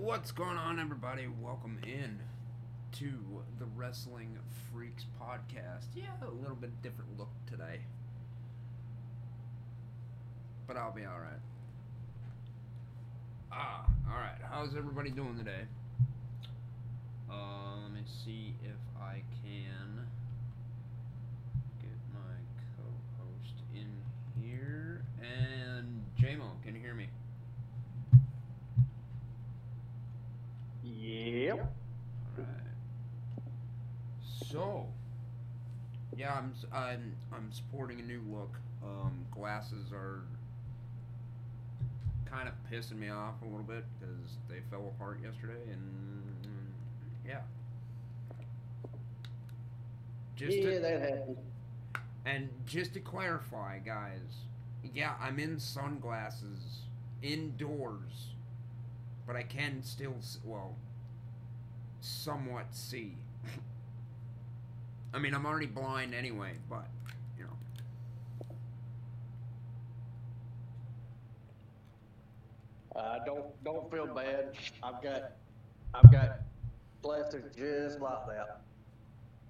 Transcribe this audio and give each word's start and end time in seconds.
What's 0.00 0.30
going 0.30 0.56
on, 0.56 0.78
everybody? 0.78 1.26
Welcome 1.26 1.80
in 1.82 2.20
to 2.98 3.42
the 3.58 3.64
Wrestling 3.74 4.38
Freaks 4.72 5.04
podcast. 5.20 5.86
Yeah, 5.92 6.04
a 6.22 6.30
little 6.30 6.54
bit 6.54 6.70
different 6.82 7.18
look 7.18 7.30
today, 7.50 7.80
but 10.68 10.76
I'll 10.76 10.94
be 10.94 11.04
all 11.04 11.18
right. 11.18 11.40
Ah, 13.50 13.86
all 14.08 14.20
right. 14.20 14.38
How's 14.48 14.76
everybody 14.76 15.10
doing 15.10 15.36
today? 15.36 15.62
Uh, 17.28 17.82
let 17.82 17.92
me 17.92 18.02
see 18.24 18.54
if 18.62 19.02
I 19.02 19.22
can 19.42 20.06
get 21.80 21.90
my 22.14 22.36
co-host 22.76 23.54
in 23.74 23.88
here. 24.40 25.02
And 25.20 26.04
JMO, 26.20 26.62
can 26.62 26.76
you 26.76 26.80
hear 26.80 26.94
me? 26.94 27.08
Yep. 31.08 31.72
Alright. 32.38 32.48
So, 34.50 34.86
yeah, 36.16 36.34
I'm 36.34 36.52
I'm 36.72 37.12
I'm 37.32 37.52
sporting 37.52 38.00
a 38.00 38.02
new 38.02 38.22
look. 38.30 38.54
Um, 38.82 39.26
glasses 39.30 39.92
are 39.92 40.22
kind 42.24 42.48
of 42.48 42.54
pissing 42.70 42.98
me 42.98 43.08
off 43.08 43.40
a 43.42 43.44
little 43.44 43.62
bit 43.62 43.84
because 43.98 44.36
they 44.48 44.60
fell 44.70 44.92
apart 44.96 45.20
yesterday, 45.22 45.60
and 45.72 46.46
yeah. 47.26 47.40
Just 50.36 50.56
yeah, 50.56 50.70
to, 50.74 50.80
that 50.80 51.00
happened. 51.02 51.36
and 52.24 52.48
just 52.66 52.94
to 52.94 53.00
clarify, 53.00 53.78
guys, 53.78 54.44
yeah, 54.94 55.14
I'm 55.20 55.38
in 55.38 55.58
sunglasses 55.58 56.82
indoors, 57.22 58.34
but 59.26 59.36
I 59.36 59.42
can 59.42 59.82
still, 59.82 60.16
well, 60.44 60.76
somewhat 62.00 62.74
see. 62.74 63.16
I 65.12 65.18
mean, 65.18 65.34
I'm 65.34 65.46
already 65.46 65.66
blind 65.66 66.14
anyway, 66.14 66.52
but, 66.68 66.86
you 67.38 67.44
know. 67.44 67.50
Uh, 72.94 73.18
don't 73.24 73.64
don't 73.64 73.90
feel 73.90 74.06
bad. 74.06 74.52
I've 74.82 75.02
got 75.02 75.32
I've 75.94 76.10
got 76.10 76.40
glasses 77.02 77.44
just 77.56 78.00
like 78.00 78.26
that, 78.26 78.60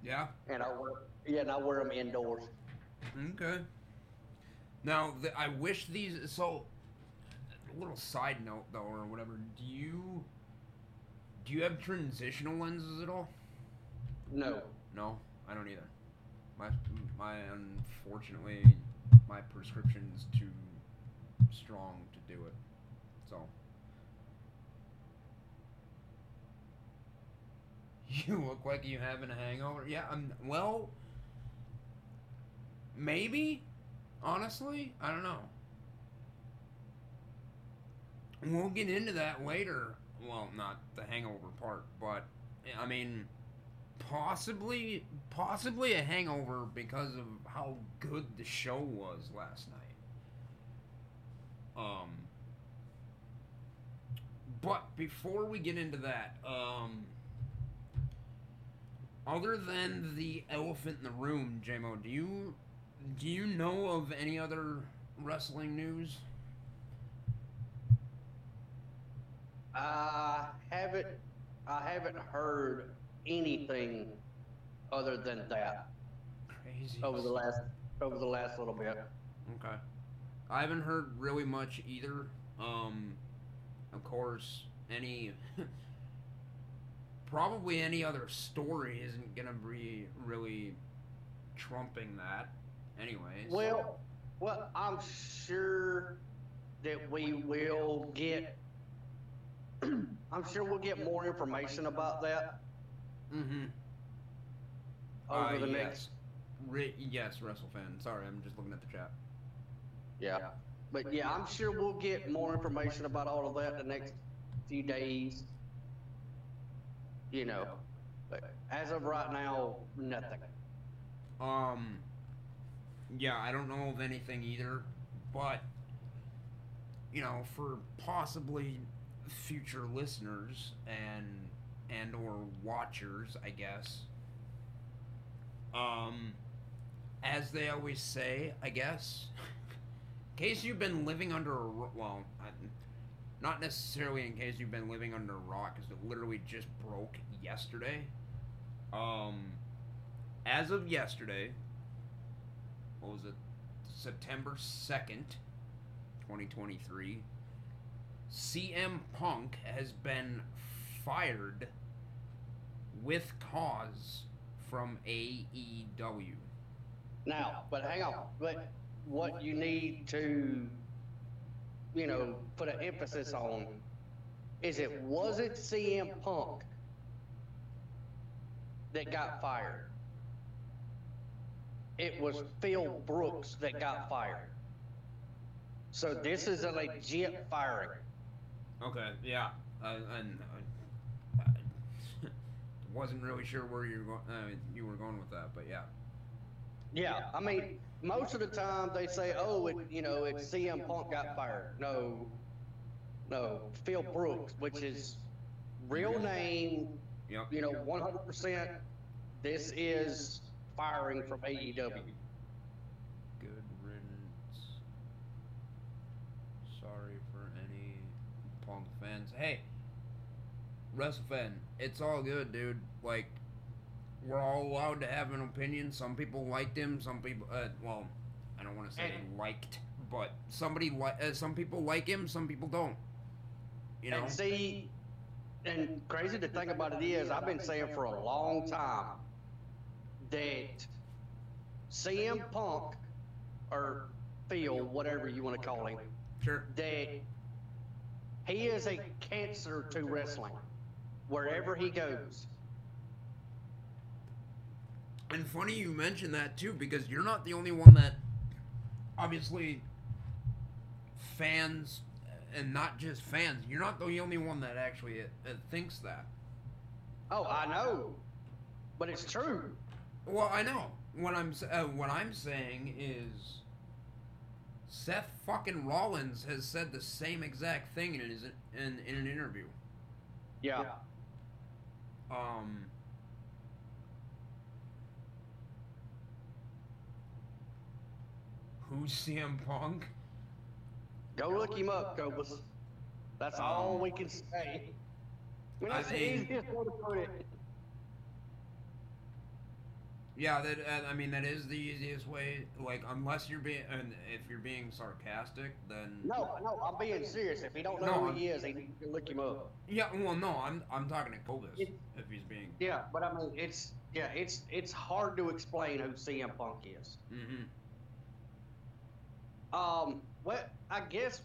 Yeah? 0.05 0.29
and 0.49 0.63
I 0.63 0.69
wear 0.69 0.93
yeah, 1.27 1.41
and 1.41 1.51
I 1.51 1.59
wear 1.59 1.83
them 1.83 1.93
indoors. 1.93 2.45
Okay. 3.35 3.59
Now, 4.85 5.15
the, 5.21 5.37
I 5.39 5.49
wish 5.49 5.87
these. 5.87 6.31
So, 6.31 6.65
a 7.75 7.79
little 7.79 7.97
side 7.97 8.45
note 8.45 8.65
though, 8.73 8.79
or 8.81 9.07
whatever. 9.07 9.33
Do 9.57 9.65
you 9.65 10.23
do 11.45 11.53
you 11.53 11.63
have 11.63 11.81
transitional 11.81 12.57
lenses 12.57 13.03
at 13.03 13.09
all? 13.09 13.29
No, 14.31 14.61
No, 14.95 15.19
I 15.51 15.55
don't 15.55 15.69
either. 15.69 15.89
My 16.59 16.69
my 17.19 17.37
unfortunately 17.53 18.65
my 19.29 19.41
prescription's 19.41 20.27
too 20.39 20.51
strong 21.53 22.01
to 22.13 22.35
do 22.35 22.41
it. 22.47 22.55
So 23.29 23.43
You 28.27 28.45
look 28.47 28.65
like 28.65 28.85
you 28.85 28.99
having 28.99 29.31
a 29.31 29.35
hangover. 29.35 29.87
Yeah, 29.87 30.05
I'm 30.11 30.33
well 30.45 30.91
maybe 32.97 33.63
honestly, 34.23 34.93
I 35.01 35.11
don't 35.11 35.23
know. 35.23 35.39
We'll 38.45 38.71
get 38.71 38.89
into 38.89 39.13
that 39.13 39.45
later. 39.45 39.95
Well, 40.23 40.49
not 40.57 40.81
the 40.97 41.03
hangover 41.05 41.49
part, 41.61 41.85
but 42.01 42.25
I 42.81 42.87
mean 42.87 43.27
possibly 43.99 45.05
possibly 45.31 45.95
a 45.95 46.03
hangover 46.03 46.67
because 46.75 47.15
of 47.15 47.27
how 47.47 47.77
good 48.01 48.25
the 48.37 48.45
show 48.45 48.79
was 48.79 49.31
last 49.37 49.67
night. 49.71 49.79
Um 51.77 52.09
but 54.61 54.97
before 54.97 55.45
we 55.45 55.59
get 55.59 55.79
into 55.79 55.99
that, 55.99 56.37
um 56.47 57.05
other 59.27 59.57
than 59.59 60.15
the 60.17 60.43
elephant 60.51 60.97
in 60.99 61.05
the 61.05 61.11
room, 61.11 61.61
JMO, 61.67 62.03
do 62.03 62.09
you 62.09 62.55
do 63.19 63.29
you 63.29 63.47
know 63.47 63.89
of 63.89 64.13
any 64.13 64.39
other 64.39 64.77
wrestling 65.23 65.77
news? 65.77 66.19
I 69.75 70.47
haven't 70.71 71.07
I 71.67 71.81
haven't 71.83 72.17
heard 72.17 72.91
anything 73.27 74.09
other 74.93 75.17
than 75.17 75.43
that 75.49 75.89
Crazy. 76.49 76.99
over 77.03 77.21
the 77.21 77.29
last 77.29 77.61
over 78.01 78.19
the 78.19 78.27
last 78.27 78.59
little 78.59 78.75
bit. 78.75 78.99
Okay. 79.57 79.75
I 80.51 80.61
haven't 80.61 80.83
heard 80.83 81.11
really 81.19 81.45
much 81.45 81.83
either. 81.87 82.27
Um, 82.61 83.15
of 83.93 84.03
course, 84.05 84.65
any 84.91 85.33
probably 87.31 87.81
any 87.81 88.05
other 88.05 88.29
story 88.29 89.03
isn't 89.07 89.35
gonna 89.37 89.53
be 89.53 90.07
really 90.25 90.75
trumping 91.57 92.17
that. 92.17 92.51
Anyways. 93.01 93.51
Well, 93.51 93.99
well, 94.41 94.71
I'm 94.75 94.99
sure 95.47 96.17
that 96.83 97.11
we 97.11 97.33
will 97.33 98.11
get. 98.15 98.57
I'm 99.83 100.45
sure 100.53 100.65
we'll 100.65 100.79
get 100.79 101.05
more 101.05 101.27
information 101.27 101.87
about 101.87 102.23
that 102.23 102.61
Mm-hmm. 103.35 103.65
over 105.31 105.45
uh, 105.45 105.59
the 105.59 105.67
yes. 105.67 105.77
next. 105.77 106.09
Re- 106.67 106.95
yes, 106.99 107.39
WrestleFan. 107.43 108.03
Sorry, 108.03 108.27
I'm 108.27 108.43
just 108.43 108.57
looking 108.57 108.73
at 108.73 108.81
the 108.81 108.93
chat. 108.93 109.11
Yeah. 110.21 110.39
yeah. 110.39 110.49
But 110.91 111.13
yeah, 111.13 111.31
I'm 111.31 111.47
sure 111.47 111.71
we'll 111.71 111.93
get 111.93 112.31
more 112.31 112.55
information 112.55 113.05
about 113.05 113.27
all 113.27 113.47
of 113.47 113.55
that 113.63 113.77
the 113.79 113.85
next 113.85 114.15
few 114.69 114.83
days. 114.83 115.45
You 117.31 117.45
know, 117.45 117.67
but 118.31 118.55
as 118.71 118.91
of 118.91 119.03
right 119.05 119.31
now, 119.31 119.77
nothing. 119.97 120.41
Um, 121.41 121.99
yeah, 123.19 123.37
I 123.37 123.53
don't 123.53 123.69
know 123.69 123.91
of 123.95 124.01
anything 124.01 124.43
either, 124.43 124.83
but 125.33 125.63
you 127.13 127.21
know, 127.21 127.43
for 127.55 127.79
possibly 127.99 128.81
future 129.29 129.85
listeners 129.93 130.73
and 130.87 131.27
and 131.91 132.15
or 132.15 132.45
watchers, 132.63 133.37
I 133.45 133.51
guess. 133.51 134.01
Um, 135.75 136.33
as 137.23 137.51
they 137.51 137.69
always 137.69 138.01
say, 138.01 138.53
I 138.63 138.71
guess. 138.71 139.27
in 140.39 140.45
case 140.45 140.65
you've 140.65 140.79
been 140.79 141.05
living 141.05 141.33
under 141.33 141.53
a 141.53 141.67
ro- 141.67 141.93
well, 141.95 142.25
not 143.41 143.61
necessarily 143.61 144.27
in 144.27 144.33
case 144.33 144.55
you've 144.59 144.71
been 144.71 144.89
living 144.89 145.15
under 145.15 145.35
a 145.35 145.39
rock, 145.39 145.77
because 145.77 145.91
it 145.91 145.97
literally 146.09 146.41
just 146.47 146.67
broke 146.85 147.17
yesterday. 147.43 148.03
Um, 148.93 149.53
as 150.45 150.71
of 150.71 150.89
yesterday, 150.89 151.51
what 153.01 153.13
was 153.13 153.25
it? 153.25 153.35
September 153.85 154.55
2nd, 154.59 155.37
2023, 156.27 157.23
CM 158.33 159.01
Punk 159.13 159.59
has 159.65 159.93
been 159.93 160.41
fired 161.05 161.69
with 163.03 163.33
cause 163.53 164.23
from 164.71 164.99
E 165.07 165.45
AEW. 165.55 166.35
Now, 167.27 167.63
but 167.71 167.83
hang 167.85 168.03
on. 168.03 168.27
But 168.39 168.69
what 169.07 169.43
you 169.43 169.55
need 169.55 170.07
to, 170.09 170.67
you 171.95 172.07
know, 172.07 172.35
put 172.57 172.69
an 172.69 172.81
emphasis 172.81 173.33
on 173.33 173.67
is 174.63 174.79
it 174.79 175.01
wasn't 175.03 175.53
CM 175.53 176.21
Punk 176.23 176.63
that 178.93 179.11
got 179.11 179.41
fired. 179.41 179.85
It 181.99 182.21
was 182.21 182.45
Phil 182.61 183.01
Brooks 183.07 183.57
that 183.61 183.79
got 183.81 184.09
fired. 184.09 184.49
So 185.91 186.15
this 186.15 186.47
is 186.47 186.65
a 186.65 186.71
legit 186.71 187.47
firing. 187.51 187.91
Okay, 188.83 189.11
yeah, 189.25 189.49
uh, 189.83 189.97
and 190.19 190.39
uh, 190.41 190.58
I 190.58 190.58
wasn't 192.99 193.23
really 193.23 193.47
sure 193.47 193.63
where 193.63 193.87
you 193.87 193.99
were 193.99 194.05
going. 194.05 194.21
Uh, 194.29 194.57
you 194.75 194.85
were 194.85 194.95
going 194.95 195.19
with 195.19 195.31
that, 195.31 195.51
but 195.55 195.65
yeah. 195.69 195.83
Yeah, 196.93 197.27
I 197.33 197.41
mean, 197.41 197.79
most 198.03 198.35
of 198.35 198.41
the 198.41 198.47
time 198.47 198.91
they 198.95 199.07
say, 199.07 199.35
"Oh, 199.39 199.69
it, 199.69 199.77
you 199.91 200.03
know, 200.03 200.25
it's 200.25 200.45
CM 200.45 200.87
Punk 200.87 201.13
got 201.13 201.37
fired." 201.37 201.79
No, 201.79 202.27
no, 203.31 203.61
Phil 203.85 204.03
Brooks, 204.03 204.55
which 204.59 204.83
is 204.83 205.17
real 205.89 206.19
name. 206.19 206.89
Yep. 207.31 207.53
You 207.53 207.61
know, 207.61 207.73
100%. 207.87 208.69
This 209.43 209.73
is 209.77 210.41
firing 210.77 211.23
from 211.29 211.41
AEW. 211.41 211.77
Good 213.39 213.63
riddance. 213.85 214.79
Sorry 216.81 217.19
for 217.33 217.53
any 217.65 217.95
Punk 218.67 218.85
fans. 219.01 219.31
Hey, 219.37 219.61
WrestleFan, 220.97 221.53
it's 221.79 222.01
all 222.01 222.23
good, 222.23 222.51
dude. 222.51 222.81
Like, 223.03 223.27
we're 224.27 224.41
all 224.41 224.63
allowed 224.63 225.01
to 225.01 225.07
have 225.07 225.33
an 225.33 225.41
opinion. 225.43 225.93
Some 225.93 226.15
people 226.17 226.45
liked 226.47 226.77
him. 226.77 227.01
Some 227.01 227.21
people, 227.23 227.47
uh, 227.53 227.69
well, 227.83 228.07
I 228.59 228.65
don't 228.65 228.77
want 228.77 228.91
to 228.91 228.97
say 228.97 229.13
And- 229.17 229.39
liked, 229.39 229.79
but 230.11 230.33
somebody 230.49 230.91
like 230.91 231.23
uh, 231.23 231.33
some 231.33 231.55
people 231.55 231.83
like 231.83 232.07
him. 232.07 232.29
Some 232.29 232.49
people 232.49 232.69
don't. 232.69 232.97
You 234.03 234.11
know. 234.11 234.23
And 234.25 234.33
see, 234.33 234.89
and 235.65 236.01
crazy 236.09 236.39
to 236.39 236.49
think 236.49 236.71
about 236.71 236.93
it 237.01 237.05
is, 237.05 237.31
I've 237.31 237.47
been 237.47 237.61
saying 237.61 237.89
for 237.95 238.05
a 238.05 238.21
long 238.23 238.69
time 238.69 239.17
that 240.31 240.87
CM 241.91 242.51
Punk 242.53 242.95
or 243.71 244.05
Phil, 244.49 244.85
whatever 244.85 245.29
you 245.29 245.43
want 245.43 245.61
to 245.61 245.67
call 245.67 245.87
him, 245.87 245.99
Sure. 246.43 246.65
that 246.77 247.09
he 248.47 248.67
is 248.67 248.87
a 248.87 248.99
cancer 249.21 249.87
to 249.91 250.05
wrestling 250.05 250.53
wherever 251.29 251.75
he 251.75 251.91
goes. 251.91 252.47
And 255.31 255.47
funny 255.47 255.75
you 255.75 255.91
mention 255.91 256.33
that 256.33 256.57
too, 256.57 256.73
because 256.73 257.09
you're 257.09 257.23
not 257.23 257.45
the 257.45 257.53
only 257.53 257.73
one 257.73 257.95
that, 257.95 258.15
obviously, 259.19 259.83
fans, 261.37 262.01
and 262.57 262.73
not 262.73 262.99
just 262.99 263.23
fans. 263.23 263.65
You're 263.69 263.81
not 263.81 264.01
the 264.01 264.21
only 264.21 264.39
one 264.39 264.61
that 264.61 264.77
actually 264.77 265.21
uh, 265.21 265.51
uh, 265.51 265.53
thinks 265.71 265.99
that. 265.99 266.25
Oh, 267.31 267.45
I 267.45 267.67
know, 267.67 268.15
but 268.99 269.11
it's 269.11 269.31
true. 269.31 269.71
Well, 270.27 270.51
I 270.53 270.63
know. 270.63 270.91
What 271.15 271.35
I'm 271.35 271.53
uh, 271.71 271.83
what 271.85 272.11
I'm 272.11 272.33
saying 272.33 272.95
is, 272.99 273.59
Seth 274.89 275.29
fucking 275.45 275.87
Rollins 275.87 276.47
has 276.49 276.65
said 276.65 276.93
the 276.93 277.03
same 277.03 277.43
exact 277.43 277.95
thing 277.95 278.15
in 278.15 278.21
his 278.23 278.45
in, 278.77 278.99
in 279.07 279.15
an 279.15 279.27
interview. 279.27 279.67
Yeah. 280.63 280.85
Um. 282.31 282.87
Who's 288.91 289.13
CM 289.13 289.59
Punk? 289.67 290.07
Go 291.37 291.51
look 291.51 291.77
him 291.77 291.89
up, 291.89 292.17
Cobus. 292.17 292.55
That's 293.39 293.61
all 293.61 293.99
we 293.99 294.11
can 294.11 294.29
say. 294.29 294.91
I 295.81 295.85
mean, 295.85 295.93
I 295.93 295.97
that's 295.99 296.09
the 296.09 296.17
easiest 296.35 296.69
way 296.71 296.85
to 296.85 296.91
put 296.91 297.19
it. 297.19 297.31
Yeah, 300.37 300.63
that 300.63 300.79
uh, 300.81 301.09
I 301.11 301.15
mean 301.15 301.33
that 301.33 301.45
is 301.45 301.67
the 301.67 301.77
easiest 301.77 302.27
way. 302.29 302.67
Like, 302.81 303.03
unless 303.09 303.51
you're 303.51 303.59
being, 303.61 303.83
and 303.91 304.13
if 304.33 304.41
you're 304.49 304.61
being 304.61 304.91
sarcastic, 304.93 305.73
then 305.89 306.21
No, 306.25 306.57
no, 306.63 306.81
I'm 306.83 306.97
being 306.99 307.25
serious. 307.27 307.63
If 307.63 307.75
he 307.75 307.83
don't 307.83 308.01
know 308.01 308.07
No, 308.07 308.13
who 308.15 308.27
I'm- 308.29 308.37
he 308.37 308.49
is, 308.49 308.63
he 308.63 308.73
needs 308.73 309.01
to 309.03 309.09
look 309.09 309.29
him 309.29 309.41
up. 309.41 309.71
Yeah, 309.89 310.09
well, 310.15 310.35
no, 310.37 310.51
I'm 310.51 310.83
I'm 310.93 311.09
talking 311.09 311.33
to 311.33 311.39
Cobus 311.41 311.71
It- 311.77 311.93
if 312.17 312.25
he's 312.31 312.43
being. 312.43 312.73
Yeah, 312.79 313.03
but 313.13 313.23
I 313.25 313.33
mean, 313.35 313.51
it's 313.57 313.93
yeah, 314.15 314.29
it's 314.29 314.63
it's 314.71 314.93
hard 314.93 315.37
to 315.39 315.51
explain 315.51 315.99
who 316.01 316.11
CM 316.13 316.57
Punk 316.57 316.87
is. 317.01 317.17
hmm 317.31 317.63
Um, 319.73 320.23
well, 320.45 320.65
I 320.91 321.01
guess, 321.01 321.43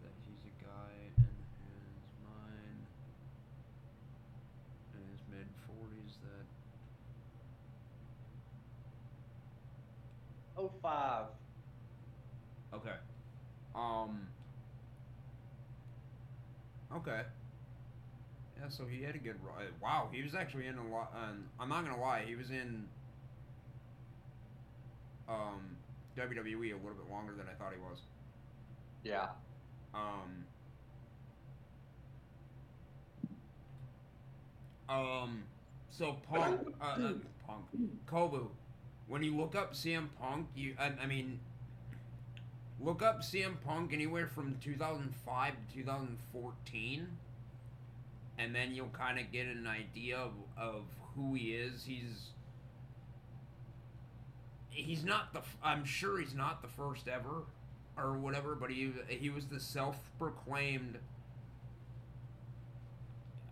that 0.03 0.13
he's 0.27 0.45
a 0.45 0.65
guy 0.65 0.93
in 1.19 1.23
his 1.23 2.11
mind, 2.25 2.87
in 4.95 5.01
his 5.13 5.21
mid 5.31 5.47
40s, 5.69 6.15
that 6.23 6.47
Oh 10.57 10.69
five. 10.91 11.25
Okay. 12.75 12.97
Um. 13.75 14.27
Okay. 16.95 17.23
Yeah, 18.59 18.69
so 18.69 18.85
he 18.85 19.03
had 19.03 19.15
a 19.15 19.19
good 19.19 19.37
run. 19.43 19.67
Wow, 19.81 20.09
he 20.13 20.23
was 20.23 20.35
actually 20.35 20.67
in 20.67 20.77
a 20.77 20.89
lot. 20.89 21.13
Um, 21.15 21.45
I'm 21.59 21.69
not 21.69 21.85
gonna 21.85 22.01
lie, 22.01 22.25
he 22.27 22.35
was 22.35 22.51
in 22.51 22.85
um 25.29 25.77
WWE 26.17 26.73
a 26.73 26.77
little 26.77 26.95
bit 26.95 27.11
longer 27.11 27.33
than 27.37 27.47
I 27.47 27.55
thought 27.55 27.73
he 27.73 27.81
was. 27.81 27.99
Yeah. 29.05 29.29
Um. 29.95 30.45
Um. 34.89 35.45
So 35.91 36.17
Punk, 36.29 36.61
uh, 36.81 36.85
uh, 36.85 37.13
Punk, 37.47 37.65
Kobu. 38.07 38.49
When 39.11 39.25
you 39.25 39.37
look 39.37 39.57
up 39.57 39.75
CM 39.75 40.07
Punk, 40.21 40.47
you, 40.55 40.77
I, 40.79 40.93
I 41.03 41.07
mean, 41.07 41.41
look 42.79 43.03
up 43.03 43.23
CM 43.23 43.61
Punk 43.67 43.93
anywhere 43.93 44.29
from 44.29 44.57
2005 44.63 45.53
to 45.53 45.75
2014, 45.75 47.09
and 48.39 48.55
then 48.55 48.73
you'll 48.73 48.87
kind 48.91 49.19
of 49.19 49.33
get 49.33 49.49
an 49.49 49.67
idea 49.67 50.17
of, 50.17 50.31
of 50.57 50.85
who 51.17 51.35
he 51.35 51.55
is. 51.55 51.85
He's 51.85 52.29
he's 54.69 55.05
not 55.05 55.33
the 55.33 55.41
I'm 55.61 55.85
sure 55.85 56.21
he's 56.21 56.37
not 56.37 56.63
the 56.63 56.69
first 56.69 57.09
ever, 57.09 57.47
or 57.97 58.17
whatever. 58.17 58.55
But 58.55 58.71
he 58.71 58.93
he 59.09 59.29
was 59.29 59.47
the 59.47 59.59
self-proclaimed 59.59 60.99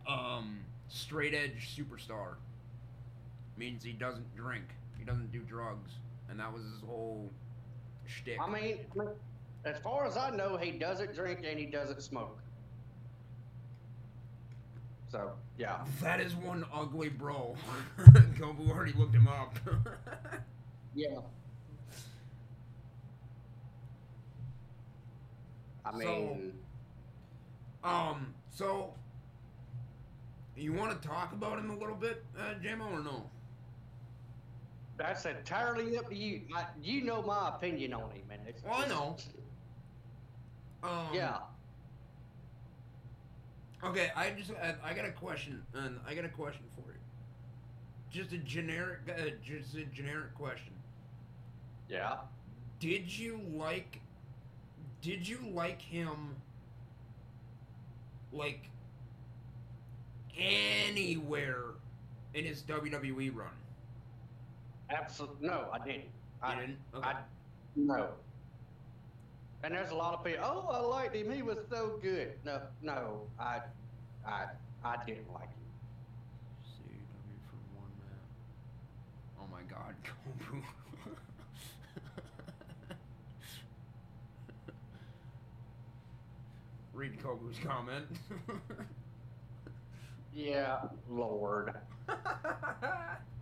um, 0.09 0.61
straight 0.87 1.35
edge 1.35 1.77
superstar. 1.77 2.35
Means 3.57 3.83
he 3.83 3.93
doesn't 3.93 4.37
drink. 4.37 4.67
Doesn't 5.09 5.33
do 5.33 5.41
drugs, 5.41 5.93
and 6.29 6.39
that 6.39 6.53
was 6.53 6.63
his 6.65 6.83
whole 6.87 7.31
shtick. 8.05 8.37
I 8.39 8.47
mean, 8.51 8.81
as 9.65 9.79
far 9.79 10.05
as 10.07 10.19
I 10.19 10.29
know, 10.37 10.59
he 10.59 10.71
doesn't 10.71 11.15
drink 11.15 11.47
and 11.49 11.59
he 11.59 11.65
doesn't 11.65 12.03
smoke. 12.03 12.39
So 15.11 15.31
yeah. 15.57 15.79
That 16.03 16.21
is 16.21 16.35
one 16.37 16.67
ugly 16.75 17.09
bro. 17.09 17.57
Kobu 18.39 18.69
already 18.71 18.93
looked 18.93 19.15
him 19.15 19.29
up. 19.29 19.55
Yeah. 20.95 21.21
I 25.85 25.93
So- 25.93 25.97
mean, 25.99 26.53
um, 27.85 28.35
so 28.51 28.93
you 30.57 30.73
want 30.73 31.01
to 31.01 31.09
talk 31.09 31.33
about 31.33 31.59
him 31.59 31.71
a 31.71 31.77
little 31.77 31.95
bit, 31.95 32.25
uh, 32.39 32.55
JMO, 32.63 32.91
or 32.93 33.01
no? 33.01 33.31
That's 34.99 35.25
entirely 35.25 35.97
up 35.97 36.09
to 36.11 36.17
you. 36.17 36.43
I, 36.55 36.67
you 36.83 37.03
know 37.05 37.23
my 37.23 37.51
opinion 37.51 37.95
on 37.95 38.11
him, 38.11 38.23
man. 38.29 38.41
It's, 38.47 38.63
Well, 38.63 38.75
I 38.75 38.89
know. 38.89 39.17
Um, 40.83 41.15
Yeah. 41.15 41.39
Okay, 43.83 44.11
I 44.17 44.31
just 44.31 44.51
I, 44.51 44.75
I 44.83 44.93
got 44.93 45.05
a 45.05 45.13
question, 45.13 45.63
and 45.73 46.01
I 46.07 46.15
got 46.15 46.25
a 46.25 46.29
question 46.29 46.65
for 46.75 46.91
you. 46.91 46.99
just 48.11 48.33
a 48.33 48.39
generic, 48.39 48.99
uh, 49.09 49.31
just 49.45 49.77
a 49.77 49.85
generic 49.85 50.35
question. 50.35 50.73
Yeah. 51.89 52.17
Did 52.81 53.17
you 53.17 53.41
like? 53.55 54.01
Did 55.01 55.27
you 55.27 55.39
like 55.55 55.81
him? 55.81 56.35
Like 58.33 58.69
anywhere 60.37 61.65
in 62.35 62.45
his 62.45 62.63
WWE 62.63 63.35
run? 63.35 63.49
Absolutely. 64.91 65.47
No, 65.47 65.67
I 65.73 65.79
didn't. 65.85 66.05
I 66.43 66.55
didn't? 66.61 66.79
Okay. 66.95 67.09
I 67.09 67.15
no. 67.77 68.09
And 69.63 69.75
there's 69.75 69.91
a 69.91 69.95
lot 69.95 70.15
of 70.15 70.25
people. 70.25 70.45
Oh, 70.45 70.69
I 70.71 70.81
liked 70.81 71.15
him. 71.17 71.31
He 71.33 71.43
was 71.43 71.59
so 71.71 71.99
good. 72.01 72.33
No, 72.45 72.61
no, 72.81 73.23
I, 73.41 73.61
I, 74.27 74.45
I 74.85 74.97
didn't 75.05 75.33
like 75.33 75.49
him. 75.51 75.67
CW 76.65 77.39
for 77.51 77.59
one 77.77 77.91
man. 77.99 79.41
Oh 79.41 79.47
my 79.51 79.63
God, 79.69 79.95
Kobu. 80.05 80.63
Read 86.95 87.19
Kobu's 87.21 87.59
comment. 87.65 88.07
Yeah, 90.35 90.83
Lord. 91.09 91.75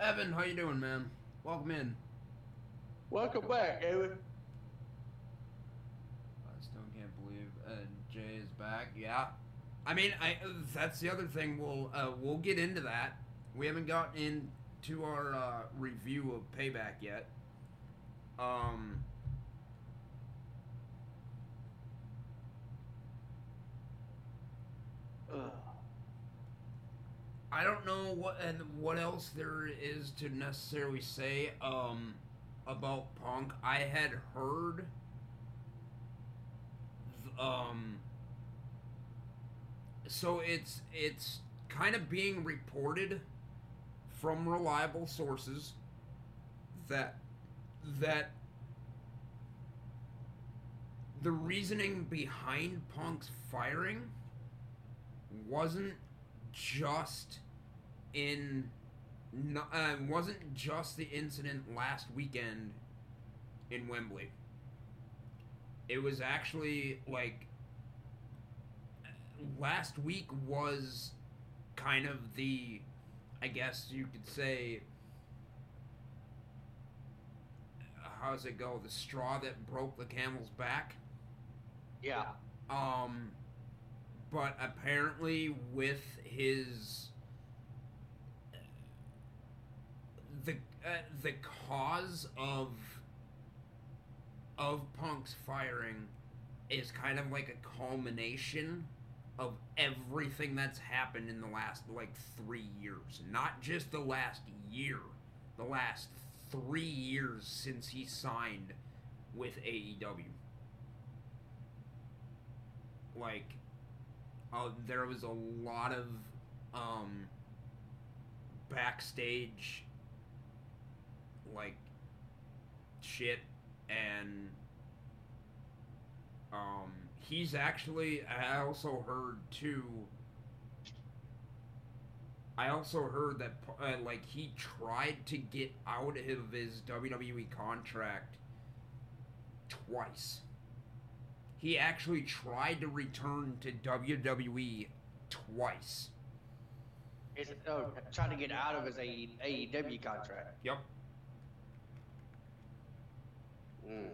Evan, 0.00 0.32
how 0.32 0.42
you 0.42 0.54
doing, 0.54 0.80
man? 0.80 1.10
Welcome 1.44 1.70
in. 1.70 1.96
Welcome 3.10 3.46
back, 3.48 3.82
Evan. 3.84 4.18
I 6.46 6.60
still 6.60 6.82
can't 6.96 7.10
believe 7.24 7.48
uh, 7.66 7.84
Jay 8.12 8.38
is 8.40 8.48
back. 8.58 8.88
Yeah, 8.96 9.26
I 9.86 9.94
mean, 9.94 10.12
I 10.20 10.36
that's 10.74 10.98
the 11.00 11.10
other 11.10 11.26
thing. 11.26 11.58
We'll 11.58 11.90
uh, 11.94 12.10
we'll 12.20 12.38
get 12.38 12.58
into 12.58 12.80
that. 12.82 13.18
We 13.54 13.66
haven't 13.66 13.86
gotten 13.86 14.20
into 14.20 15.04
our 15.04 15.32
uh, 15.34 15.62
review 15.78 16.32
of 16.32 16.58
Payback 16.58 16.94
yet. 17.00 17.28
Um. 18.38 19.04
Ugh. 25.32 25.63
I 27.54 27.62
don't 27.62 27.86
know 27.86 28.12
what 28.14 28.40
and 28.44 28.58
what 28.80 28.98
else 28.98 29.30
there 29.36 29.68
is 29.80 30.10
to 30.18 30.28
necessarily 30.28 31.00
say 31.00 31.52
um, 31.62 32.14
about 32.66 33.14
Punk. 33.14 33.52
I 33.62 33.76
had 33.76 34.10
heard 34.34 34.86
um, 37.38 37.98
so 40.08 40.40
it's 40.44 40.82
it's 40.92 41.38
kind 41.68 41.94
of 41.94 42.10
being 42.10 42.42
reported 42.42 43.20
from 44.20 44.48
reliable 44.48 45.06
sources 45.06 45.74
that 46.88 47.18
that 48.00 48.32
the 51.22 51.30
reasoning 51.30 52.04
behind 52.04 52.82
Punk's 52.94 53.30
firing 53.50 54.10
wasn't 55.48 55.94
just 56.52 57.38
in 58.14 58.70
uh, 59.72 59.94
wasn't 60.08 60.54
just 60.54 60.96
the 60.96 61.04
incident 61.04 61.74
last 61.74 62.06
weekend 62.14 62.72
in 63.70 63.88
Wembley. 63.88 64.30
It 65.88 66.02
was 66.02 66.20
actually 66.20 67.00
like 67.08 67.46
last 69.58 69.98
week 69.98 70.28
was 70.46 71.10
kind 71.76 72.06
of 72.06 72.34
the 72.36 72.80
I 73.42 73.48
guess 73.48 73.88
you 73.90 74.06
could 74.06 74.26
say 74.26 74.80
how 78.24 78.32
does 78.32 78.46
it 78.46 78.58
go? 78.58 78.80
The 78.82 78.90
straw 78.90 79.38
that 79.40 79.66
broke 79.66 79.98
the 79.98 80.06
camel's 80.06 80.48
back. 80.56 80.94
Yeah. 82.02 82.24
Um, 82.70 83.32
but 84.32 84.56
apparently, 84.60 85.54
with 85.74 86.02
his 86.24 87.08
the 90.44 90.52
uh, 90.84 90.98
the 91.22 91.32
cause 91.68 92.28
of 92.36 92.68
of 94.58 94.80
Punk's 94.98 95.34
firing 95.46 96.06
is 96.70 96.90
kind 96.90 97.18
of 97.18 97.30
like 97.30 97.48
a 97.48 97.78
culmination 97.78 98.86
of 99.38 99.54
everything 99.76 100.54
that's 100.54 100.78
happened 100.78 101.28
in 101.28 101.40
the 101.40 101.48
last 101.48 101.82
like 101.94 102.14
three 102.36 102.68
years, 102.80 103.22
not 103.30 103.60
just 103.60 103.90
the 103.90 103.98
last 103.98 104.42
year, 104.70 105.00
the 105.56 105.64
last 105.64 106.08
three 106.50 106.82
years 106.82 107.44
since 107.46 107.88
he 107.88 108.04
signed 108.04 108.72
with 109.34 109.60
AEW. 109.64 110.24
Like, 113.16 113.54
uh, 114.52 114.70
there 114.86 115.06
was 115.06 115.22
a 115.22 115.28
lot 115.28 115.92
of 115.92 116.06
um, 116.74 117.28
backstage 118.70 119.83
like 121.54 121.76
shit 123.00 123.40
and 123.88 124.48
um 126.52 126.92
he's 127.18 127.54
actually 127.54 128.22
I 128.26 128.60
also 128.60 129.04
heard 129.06 129.38
too 129.50 129.82
I 132.56 132.68
also 132.68 133.02
heard 133.02 133.38
that 133.40 133.54
uh, 133.82 133.94
like 134.04 134.24
he 134.24 134.52
tried 134.56 135.16
to 135.26 135.38
get 135.38 135.72
out 135.86 136.16
of 136.16 136.52
his 136.52 136.82
WWE 136.88 137.50
contract 137.50 138.36
twice. 139.68 140.40
He 141.56 141.78
actually 141.78 142.22
tried 142.22 142.80
to 142.80 142.88
return 142.88 143.56
to 143.62 143.72
WWE 143.72 144.86
twice. 145.30 146.10
Is 147.36 147.48
it, 147.48 147.58
oh, 147.66 147.86
trying 148.12 148.30
to 148.30 148.36
get 148.36 148.52
out 148.52 148.76
of 148.76 148.84
his 148.84 148.98
AE, 148.98 149.30
AEW 149.44 150.00
contract. 150.00 150.58
Yep. 150.62 150.78
Mm. 153.88 154.08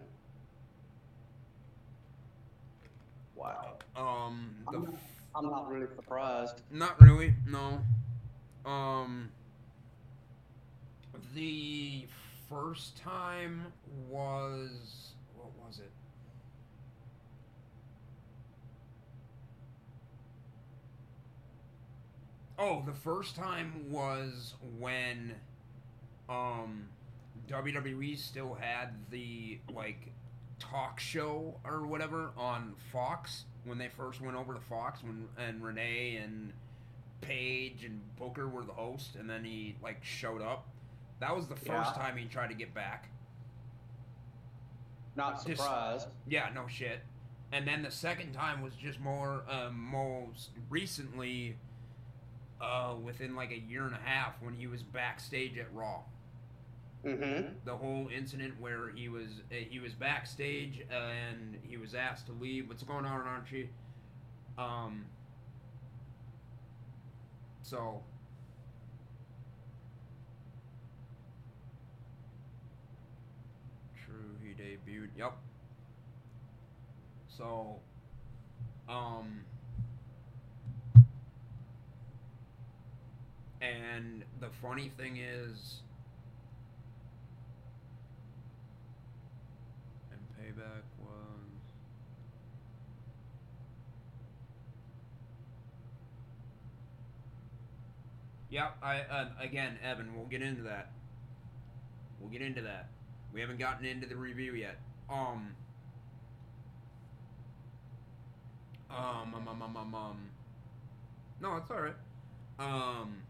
Wow. 3.34 3.76
Um 3.96 4.54
the 4.70 4.78
I'm, 4.78 4.98
I'm 5.34 5.50
not 5.50 5.68
really 5.68 5.86
surprised. 5.94 6.62
Not 6.70 7.00
really, 7.00 7.34
no. 7.46 7.80
Um, 8.64 9.30
the 11.34 12.06
first 12.48 12.96
time 12.98 13.66
was 14.08 15.12
what 15.36 15.50
was 15.66 15.78
it? 15.78 15.90
Oh, 22.58 22.82
the 22.84 22.92
first 22.92 23.36
time 23.36 23.90
was 23.90 24.54
when 24.78 25.34
um 26.28 26.88
WWE 27.50 28.16
still 28.18 28.54
had 28.54 28.90
the 29.10 29.58
like 29.74 30.12
talk 30.58 31.00
show 31.00 31.58
or 31.64 31.86
whatever 31.86 32.30
on 32.36 32.74
Fox 32.92 33.44
when 33.64 33.78
they 33.78 33.88
first 33.88 34.20
went 34.20 34.36
over 34.36 34.54
to 34.54 34.60
Fox 34.60 35.02
when 35.02 35.26
and 35.38 35.62
Renee 35.62 36.16
and 36.22 36.52
Paige 37.20 37.84
and 37.84 38.00
Booker 38.16 38.48
were 38.48 38.64
the 38.64 38.72
host 38.72 39.16
and 39.16 39.28
then 39.28 39.44
he 39.44 39.74
like 39.82 40.02
showed 40.04 40.42
up. 40.42 40.68
That 41.18 41.34
was 41.34 41.48
the 41.48 41.56
first 41.56 41.68
Yeah. 41.96 42.02
time 42.02 42.16
he 42.16 42.26
tried 42.26 42.48
to 42.48 42.54
get 42.54 42.72
back. 42.74 43.10
Not 45.16 45.44
Just- 45.44 45.60
surprised. 45.60 46.08
Yeah, 46.26 46.50
no 46.54 46.66
shit. 46.68 47.00
And 47.52 47.66
then 47.66 47.82
the 47.82 47.90
second 47.90 48.32
time 48.32 48.62
was 48.62 48.74
just 48.76 49.00
more 49.00 49.42
um, 49.50 49.76
most 49.78 50.50
recently 50.68 51.56
uh, 52.60 52.94
within 53.02 53.34
like 53.34 53.50
a 53.50 53.58
year 53.58 53.84
and 53.86 53.94
a 53.94 53.98
half 53.98 54.40
when 54.40 54.54
he 54.54 54.66
was 54.68 54.82
backstage 54.82 55.58
at 55.58 55.72
Raw. 55.74 56.02
Mm-hmm. 57.04 57.54
the 57.64 57.74
whole 57.74 58.08
incident 58.14 58.60
where 58.60 58.90
he 58.94 59.08
was 59.08 59.40
uh, 59.50 59.54
he 59.70 59.78
was 59.78 59.94
backstage 59.94 60.82
and 60.90 61.56
he 61.62 61.78
was 61.78 61.94
asked 61.94 62.26
to 62.26 62.32
leave. 62.32 62.68
What's 62.68 62.82
going 62.82 63.06
on, 63.06 63.22
Archie? 63.22 63.70
Um. 64.58 65.06
So. 67.62 68.02
True, 74.04 74.36
he 74.42 74.50
debuted. 74.50 75.08
Yep. 75.16 75.32
So. 77.28 77.76
Um. 78.90 79.44
And 83.62 84.24
the 84.40 84.48
funny 84.62 84.90
thing 84.98 85.18
is, 85.18 85.80
Payback 90.40 90.82
was. 90.98 91.10
Yeah, 98.48 98.70
I 98.82 99.00
uh, 99.00 99.26
again, 99.38 99.78
Evan, 99.84 100.16
we'll 100.16 100.26
get 100.26 100.42
into 100.42 100.62
that. 100.62 100.92
We'll 102.18 102.30
get 102.30 102.42
into 102.42 102.62
that. 102.62 102.88
We 103.32 103.40
haven't 103.40 103.58
gotten 103.58 103.84
into 103.84 104.06
the 104.06 104.16
review 104.16 104.54
yet. 104.54 104.78
Um. 105.08 105.54
Um, 108.90 109.34
um, 109.34 109.48
um, 109.48 109.62
um, 109.62 109.76
um, 109.76 109.94
um. 109.94 110.18
No, 111.40 111.56
it's 111.56 111.70
alright. 111.70 111.94
Um. 112.58 113.22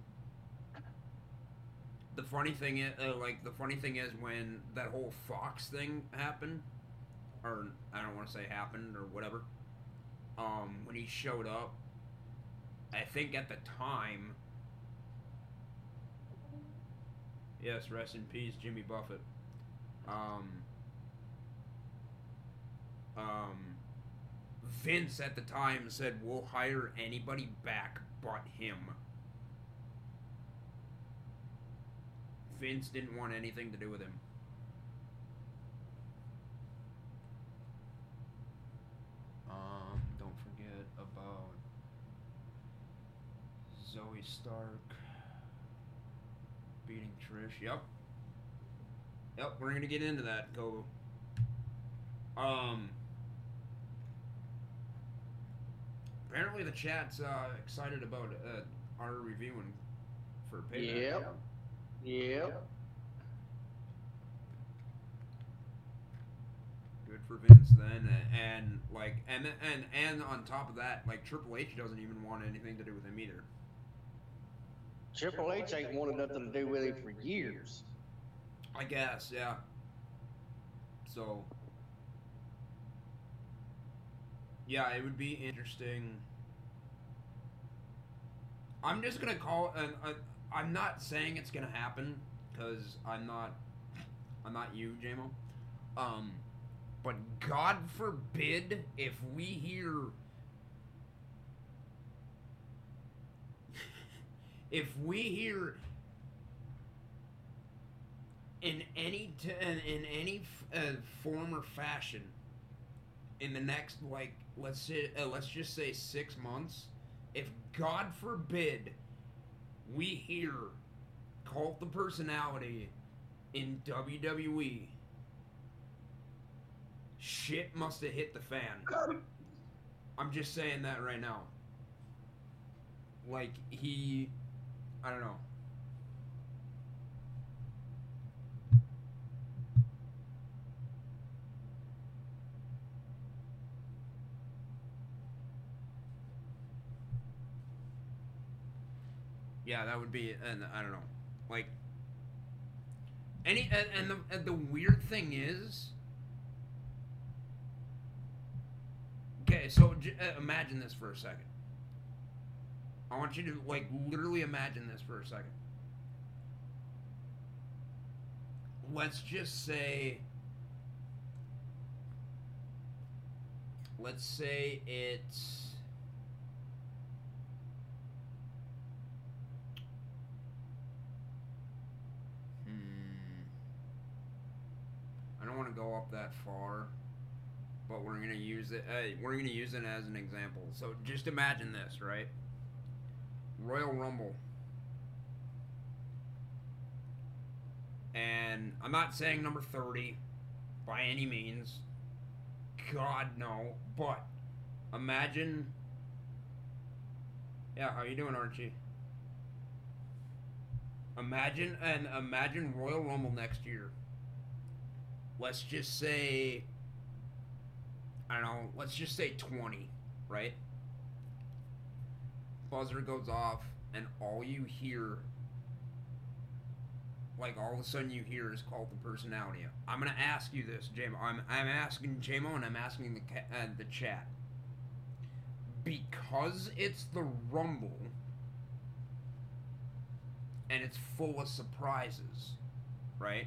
The 2.16 2.22
funny 2.22 2.52
thing 2.52 2.78
is, 2.78 2.92
uh, 2.98 3.16
like, 3.16 3.44
the 3.44 3.52
funny 3.52 3.76
thing 3.76 3.96
is 3.96 4.10
when 4.20 4.60
that 4.74 4.88
whole 4.88 5.12
Fox 5.28 5.68
thing 5.68 6.02
happened, 6.10 6.62
or 7.44 7.68
I 7.92 8.02
don't 8.02 8.14
want 8.16 8.28
to 8.28 8.32
say 8.32 8.46
happened 8.48 8.96
or 8.96 9.06
whatever. 9.12 9.42
Um, 10.38 10.80
when 10.84 10.96
he 10.96 11.06
showed 11.06 11.46
up, 11.46 11.74
I 12.92 13.02
think 13.12 13.34
at 13.34 13.48
the 13.48 13.56
time. 13.78 14.34
Yes, 17.62 17.90
rest 17.90 18.14
in 18.14 18.22
peace, 18.32 18.54
Jimmy 18.60 18.82
Buffett. 18.82 19.20
Um, 20.08 20.48
um, 23.16 23.76
Vince 24.82 25.20
at 25.20 25.34
the 25.34 25.42
time 25.42 25.90
said, 25.90 26.20
"We'll 26.22 26.46
hire 26.46 26.92
anybody 26.98 27.50
back 27.64 28.00
but 28.22 28.46
him." 28.58 28.78
Vince 32.58 32.88
didn't 32.88 33.16
want 33.16 33.32
anything 33.32 33.70
to 33.72 33.78
do 33.78 33.90
with 33.90 34.00
him. 34.00 34.20
Um, 39.50 40.00
don't 40.18 40.34
forget 40.44 40.86
about 40.96 41.54
Zoey 43.92 44.24
Stark 44.24 44.80
beating 46.86 47.10
Trish. 47.20 47.60
Yep. 47.62 47.82
Yep, 49.38 49.56
we're 49.60 49.72
gonna 49.72 49.86
get 49.86 50.02
into 50.02 50.22
that. 50.22 50.52
Go. 50.54 50.84
Um. 52.36 52.90
Apparently, 56.30 56.62
the 56.62 56.70
chat's 56.70 57.20
uh, 57.20 57.48
excited 57.58 58.02
about 58.04 58.30
uh, 58.46 58.60
our 59.02 59.14
reviewing 59.14 59.72
for 60.48 60.58
payback. 60.72 61.00
Yep. 61.02 61.34
Yep. 62.04 62.62
Good 67.10 67.20
for 67.26 67.38
Vince 67.38 67.70
then, 67.76 68.08
and 68.32 68.80
like, 68.94 69.16
and 69.26 69.44
and 69.44 69.84
and 69.92 70.22
on 70.22 70.44
top 70.44 70.70
of 70.70 70.76
that, 70.76 71.02
like 71.08 71.24
Triple 71.24 71.56
H 71.56 71.76
doesn't 71.76 71.98
even 71.98 72.22
want 72.22 72.44
anything 72.48 72.76
to 72.76 72.84
do 72.84 72.94
with 72.94 73.04
him 73.04 73.18
either. 73.18 73.42
Triple 75.16 75.52
H 75.52 75.74
ain't 75.74 75.92
wanted 75.94 76.16
nothing 76.18 76.52
to 76.52 76.60
do 76.60 76.68
with 76.68 76.84
him 76.84 76.94
for 77.02 77.10
years. 77.10 77.82
I 78.76 78.84
guess, 78.84 79.32
yeah. 79.34 79.54
So, 81.12 81.44
yeah, 84.68 84.90
it 84.90 85.02
would 85.02 85.18
be 85.18 85.32
interesting. 85.32 86.14
I'm 88.84 89.02
just 89.02 89.20
gonna 89.20 89.34
call, 89.34 89.74
and 89.76 89.94
I'm 90.54 90.72
not 90.72 91.02
saying 91.02 91.38
it's 91.38 91.50
gonna 91.50 91.70
happen 91.72 92.20
because 92.52 92.98
I'm 93.04 93.26
not, 93.26 93.54
I'm 94.46 94.52
not 94.52 94.76
you, 94.76 94.96
JMO. 95.02 95.28
Um, 95.96 96.30
but 97.02 97.14
God 97.40 97.78
forbid 97.96 98.84
if 98.98 99.14
we 99.34 99.44
hear, 99.44 99.94
if 104.70 104.96
we 104.98 105.22
hear 105.22 105.76
in 108.62 108.82
any 108.96 109.32
t- 109.40 109.50
in, 109.60 110.04
any 110.04 110.42
f- 110.42 110.64
uh, 110.74 110.96
form 111.22 111.54
or 111.54 111.62
fashion 111.62 112.22
in 113.40 113.52
the 113.54 113.60
next 113.60 114.02
like 114.02 114.32
let's 114.58 114.80
say 114.80 115.10
uh, 115.18 115.26
let's 115.26 115.46
just 115.46 115.74
say 115.74 115.92
6 115.92 116.36
months 116.42 116.86
if 117.34 117.46
god 117.76 118.08
forbid 118.14 118.90
we 119.94 120.04
hear 120.04 120.52
cult 121.44 121.80
the 121.80 121.86
personality 121.86 122.88
in 123.54 123.82
WWE 123.86 124.86
shit 127.20 127.76
must 127.76 128.02
have 128.02 128.12
hit 128.12 128.34
the 128.34 128.40
fan. 128.40 129.20
I'm 130.18 130.32
just 130.32 130.54
saying 130.54 130.82
that 130.82 131.02
right 131.02 131.20
now. 131.20 131.42
Like 133.28 133.52
he 133.70 134.28
i 135.04 135.10
don't 135.10 135.20
know. 135.20 135.36
Yeah, 149.64 149.84
that 149.84 150.00
would 150.00 150.10
be, 150.10 150.34
and 150.50 150.64
I 150.74 150.82
don't 150.82 150.90
know, 150.90 150.98
like 151.48 151.66
any, 153.46 153.70
and, 153.72 153.86
and 153.96 154.10
the 154.10 154.34
and 154.34 154.44
the 154.44 154.52
weird 154.52 155.00
thing 155.08 155.32
is, 155.32 155.90
okay, 159.60 159.68
so 159.68 159.94
j- 160.00 160.14
uh, 160.20 160.38
imagine 160.38 160.80
this 160.80 160.94
for 160.94 161.12
a 161.12 161.16
second. 161.16 161.44
I 163.10 163.18
want 163.18 163.36
you 163.36 163.42
to 163.44 163.60
like 163.66 163.86
literally 164.08 164.42
imagine 164.42 164.88
this 164.88 165.02
for 165.02 165.20
a 165.20 165.26
second. 165.26 165.50
Let's 168.92 169.20
just 169.20 169.64
say, 169.64 170.18
let's 173.98 174.24
say 174.24 174.80
it's. 174.86 175.66
Hmm. 182.64 183.42
I 185.42 185.46
don't 185.46 185.56
want 185.56 185.68
to 185.68 185.80
go 185.80 185.94
up 185.94 186.10
that 186.12 186.32
far, 186.44 186.86
but 187.90 188.04
we're 188.04 188.20
gonna 188.20 188.34
use 188.34 188.70
it. 188.70 188.84
Uh, 188.88 189.16
we're 189.20 189.36
gonna 189.36 189.48
use 189.48 189.74
it 189.74 189.82
as 189.84 190.06
an 190.06 190.14
example. 190.14 190.62
So 190.72 190.94
just 191.04 191.26
imagine 191.26 191.72
this, 191.72 192.00
right? 192.00 192.28
Royal 193.58 193.92
Rumble. 193.92 194.34
And 198.14 198.72
I'm 198.82 198.92
not 198.92 199.14
saying 199.14 199.42
number 199.42 199.60
30 199.60 200.16
by 200.86 201.02
any 201.02 201.26
means. 201.26 201.80
God 202.92 203.28
no, 203.36 203.74
but 203.96 204.24
imagine 204.94 205.66
Yeah, 207.76 207.92
how 207.94 208.02
you 208.02 208.16
doing, 208.16 208.34
Archie? 208.34 208.72
Imagine 211.18 211.76
and 211.82 212.08
imagine 212.16 212.74
Royal 212.76 213.02
Rumble 213.02 213.32
next 213.32 213.64
year. 213.64 213.90
Let's 215.38 215.62
just 215.62 215.98
say 215.98 216.64
I 218.30 218.34
don't 218.34 218.42
know, 218.44 218.68
let's 218.76 218.94
just 218.94 219.16
say 219.16 219.30
20, 219.36 219.88
right? 220.28 220.52
Buzzer 222.70 223.00
goes 223.00 223.28
off 223.28 223.64
and 223.92 224.06
all 224.20 224.44
you 224.44 224.62
hear 224.64 225.18
like 227.40 227.56
all 227.58 227.72
of 227.72 227.80
a 227.80 227.84
sudden 227.84 228.10
you 228.10 228.22
hear 228.22 228.52
is 228.52 228.62
called 228.62 228.88
the 228.90 229.08
personality. 229.08 229.66
I'm 229.88 229.98
gonna 229.98 230.14
ask 230.18 230.52
you 230.52 230.62
this, 230.62 230.90
JMO. 230.96 231.20
I'm 231.20 231.40
I'm 231.48 231.66
asking 231.66 232.16
JMO 232.20 232.54
and 232.54 232.64
I'm 232.64 232.76
asking 232.76 233.14
the 233.14 233.20
ca- 233.20 233.46
uh, 233.52 233.66
the 233.76 233.84
chat 233.84 234.26
because 235.82 236.70
it's 236.76 237.04
the 237.14 237.26
Rumble 237.50 237.96
and 240.68 240.82
it's 240.84 240.98
full 241.16 241.40
of 241.40 241.48
surprises, 241.48 242.52
right? 243.18 243.46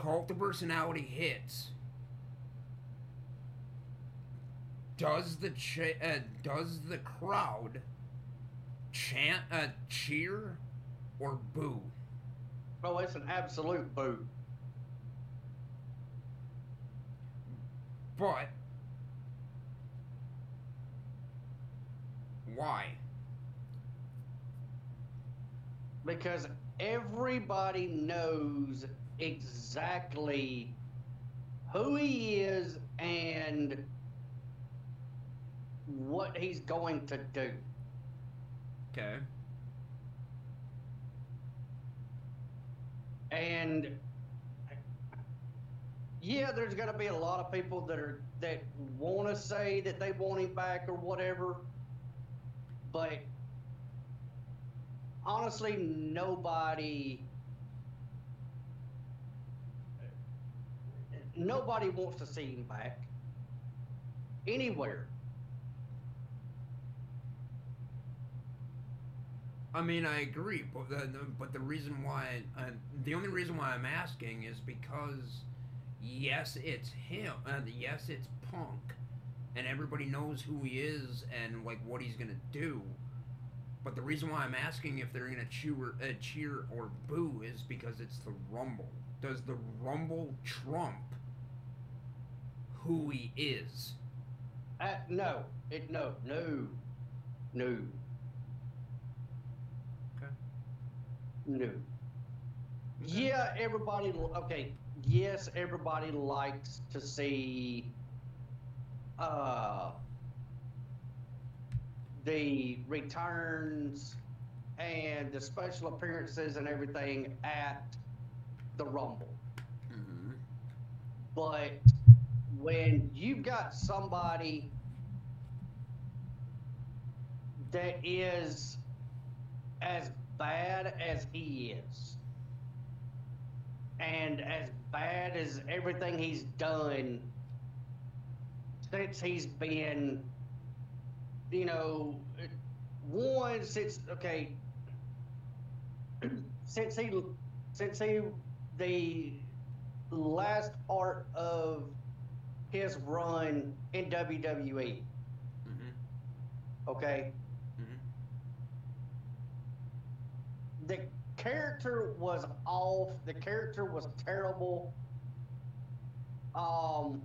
Cult 0.00 0.28
the 0.28 0.34
personality 0.34 1.02
hits. 1.02 1.70
Does 4.96 5.36
the 5.36 5.50
cha- 5.50 5.98
uh, 6.02 6.18
does 6.42 6.80
the 6.82 6.98
crowd 6.98 7.80
chant 8.92 9.42
a 9.50 9.56
uh, 9.56 9.68
cheer 9.88 10.58
or 11.18 11.38
boo? 11.54 11.80
Oh, 12.84 12.98
it's 12.98 13.16
an 13.16 13.24
absolute 13.28 13.92
boo. 13.94 14.26
But 18.16 18.48
why? 22.54 22.86
Because 26.04 26.48
everybody 26.80 27.86
knows 27.86 28.86
exactly 29.18 30.74
who 31.72 31.96
he 31.96 32.36
is 32.36 32.78
and 32.98 33.84
what 35.86 36.36
he's 36.36 36.60
going 36.60 37.06
to 37.06 37.18
do. 37.32 37.52
Okay. 38.92 39.18
And 43.30 43.98
yeah, 46.20 46.52
there's 46.52 46.74
going 46.74 46.90
to 46.90 46.98
be 46.98 47.06
a 47.06 47.16
lot 47.16 47.40
of 47.40 47.52
people 47.52 47.80
that 47.82 47.98
are 47.98 48.22
that 48.40 48.62
want 48.98 49.28
to 49.28 49.36
say 49.36 49.80
that 49.80 49.98
they 49.98 50.12
want 50.12 50.40
him 50.40 50.54
back 50.54 50.84
or 50.88 50.94
whatever, 50.94 51.56
but 52.92 53.18
honestly, 55.24 55.76
nobody 55.76 57.27
nobody 61.38 61.88
wants 61.88 62.18
to 62.18 62.26
see 62.26 62.46
him 62.46 62.64
back 62.64 63.00
anywhere. 64.46 65.06
I 69.74 69.82
mean, 69.82 70.06
I 70.06 70.22
agree, 70.22 70.64
but 70.74 70.88
the, 70.88 71.06
the 71.06 71.24
but 71.38 71.52
the 71.52 71.60
reason 71.60 72.02
why 72.02 72.42
uh, 72.58 72.70
the 73.04 73.14
only 73.14 73.28
reason 73.28 73.56
why 73.56 73.70
I'm 73.74 73.84
asking 73.84 74.44
is 74.44 74.58
because 74.58 75.42
yes, 76.02 76.56
it's 76.64 76.90
him. 76.90 77.34
Uh, 77.46 77.60
yes, 77.78 78.08
it's 78.08 78.28
Punk, 78.50 78.94
and 79.56 79.66
everybody 79.66 80.06
knows 80.06 80.40
who 80.42 80.62
he 80.62 80.80
is 80.80 81.24
and 81.44 81.64
like 81.64 81.78
what 81.86 82.00
he's 82.00 82.16
gonna 82.16 82.40
do. 82.50 82.80
But 83.84 83.94
the 83.94 84.02
reason 84.02 84.30
why 84.30 84.38
I'm 84.38 84.54
asking 84.54 84.98
if 84.98 85.12
they're 85.12 85.28
gonna 85.28 85.44
cheer, 85.50 85.94
uh, 86.02 86.06
cheer 86.20 86.64
or 86.74 86.90
boo 87.06 87.42
is 87.44 87.62
because 87.62 88.00
it's 88.00 88.18
the 88.18 88.32
Rumble. 88.50 88.88
Does 89.20 89.42
the 89.42 89.56
Rumble 89.80 90.34
trump 90.44 90.96
who 92.88 93.10
he 93.10 93.30
is? 93.36 93.92
Uh, 94.80 94.94
no, 95.10 95.44
it 95.70 95.90
no 95.90 96.14
no 96.24 96.66
no 97.52 97.76
Okay. 100.16 100.32
no. 101.46 101.70
Yeah, 103.06 103.54
everybody. 103.58 104.12
Okay, 104.36 104.72
yes, 105.04 105.50
everybody 105.54 106.10
likes 106.10 106.80
to 106.90 107.00
see 107.00 107.84
uh, 109.18 109.90
the 112.24 112.78
returns 112.88 114.16
and 114.78 115.30
the 115.30 115.40
special 115.40 115.88
appearances 115.88 116.56
and 116.56 116.66
everything 116.66 117.36
at 117.44 117.82
the 118.78 118.84
Rumble. 118.84 119.28
Mm-hmm. 119.92 120.32
But 121.34 121.72
when 122.60 123.10
you've 123.14 123.42
got 123.42 123.74
somebody 123.74 124.70
that 127.70 127.98
is 128.02 128.78
as 129.82 130.10
bad 130.38 130.94
as 131.00 131.26
he 131.32 131.76
is, 131.90 132.16
and 134.00 134.40
as 134.40 134.70
bad 134.92 135.36
as 135.36 135.60
everything 135.68 136.18
he's 136.18 136.44
done 136.56 137.20
since 138.90 139.20
he's 139.20 139.46
been, 139.46 140.22
you 141.50 141.64
know, 141.64 142.16
one 143.06 143.64
since 143.64 144.00
okay, 144.10 144.52
since 146.64 146.96
he 146.96 147.10
since 147.72 147.98
he 147.98 148.20
the 148.78 149.32
last 150.10 150.72
part 150.86 151.26
of 151.34 151.84
his 152.70 152.96
run 152.98 153.74
in 153.92 154.10
WWE, 154.10 155.02
Mm-hmm. 155.68 155.88
okay, 156.88 157.32
Mm-hmm. 157.80 157.94
the 160.86 160.98
character 161.36 162.14
was 162.18 162.44
off. 162.66 163.10
The 163.24 163.34
character 163.34 163.84
was 163.84 164.08
terrible. 164.24 164.92
Um, 166.54 167.22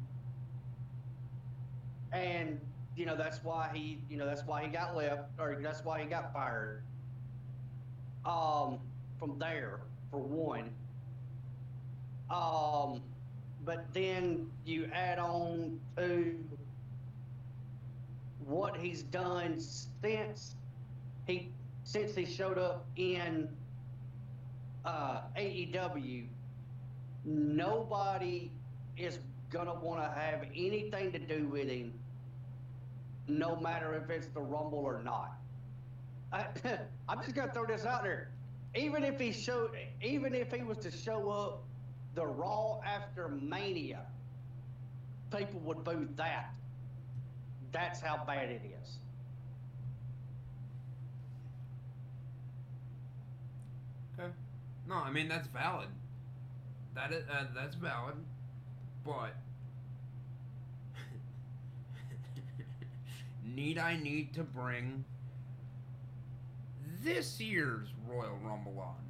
and 2.12 2.60
you 2.96 3.06
know 3.06 3.16
that's 3.16 3.44
why 3.44 3.70
he, 3.74 4.00
you 4.10 4.18
know 4.18 4.26
that's 4.26 4.44
why 4.46 4.64
he 4.64 4.68
got 4.70 4.96
left, 4.96 5.24
or 5.40 5.58
that's 5.62 5.84
why 5.84 6.02
he 6.02 6.06
got 6.08 6.32
fired. 6.34 6.84
Um, 8.26 8.80
from 9.20 9.38
there 9.40 9.82
for 10.12 10.20
one. 10.20 10.70
Um, 12.30 13.02
but 13.66 13.94
then 13.94 14.50
you 14.66 14.90
add 14.94 15.20
on 15.20 15.80
to 15.98 16.36
what 18.46 18.76
he's 18.78 19.04
done 19.04 19.60
since 19.60 20.56
he 21.26 21.52
since 21.84 22.16
he 22.16 22.26
showed 22.26 22.58
up 22.58 22.86
in 22.96 23.50
uh, 24.86 25.22
AEW, 25.38 26.28
nobody 27.26 28.52
is 28.98 29.20
gonna 29.50 29.74
want 29.74 30.02
to 30.02 30.20
have 30.20 30.44
anything 30.56 31.12
to 31.12 31.20
do 31.20 31.48
with 31.48 31.68
him, 31.68 31.94
no 33.28 33.56
matter 33.58 33.96
if 33.96 34.10
it's 34.10 34.28
the 34.28 34.42
Rumble 34.42 34.80
or 34.80 35.02
not. 35.04 35.34
I, 36.32 36.46
I'm 37.10 37.22
just 37.22 37.36
gonna 37.36 37.54
throw 37.54 37.66
this 37.66 37.86
out 37.86 38.04
there. 38.04 38.32
Even 38.76 39.04
if 39.04 39.20
he 39.20 39.32
showed, 39.32 39.72
even 40.02 40.34
if 40.34 40.52
he 40.52 40.64
was 40.64 40.78
to 40.80 40.92
show 40.92 41.30
up 41.30 41.63
the 42.16 42.26
Raw 42.26 42.80
after 42.86 43.28
Mania, 43.28 44.02
people 45.36 45.60
would 45.62 45.84
boo 45.84 46.08
that. 46.16 46.54
That's 47.72 48.00
how 48.00 48.24
bad 48.26 48.50
it 48.50 48.62
is. 48.82 48.98
Okay. 54.20 54.30
No, 54.88 54.96
I 54.96 55.12
mean 55.12 55.28
that's 55.28 55.48
valid. 55.48 55.88
That 56.94 57.12
is 57.12 57.24
uh, 57.28 57.46
that's 57.56 57.76
valid, 57.76 58.16
but 59.04 59.36
need 63.56 63.80
I 63.80 63.98
need 63.98 64.34
to 64.36 64.44
bring 64.44 65.04
this 67.04 67.42
year's 67.42 67.88
Royal 68.08 68.38
Rumble 68.44 68.80
on? 68.80 69.03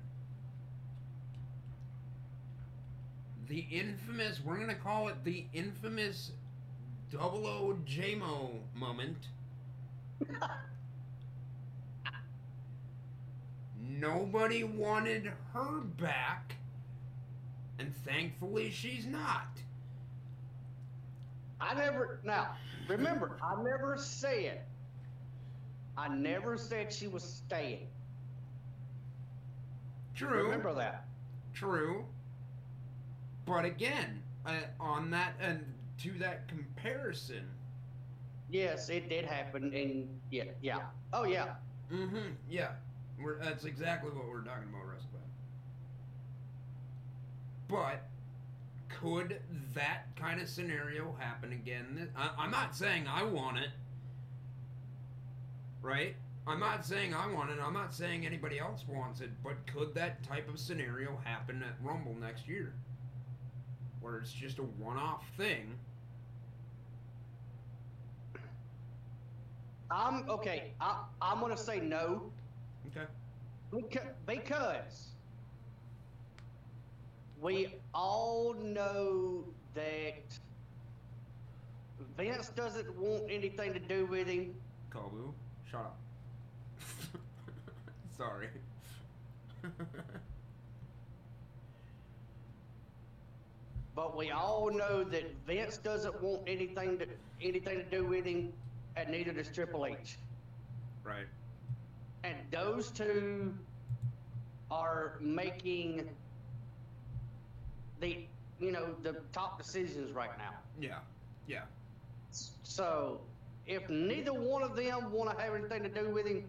The 3.48 3.66
infamous, 3.72 4.40
we're 4.44 4.58
gonna 4.58 4.76
call 4.76 5.10
it 5.10 5.24
the 5.24 5.46
infamous 5.54 6.32
Double 7.12 7.46
O 7.46 7.78
JMO 7.86 8.62
moment. 8.74 9.28
Nobody 13.80 14.64
wanted 14.64 15.32
her 15.54 15.82
back, 15.82 16.56
and 17.80 17.94
thankfully 18.06 18.72
she's 18.72 19.06
not. 19.06 19.62
I 21.60 21.74
never 21.76 22.20
now 22.24 22.56
remember 22.88 23.38
I 23.42 23.62
never 23.62 23.98
said 23.98 24.62
I 25.98 26.08
never 26.08 26.58
said 26.58 26.92
she 26.92 27.08
was 27.08 27.24
staying. 27.24 27.88
True. 30.16 30.44
Remember 30.46 30.74
that. 30.74 31.06
True. 31.54 32.06
But 33.46 33.66
again, 33.66 34.22
uh, 34.46 34.54
on 34.80 35.12
that 35.12 35.36
and 35.40 35.66
to 36.00 36.12
that 36.20 36.48
comparison, 36.48 37.50
Yes, 38.50 38.90
it 38.90 39.10
did 39.10 39.26
happen 39.26 39.74
and 39.74 40.08
yeah, 40.30 40.44
yeah. 40.62 40.82
Oh 41.12 41.24
yeah. 41.24 41.56
mm-hmm, 41.92 42.34
yeah, 42.50 42.74
we're, 43.20 43.40
that's 43.40 43.66
exactly 43.66 44.12
what 44.12 44.28
we're 44.28 44.42
talking 44.42 44.70
about, 44.70 44.84
WrestleMania. 44.84 45.24
But 47.68 48.04
could 48.90 49.40
that 49.74 50.16
kind 50.16 50.40
of 50.40 50.48
scenario 50.48 51.16
happen 51.20 51.52
again? 51.52 52.10
I, 52.16 52.30
I'm 52.38 52.52
not 52.52 52.76
saying 52.76 53.08
I 53.08 53.24
want 53.24 53.58
it, 53.58 53.70
right? 55.82 56.16
I'm 56.46 56.60
not 56.60 56.86
saying 56.86 57.14
I 57.14 57.28
want 57.28 57.50
it. 57.52 57.58
I'm 57.64 57.74
not 57.74 57.94
saying 57.94 58.26
anybody 58.26 58.60
else 58.60 58.84
wants 58.88 59.22
it. 59.22 59.32
But 59.44 59.66
could 59.66 59.96
that 59.96 60.22
type 60.24 60.50
of 60.50 60.60
scenario 60.60 61.18
happen 61.24 61.64
at 61.64 61.76
Rumble 61.82 62.16
next 62.20 62.48
year, 62.48 62.74
where 64.04 64.18
it's 64.18 64.34
just 64.34 64.60
a 64.60 64.63
one-off 64.63 65.24
thing? 65.38 65.76
I'm 69.89 70.30
okay. 70.30 70.74
I, 70.82 71.04
I'm 71.22 71.39
gonna 71.39 71.56
say 71.56 71.80
no 71.80 72.32
Okay. 72.88 73.06
because, 74.26 75.08
we 77.39 77.76
all 77.94 78.54
know 78.56 79.46
that 79.74 80.38
Vince 82.18 82.50
doesn't 82.50 82.94
want 82.98 83.24
anything 83.30 83.74
to 83.74 83.80
do 83.80 84.06
with 84.06 84.28
him. 84.28 84.54
Kabu, 84.92 85.34
shut 85.70 85.82
up. 85.82 86.00
Sorry. 88.18 88.50
But 93.96 94.18
we 94.18 94.32
all 94.32 94.72
know 94.72 95.04
that 95.04 95.36
Vince 95.46 95.78
doesn't 95.78 96.22
want 96.22 96.44
anything 96.48 96.98
to 97.00 97.08
anything 97.42 97.78
to 97.80 97.84
do 97.86 98.06
with 98.06 98.26
him, 98.26 98.54
and 98.96 99.10
neither 99.10 99.32
does 99.34 99.50
Triple 99.50 99.86
H. 99.86 100.18
right. 101.04 101.28
and 102.24 102.36
those 102.52 102.92
two 102.92 103.54
are 104.72 105.18
making 105.22 106.10
the 108.00 108.28
you 108.60 108.72
know 108.72 108.96
the 109.04 109.18
top 109.34 109.58
decisions 109.58 110.12
right 110.14 110.38
now. 110.38 110.54
Yeah. 110.80 111.00
Yeah. 111.48 111.64
So 112.64 113.22
if 113.68 113.90
neither 113.90 114.34
one 114.34 114.64
of 114.64 114.76
them 114.76 115.12
want 115.12 115.36
to 115.36 115.44
have 115.44 115.54
anything 115.56 115.84
to 115.84 115.90
do 115.90 116.10
with 116.10 116.26
him, 116.28 116.46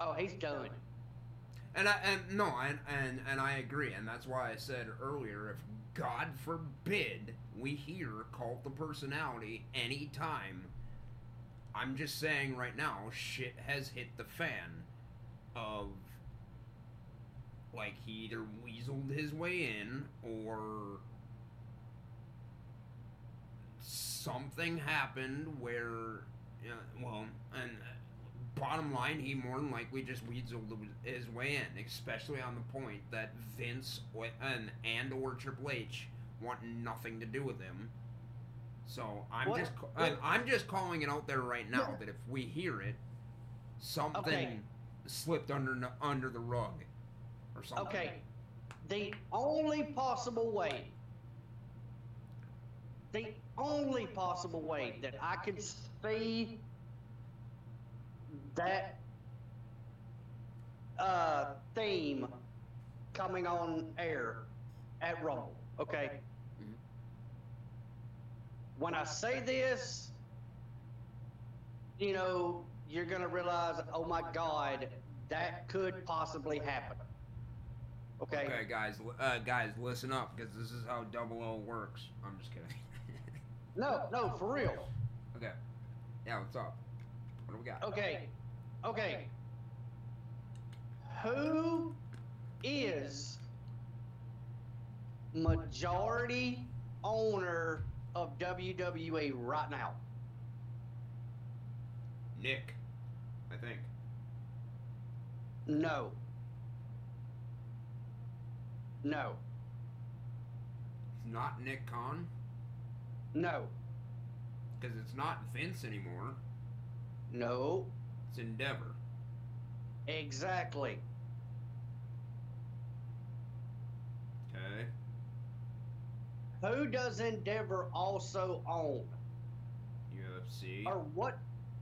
oh, 0.00 0.12
he's 0.14 0.34
done. 0.34 0.68
And 1.74 1.88
I 1.88 1.96
and 2.04 2.20
no, 2.36 2.46
and 2.62 2.78
and 2.88 3.20
and 3.30 3.40
I 3.40 3.58
agree, 3.58 3.92
and 3.94 4.06
that's 4.06 4.26
why 4.26 4.50
I 4.52 4.56
said 4.56 4.88
earlier, 5.02 5.50
if 5.52 5.56
God 5.94 6.28
forbid 6.44 7.34
we 7.56 7.70
hear 7.74 8.10
cult 8.36 8.60
of 8.66 8.76
personality 8.76 9.64
anytime, 9.74 10.64
I'm 11.74 11.96
just 11.96 12.18
saying 12.18 12.56
right 12.56 12.76
now, 12.76 13.10
shit 13.12 13.54
has 13.66 13.88
hit 13.88 14.08
the 14.16 14.24
fan 14.24 14.84
of 15.54 15.88
like 17.72 17.94
he 18.04 18.12
either 18.24 18.42
weaseled 18.64 19.10
his 19.10 19.32
way 19.32 19.76
in 19.80 20.04
or 20.22 20.98
something 23.80 24.78
happened 24.78 25.56
where, 25.60 26.24
you 26.62 26.70
know, 26.70 27.02
well, 27.02 27.24
and 27.60 27.70
bottom 28.54 28.92
line, 28.94 29.18
he 29.20 29.34
more 29.34 29.56
than 29.56 29.70
likely 29.70 30.02
just 30.02 30.24
weaseled 30.28 30.70
his 31.02 31.28
way 31.30 31.56
in, 31.56 31.84
especially 31.84 32.40
on 32.40 32.54
the 32.54 32.78
point 32.78 33.00
that 33.10 33.32
Vince 33.58 34.00
and 34.42 34.70
and 34.84 35.12
or 35.12 35.34
Triple 35.34 35.70
H 35.70 36.08
want 36.40 36.62
nothing 36.62 37.20
to 37.20 37.26
do 37.26 37.42
with 37.42 37.60
him. 37.60 37.90
So 38.86 39.26
I'm 39.32 39.48
What- 39.48 39.60
just 39.60 39.74
ca- 39.76 39.86
I'm, 39.96 40.16
I'm 40.22 40.46
just 40.46 40.68
calling 40.68 41.02
it 41.02 41.08
out 41.08 41.26
there 41.26 41.40
right 41.40 41.68
now 41.70 41.88
Yeah. 41.90 41.96
that 41.96 42.08
if 42.10 42.16
we 42.28 42.42
hear 42.44 42.80
it, 42.82 42.94
something 43.78 44.22
Okay. 44.22 44.60
slipped 45.06 45.50
under 45.50 45.90
under 46.00 46.28
the 46.30 46.40
rug 46.40 46.84
or 47.56 47.62
something. 47.64 47.86
Okay, 47.86 48.20
the 48.88 49.14
only 49.32 49.84
possible 49.84 50.50
way, 50.52 50.90
the 53.12 53.32
only 53.56 54.06
possible 54.08 54.62
way 54.62 54.98
that 55.02 55.14
I 55.20 55.36
could 55.36 55.62
see 55.62 56.58
that 58.54 58.98
uh, 60.98 61.46
theme 61.74 62.26
coming 63.12 63.46
on 63.46 63.86
air 63.98 64.38
at 65.00 65.22
Rumble, 65.22 65.54
okay? 65.78 66.20
Mhm. 66.60 66.74
When 68.78 68.94
I 68.94 69.04
say 69.04 69.40
this, 69.40 70.10
you 71.98 72.12
know, 72.12 72.64
you're 72.88 73.04
gonna 73.04 73.28
realize, 73.28 73.80
oh 73.92 74.04
my 74.04 74.22
God, 74.32 74.88
that 75.28 75.68
could 75.68 76.04
possibly 76.06 76.58
happen. 76.58 76.96
Okay. 78.22 78.46
Okay, 78.46 78.64
guys, 78.68 79.00
uh, 79.18 79.38
guys, 79.38 79.70
listen 79.78 80.12
up 80.12 80.36
because 80.36 80.52
this 80.54 80.70
is 80.70 80.84
how 80.86 81.04
Double 81.04 81.42
O 81.42 81.56
works. 81.56 82.06
I'm 82.24 82.38
just 82.38 82.50
kidding. 82.52 82.68
No, 83.76 84.06
no, 84.12 84.30
for 84.38 84.54
real. 84.54 84.88
okay. 85.36 85.50
Yeah, 86.24 86.38
what's 86.38 86.54
up? 86.54 86.76
What 87.54 87.64
do 87.64 87.70
we 87.70 87.78
got? 87.78 87.88
Okay. 87.88 88.28
Okay. 88.84 89.26
Who 91.22 91.94
is 92.64 93.38
majority 95.32 96.66
owner 97.04 97.84
of 98.16 98.36
WWE 98.38 99.32
right 99.36 99.70
now? 99.70 99.92
Nick, 102.42 102.74
I 103.52 103.56
think. 103.56 103.78
No. 105.68 106.10
No. 109.04 109.32
It's 111.24 111.32
not 111.32 111.62
Nick 111.62 111.86
Khan 111.86 112.26
No. 113.32 113.62
because 114.80 114.96
it's 114.98 115.14
not 115.14 115.44
Vince 115.54 115.84
anymore. 115.84 116.34
No. 117.34 117.84
It's 118.30 118.38
Endeavor. 118.38 118.94
Exactly. 120.06 120.98
Okay. 124.54 124.86
Who 126.62 126.86
does 126.86 127.18
Endeavor 127.18 127.86
also 127.92 128.62
own? 128.68 129.02
UFC. 130.16 130.86
Or 130.86 131.04
what? 131.14 131.38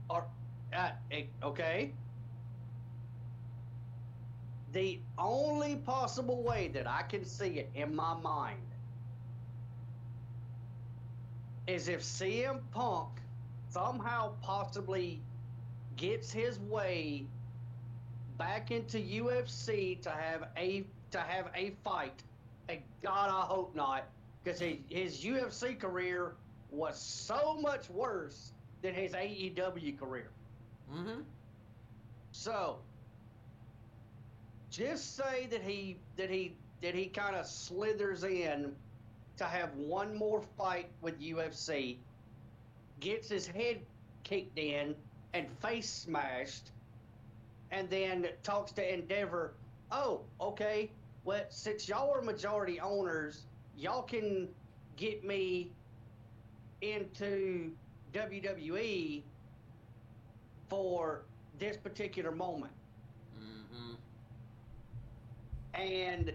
Or 0.09 0.25
uh, 0.75 0.89
okay. 1.43 1.93
The 4.71 4.99
only 5.19 5.75
possible 5.75 6.41
way 6.41 6.69
that 6.69 6.87
I 6.87 7.03
can 7.03 7.23
see 7.23 7.59
it 7.59 7.69
in 7.75 7.95
my 7.95 8.15
mind 8.15 8.57
is 11.67 11.87
if 11.87 12.01
CM 12.01 12.59
Punk 12.71 13.09
somehow 13.69 14.31
possibly 14.41 15.21
gets 15.97 16.31
his 16.31 16.59
way 16.59 17.25
back 18.37 18.71
into 18.71 18.97
UFC 18.97 20.01
to 20.01 20.09
have 20.09 20.49
a 20.57 20.85
to 21.11 21.19
have 21.19 21.49
a 21.55 21.73
fight. 21.83 22.23
And 22.69 22.79
God, 23.01 23.29
I 23.29 23.41
hope 23.45 23.75
not, 23.75 24.05
because 24.43 24.59
his, 24.59 24.77
his 24.89 25.23
UFC 25.23 25.79
career 25.79 26.33
was 26.71 26.99
so 26.99 27.57
much 27.61 27.89
worse 27.89 28.51
than 28.81 28.93
his 28.93 29.11
AEW 29.13 29.97
career. 29.99 30.29
Mm-hmm. 30.93 31.21
So, 32.31 32.77
just 34.69 35.15
say 35.15 35.47
that 35.51 35.61
he 35.61 35.97
that 36.17 36.29
he 36.29 36.55
that 36.81 36.95
he 36.95 37.05
kind 37.07 37.35
of 37.35 37.45
slithers 37.45 38.23
in 38.23 38.73
to 39.37 39.45
have 39.45 39.73
one 39.75 40.15
more 40.15 40.41
fight 40.57 40.89
with 41.01 41.19
UFC, 41.19 41.97
gets 42.99 43.29
his 43.29 43.47
head 43.47 43.79
kicked 44.23 44.57
in 44.57 44.95
and 45.33 45.47
face 45.61 45.89
smashed, 45.89 46.71
and 47.71 47.89
then 47.89 48.27
talks 48.43 48.71
to 48.73 48.93
Endeavor. 48.93 49.53
Oh, 49.91 50.21
okay. 50.39 50.91
Well, 51.25 51.43
since 51.49 51.87
y'all 51.87 52.11
are 52.11 52.21
majority 52.21 52.79
owners, 52.79 53.43
y'all 53.77 54.03
can 54.03 54.49
get 54.97 55.23
me 55.23 55.71
into 56.81 57.71
WWE 58.13 59.23
for 60.69 61.23
this 61.59 61.77
particular 61.77 62.31
moment. 62.31 62.73
Mm-hmm. 63.39 63.93
And 65.81 66.33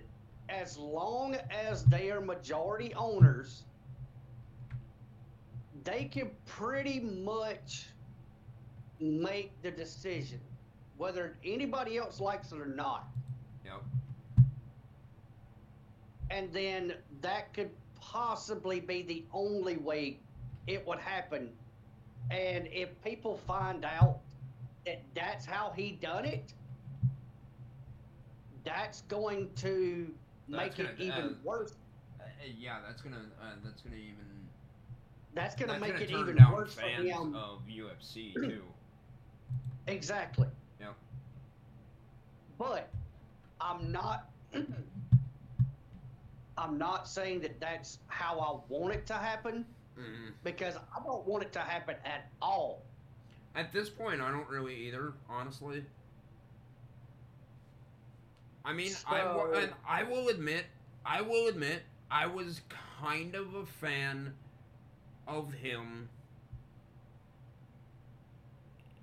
as 0.49 0.79
long 0.79 1.37
as 1.51 1.85
they 1.85 2.11
are 2.11 2.20
majority 2.20 2.95
owners, 2.95 3.64
they 5.85 6.05
can 6.05 6.31
pretty 6.47 7.01
much 7.01 7.89
make 9.01 9.61
the 9.62 9.70
decision, 9.70 10.40
whether 10.96 11.36
anybody 11.44 11.96
else 11.99 12.20
likes 12.20 12.53
it 12.53 12.61
or 12.61 12.66
not. 12.66 13.09
Yep. 13.64 13.82
And 16.30 16.53
then 16.53 16.94
that 17.20 17.53
could 17.55 17.70
possibly 18.01 18.80
be 18.80 19.03
the 19.03 19.24
only 19.32 19.76
way 19.76 20.20
it 20.66 20.86
would 20.86 20.99
happen. 20.99 21.51
And 22.30 22.66
if 22.68 23.01
people 23.03 23.38
find 23.38 23.84
out 23.84 24.20
that 24.84 25.03
that's 25.14 25.46
how 25.46 25.72
he 25.74 25.92
done 25.92 26.24
it, 26.24 26.53
that's 28.64 29.03
going 29.03 29.51
to 29.57 30.14
That's 30.49 30.78
make 30.78 30.78
it 30.78 30.99
gonna, 30.99 31.12
even 31.12 31.24
uh, 31.30 31.34
worse. 31.42 31.74
Uh, 32.20 32.24
yeah, 32.57 32.80
that's 32.86 33.01
gonna 33.03 33.30
uh, 33.40 33.55
that's 33.64 33.80
gonna 33.80 33.96
even 33.96 34.49
That's 35.34 35.55
going 35.55 35.68
to 35.68 35.72
that's 35.74 35.80
make 35.80 35.92
gonna 35.92 36.05
it 36.05 36.11
even 36.11 36.36
worse 36.53 36.74
for 36.74 36.80
fans 36.82 37.09
him. 37.09 37.34
of 37.34 37.62
UFC 37.66 38.34
too. 38.42 38.62
Exactly. 39.89 40.47
Yeah. 40.80 40.89
But 42.59 42.89
I'm 43.61 43.91
not. 43.91 44.28
I'm 46.59 46.76
not 46.78 47.07
saying 47.09 47.41
that 47.41 47.61
that's 47.61 47.99
how 48.09 48.39
I 48.41 48.72
want 48.72 48.95
it 48.95 49.07
to 49.07 49.14
happen 49.14 49.64
Mm-hmm. 49.99 50.30
because 50.45 50.76
I 50.76 51.03
don't 51.05 51.26
want 51.26 51.43
it 51.43 51.53
to 51.55 51.59
happen 51.59 51.97
at 52.05 52.30
all. 52.41 52.82
At 53.57 53.72
this 53.72 53.91
point, 53.91 54.20
I 54.20 54.30
don't 54.30 54.49
really 54.49 54.76
either, 54.76 55.12
honestly. 55.28 55.84
I 58.64 58.72
mean, 58.72 58.93
I 59.09 59.20
So- 59.22 59.72
I 59.89 60.03
will 60.05 60.28
admit, 60.28 60.66
I 61.05 61.20
will 61.22 61.49
admit, 61.49 61.82
I 62.12 62.26
was 62.26 62.61
kind 63.01 63.34
of 63.34 63.55
a 63.57 63.66
fan 63.66 64.34
of 65.26 65.53
him 65.53 66.09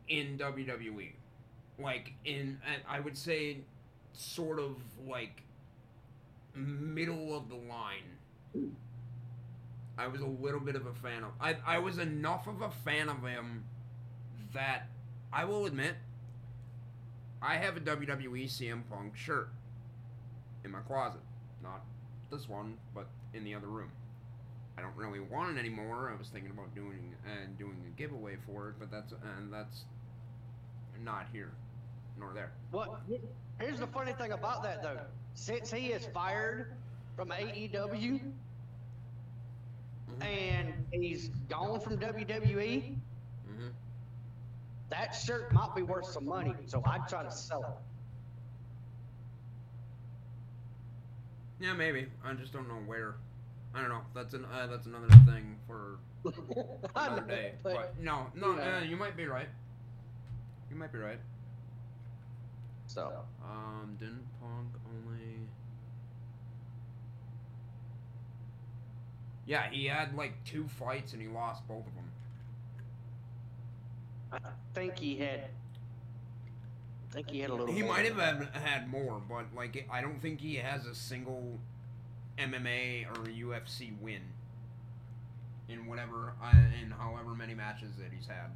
in 0.07 0.37
WWE, 0.37 1.11
like 1.79 2.13
in, 2.23 2.59
I 2.87 2.99
would 2.99 3.17
say, 3.17 3.57
sort 4.13 4.59
of 4.59 4.77
like 5.07 5.43
middle 6.53 7.35
of 7.35 7.49
the 7.49 7.55
line. 7.55 8.71
I 9.97 10.07
was 10.07 10.21
a 10.21 10.25
little 10.25 10.59
bit 10.59 10.75
of 10.75 10.85
a 10.85 10.93
fan 10.93 11.23
of. 11.23 11.31
I 11.39 11.55
I 11.65 11.79
was 11.79 11.97
enough 11.97 12.47
of 12.47 12.61
a 12.61 12.69
fan 12.69 13.09
of 13.09 13.23
him 13.23 13.63
that 14.53 14.89
I 15.31 15.45
will 15.45 15.65
admit 15.65 15.95
I 17.41 17.55
have 17.55 17.77
a 17.77 17.79
WWE 17.79 18.45
CM 18.45 18.81
Punk 18.89 19.15
shirt 19.15 19.49
in 20.63 20.71
my 20.71 20.79
closet. 20.79 21.21
Not 21.61 21.83
this 22.31 22.49
one, 22.49 22.77
but 22.93 23.07
in 23.33 23.43
the 23.43 23.55
other 23.55 23.67
room. 23.67 23.91
I 24.77 24.81
don't 24.81 24.95
really 24.95 25.19
want 25.19 25.55
it 25.55 25.59
anymore. 25.59 26.11
I 26.13 26.17
was 26.17 26.27
thinking 26.27 26.51
about 26.51 26.73
doing 26.75 27.15
and 27.25 27.57
doing 27.57 27.77
a 27.87 27.97
giveaway 27.97 28.35
for 28.45 28.69
it, 28.69 28.75
but 28.79 28.91
that's 28.91 29.13
and 29.37 29.53
that's 29.53 29.83
not 31.03 31.27
here 31.31 31.51
nor 32.17 32.31
there. 32.33 32.51
What? 32.71 33.01
Here's 33.59 33.79
the 33.79 33.87
funny 33.87 34.13
thing 34.13 34.31
about 34.31 34.63
that 34.63 34.81
though. 34.83 34.99
Since 35.33 35.71
he 35.71 35.87
is 35.87 36.05
fired 36.13 36.73
from 37.15 37.29
AEW 37.29 38.19
and 40.21 40.73
he's 40.91 41.29
gone 41.49 41.79
from 41.79 41.97
WWE, 41.97 42.95
Mm-hmm. 43.47 43.67
that 44.89 45.11
shirt 45.15 45.51
might 45.53 45.73
be 45.75 45.81
worth 45.83 46.07
some 46.07 46.25
money. 46.25 46.53
So 46.65 46.81
I'd 46.85 47.07
try 47.07 47.23
to 47.23 47.31
sell 47.31 47.61
it. 47.61 47.67
Yeah, 51.65 51.73
maybe. 51.73 52.07
I 52.23 52.33
just 52.33 52.51
don't 52.53 52.67
know 52.67 52.79
where. 52.85 53.15
I 53.73 53.79
don't 53.81 53.89
know. 53.89 54.01
That's 54.13 54.33
an 54.33 54.45
uh, 54.45 54.67
that's 54.67 54.85
another 54.87 55.07
thing 55.25 55.55
for 55.67 55.99
another 56.95 57.21
day. 57.21 57.53
but- 57.63 57.93
no, 57.99 58.27
no, 58.35 58.57
uh, 58.59 58.81
you 58.81 58.95
might 58.97 59.15
be 59.15 59.25
right. 59.25 59.47
You 60.69 60.75
might 60.75 60.91
be 60.91 60.99
right. 60.99 61.19
so 62.87 63.11
Um, 63.43 63.95
didn't 63.99 64.25
Punk 64.39 64.69
only? 64.87 65.47
Yeah, 69.45 69.69
he 69.69 69.85
had 69.85 70.15
like 70.15 70.43
two 70.43 70.67
fights 70.67 71.13
and 71.13 71.21
he 71.21 71.27
lost 71.27 71.67
both 71.67 71.85
of 71.85 71.93
them. 71.95 72.11
I 74.31 74.39
think 74.73 74.97
he 74.99 75.15
had. 75.17 75.49
I 77.09 77.13
think 77.13 77.29
he 77.29 77.39
had 77.39 77.51
a 77.51 77.53
little. 77.53 77.73
He 77.73 77.81
more. 77.81 77.93
might 77.93 78.05
have 78.05 78.17
had, 78.17 78.49
had 78.61 78.89
more, 78.89 79.21
but 79.29 79.45
like 79.55 79.87
I 79.91 80.01
don't 80.01 80.21
think 80.21 80.41
he 80.41 80.55
has 80.55 80.85
a 80.85 80.95
single 80.95 81.59
MMA 82.37 83.07
or 83.09 83.25
UFC 83.29 83.97
win 84.01 84.21
in 85.69 85.85
whatever 85.85 86.33
uh, 86.43 86.51
in 86.83 86.91
however 86.91 87.33
many 87.35 87.53
matches 87.53 87.95
that 87.97 88.11
he's 88.11 88.27
had. 88.27 88.51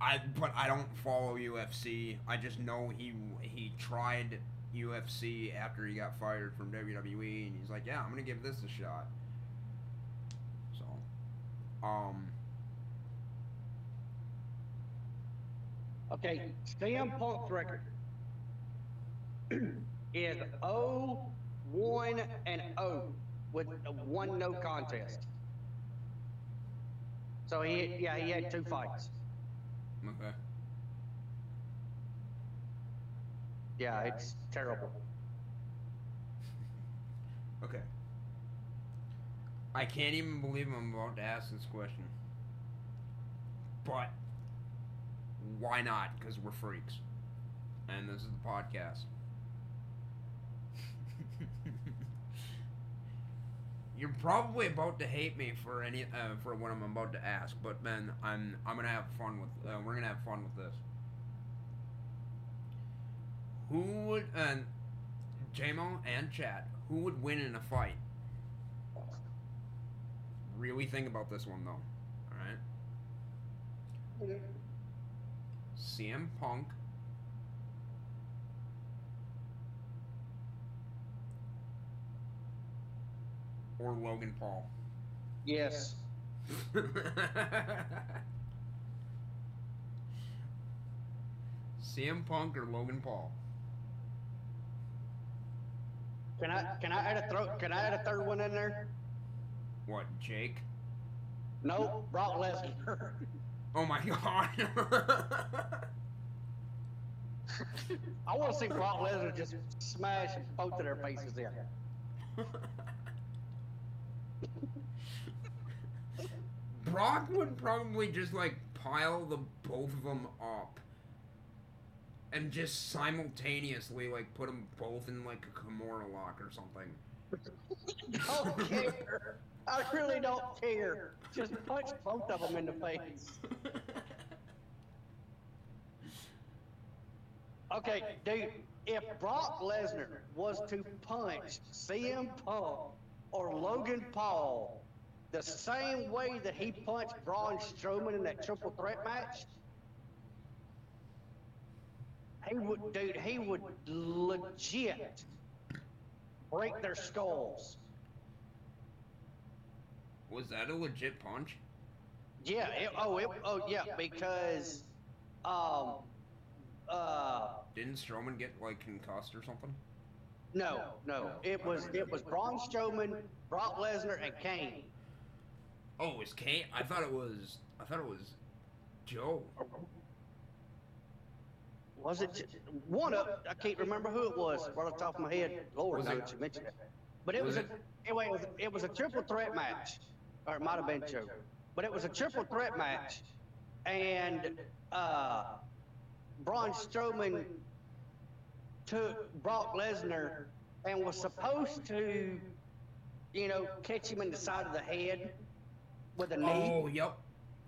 I 0.00 0.20
but 0.38 0.52
I 0.56 0.66
don't 0.66 0.86
follow 1.02 1.36
UFC. 1.36 2.16
I 2.28 2.36
just 2.36 2.58
know 2.58 2.92
he 2.96 3.12
he 3.40 3.72
tried 3.78 4.38
UFC 4.74 5.54
after 5.56 5.86
he 5.86 5.94
got 5.94 6.18
fired 6.20 6.54
from 6.56 6.70
WWE, 6.70 7.46
and 7.46 7.56
he's 7.58 7.70
like, 7.70 7.84
yeah, 7.86 8.02
I'm 8.02 8.10
gonna 8.10 8.22
give 8.22 8.42
this 8.42 8.56
a 8.64 8.68
shot. 8.68 9.06
So, 10.78 10.84
um, 11.86 12.28
Okay, 16.12 16.40
CM 16.80 17.18
Punk's 17.18 17.50
record 17.50 17.80
is 19.50 20.36
0, 20.62 21.26
1, 21.72 22.22
and 22.46 22.62
0 22.78 23.02
with 23.52 23.66
one 24.04 24.38
no 24.38 24.52
contest. 24.52 25.26
So 27.48 27.62
he, 27.62 27.96
yeah, 27.98 28.16
he 28.16 28.30
had 28.30 28.50
two 28.50 28.62
fights. 28.62 29.08
Okay. 30.04 30.32
Yeah, 33.78 34.00
it's 34.02 34.34
terrible. 34.50 34.90
Okay. 37.64 37.80
I 39.76 39.84
can't 39.84 40.14
even 40.14 40.40
believe 40.40 40.66
I'm 40.76 40.92
about 40.92 41.16
to 41.16 41.22
ask 41.22 41.50
this 41.52 41.66
question. 41.66 42.04
But 43.84 44.10
why 45.58 45.82
not? 45.82 46.18
Because 46.18 46.38
we're 46.38 46.52
freaks. 46.52 46.94
And 47.88 48.08
this 48.08 48.22
is 48.22 48.28
the 48.28 48.48
podcast. 48.48 49.04
You're 53.98 54.14
probably 54.20 54.66
about 54.66 54.98
to 54.98 55.06
hate 55.06 55.38
me 55.38 55.54
for 55.64 55.82
any 55.82 56.04
uh, 56.04 56.36
for 56.42 56.54
what 56.54 56.70
I'm 56.70 56.82
about 56.82 57.12
to 57.14 57.24
ask, 57.24 57.56
but 57.62 57.82
man, 57.82 58.12
I'm 58.22 58.56
I'm 58.66 58.76
gonna 58.76 58.88
have 58.88 59.06
fun 59.18 59.40
with 59.40 59.70
uh, 59.70 59.78
we're 59.84 59.94
gonna 59.94 60.08
have 60.08 60.22
fun 60.24 60.42
with 60.42 60.64
this. 60.64 60.74
Who 63.70 63.80
would 64.08 64.24
and 64.34 64.66
JMO 65.54 65.98
and 66.06 66.30
Chad, 66.30 66.64
who 66.88 66.96
would 66.96 67.22
win 67.22 67.38
in 67.38 67.56
a 67.56 67.60
fight? 67.60 67.96
Really 70.58 70.86
think 70.86 71.06
about 71.06 71.30
this 71.30 71.46
one 71.46 71.64
though. 71.64 71.80
Alright? 72.32 72.58
CM 75.78 76.28
Punk. 76.40 76.66
Or 83.78 83.92
Logan 83.92 84.34
Paul. 84.40 84.68
Yes. 85.44 85.94
CM 91.82 92.24
Punk 92.26 92.56
or 92.56 92.66
Logan 92.66 93.00
Paul? 93.02 93.30
Can 96.40 96.50
I 96.50 96.64
can 96.80 96.92
I 96.92 96.98
add 96.98 97.16
a 97.16 97.28
throw, 97.30 97.46
can 97.58 97.72
I 97.72 97.80
add 97.80 97.94
a 97.94 97.98
third 98.04 98.26
one 98.26 98.40
in 98.40 98.52
there? 98.52 98.88
What, 99.86 100.04
Jake? 100.20 100.56
Nope, 101.62 102.06
Brock 102.12 102.34
Lesnar. 102.38 103.10
Oh 103.74 103.86
my 103.86 104.00
god. 104.06 104.50
I 108.26 108.36
want 108.36 108.52
to 108.52 108.58
see 108.58 108.68
Brock 108.68 109.00
Lesnar 109.00 109.34
just 109.34 109.54
smash 109.78 110.30
both 110.56 110.72
of 110.74 110.84
their 110.84 110.96
faces 110.96 111.38
in. 111.38 111.48
Brock 116.86 117.26
would 117.30 117.56
probably 117.56 118.08
just 118.08 118.32
like 118.32 118.56
pile 118.74 119.24
the 119.24 119.38
both 119.68 119.92
of 119.92 120.04
them 120.04 120.26
up 120.40 120.78
and 122.32 122.50
just 122.52 122.90
simultaneously 122.90 124.08
like 124.08 124.32
put 124.34 124.46
them 124.46 124.66
both 124.78 125.08
in 125.08 125.24
like 125.24 125.46
a 125.46 125.58
Kimura 125.58 126.12
lock 126.12 126.40
or 126.40 126.50
something. 126.50 126.88
Don't 128.26 128.68
care. 128.68 129.36
I 129.68 129.82
really 129.92 130.20
don't 130.20 130.60
care. 130.60 131.14
Just 131.34 131.52
punch 131.66 131.88
both 132.04 132.30
of 132.30 132.40
them 132.40 132.56
in 132.56 132.66
the 132.66 132.72
face. 132.72 133.40
Okay, 137.74 138.02
dude, 138.24 138.48
if 138.86 139.02
Brock 139.18 139.60
Lesnar 139.60 140.06
was 140.36 140.62
to 140.68 140.84
punch 141.02 141.58
CM 141.72 142.28
Punk 142.44 142.92
or 143.36 143.54
Logan 143.54 144.04
Paul 144.12 144.82
the 145.30 145.42
same 145.42 146.10
way 146.10 146.40
that 146.44 146.54
he 146.54 146.72
punched 146.72 147.14
Braun 147.24 147.58
Strowman 147.58 148.14
in 148.14 148.22
that 148.24 148.42
triple 148.42 148.70
threat 148.70 149.04
match, 149.04 149.44
he 152.48 152.58
would, 152.58 152.92
dude, 152.92 153.16
he 153.16 153.38
would 153.38 153.60
legit 153.86 155.24
break 156.50 156.80
their 156.80 156.94
skulls. 156.94 157.76
Was 160.30 160.46
that 160.46 160.70
a 160.70 160.74
legit 160.74 161.18
punch? 161.20 161.56
Yeah. 162.44 162.68
It, 162.68 162.90
oh, 162.98 163.18
it, 163.18 163.26
oh, 163.44 163.60
yeah. 163.68 163.82
Because, 163.98 164.84
um, 165.44 165.94
uh, 166.88 167.48
Didn't 167.74 167.96
Strowman 167.96 168.38
get 168.38 168.52
like 168.62 168.80
concussed 168.80 169.34
or 169.34 169.42
something? 169.44 169.74
No, 170.56 170.80
no. 171.06 171.30
It 171.42 171.64
was 171.64 171.88
it 171.92 172.10
was 172.10 172.22
Braun 172.22 172.58
Strowman, 172.58 173.16
Brock 173.50 173.78
Lesnar, 173.78 174.18
and 174.24 174.32
Kane. 174.42 174.84
Oh, 176.00 176.10
it 176.10 176.18
was 176.18 176.32
Kane. 176.32 176.64
I 176.74 176.82
thought 176.82 177.02
it 177.02 177.12
was. 177.12 177.58
I 177.80 177.84
thought 177.84 177.98
it 178.00 178.06
was 178.08 178.34
Joe. 179.04 179.42
Was 182.02 182.22
it 182.22 182.46
one 182.88 183.14
of? 183.14 183.28
I 183.48 183.54
can't 183.54 183.78
remember 183.78 184.08
who 184.10 184.30
it 184.30 184.36
was. 184.38 184.68
Right 184.74 184.86
off 184.86 184.94
the 184.98 185.04
top 185.04 185.16
of 185.16 185.20
my 185.22 185.34
head. 185.34 185.60
Lord, 185.74 185.98
Was 185.98 186.06
now 186.06 186.12
it- 186.14 186.32
you 186.32 186.38
mentioned 186.40 186.66
it. 186.66 186.74
But 187.24 187.34
it 187.34 187.44
was 187.44 187.56
was, 187.56 187.64
it- 187.64 187.70
a 187.70 188.08
anyway. 188.08 188.26
It 188.26 188.30
was, 188.30 188.40
it 188.58 188.72
was 188.72 188.84
a 188.84 188.88
triple 188.88 189.22
threat 189.22 189.54
match, 189.54 189.98
or 190.46 190.56
it 190.56 190.62
might 190.62 190.76
have 190.76 190.86
been 190.86 191.02
Joe. 191.06 191.26
But 191.74 191.84
it 191.84 191.92
was 191.92 192.04
a 192.04 192.08
triple 192.08 192.44
threat 192.44 192.78
match, 192.78 193.20
and 193.84 194.58
uh, 194.92 195.44
Braun 196.44 196.70
Strowman 196.70 197.44
took 198.86 199.32
Brock 199.42 199.74
Lesnar 199.74 200.44
and 200.84 201.04
was 201.04 201.20
supposed 201.20 201.84
to, 201.86 202.38
you 203.34 203.48
know, 203.48 203.66
catch 203.82 204.08
him 204.08 204.22
in 204.22 204.30
the 204.30 204.36
side 204.36 204.66
of 204.66 204.72
the 204.72 204.80
head 204.80 205.32
with 206.16 206.32
a 206.32 206.36
knee. 206.36 206.70
Oh, 206.72 206.86
yep, 206.86 207.16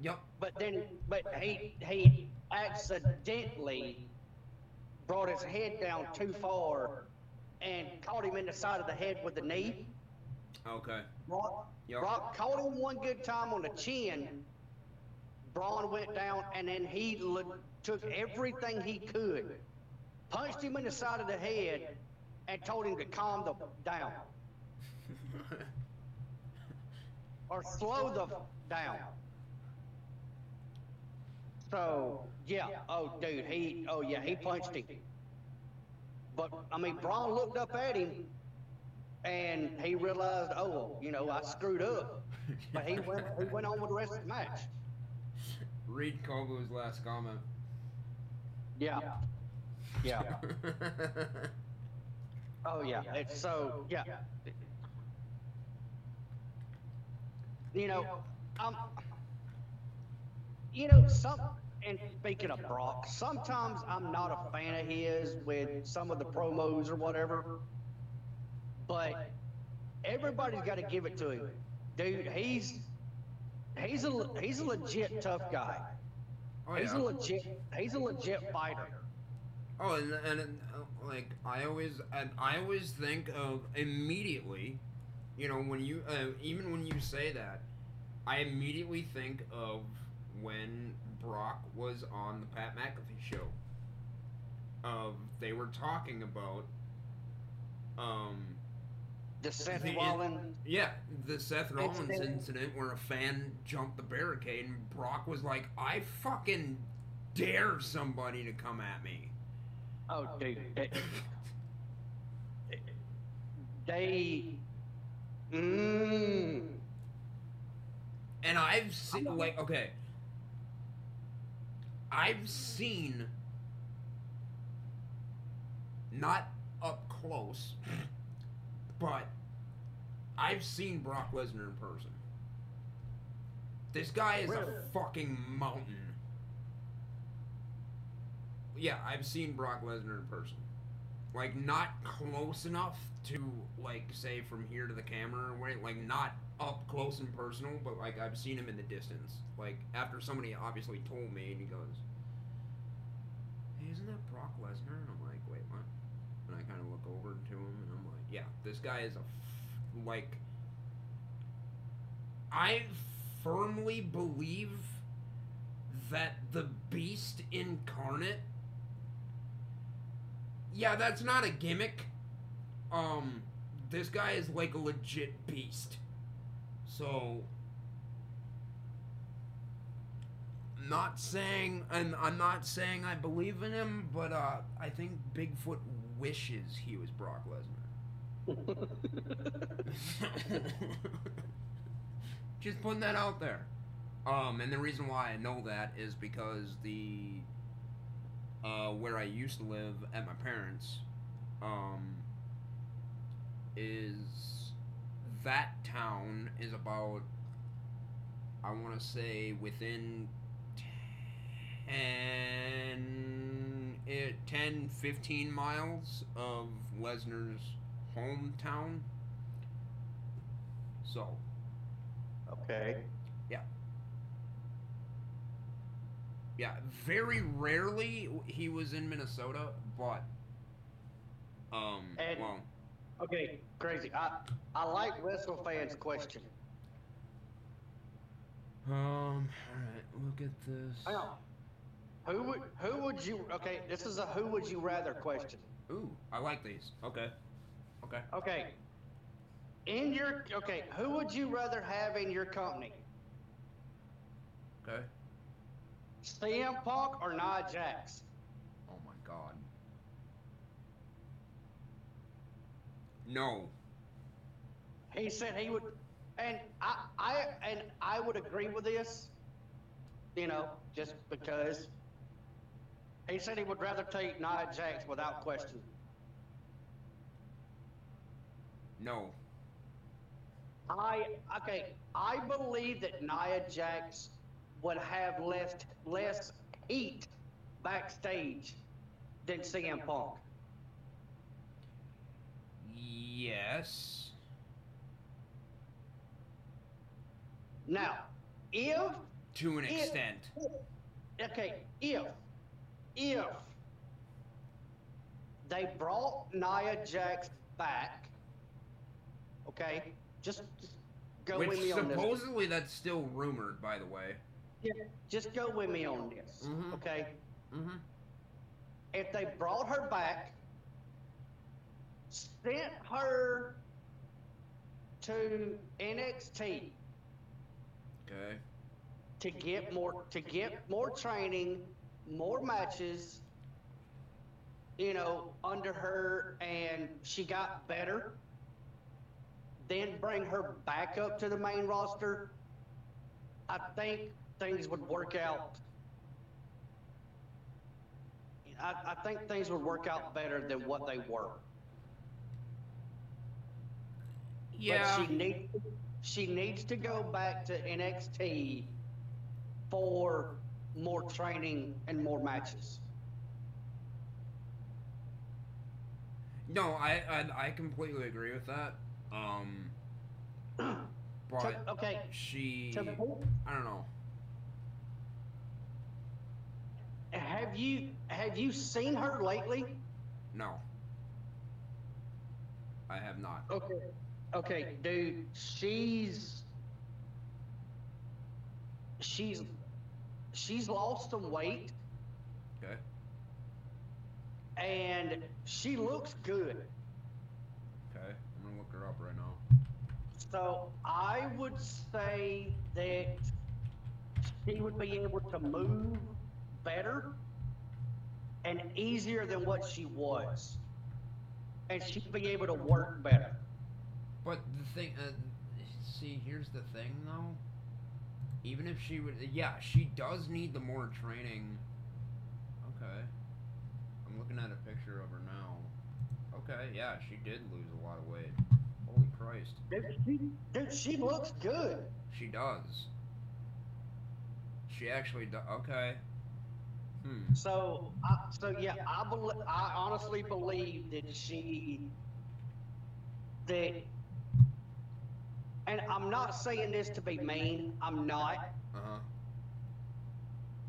yep. 0.01 0.21
But 0.41 0.59
then, 0.59 0.83
but 1.09 1.23
he 1.41 1.75
he 1.81 2.29
accidentally 2.53 3.99
brought 5.07 5.29
his 5.29 5.43
head 5.43 5.81
down 5.81 6.07
too 6.15 6.33
far 6.41 7.05
and 7.61 7.87
caught 8.03 8.25
him 8.25 8.37
in 8.37 8.47
the 8.47 8.53
side 8.53 8.81
of 8.81 8.87
the 8.87 8.93
head 8.95 9.19
with 9.25 9.35
the 9.35 9.43
knee. 9.43 9.87
Okay. 10.67 11.01
Brock, 11.27 11.67
Yep. 11.89 12.01
Brock 12.01 12.37
caught 12.37 12.61
him 12.61 12.79
one 12.79 12.99
good 12.99 13.25
time 13.25 13.53
on 13.55 13.63
the 13.63 13.71
chin, 13.71 14.29
Braun 15.55 15.91
went 15.91 16.15
down, 16.15 16.45
and 16.55 16.69
then 16.69 16.85
he 16.85 17.17
le- 17.21 17.45
took 17.83 18.05
everything 18.05 18.81
he 18.83 18.99
could, 18.99 19.59
punched 20.31 20.63
him 20.63 20.77
in 20.77 20.85
the 20.85 20.91
side 20.91 21.21
of 21.21 21.27
the 21.27 21.37
head, 21.37 21.97
and 22.49 22.65
told 22.65 22.87
him 22.87 22.97
to 22.97 23.05
calm 23.05 23.45
the 23.45 23.55
down 23.85 24.11
or 27.51 27.63
slow 27.63 28.13
the 28.13 28.75
down. 28.75 28.97
So 31.71 32.25
yeah, 32.47 32.67
oh 32.89 33.13
dude, 33.21 33.45
he 33.45 33.87
oh 33.89 34.01
yeah, 34.01 34.21
he 34.23 34.35
punched 34.37 34.75
him. 34.75 34.85
But 36.37 36.51
I 36.73 36.79
mean, 36.79 36.97
Braun 36.97 37.33
looked 37.33 37.59
up 37.59 37.75
at 37.75 37.97
him, 37.97 38.25
and 39.25 39.71
he 39.83 39.95
realized, 39.95 40.53
oh, 40.57 40.97
you 41.03 41.11
know, 41.11 41.29
I 41.31 41.43
screwed 41.43 41.83
up. 41.83 42.23
But 42.73 42.89
he 42.89 42.99
went 43.01 43.27
he 43.39 43.45
went 43.45 43.67
on 43.67 43.81
with 43.81 43.91
the 43.91 43.97
rest 43.97 44.13
of 44.13 44.23
the 44.23 44.27
match. 44.27 44.61
Read 45.87 46.23
Kogo's 46.23 46.71
last 46.71 47.05
comment. 47.05 47.39
Yeah, 48.79 49.01
yeah. 50.23 50.23
Oh 52.65 52.83
yeah, 52.83 53.03
it's 53.15 53.39
so 53.41 53.87
yeah. 53.89 54.05
You 57.73 57.87
know, 57.89 58.07
um, 58.59 58.77
you 60.73 60.89
know 60.89 61.05
some. 61.09 61.41
And 61.87 61.99
speaking 62.21 62.51
of 62.51 62.67
Brock, 62.67 63.07
sometimes 63.07 63.81
I'm 63.87 64.11
not 64.11 64.31
a 64.33 64.51
fan 64.53 64.75
of 64.75 64.87
his 64.87 65.37
with 65.45 65.71
some 65.85 66.11
of 66.11 66.19
the 66.19 66.25
promos 66.25 66.91
or 66.91 66.97
whatever. 66.97 67.45
But 68.87 69.17
everybody's 70.05 70.63
got 70.63 70.77
to 70.77 70.83
give 70.83 71.07
it 71.07 71.17
to 71.19 71.31
him, 71.31 71.51
dude. 71.97 72.29
He's 72.29 72.81
he's 73.79 74.05
a 74.05 74.13
he's 74.41 74.59
a 74.61 74.65
legit 74.65 75.21
tough 75.21 75.51
guy. 75.51 75.79
Oh, 76.67 76.75
He's 76.75 76.93
a 76.93 76.99
legit 76.99 77.43
he's 77.77 77.95
a 77.95 77.99
legit 78.01 78.43
fighter. 78.53 78.98
Oh, 79.81 79.95
and, 79.95 80.13
and, 80.13 80.59
uh, 80.75 81.07
like 81.07 81.31
I 81.45 81.65
always, 81.65 82.01
and 82.13 82.31
I 82.39 82.59
always 82.59 82.91
think 82.91 83.29
of 83.37 83.61
immediately, 83.77 84.79
you 85.37 85.49
know, 85.49 85.61
when 85.63 85.85
you, 85.85 86.03
uh, 86.09 86.27
even 86.43 86.73
when 86.73 86.85
you 86.87 86.99
say 87.01 87.33
that, 87.33 87.61
I 88.27 88.39
immediately 88.39 89.03
think 89.15 89.43
of 89.53 89.83
when 90.41 90.95
Brock 91.23 91.63
was 91.77 92.05
on 92.13 92.41
the 92.41 92.47
Pat 92.47 92.75
McAfee 92.77 93.21
show. 93.21 93.47
Of 94.85 95.15
they 95.41 95.53
were 95.53 95.69
talking 95.69 96.23
about, 96.23 96.65
um, 97.99 98.45
The 99.43 99.53
Seth 99.53 99.83
The- 99.83 99.95
Rollins. 99.97 100.57
yeah, 100.67 100.91
the 101.27 101.39
Seth 101.39 101.71
Rollins 101.71 101.99
Incident. 102.11 102.33
incident 102.33 102.77
where 102.77 102.93
a 102.93 102.97
fan 102.99 103.57
jumped 103.65 103.97
the 103.97 104.03
barricade 104.03 104.67
and 104.67 104.91
Brock 104.91 105.27
was 105.29 105.43
like, 105.45 105.69
"I 105.79 106.01
fucking 106.01 106.77
dare 107.35 107.79
somebody 107.81 108.43
to 108.45 108.53
come 108.53 108.81
at 108.81 109.03
me." 109.05 109.31
Oh, 110.11 110.27
dude. 110.41 110.59
They, 110.75 110.91
they 113.87 114.45
mm, 115.53 116.63
And 118.43 118.59
I've 118.59 118.95
seen 118.95 119.37
like 119.37 119.59
okay. 119.59 119.91
I've 122.11 122.49
seen 122.49 123.27
not 126.11 126.49
up 126.83 127.07
close, 127.09 127.75
but 128.99 129.27
I've 130.39 130.65
seen 130.65 130.99
Brock 130.99 131.33
Lesnar 131.33 131.69
in 131.69 131.75
person. 131.81 132.11
This 133.93 134.11
guy 134.11 134.39
is 134.39 134.49
Really? 134.51 134.63
a 134.77 134.83
fucking 134.93 135.37
mountain. 135.59 136.08
Yeah, 138.79 138.97
I've 139.07 139.27
seen 139.27 139.53
Brock 139.53 139.85
Lesnar 139.85 140.19
in 140.21 140.27
person. 140.31 140.57
Like 141.35 141.55
not 141.57 141.89
close 142.05 142.65
enough 142.65 142.99
to 143.25 143.45
like 143.83 144.07
say 144.13 144.41
from 144.41 144.65
here 144.71 144.87
to 144.87 144.95
the 144.95 145.03
camera 145.03 145.53
or 145.53 145.57
wait, 145.63 145.83
like 145.83 145.97
not 146.07 146.33
up 146.61 146.87
close 146.89 147.21
and 147.21 147.35
personal, 147.37 147.73
but 147.85 147.99
like 147.99 148.19
I've 148.21 148.37
seen 148.37 148.57
him 148.59 148.69
in 148.69 148.77
the 148.77 148.83
distance. 148.83 149.35
Like 149.59 149.79
after 149.95 150.21
somebody 150.21 150.55
obviously 150.55 151.01
told 151.09 151.33
me, 151.33 151.53
and 151.53 151.61
he 151.61 151.67
goes, 151.67 151.97
"Hey, 153.79 153.91
isn't 153.93 154.07
that 154.07 154.31
Brock 154.33 154.53
Lesnar?" 154.61 154.99
And 155.01 155.09
I'm 155.09 155.27
like, 155.27 155.41
"Wait, 155.51 155.63
what?" 155.71 155.83
And 156.49 156.57
I 156.57 156.63
kind 156.71 156.81
of 156.81 156.89
look 156.91 157.05
over 157.19 157.35
to 157.35 157.55
him, 157.55 157.77
and 157.83 157.93
I'm 157.99 158.05
like, 158.07 158.25
"Yeah, 158.31 158.45
this 158.65 158.79
guy 158.79 159.01
is 159.01 159.17
a 159.17 159.21
f- 159.21 160.07
like." 160.07 160.37
I 162.53 162.83
firmly 163.43 164.01
believe 164.01 164.71
that 166.11 166.37
the 166.53 166.69
Beast 166.91 167.43
incarnate. 167.53 168.41
Yeah, 170.79 170.95
that's 170.95 171.25
not 171.25 171.45
a 171.45 171.51
gimmick. 171.51 172.07
Um, 172.93 173.43
this 173.91 174.09
guy 174.09 174.31
is 174.33 174.49
like 174.49 174.75
a 174.75 174.79
legit 174.79 175.45
beast. 175.45 175.97
So, 176.87 177.43
not 180.89 181.19
saying, 181.19 181.85
and 181.91 182.15
I'm 182.15 182.39
not 182.39 182.65
saying 182.65 183.05
I 183.05 183.17
believe 183.17 183.65
in 183.65 183.73
him, 183.73 184.09
but 184.15 184.33
uh, 184.33 184.59
I 184.81 184.89
think 184.89 185.11
Bigfoot 185.35 185.79
wishes 186.17 186.77
he 186.87 186.97
was 186.97 187.11
Brock 187.11 187.45
Lesnar. 188.47 188.89
Just 192.61 192.81
putting 192.81 193.01
that 193.01 193.17
out 193.17 193.41
there. 193.41 193.67
Um, 194.29 194.61
and 194.61 194.73
the 194.73 194.79
reason 194.79 195.09
why 195.09 195.33
I 195.33 195.37
know 195.39 195.61
that 195.67 195.93
is 195.99 196.15
because 196.15 196.77
the 196.85 197.41
uh, 198.65 198.89
where 198.89 199.19
I 199.19 199.25
used 199.25 199.59
to 199.59 199.65
live 199.65 199.95
at 200.15 200.27
my 200.27 200.33
parents, 200.45 200.99
um, 201.63 202.17
is 203.77 204.73
that 205.45 205.85
town 205.85 206.51
is 206.61 206.73
about 206.73 207.21
I 208.65 208.73
want 208.73 208.99
to 208.99 209.05
say 209.05 209.55
within 209.61 210.29
10, 211.89 213.95
eh, 214.09 214.33
10 214.47 214.89
15 214.89 215.53
miles 215.53 216.25
of 216.37 216.69
Lesnar's 217.01 217.63
hometown. 218.17 219.01
So, 221.05 221.27
okay. 222.53 222.97
Yeah, 226.59 226.73
very 227.07 227.41
rarely 227.57 228.29
he 228.47 228.69
was 228.69 228.93
in 228.93 229.09
Minnesota, 229.09 229.69
but 229.97 230.23
um, 231.73 232.05
And- 232.19 232.41
well, 232.41 232.59
Okay, 233.21 233.59
crazy. 233.81 234.13
I 234.15 234.31
I 234.77 234.85
like 234.85 235.13
wrestle 235.25 235.57
fans' 235.65 235.97
question. 235.97 236.41
um, 238.89 238.95
all 238.95 239.35
right, 239.75 240.25
look 240.25 240.41
at 240.41 240.53
this. 240.67 240.97
Hang 241.05 241.17
on. 241.17 241.37
Who 242.27 242.43
would 242.45 242.61
who 242.79 243.03
would 243.03 243.25
you? 243.27 243.45
Okay, 243.53 243.81
this 243.89 244.07
is 244.07 244.19
a 244.19 244.27
who 244.27 244.47
would 244.47 244.69
you 244.69 244.79
rather 244.79 245.15
question. 245.15 245.59
Ooh, 245.91 246.09
I 246.33 246.39
like 246.39 246.63
these. 246.63 246.93
Okay, 247.03 247.29
okay. 248.05 248.21
Okay. 248.33 248.67
In 249.87 250.13
your 250.13 250.45
okay, 250.55 250.85
who 250.97 251.11
would 251.11 251.33
you 251.33 251.49
rather 251.49 251.81
have 251.81 252.17
in 252.17 252.31
your 252.31 252.45
company? 252.45 252.93
Okay. 254.87 255.03
CM 256.23 256.83
Punk 256.85 257.23
or 257.23 257.33
Nia 257.33 257.67
Jax? 257.73 258.23
Oh 258.91 258.99
my 259.07 259.13
god. 259.25 259.55
No. 263.27 263.69
He 265.17 265.31
said 265.31 265.55
he 265.57 265.71
would, 265.71 265.83
and 266.39 266.59
I, 266.81 266.97
I, 267.19 267.45
and 267.69 267.83
I 268.01 268.21
would 268.21 268.37
agree 268.37 268.69
with 268.69 268.85
this. 268.85 269.29
You 270.37 270.47
know, 270.47 270.69
just 270.95 271.15
because 271.31 271.89
he 273.29 273.39
said 273.39 273.59
he 273.59 273.65
would 273.65 273.81
rather 273.81 274.05
take 274.05 274.41
Nia 274.41 274.69
Jax 274.75 275.07
without 275.09 275.41
question. 275.41 275.81
No. 279.01 279.31
I 280.89 281.27
okay. 281.59 281.87
I 282.15 282.39
believe 282.47 283.01
that 283.03 283.21
Nia 283.23 283.63
Jax 283.69 284.31
would 284.83 284.99
have 284.99 285.41
less 285.41 285.75
less 286.07 286.53
heat 286.89 287.27
backstage 287.83 288.75
than 289.47 289.61
CM 289.61 290.05
Punk. 290.05 290.35
Yes. 292.97 294.31
Now, 297.87 298.19
if 298.73 299.13
To 299.55 299.79
an 299.79 299.85
if- 299.85 299.91
extent. 299.93 300.51
okay, 301.41 301.75
if 302.01 302.27
if 303.17 303.47
they 305.69 305.89
brought 305.99 306.53
Nia 306.53 307.05
Jax 307.07 307.51
back, 307.79 308.29
okay, 309.69 310.13
just, 310.43 310.63
just 310.81 310.95
go 311.45 311.59
Which 311.59 311.69
with 311.71 311.81
me 311.81 311.93
on 311.93 312.09
this. 312.09 312.17
supposedly 312.17 312.67
that's 312.67 312.93
still 312.93 313.23
rumored, 313.35 313.81
by 313.81 313.99
the 313.99 314.07
way. 314.07 314.35
Yeah, 314.83 314.93
just 315.29 315.53
go 315.55 315.71
with 315.71 315.91
me 315.91 316.05
on 316.07 316.31
this, 316.31 316.65
Mhm. 316.65 316.95
okay? 316.95 317.27
Mm-hmm. 317.75 317.97
If 319.15 319.33
they 319.33 319.45
brought 319.59 319.89
her 319.89 320.09
back, 320.09 320.53
sent 322.31 322.93
her 323.11 323.75
to 325.23 325.79
NXT 326.01 326.93
Okay. 328.25 328.59
to 329.41 329.51
get 329.51 329.93
more 329.93 330.25
to 330.31 330.41
get 330.41 330.89
more 330.89 331.11
training, 331.11 331.81
more 332.31 332.61
matches, 332.61 333.43
you 334.99 335.15
know, 335.15 335.55
under 335.65 335.93
her 335.93 336.57
and 336.61 337.09
she 337.23 337.45
got 337.45 337.87
better. 337.89 338.33
Then 339.89 340.19
bring 340.21 340.45
her 340.47 340.63
back 340.85 341.19
up 341.19 341.39
to 341.39 341.49
the 341.49 341.57
main 341.57 341.87
roster. 341.87 342.51
I 343.69 343.79
think 343.97 344.33
things 344.59 344.89
would 344.89 345.07
work 345.09 345.35
out. 345.37 345.77
I, 348.81 348.95
I 349.07 349.15
think 349.15 349.47
things 349.49 349.71
would 349.71 349.83
work 349.83 350.07
out 350.07 350.35
better 350.35 350.61
than 350.67 350.87
what 350.87 351.07
they 351.07 351.19
were. 351.29 351.51
Yeah. 354.79 355.17
But 355.17 355.27
she 355.29 355.35
needs 355.35 355.69
she 356.23 356.47
needs 356.47 356.85
to 356.85 356.97
go 356.97 357.23
back 357.23 357.65
to 357.67 357.79
NXT 357.81 358.85
for 359.91 360.57
more 360.97 361.23
training 361.23 361.95
and 362.07 362.23
more 362.23 362.41
matches. 362.43 363.01
No, 366.69 366.93
I, 366.93 367.23
I 367.31 367.67
I 367.67 367.71
completely 367.71 368.29
agree 368.29 368.53
with 368.53 368.67
that. 368.67 368.95
Um, 369.33 369.91
but 371.51 371.83
okay, 371.89 372.21
she, 372.31 372.91
to- 372.93 373.01
I 373.67 373.75
don't 373.75 373.85
know. 373.85 374.05
Have 377.33 377.77
you 377.77 378.11
have 378.29 378.57
you 378.59 378.73
seen 378.73 379.15
her 379.15 379.43
lately? 379.43 379.85
No, 380.55 380.81
I 383.11 383.19
have 383.19 383.39
not. 383.39 383.65
Okay. 383.71 384.01
Okay, 384.55 384.87
dude, 385.03 385.47
she's 385.53 386.63
she's 389.21 389.63
she's 390.53 390.89
lost 390.89 391.31
some 391.31 391.51
weight 391.51 391.93
Okay. 392.83 392.97
and 394.77 395.43
she 395.65 395.97
looks 395.97 396.35
good. 396.43 396.77
Okay. 398.11 398.33
I'm 398.57 398.63
gonna 398.65 398.79
look 398.79 398.93
her 398.93 399.07
up 399.07 399.17
right 399.21 399.37
now. 399.37 399.55
So 400.51 400.93
I 401.05 401.49
would 401.57 401.79
say 402.13 402.75
that 402.95 403.39
she 404.67 404.81
would 404.81 404.99
be 404.99 405.19
able 405.19 405.41
to 405.41 405.59
move 405.59 406.19
better 406.89 407.33
and 408.65 408.81
easier 408.97 409.47
than 409.47 409.65
what 409.65 409.85
she 409.85 410.07
was. 410.07 410.77
And 411.91 412.03
she'd 412.03 412.31
be 412.33 412.49
able 412.49 412.67
to 412.67 412.75
work 412.75 413.23
better. 413.23 413.57
But 414.45 414.59
the 414.79 415.01
thing, 415.01 415.15
uh, 415.19 415.31
see, 416.03 416.41
here's 416.45 416.69
the 416.69 416.83
thing 416.99 417.15
though. 417.25 417.57
Even 418.65 418.87
if 418.87 418.97
she 419.01 419.21
would, 419.21 419.35
yeah, 419.53 419.79
she 419.81 420.11
does 420.17 420.49
need 420.49 420.75
the 420.75 420.81
more 420.81 421.11
training. 421.23 421.79
Okay. 422.97 423.21
I'm 424.27 424.39
looking 424.39 424.59
at 424.59 424.71
a 424.71 424.89
picture 424.89 425.21
of 425.21 425.31
her 425.31 425.41
now. 425.47 425.77
Okay, 426.59 426.89
yeah, 426.95 427.17
she 427.29 427.37
did 427.49 427.61
lose 427.73 427.87
a 428.03 428.07
lot 428.07 428.19
of 428.19 428.29
weight. 428.29 428.53
Holy 429.07 429.27
Christ. 429.39 429.71
Dude, 429.91 430.17
she, 430.27 430.41
dude, 430.75 430.93
she 430.93 431.17
looks 431.17 431.53
good. 431.63 431.99
She 432.37 432.47
does. 432.47 433.07
She 434.99 435.09
actually 435.09 435.47
does. 435.47 435.63
Okay. 435.71 436.15
Hmm. 437.29 437.55
So, 437.55 438.15
I, 438.25 438.37
so 438.51 438.71
yeah, 438.79 438.97
I 439.07 439.25
bel 439.29 439.65
I 439.69 439.93
honestly 439.95 440.43
believe 440.43 441.11
that 441.11 441.35
she, 441.35 442.11
that, 443.67 443.95
and 445.87 446.03
I'm 446.09 446.31
not 446.31 446.55
saying 446.55 446.93
this 446.93 447.11
to 447.11 447.23
be 447.23 447.39
mean. 447.39 447.95
I'm 448.03 448.27
not. 448.27 448.59
Uh 448.95 448.99
huh. 449.03 449.21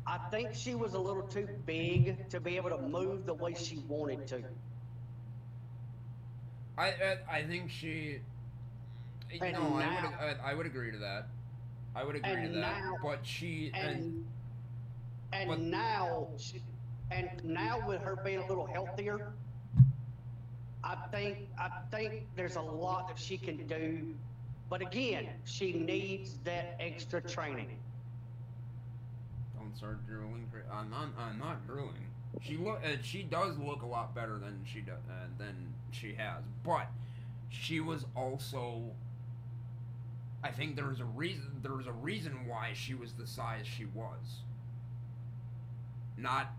I 0.06 0.18
think 0.30 0.54
she 0.54 0.74
was 0.74 0.94
a 0.94 0.98
little 0.98 1.22
too 1.22 1.48
big 1.66 2.28
to 2.30 2.40
be 2.40 2.56
able 2.56 2.70
to 2.70 2.78
move 2.78 3.26
the 3.26 3.34
way 3.34 3.54
she 3.54 3.78
wanted 3.78 4.26
to. 4.28 4.44
I, 6.78 6.88
I 6.88 7.18
I 7.38 7.44
think 7.44 7.70
she. 7.70 8.20
And 9.40 9.52
no, 9.52 9.76
I 9.76 9.88
would 9.88 10.14
I, 10.20 10.36
I 10.50 10.54
would 10.54 10.66
agree 10.66 10.90
to 10.92 10.98
that. 10.98 11.28
I 11.94 12.04
would 12.04 12.16
agree 12.16 12.42
to 12.42 12.48
that. 12.48 12.84
now- 12.84 12.96
but 13.02 13.26
she 13.26 13.72
and, 13.74 13.98
And 13.98 14.26
and 15.32 15.48
But- 15.48 15.60
now, 15.60 16.28
she, 16.38 16.62
and 17.10 17.30
now 17.44 17.86
with 17.86 18.02
her 18.02 18.16
being 18.16 18.38
a 18.38 18.46
little 18.46 18.66
healthier, 18.66 19.32
I 20.82 20.96
think 21.12 21.48
I 21.58 21.68
think 21.90 22.26
there's 22.36 22.56
a 22.56 22.60
lot 22.62 23.08
that 23.08 23.18
she 23.18 23.36
can 23.36 23.66
do. 23.66 24.14
But 24.70 24.80
again, 24.82 25.28
she 25.44 25.72
needs 25.72 26.38
that 26.44 26.76
extra 26.80 27.20
training. 27.20 27.76
don't 29.58 29.76
start 29.76 30.06
drooling. 30.06 30.48
cra- 30.50 30.62
I'm 30.72 30.90
not. 30.90 31.08
I'm 31.18 31.38
not 31.38 31.66
drooling. 31.66 32.06
She 32.40 32.56
look. 32.56 32.80
Uh, 32.84 32.96
she 33.02 33.22
does 33.22 33.58
look 33.58 33.82
a 33.82 33.86
lot 33.86 34.14
better 34.14 34.38
than 34.38 34.60
she 34.64 34.80
does 34.80 35.00
uh, 35.10 35.26
than 35.38 35.74
she 35.90 36.14
has. 36.14 36.42
But 36.64 36.88
she 37.50 37.80
was 37.80 38.06
also. 38.16 38.82
I 40.42 40.50
think 40.50 40.76
there 40.76 40.86
was 40.88 41.00
a 41.00 41.04
reason. 41.04 41.60
There 41.62 41.74
was 41.74 41.86
a 41.86 41.92
reason 41.92 42.46
why 42.46 42.70
she 42.74 42.94
was 42.94 43.12
the 43.12 43.26
size 43.26 43.66
she 43.66 43.84
was. 43.86 44.42
Not. 46.20 46.52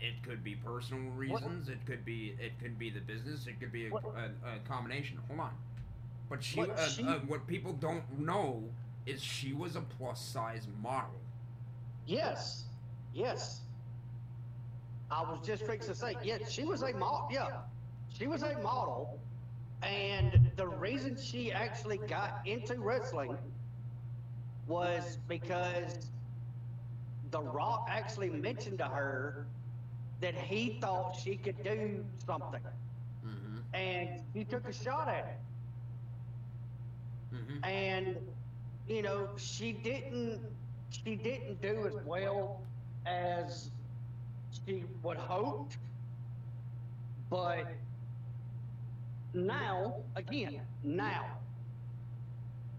it 0.00 0.22
could 0.22 0.42
be 0.44 0.54
personal 0.56 1.10
reasons. 1.12 1.68
It 1.68 1.84
could 1.86 2.04
be. 2.04 2.34
It 2.40 2.52
could 2.60 2.78
be 2.78 2.90
the 2.90 3.00
business. 3.00 3.46
It 3.46 3.58
could 3.60 3.72
be 3.72 3.86
a, 3.86 3.94
a, 3.94 3.96
a 3.96 4.58
combination. 4.68 5.18
Hold 5.28 5.40
on. 5.40 5.52
But 6.30 6.42
she. 6.42 6.58
What 6.60 6.70
Uh, 6.78 6.88
she- 6.88 7.02
uh, 7.04 7.18
what 7.26 7.46
people 7.46 7.72
don't 7.74 8.18
know 8.18 8.62
is 9.06 9.22
she 9.22 9.52
was 9.52 9.76
a 9.76 9.80
plus 9.80 10.20
size 10.20 10.66
model. 10.82 11.10
Yes, 12.06 12.64
yes. 13.14 13.60
I 15.10 15.20
was 15.22 15.46
just 15.46 15.64
fixing 15.66 15.92
to 15.92 15.98
say, 15.98 16.16
yeah, 16.22 16.38
she 16.48 16.64
was 16.64 16.82
a 16.82 16.92
model. 16.94 17.28
Yeah, 17.30 17.58
she 18.08 18.26
was 18.26 18.42
a 18.42 18.58
model, 18.60 19.20
and 19.82 20.50
the 20.56 20.66
reason 20.66 21.16
she 21.20 21.52
actually 21.52 21.98
got 21.98 22.40
into 22.46 22.78
wrestling 22.80 23.36
was 24.66 25.18
because 25.28 26.08
The 27.32 27.42
Rock 27.42 27.88
actually 27.90 28.30
mentioned 28.30 28.78
to 28.80 28.88
her 28.88 29.48
that 30.20 30.36
he 30.36 30.70
thought 30.80 31.16
she 31.16 31.36
could 31.36 31.62
do 31.64 32.06
something, 32.26 32.62
Mm-hmm. 33.26 33.60
and 33.74 34.10
he 34.34 34.44
took 34.44 34.68
a 34.68 34.72
shot 34.72 35.08
at 35.08 35.26
it. 35.26 35.40
Mm-hmm. 37.34 37.60
and 37.64 38.18
you 38.88 39.02
know 39.02 39.30
she 39.36 39.72
didn't 39.72 40.40
she 40.90 41.16
didn't 41.16 41.62
do 41.62 41.86
as 41.86 41.96
well 42.04 42.62
as 43.06 43.70
she 44.50 44.84
would 45.02 45.18
hoped 45.18 45.78
but 47.30 47.66
now 49.34 49.96
again 50.16 50.62
now 50.82 51.38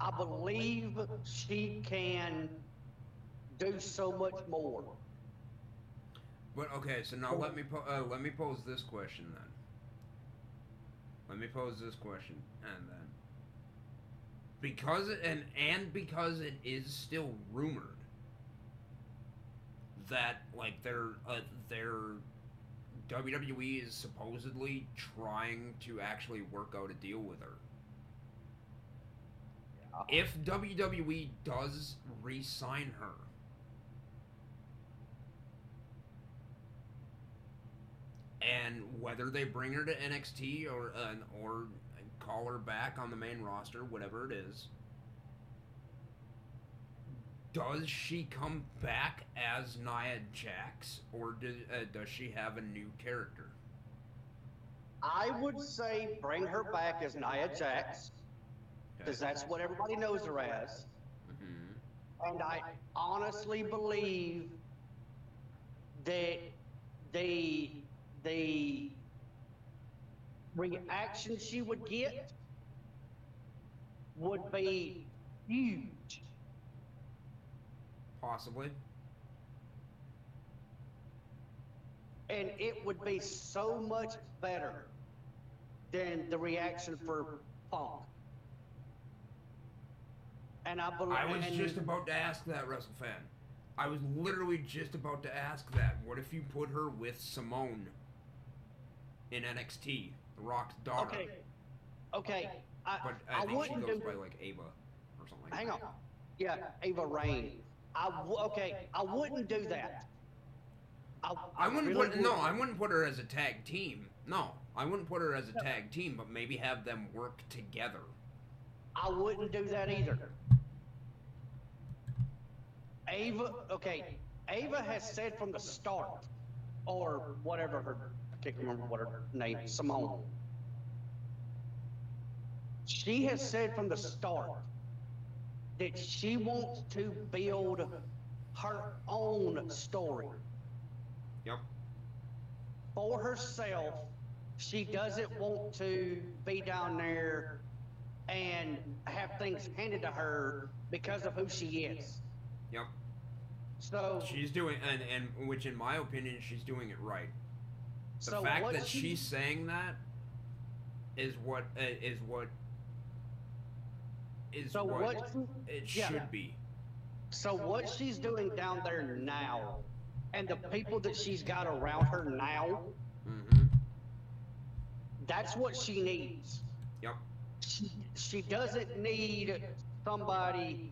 i 0.01 0.11
believe 0.11 0.99
she 1.23 1.79
can 1.83 2.49
do 3.59 3.79
so 3.79 4.11
much 4.11 4.33
more 4.49 4.83
But 6.55 6.71
okay, 6.77 7.03
so 7.03 7.15
now 7.17 7.35
let 7.35 7.55
me 7.55 7.63
po- 7.63 7.83
uh, 7.87 8.03
let 8.09 8.21
me 8.21 8.29
pose 8.29 8.59
this 8.65 8.81
question 8.81 9.25
then. 9.33 9.43
Let 11.29 11.39
me 11.39 11.47
pose 11.47 11.79
this 11.79 11.95
question 11.95 12.35
and 12.63 12.87
then 12.89 13.07
because 14.61 15.09
it, 15.09 15.19
and 15.23 15.43
and 15.57 15.91
because 15.91 16.39
it 16.39 16.53
is 16.63 16.85
still 16.87 17.31
rumored 17.51 17.97
that 20.09 20.43
like 20.55 20.81
they're 20.83 21.09
uh, 21.27 21.39
they're 21.69 22.15
WWE 23.09 23.85
is 23.85 23.93
supposedly 23.93 24.87
trying 24.95 25.73
to 25.85 25.99
actually 25.99 26.41
work 26.43 26.73
out 26.77 26.89
a 26.89 26.93
deal 26.95 27.19
with 27.19 27.39
her. 27.41 27.57
If 30.09 30.35
WWE 30.43 31.29
does 31.43 31.95
re-sign 32.23 32.93
her, 32.99 33.13
and 38.43 38.83
whether 38.99 39.29
they 39.29 39.43
bring 39.43 39.73
her 39.73 39.85
to 39.85 39.93
NXT 40.01 40.67
or 40.67 40.93
uh, 40.95 41.15
or 41.41 41.67
call 42.19 42.45
her 42.47 42.57
back 42.59 42.97
on 42.99 43.09
the 43.09 43.15
main 43.15 43.41
roster, 43.41 43.83
whatever 43.83 44.25
it 44.25 44.31
is, 44.31 44.69
does 47.53 47.89
she 47.89 48.23
come 48.25 48.65
back 48.81 49.25
as 49.35 49.77
Nia 49.77 50.19
Jax, 50.31 51.01
or 51.11 51.33
do, 51.33 51.65
uh, 51.71 51.85
does 51.91 52.09
she 52.09 52.31
have 52.31 52.57
a 52.57 52.61
new 52.61 52.91
character? 52.97 53.51
i 55.03 55.29
would 55.31 55.59
say 55.59 56.09
bring 56.21 56.45
her 56.45 56.63
back 56.63 57.01
as 57.01 57.15
nia 57.15 57.47
jax 57.49 58.11
because 58.97 59.19
that's 59.19 59.45
what 59.45 59.61
everybody 59.61 59.95
knows 59.95 60.25
her 60.25 60.39
as 60.39 60.87
hmm 61.27 61.77
And 62.25 62.41
I 62.41 62.61
honestly 62.95 63.63
believe 63.63 64.49
that 66.05 66.39
the 67.11 67.82
the 68.23 68.89
reaction 70.55 71.37
she 71.37 71.61
would 71.61 71.85
get 71.87 72.31
would 74.17 74.51
be 74.51 75.05
huge. 75.47 76.21
Possibly. 78.21 78.69
And 82.29 82.49
it 82.57 82.83
would 82.85 83.03
be 83.03 83.19
so 83.19 83.77
much 83.87 84.13
better 84.41 84.85
than 85.91 86.29
the 86.29 86.37
reaction 86.37 86.97
for 87.05 87.39
Punk. 87.69 88.01
And 90.65 90.79
I 90.79 90.95
believe. 90.97 91.17
I 91.17 91.25
was 91.25 91.45
just 91.55 91.77
about 91.77 92.07
to 92.07 92.13
ask 92.13 92.45
that, 92.45 92.67
Russell 92.67 92.91
WrestleFan. 93.01 93.21
I 93.77 93.87
was 93.87 93.99
literally 94.15 94.59
just 94.59 94.95
about 94.95 95.23
to 95.23 95.35
ask 95.35 95.69
that. 95.73 95.97
What 96.05 96.17
if 96.17 96.31
you 96.33 96.43
put 96.53 96.69
her 96.69 96.89
with 96.89 97.19
Simone 97.19 97.87
in 99.33 99.43
NXT, 99.43 100.11
The 100.37 100.41
Rock's 100.41 100.75
daughter? 100.83 101.15
Okay. 101.15 101.29
Okay. 102.13 102.49
I, 102.85 102.99
But 103.03 103.13
I, 103.29 103.39
think 103.39 103.49
she 103.51 103.55
wouldn't 103.55 103.87
goes 103.87 103.99
do. 103.99 104.05
by 104.05 104.13
like 104.13 104.37
Ava 104.41 104.61
or 104.61 105.27
something 105.27 105.49
like 105.49 105.53
Hang 105.53 105.67
that. 105.67 105.81
on. 105.81 105.89
Yeah, 106.37 106.57
Ava 106.83 107.05
Raine. 107.05 107.51
I 107.95 108.09
w- 108.09 108.37
okay. 108.37 108.87
I 108.93 109.03
wouldn't 109.03 109.47
do 109.47 109.65
that. 109.69 110.05
I, 111.23 111.33
I 111.57 111.67
wouldn't 111.67 111.87
really 111.87 112.09
put 112.09 112.19
no, 112.19 112.31
wouldn't. 112.31 112.47
I 112.47 112.51
wouldn't 112.51 112.77
put 112.77 112.91
her 112.91 113.05
as 113.05 113.19
a 113.19 113.23
tag 113.23 113.63
team. 113.63 114.07
No, 114.27 114.51
I 114.75 114.85
wouldn't 114.85 115.07
put 115.07 115.21
her 115.21 115.33
as 115.35 115.47
a 115.49 115.53
tag 115.63 115.91
team, 115.91 116.15
but 116.17 116.29
maybe 116.29 116.57
have 116.57 116.85
them 116.85 117.07
work 117.13 117.41
together. 117.49 118.01
I 118.95 119.09
wouldn't 119.09 119.51
do 119.51 119.65
that 119.65 119.89
either. 119.89 120.17
Ava, 123.07 123.53
okay, 123.71 124.17
Ava 124.49 124.81
has 124.81 125.09
said 125.09 125.37
from 125.37 125.51
the 125.51 125.59
start, 125.59 126.25
or 126.85 127.35
whatever 127.43 127.81
her, 127.81 127.95
I 127.95 128.22
can't 128.43 128.57
remember 128.57 128.85
what 128.85 128.99
her 128.99 129.23
name, 129.33 129.67
Simone. 129.67 130.21
She 132.85 133.25
has 133.25 133.41
said 133.47 133.73
from 133.75 133.87
the 133.87 133.97
start 133.97 134.51
that 135.79 135.97
she 135.97 136.37
wants 136.37 136.81
to 136.91 137.11
build 137.31 137.85
her 138.55 138.93
own 139.07 139.69
story 139.69 140.27
Yep. 141.45 141.59
for 142.93 143.19
herself. 143.19 143.95
She 144.57 144.83
doesn't 144.83 145.39
want 145.39 145.73
to 145.75 146.21
be 146.45 146.61
down 146.61 146.97
there 146.97 147.61
and 148.29 148.77
have 149.05 149.37
things 149.37 149.69
handed 149.75 150.01
to 150.03 150.07
her 150.07 150.69
because 150.91 151.25
of 151.25 151.33
who 151.33 151.49
she 151.49 151.85
is. 151.85 152.21
Yep. 152.71 152.83
So, 153.79 154.21
She's 154.25 154.51
doing 154.51 154.77
and 154.89 155.01
and 155.01 155.47
which 155.47 155.65
in 155.65 155.75
my 155.75 155.97
opinion 155.97 156.37
she's 156.41 156.63
doing 156.63 156.89
it 156.89 156.99
right. 156.99 157.29
The 158.25 158.31
so 158.31 158.43
fact 158.43 158.71
that 158.71 158.87
she- 158.87 158.99
she's 159.01 159.19
saying 159.19 159.67
that 159.67 159.95
is 161.17 161.35
what 161.43 161.65
uh, 161.77 161.81
is 162.01 162.19
what 162.25 162.47
is 164.53 164.71
so 164.71 164.83
what, 164.85 165.01
what, 165.01 165.31
it 165.67 165.93
yeah. 165.95 166.07
should 166.07 166.31
be. 166.31 166.53
so 167.31 167.53
what 167.53 167.89
she's 167.89 168.17
doing 168.17 168.49
down 168.55 168.81
there 168.85 169.03
now, 169.21 169.77
and 170.33 170.47
the 170.47 170.55
people 170.55 170.99
that 171.01 171.15
she's 171.17 171.43
got 171.43 171.67
around 171.67 172.05
her 172.05 172.23
now, 172.25 172.81
Mm-hmm. 173.27 173.63
that's 175.27 175.55
what 175.55 175.75
she 175.75 176.01
needs. 176.01 176.59
Yep. 177.01 177.15
She, 177.61 177.89
she 178.15 178.41
doesn't 178.41 178.99
need 178.99 179.63
somebody 180.03 180.91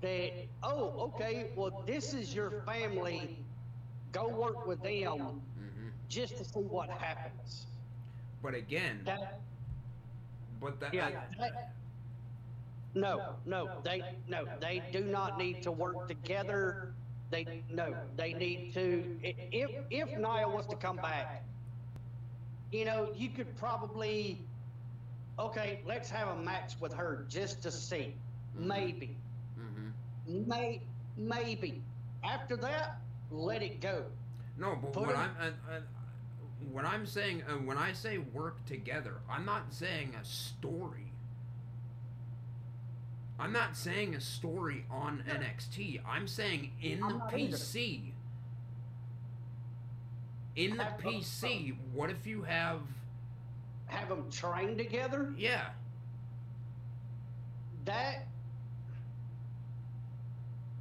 that, 0.00 0.32
oh, 0.62 1.12
okay, 1.14 1.50
well, 1.56 1.82
this 1.86 2.14
is 2.14 2.34
your 2.34 2.62
family. 2.64 3.36
Go 4.12 4.28
work 4.28 4.66
with 4.66 4.82
them. 4.82 5.42
Just 6.08 6.36
to 6.38 6.44
see 6.44 6.60
what 6.60 6.88
happens. 6.90 7.66
But 8.42 8.54
again, 8.54 9.00
That, 9.04 9.40
but 10.60 10.80
that 10.80 10.94
yeah. 10.94 11.08
I- 11.40 11.50
that- 11.50 11.74
no, 12.94 13.34
no, 13.44 13.80
they, 13.82 14.04
no, 14.28 14.46
they 14.60 14.80
do 14.92 15.04
not 15.04 15.36
need 15.38 15.62
to 15.62 15.72
work 15.72 16.06
together. 16.06 16.94
They, 17.30 17.64
no, 17.68 17.96
they 18.16 18.32
need 18.34 18.72
to, 18.74 19.18
if, 19.22 19.70
if 19.90 20.16
Nia 20.16 20.48
was 20.48 20.66
to 20.68 20.76
come 20.76 20.96
back, 20.96 21.42
you 22.70 22.84
know, 22.84 23.08
you 23.16 23.30
could 23.30 23.56
probably, 23.56 24.38
okay, 25.38 25.80
let's 25.84 26.08
have 26.10 26.28
a 26.28 26.36
match 26.36 26.74
with 26.80 26.92
her 26.92 27.26
just 27.28 27.62
to 27.62 27.72
see. 27.72 28.14
Maybe, 28.54 29.16
Mhm. 29.58 30.46
may, 30.46 30.80
maybe. 31.16 31.82
After 32.22 32.56
that, 32.58 33.00
let 33.30 33.62
it 33.62 33.80
go. 33.80 34.04
No, 34.56 34.76
but 34.80 34.92
Put 34.92 35.06
what 35.06 35.16
I'm 35.16 35.30
uh, 35.40 35.44
uh, 35.72 35.80
when 36.70 36.86
I'm 36.86 37.06
saying 37.06 37.42
uh, 37.48 37.54
when 37.54 37.76
I 37.76 37.92
say 37.92 38.18
work 38.18 38.64
together, 38.66 39.16
I'm 39.28 39.44
not 39.44 39.72
saying 39.74 40.14
a 40.20 40.24
story. 40.24 41.12
I'm 43.38 43.52
not 43.52 43.76
saying 43.76 44.14
a 44.14 44.20
story 44.20 44.86
on 44.90 45.24
NXT. 45.28 46.00
I'm 46.06 46.28
saying 46.28 46.70
in 46.80 47.02
I'm 47.02 47.08
the 47.08 47.18
not 47.18 47.38
either. 47.38 47.56
PC. 47.56 48.12
In 50.56 50.76
the 50.76 50.84
Have- 50.84 51.00
PC, 51.00 51.76
what 51.92 52.10
if 52.10 52.26
you 52.28 52.44
have 52.44 52.78
Have 53.86 54.08
them 54.08 54.30
train 54.30 54.78
together. 54.78 55.34
yeah, 55.36 55.70
That, 57.86 58.26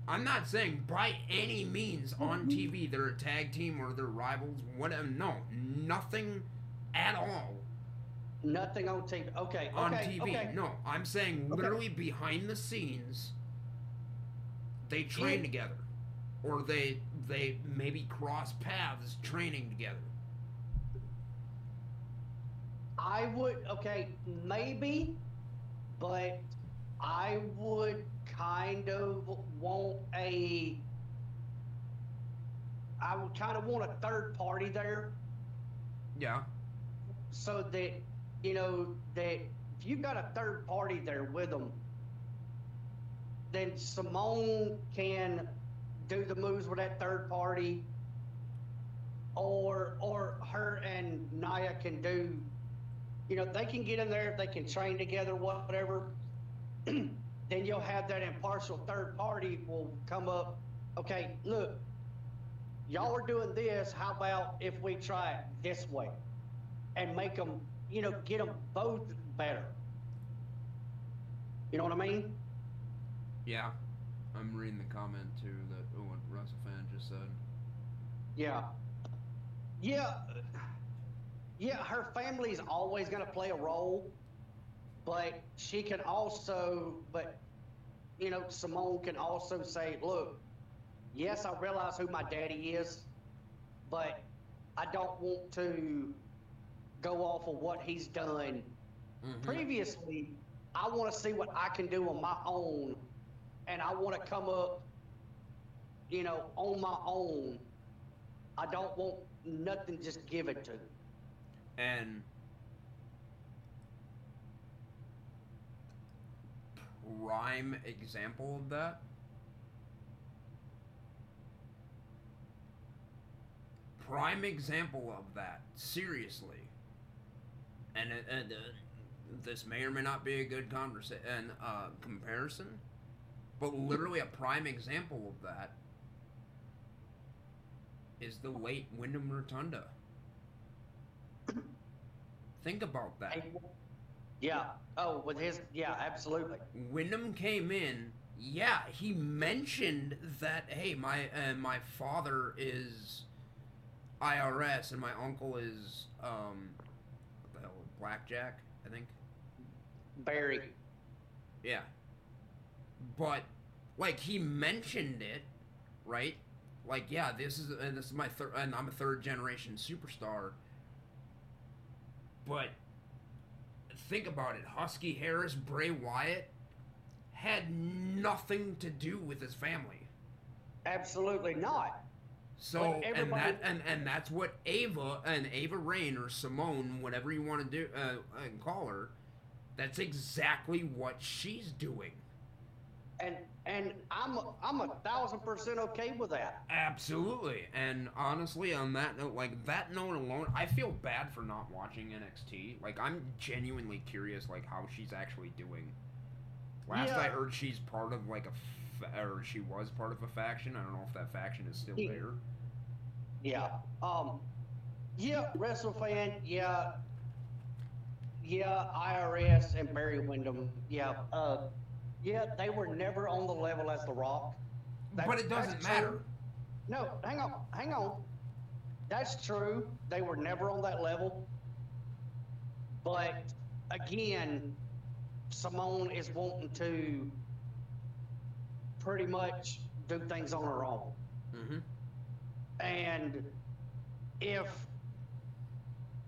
I'm 0.08 0.24
not 0.24 0.47
saying 0.47 0.84
by 0.88 1.16
any 1.30 1.64
means 1.66 2.14
on 2.20 2.47
TV 2.47 2.89
they're 2.91 3.08
a 3.08 3.18
tag 3.18 3.51
team 3.51 3.82
or 3.82 3.93
they're 3.93 4.06
rivals, 4.06 4.60
whatever. 4.76 5.08
No, 5.08 5.36
nothing 5.51 6.43
at 6.93 7.16
all 7.16 7.54
nothing 8.43 8.89
on 8.89 9.04
TV. 9.04 9.34
Okay, 9.38 9.72
on 9.74 9.93
okay, 9.93 10.20
TV. 10.20 10.22
okay. 10.22 10.51
No, 10.54 10.72
I'm 10.86 11.06
saying 11.06 11.47
Okay. 11.49 11.62
literally 11.62 11.88
behind 11.88 12.49
the 12.49 12.56
scenes, 12.58 13.32
they 14.89 15.04
train 15.04 15.36
In- 15.36 15.41
together, 15.43 15.78
or 16.43 16.62
they 16.62 16.99
they 17.26 17.58
maybe 17.64 18.01
cross 18.10 18.51
paths 18.60 19.16
training 19.24 19.70
together. 19.70 19.95
I 22.97 23.28
would, 23.28 23.58
okay, 23.70 24.10
maybe, 24.43 25.16
but 25.99 26.39
I 26.99 27.39
would 27.58 28.04
kind 28.38 28.89
of 28.89 29.27
want 29.59 29.99
a, 30.15 30.81
I 33.01 33.15
would 33.15 33.36
kind 33.38 33.57
of 33.57 33.65
want 33.65 33.84
a 33.84 33.93
third 34.01 34.36
party 34.38 34.69
there 34.69 35.13
Yeah. 36.17 36.43
so 37.31 37.63
that, 37.71 37.91
you 38.43 38.53
know, 38.53 38.95
that 39.15 39.39
if 39.79 39.86
you've 39.86 40.01
got 40.01 40.17
a 40.17 40.23
third 40.36 40.65
party 40.67 40.99
there 40.99 41.23
with 41.23 41.49
them, 41.49 41.71
then 43.51 43.77
Simone 43.77 44.79
can 44.93 45.47
do 46.07 46.23
the 46.25 46.36
moves 46.36 46.67
with 46.67 46.77
that 46.79 46.99
third 46.99 47.29
party, 47.29 47.86
or 49.36 49.97
or 49.99 50.39
her 50.51 50.81
and 50.86 51.31
Nia 51.31 51.73
can 51.81 52.01
do, 52.01 52.39
you 53.29 53.36
know, 53.36 53.45
they 53.45 53.65
can 53.65 53.84
get 53.84 53.99
in 53.99 54.09
there, 54.09 54.36
they 54.38 54.47
can 54.47 54.65
train 54.67 54.97
together, 54.97 55.36
whatever. 55.36 56.11
then 57.50 57.66
you'll 57.66 57.80
have 57.80 58.08
that 58.08 58.22
impartial 58.22 58.78
third 58.88 59.18
party 59.18 59.60
will 59.68 59.91
come 60.08 60.30
up. 60.30 60.58
Okay, 60.98 61.32
look, 61.44 61.80
y'all 62.89 63.16
are 63.16 63.26
doing 63.26 63.54
this. 63.54 63.91
How 63.91 64.12
about 64.12 64.56
if 64.60 64.80
we 64.82 64.96
try 64.96 65.32
it 65.32 65.46
this 65.62 65.89
way? 65.89 66.10
and 66.96 67.16
make 67.16 67.36
them, 67.36 67.60
you 67.89 68.02
know, 68.02 68.14
get 68.26 68.39
them 68.39 68.50
both 68.74 69.02
better. 69.38 69.66
You 71.72 71.78
know 71.78 71.86
what 71.86 71.94
I 71.94 71.96
mean? 71.98 72.36
Yeah. 73.46 73.72
I'm 74.36 74.54
reading 74.54 74.78
the 74.80 74.94
comment 74.94 75.26
too 75.41 75.56
that 75.70 76.02
what 76.02 76.20
Russell 76.30 76.58
fan 76.64 76.86
just 76.94 77.10
said. 77.10 77.18
Yeah. 78.36 78.64
Yeah. 79.82 80.14
Yeah, 81.60 81.78
her 81.78 82.08
family's 82.14 82.60
always 82.68 83.10
going 83.10 83.26
to 83.26 83.32
play 83.32 83.50
a 83.52 83.56
role, 83.56 84.06
but 85.06 85.43
she 85.56 85.84
can 85.84 86.01
also, 86.01 86.95
but, 87.12 87.39
you 88.18 88.30
know, 88.30 88.45
Simone 88.49 89.04
can 89.04 89.16
also 89.18 89.62
say, 89.64 89.97
look, 90.01 90.41
yes, 91.14 91.45
I 91.45 91.54
realize 91.60 91.97
who 91.97 92.08
my 92.08 92.24
daddy 92.24 92.72
is, 92.74 93.04
but 93.89 94.24
I 94.78 94.86
don't 94.86 95.20
want 95.20 95.51
to 95.54 96.14
go 97.01 97.24
off 97.24 97.47
of 97.47 97.56
what 97.58 97.82
he's 97.82 98.08
done 98.08 98.64
Mhm. 99.24 99.41
previously, 99.41 100.38
I 100.76 100.88
want 100.89 101.12
to 101.12 101.18
see 101.18 101.34
what 101.34 101.49
I 101.56 101.70
can 101.70 101.88
do 101.88 102.10
on 102.10 102.20
my 102.22 102.36
own, 102.45 102.95
and 103.68 103.82
I 103.82 103.93
want 103.93 104.16
to 104.16 104.22
come 104.30 104.49
up, 104.49 104.82
you 106.10 106.24
know, 106.24 106.45
on 106.56 106.80
my 106.82 106.95
own. 107.06 107.60
I 108.58 108.66
don't 108.66 108.95
want 108.97 109.16
nothing 109.45 110.01
just 110.01 110.26
given 110.26 110.62
to. 110.64 110.80
And 111.78 112.24
rhyme 117.20 117.76
example 117.86 118.60
of 118.64 118.70
that? 118.70 119.01
Prime 124.08 124.43
example 124.43 125.14
of 125.18 125.24
that, 125.36 125.62
seriously. 125.76 126.58
And, 127.95 128.12
uh, 128.12 128.16
and 128.32 128.51
uh, 128.51 128.56
this 129.43 129.66
may 129.66 129.84
or 129.84 129.91
may 129.91 130.01
not 130.01 130.24
be 130.26 130.41
a 130.41 130.45
good 130.45 130.70
conversa- 130.70 131.20
uh, 131.64 131.88
comparison, 132.01 132.80
but 133.60 133.74
literally 133.74 134.20
a 134.20 134.26
prime 134.26 134.68
example 134.68 135.34
of 135.36 135.41
that 135.47 135.72
is 138.20 138.38
the 138.38 138.49
late 138.49 138.88
Windham 138.95 139.30
Rotunda. 139.30 139.86
Think 142.64 142.82
about 142.84 143.20
that. 143.20 143.34
I- 143.38 143.43
yeah. 144.44 144.64
Oh, 144.98 145.24
with 145.26 145.39
his 145.39 145.62
yeah, 145.74 145.96
absolutely. 146.00 146.58
Windham 146.91 147.34
came 147.34 147.72
in. 147.72 148.12
Yeah, 148.38 148.80
he 148.91 149.14
mentioned 149.14 150.18
that. 150.41 150.66
Hey, 150.68 150.94
my 150.94 151.30
uh, 151.30 151.54
my 151.58 151.80
father 151.98 152.54
is 152.58 153.22
IRS 154.22 154.91
and 154.91 155.00
my 155.00 155.12
uncle 155.24 155.56
is 155.56 156.06
um, 156.22 156.70
what 157.52 157.54
the 157.54 157.60
hell, 157.62 157.72
Blackjack, 158.00 158.60
I 158.86 158.89
think. 158.89 159.06
Barry. 160.18 160.60
Yeah. 161.64 161.80
But 163.18 163.44
like 163.98 164.20
he 164.20 164.39
mentioned 164.39 165.22
it, 165.22 165.41
right? 166.06 166.36
Like 166.86 167.06
yeah, 167.10 167.32
this 167.38 167.60
is 167.60 167.72
and 167.80 167.98
this 167.98 168.08
is 168.08 168.14
my 168.14 168.28
third 168.28 168.52
and 168.58 168.76
I'm 168.76 168.89
a 168.89 168.91
third 168.91 169.24
generation 169.24 169.76
superstar. 169.78 170.52
But 172.46 172.68
think 174.10 174.28
about 174.28 174.56
it, 174.56 174.64
Husky 174.66 175.14
Harris, 175.14 175.54
Bray 175.54 175.91
Wyatt 175.91 176.49
had 177.32 177.70
nothing 177.72 178.76
to 178.80 178.89
do 178.89 179.18
with 179.18 179.41
his 179.41 179.54
family. 179.54 180.08
Absolutely 180.86 181.56
not. 181.56 182.04
So 182.58 183.01
and 183.04 183.32
that 183.34 183.60
and 183.62 183.82
and 183.86 184.08
that's 184.08 184.32
what 184.32 184.56
Ava 184.66 185.20
and 185.26 185.49
Ava 185.51 185.78
Raine 185.78 186.18
or 186.18 186.30
Simone, 186.30 186.99
whatever 187.01 187.32
you 187.32 187.43
want 187.43 187.70
to 187.70 187.70
do, 187.70 187.89
uh, 187.95 187.99
uh, 187.99 188.16
call 188.64 188.88
her, 188.88 189.10
that's 189.76 189.99
exactly 189.99 190.80
what 190.80 191.16
she's 191.20 191.72
doing. 191.72 192.14
And 193.24 193.36
and 193.65 193.93
I'm 194.11 194.38
I'm 194.61 194.82
a 194.82 194.89
thousand 195.03 195.39
percent 195.39 195.80
okay 195.80 196.13
with 196.17 196.32
that. 196.32 196.63
Absolutely. 196.69 197.67
And 197.74 198.09
honestly, 198.15 198.74
on 198.74 198.93
that 198.93 199.17
note, 199.17 199.34
like 199.36 199.65
that 199.65 199.93
note 199.93 200.15
alone, 200.15 200.47
I 200.55 200.65
feel 200.65 200.91
bad 200.91 201.34
for 201.34 201.41
not 201.41 201.71
watching 201.71 202.07
NXT. 202.07 202.82
Like 202.82 202.99
I'm 202.99 203.21
genuinely 203.39 204.01
curious, 204.05 204.49
like 204.49 204.65
how 204.67 204.86
she's 204.95 205.13
actually 205.13 205.53
doing. 205.57 205.91
Last 206.89 207.09
yeah. 207.09 207.19
I 207.19 207.28
heard, 207.30 207.53
she's 207.53 207.80
part 207.80 208.11
of 208.11 208.28
like 208.28 208.45
a, 208.45 209.21
or 209.21 209.41
she 209.45 209.61
was 209.61 209.89
part 209.89 210.11
of 210.11 210.21
a 210.24 210.28
faction. 210.28 210.76
I 210.76 210.84
don't 210.84 210.93
know 210.93 211.05
if 211.07 211.13
that 211.13 211.32
faction 211.32 211.65
is 211.71 211.78
still 211.78 211.95
there. 211.95 212.32
Yeah. 213.43 213.69
Um. 214.01 214.39
Yeah, 215.17 215.49
wrestle 215.55 215.93
fan. 215.93 216.34
Yeah. 216.45 216.93
Yeah, 218.43 218.88
IRS 218.93 219.80
and 219.80 219.93
Barry 219.93 220.19
Windham. 220.19 220.69
Yeah. 220.89 221.13
Uh 221.32 221.57
yeah, 222.24 222.45
they 222.57 222.69
were 222.69 222.88
never 222.88 223.28
on 223.28 223.47
the 223.47 223.53
level 223.53 223.91
as 223.91 224.05
The 224.05 224.13
Rock. 224.13 224.55
That, 225.15 225.28
but 225.28 225.39
it 225.39 225.49
doesn't 225.49 225.84
matter. 225.84 226.21
No, 226.88 227.07
hang 227.24 227.39
on, 227.39 227.53
hang 227.71 227.93
on. 227.93 228.21
That's 229.09 229.45
true. 229.45 229.88
They 230.09 230.21
were 230.21 230.36
never 230.36 230.69
on 230.69 230.82
that 230.82 231.01
level. 231.01 231.47
But 233.03 233.43
again, 233.91 234.76
Simone 235.49 236.09
is 236.09 236.32
wanting 236.34 236.69
to 236.71 237.30
pretty 238.99 239.26
much 239.26 239.82
do 240.07 240.19
things 240.19 240.53
on 240.53 240.63
her 240.63 240.84
own. 240.84 241.11
Mm-hmm. 241.55 241.78
And 242.80 243.45
if 244.41 244.67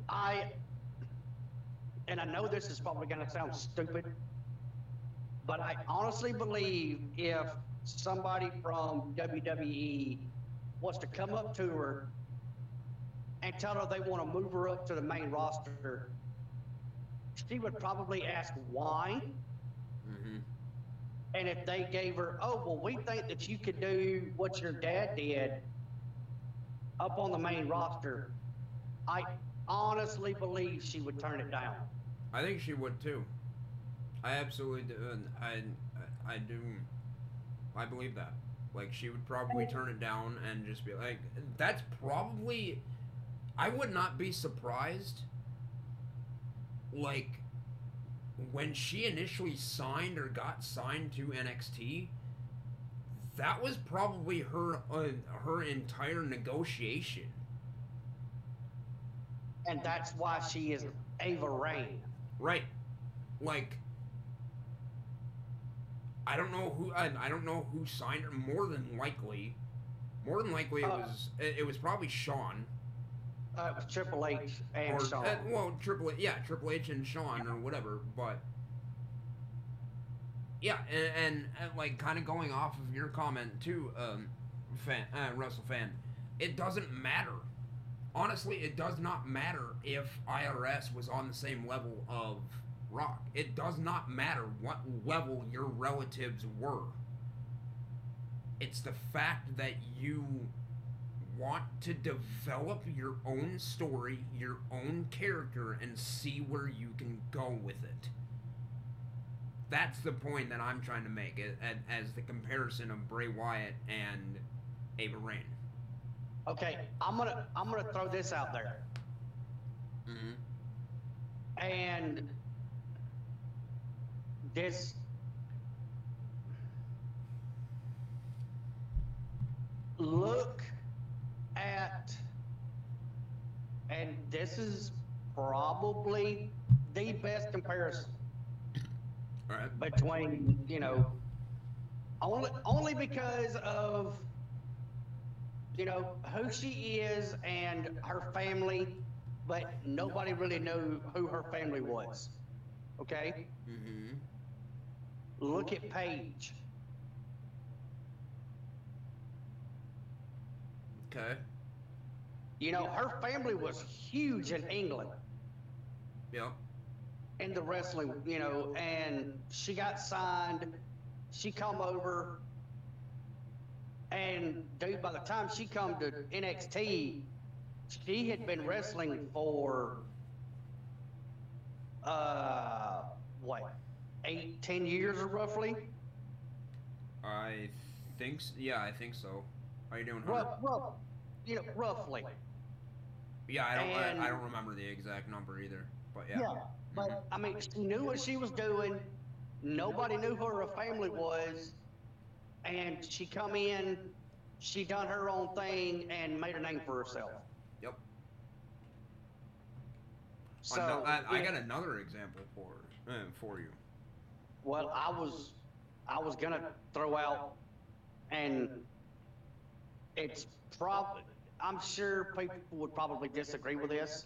I, 0.10 0.52
and 2.08 2.20
I 2.20 2.26
know 2.26 2.48
this 2.48 2.70
is 2.70 2.80
probably 2.80 3.08
going 3.08 3.26
to 3.26 3.32
sound 3.32 3.56
stupid, 3.56 4.06
but 5.46 5.60
I 5.60 5.76
honestly 5.88 6.34
believe 6.34 7.00
if 7.18 7.48
somebody 7.84 8.52
from 8.62 9.14
WWE 9.16 10.18
was 10.82 10.98
to 11.00 11.08
come 11.08 11.34
up 11.34 11.56
to 11.58 11.68
her 11.68 12.08
and 13.44 13.54
tell 13.60 13.76
her 13.76 13.88
they 13.90 14.00
want 14.10 14.26
to 14.26 14.40
move 14.40 14.52
her 14.52 14.70
up 14.70 14.88
to 14.88 14.96
the 14.96 15.02
main 15.02 15.30
roster, 15.30 16.10
she 17.50 17.60
would 17.60 17.78
probably 17.80 18.26
ask 18.26 18.54
why. 18.72 19.22
Mm-hmm. 20.10 20.38
And 21.36 21.48
if 21.48 21.66
they 21.66 21.88
gave 21.92 22.16
her, 22.16 22.40
oh, 22.42 22.64
well, 22.66 22.80
we 22.82 22.98
think 22.98 23.28
that 23.28 23.48
you 23.48 23.58
could 23.58 23.80
do 23.80 24.24
what 24.38 24.62
your 24.62 24.72
dad 24.72 25.16
did 25.16 25.54
up 27.00 27.20
on 27.20 27.32
the 27.32 27.38
main 27.38 27.68
roster, 27.68 28.32
I 29.08 29.24
honestly 29.68 30.34
believe 30.34 30.84
she 30.84 31.02
would 31.02 31.20
turn 31.20 31.40
it 31.40 31.52
down. 31.52 31.76
I 32.34 32.42
think 32.42 32.60
she 32.62 32.74
would 32.74 33.00
too. 33.02 33.24
I 34.26 34.38
absolutely 34.38 34.82
do. 34.82 34.96
I, 35.40 35.62
I 36.28 36.40
do. 36.40 36.60
I 37.76 37.86
believe 37.86 38.16
that. 38.16 38.34
Like 38.74 38.92
she 38.92 39.10
would 39.10 39.26
probably 39.28 39.68
turn 39.68 39.88
it 39.88 40.00
down 40.00 40.38
and 40.50 40.66
just 40.66 40.84
be 40.84 40.96
like, 40.96 41.20
"That's 41.58 41.84
probably." 42.02 42.82
I 43.58 43.70
would 43.70 43.94
not 43.94 44.18
be 44.18 44.32
surprised. 44.32 45.22
Like 46.92 47.40
when 48.52 48.74
she 48.74 49.06
initially 49.06 49.56
signed 49.56 50.18
or 50.18 50.28
got 50.28 50.64
signed 50.64 51.14
to 51.14 51.28
NXT, 51.28 52.08
that 53.38 53.62
was 53.62 53.78
probably 53.78 54.40
her 54.40 54.82
uh, 54.92 55.10
her 55.44 55.62
entire 55.62 56.24
negotiation. 56.24 57.32
And 59.68 59.82
that's 59.84 60.12
why 60.16 60.40
she 60.40 60.74
is 60.74 60.84
Ava 61.20 61.50
Raine. 61.50 62.02
Right. 62.40 62.64
Like 63.40 63.78
I 66.28 66.38
don't 66.38 66.52
know 66.52 66.76
who. 66.78 66.92
I, 66.94 67.12
I 67.20 67.30
don't 67.30 67.46
know 67.46 67.66
who 67.72 67.86
signed 67.86 68.24
her. 68.24 68.32
More 68.32 68.68
than 68.68 68.98
likely, 68.98 69.56
more 70.26 70.42
than 70.42 70.52
likely 70.52 70.82
it 70.82 70.86
uh, 70.86 70.98
was. 70.98 71.30
It, 71.40 71.56
it, 71.60 71.66
was 71.66 71.78
probably 71.78 72.08
Shawn. 72.08 72.66
Uh, 73.58 73.72
it 73.72 73.76
was 73.76 73.94
Triple 73.94 74.26
H 74.26 74.40
and 74.74 74.94
or, 74.94 75.06
Shawn. 75.06 75.26
Uh, 75.26 75.38
well, 75.48 75.78
Triple 75.80 76.12
H, 76.12 76.18
yeah, 76.18 76.36
Triple 76.46 76.72
H 76.72 76.90
and 76.90 77.06
Shawn 77.06 77.48
or 77.48 77.56
whatever. 77.56 78.00
But 78.18 78.40
yeah, 80.62 80.78
and, 80.92 81.26
and, 81.26 81.46
and 81.62 81.72
like 81.78 81.98
kind 82.00 82.18
of 82.18 82.26
going 82.26 82.52
off 82.52 82.78
of 82.80 82.94
your 82.94 83.08
comment 83.10 83.52
too, 83.64 83.92
um, 83.98 84.28
fan, 84.78 85.06
uh, 85.14 85.30
Russell 85.36 85.64
fan, 85.68 85.92
it 86.40 86.56
doesn't 86.56 86.92
matter. 86.92 87.34
Honestly, 88.16 88.58
it 88.58 88.76
does 88.76 88.98
not 88.98 89.28
matter 89.28 89.76
if 89.84 90.20
IRS 90.28 90.94
was 90.96 91.10
on 91.10 91.28
the 91.28 91.34
same 91.34 91.68
level 91.68 92.04
of 92.08 92.38
rock. 92.96 93.22
It 93.34 93.56
does 93.56 93.78
not 93.78 94.10
matter 94.10 94.46
what 94.62 94.80
level 95.06 95.46
your 95.52 95.66
relatives 95.66 96.46
were. 96.60 96.84
It's 98.60 98.80
the 98.80 98.94
fact 99.12 99.58
that 99.58 99.74
you 100.00 100.26
want 101.38 101.64
to 101.82 101.94
develop 101.94 102.86
your 102.96 103.16
own 103.26 103.60
story, 103.60 104.20
your 104.40 104.58
own 104.72 105.08
character, 105.12 105.78
and 105.82 106.00
see 106.00 106.40
where 106.48 106.68
you 106.68 106.90
can 106.98 107.22
go 107.32 107.58
with 107.62 107.84
it. 107.84 108.10
That's 109.70 110.00
the 110.00 110.14
point 110.14 110.50
that 110.52 110.62
I'm 110.62 110.80
trying 110.80 111.04
to 111.04 111.10
make 111.10 111.44
as 111.90 112.14
the 112.14 112.22
comparison 112.22 112.92
of 112.92 113.10
Bray 113.10 113.28
Wyatt 113.28 113.74
and 113.90 114.38
Ava 114.98 115.18
Raine. 115.18 115.44
Okay, 116.48 116.78
I'm 117.02 117.18
gonna 117.18 117.48
I'm 117.56 117.70
gonna 117.70 117.92
throw 117.92 118.08
this 118.08 118.32
out 118.32 118.54
there. 118.54 118.78
Mm-hmm. 120.08 121.66
And 121.66 122.30
this 124.56 124.96
look 129.98 130.64
at 131.56 132.16
and 133.90 134.18
this 134.32 134.58
is 134.58 134.92
probably 135.36 136.52
the 136.94 137.14
best 137.14 137.52
comparison 137.52 138.10
right. 139.50 139.80
between 139.80 140.60
you 140.68 140.80
know 140.80 141.06
only 142.22 142.50
only 142.66 142.94
because 142.94 143.56
of 143.58 144.18
you 145.78 145.86
know 145.86 146.16
who 146.34 146.52
she 146.52 147.00
is 147.02 147.36
and 147.44 147.90
her 148.04 148.32
family 148.34 148.96
but 149.48 149.66
nobody 149.86 150.34
really 150.34 150.60
knew 150.60 151.02
who 151.14 151.28
her 151.28 151.44
family 151.52 151.82
was 151.82 152.30
okay 153.00 153.46
mm-hmm. 153.70 154.15
Look 155.40 155.74
at 155.74 155.90
Paige. 155.90 156.54
Okay. 161.12 161.38
You 162.60 162.72
know, 162.72 162.86
her 162.88 163.20
family 163.22 163.54
was 163.54 163.82
huge 163.82 164.52
in 164.52 164.64
England. 164.70 165.10
Yeah. 166.32 166.50
In 167.40 167.54
the 167.54 167.62
wrestling, 167.62 168.14
you 168.26 168.40
know, 168.40 168.74
and 168.76 169.34
she 169.52 169.74
got 169.74 170.00
signed. 170.00 170.72
She 171.32 171.52
come 171.52 171.82
over, 171.82 172.40
and 174.12 174.64
dude, 174.80 175.02
by 175.02 175.12
the 175.12 175.20
time 175.20 175.50
she 175.54 175.66
come 175.66 175.96
to 176.00 176.12
NXT, 176.32 177.22
she 177.88 178.30
had 178.30 178.46
been 178.46 178.66
wrestling 178.66 179.28
for 179.34 179.98
uh 182.04 183.02
what 183.42 183.62
eight 184.26 184.62
ten 184.62 184.86
years 184.86 185.20
or 185.20 185.28
roughly 185.28 185.76
I 187.24 187.70
think. 188.20 188.42
Yeah, 188.58 188.82
I 188.82 188.92
think 188.92 189.16
so. 189.16 189.44
How 189.90 189.98
you 189.98 190.04
doing? 190.06 190.24
Rough, 190.26 190.58
rough, 190.62 190.94
you 191.46 191.56
know 191.56 191.64
roughly 191.76 192.24
Yeah, 193.48 193.66
I 193.66 193.76
don't. 193.76 194.20
I, 194.22 194.26
I 194.26 194.30
don't 194.30 194.44
remember 194.44 194.76
the 194.76 194.86
exact 194.86 195.30
number 195.30 195.60
either. 195.60 195.86
But 196.14 196.26
yeah. 196.30 196.40
Yeah, 196.40 196.54
but 196.96 197.26
i 197.32 197.38
mean 197.38 197.58
she 197.60 197.80
knew 197.80 198.04
what 198.04 198.20
she 198.20 198.38
was 198.38 198.52
doing 198.52 198.98
nobody 199.62 200.18
knew 200.18 200.36
who 200.36 200.46
her 200.46 200.68
family 200.76 201.10
was 201.10 201.74
and 202.64 202.98
she 203.04 203.26
come 203.26 203.56
in 203.56 203.98
she 204.60 204.84
done 204.84 205.08
her 205.08 205.30
own 205.30 205.50
thing 205.56 206.06
and 206.10 206.40
made 206.40 206.56
a 206.56 206.60
name 206.60 206.82
for 206.86 206.98
herself 207.04 207.32
Yep. 207.84 207.96
so 210.62 210.82
Ano- 210.82 211.04
I, 211.06 211.22
I 211.30 211.44
got 211.44 211.56
another 211.56 212.00
example 212.00 212.42
for 212.56 212.68
uh, 213.10 213.14
for 213.40 213.60
you. 213.60 213.68
Well, 214.66 214.92
I 214.96 215.12
was, 215.12 215.52
I 216.10 216.20
was 216.20 216.36
gonna 216.36 216.60
throw 216.94 217.16
out, 217.16 217.54
and 218.32 218.68
it's 220.18 220.48
probably, 220.80 221.22
I'm 221.62 221.80
sure 221.80 222.34
people 222.36 222.58
would 222.72 222.94
probably 222.94 223.30
disagree 223.30 223.76
with 223.76 223.92
this, 223.92 224.26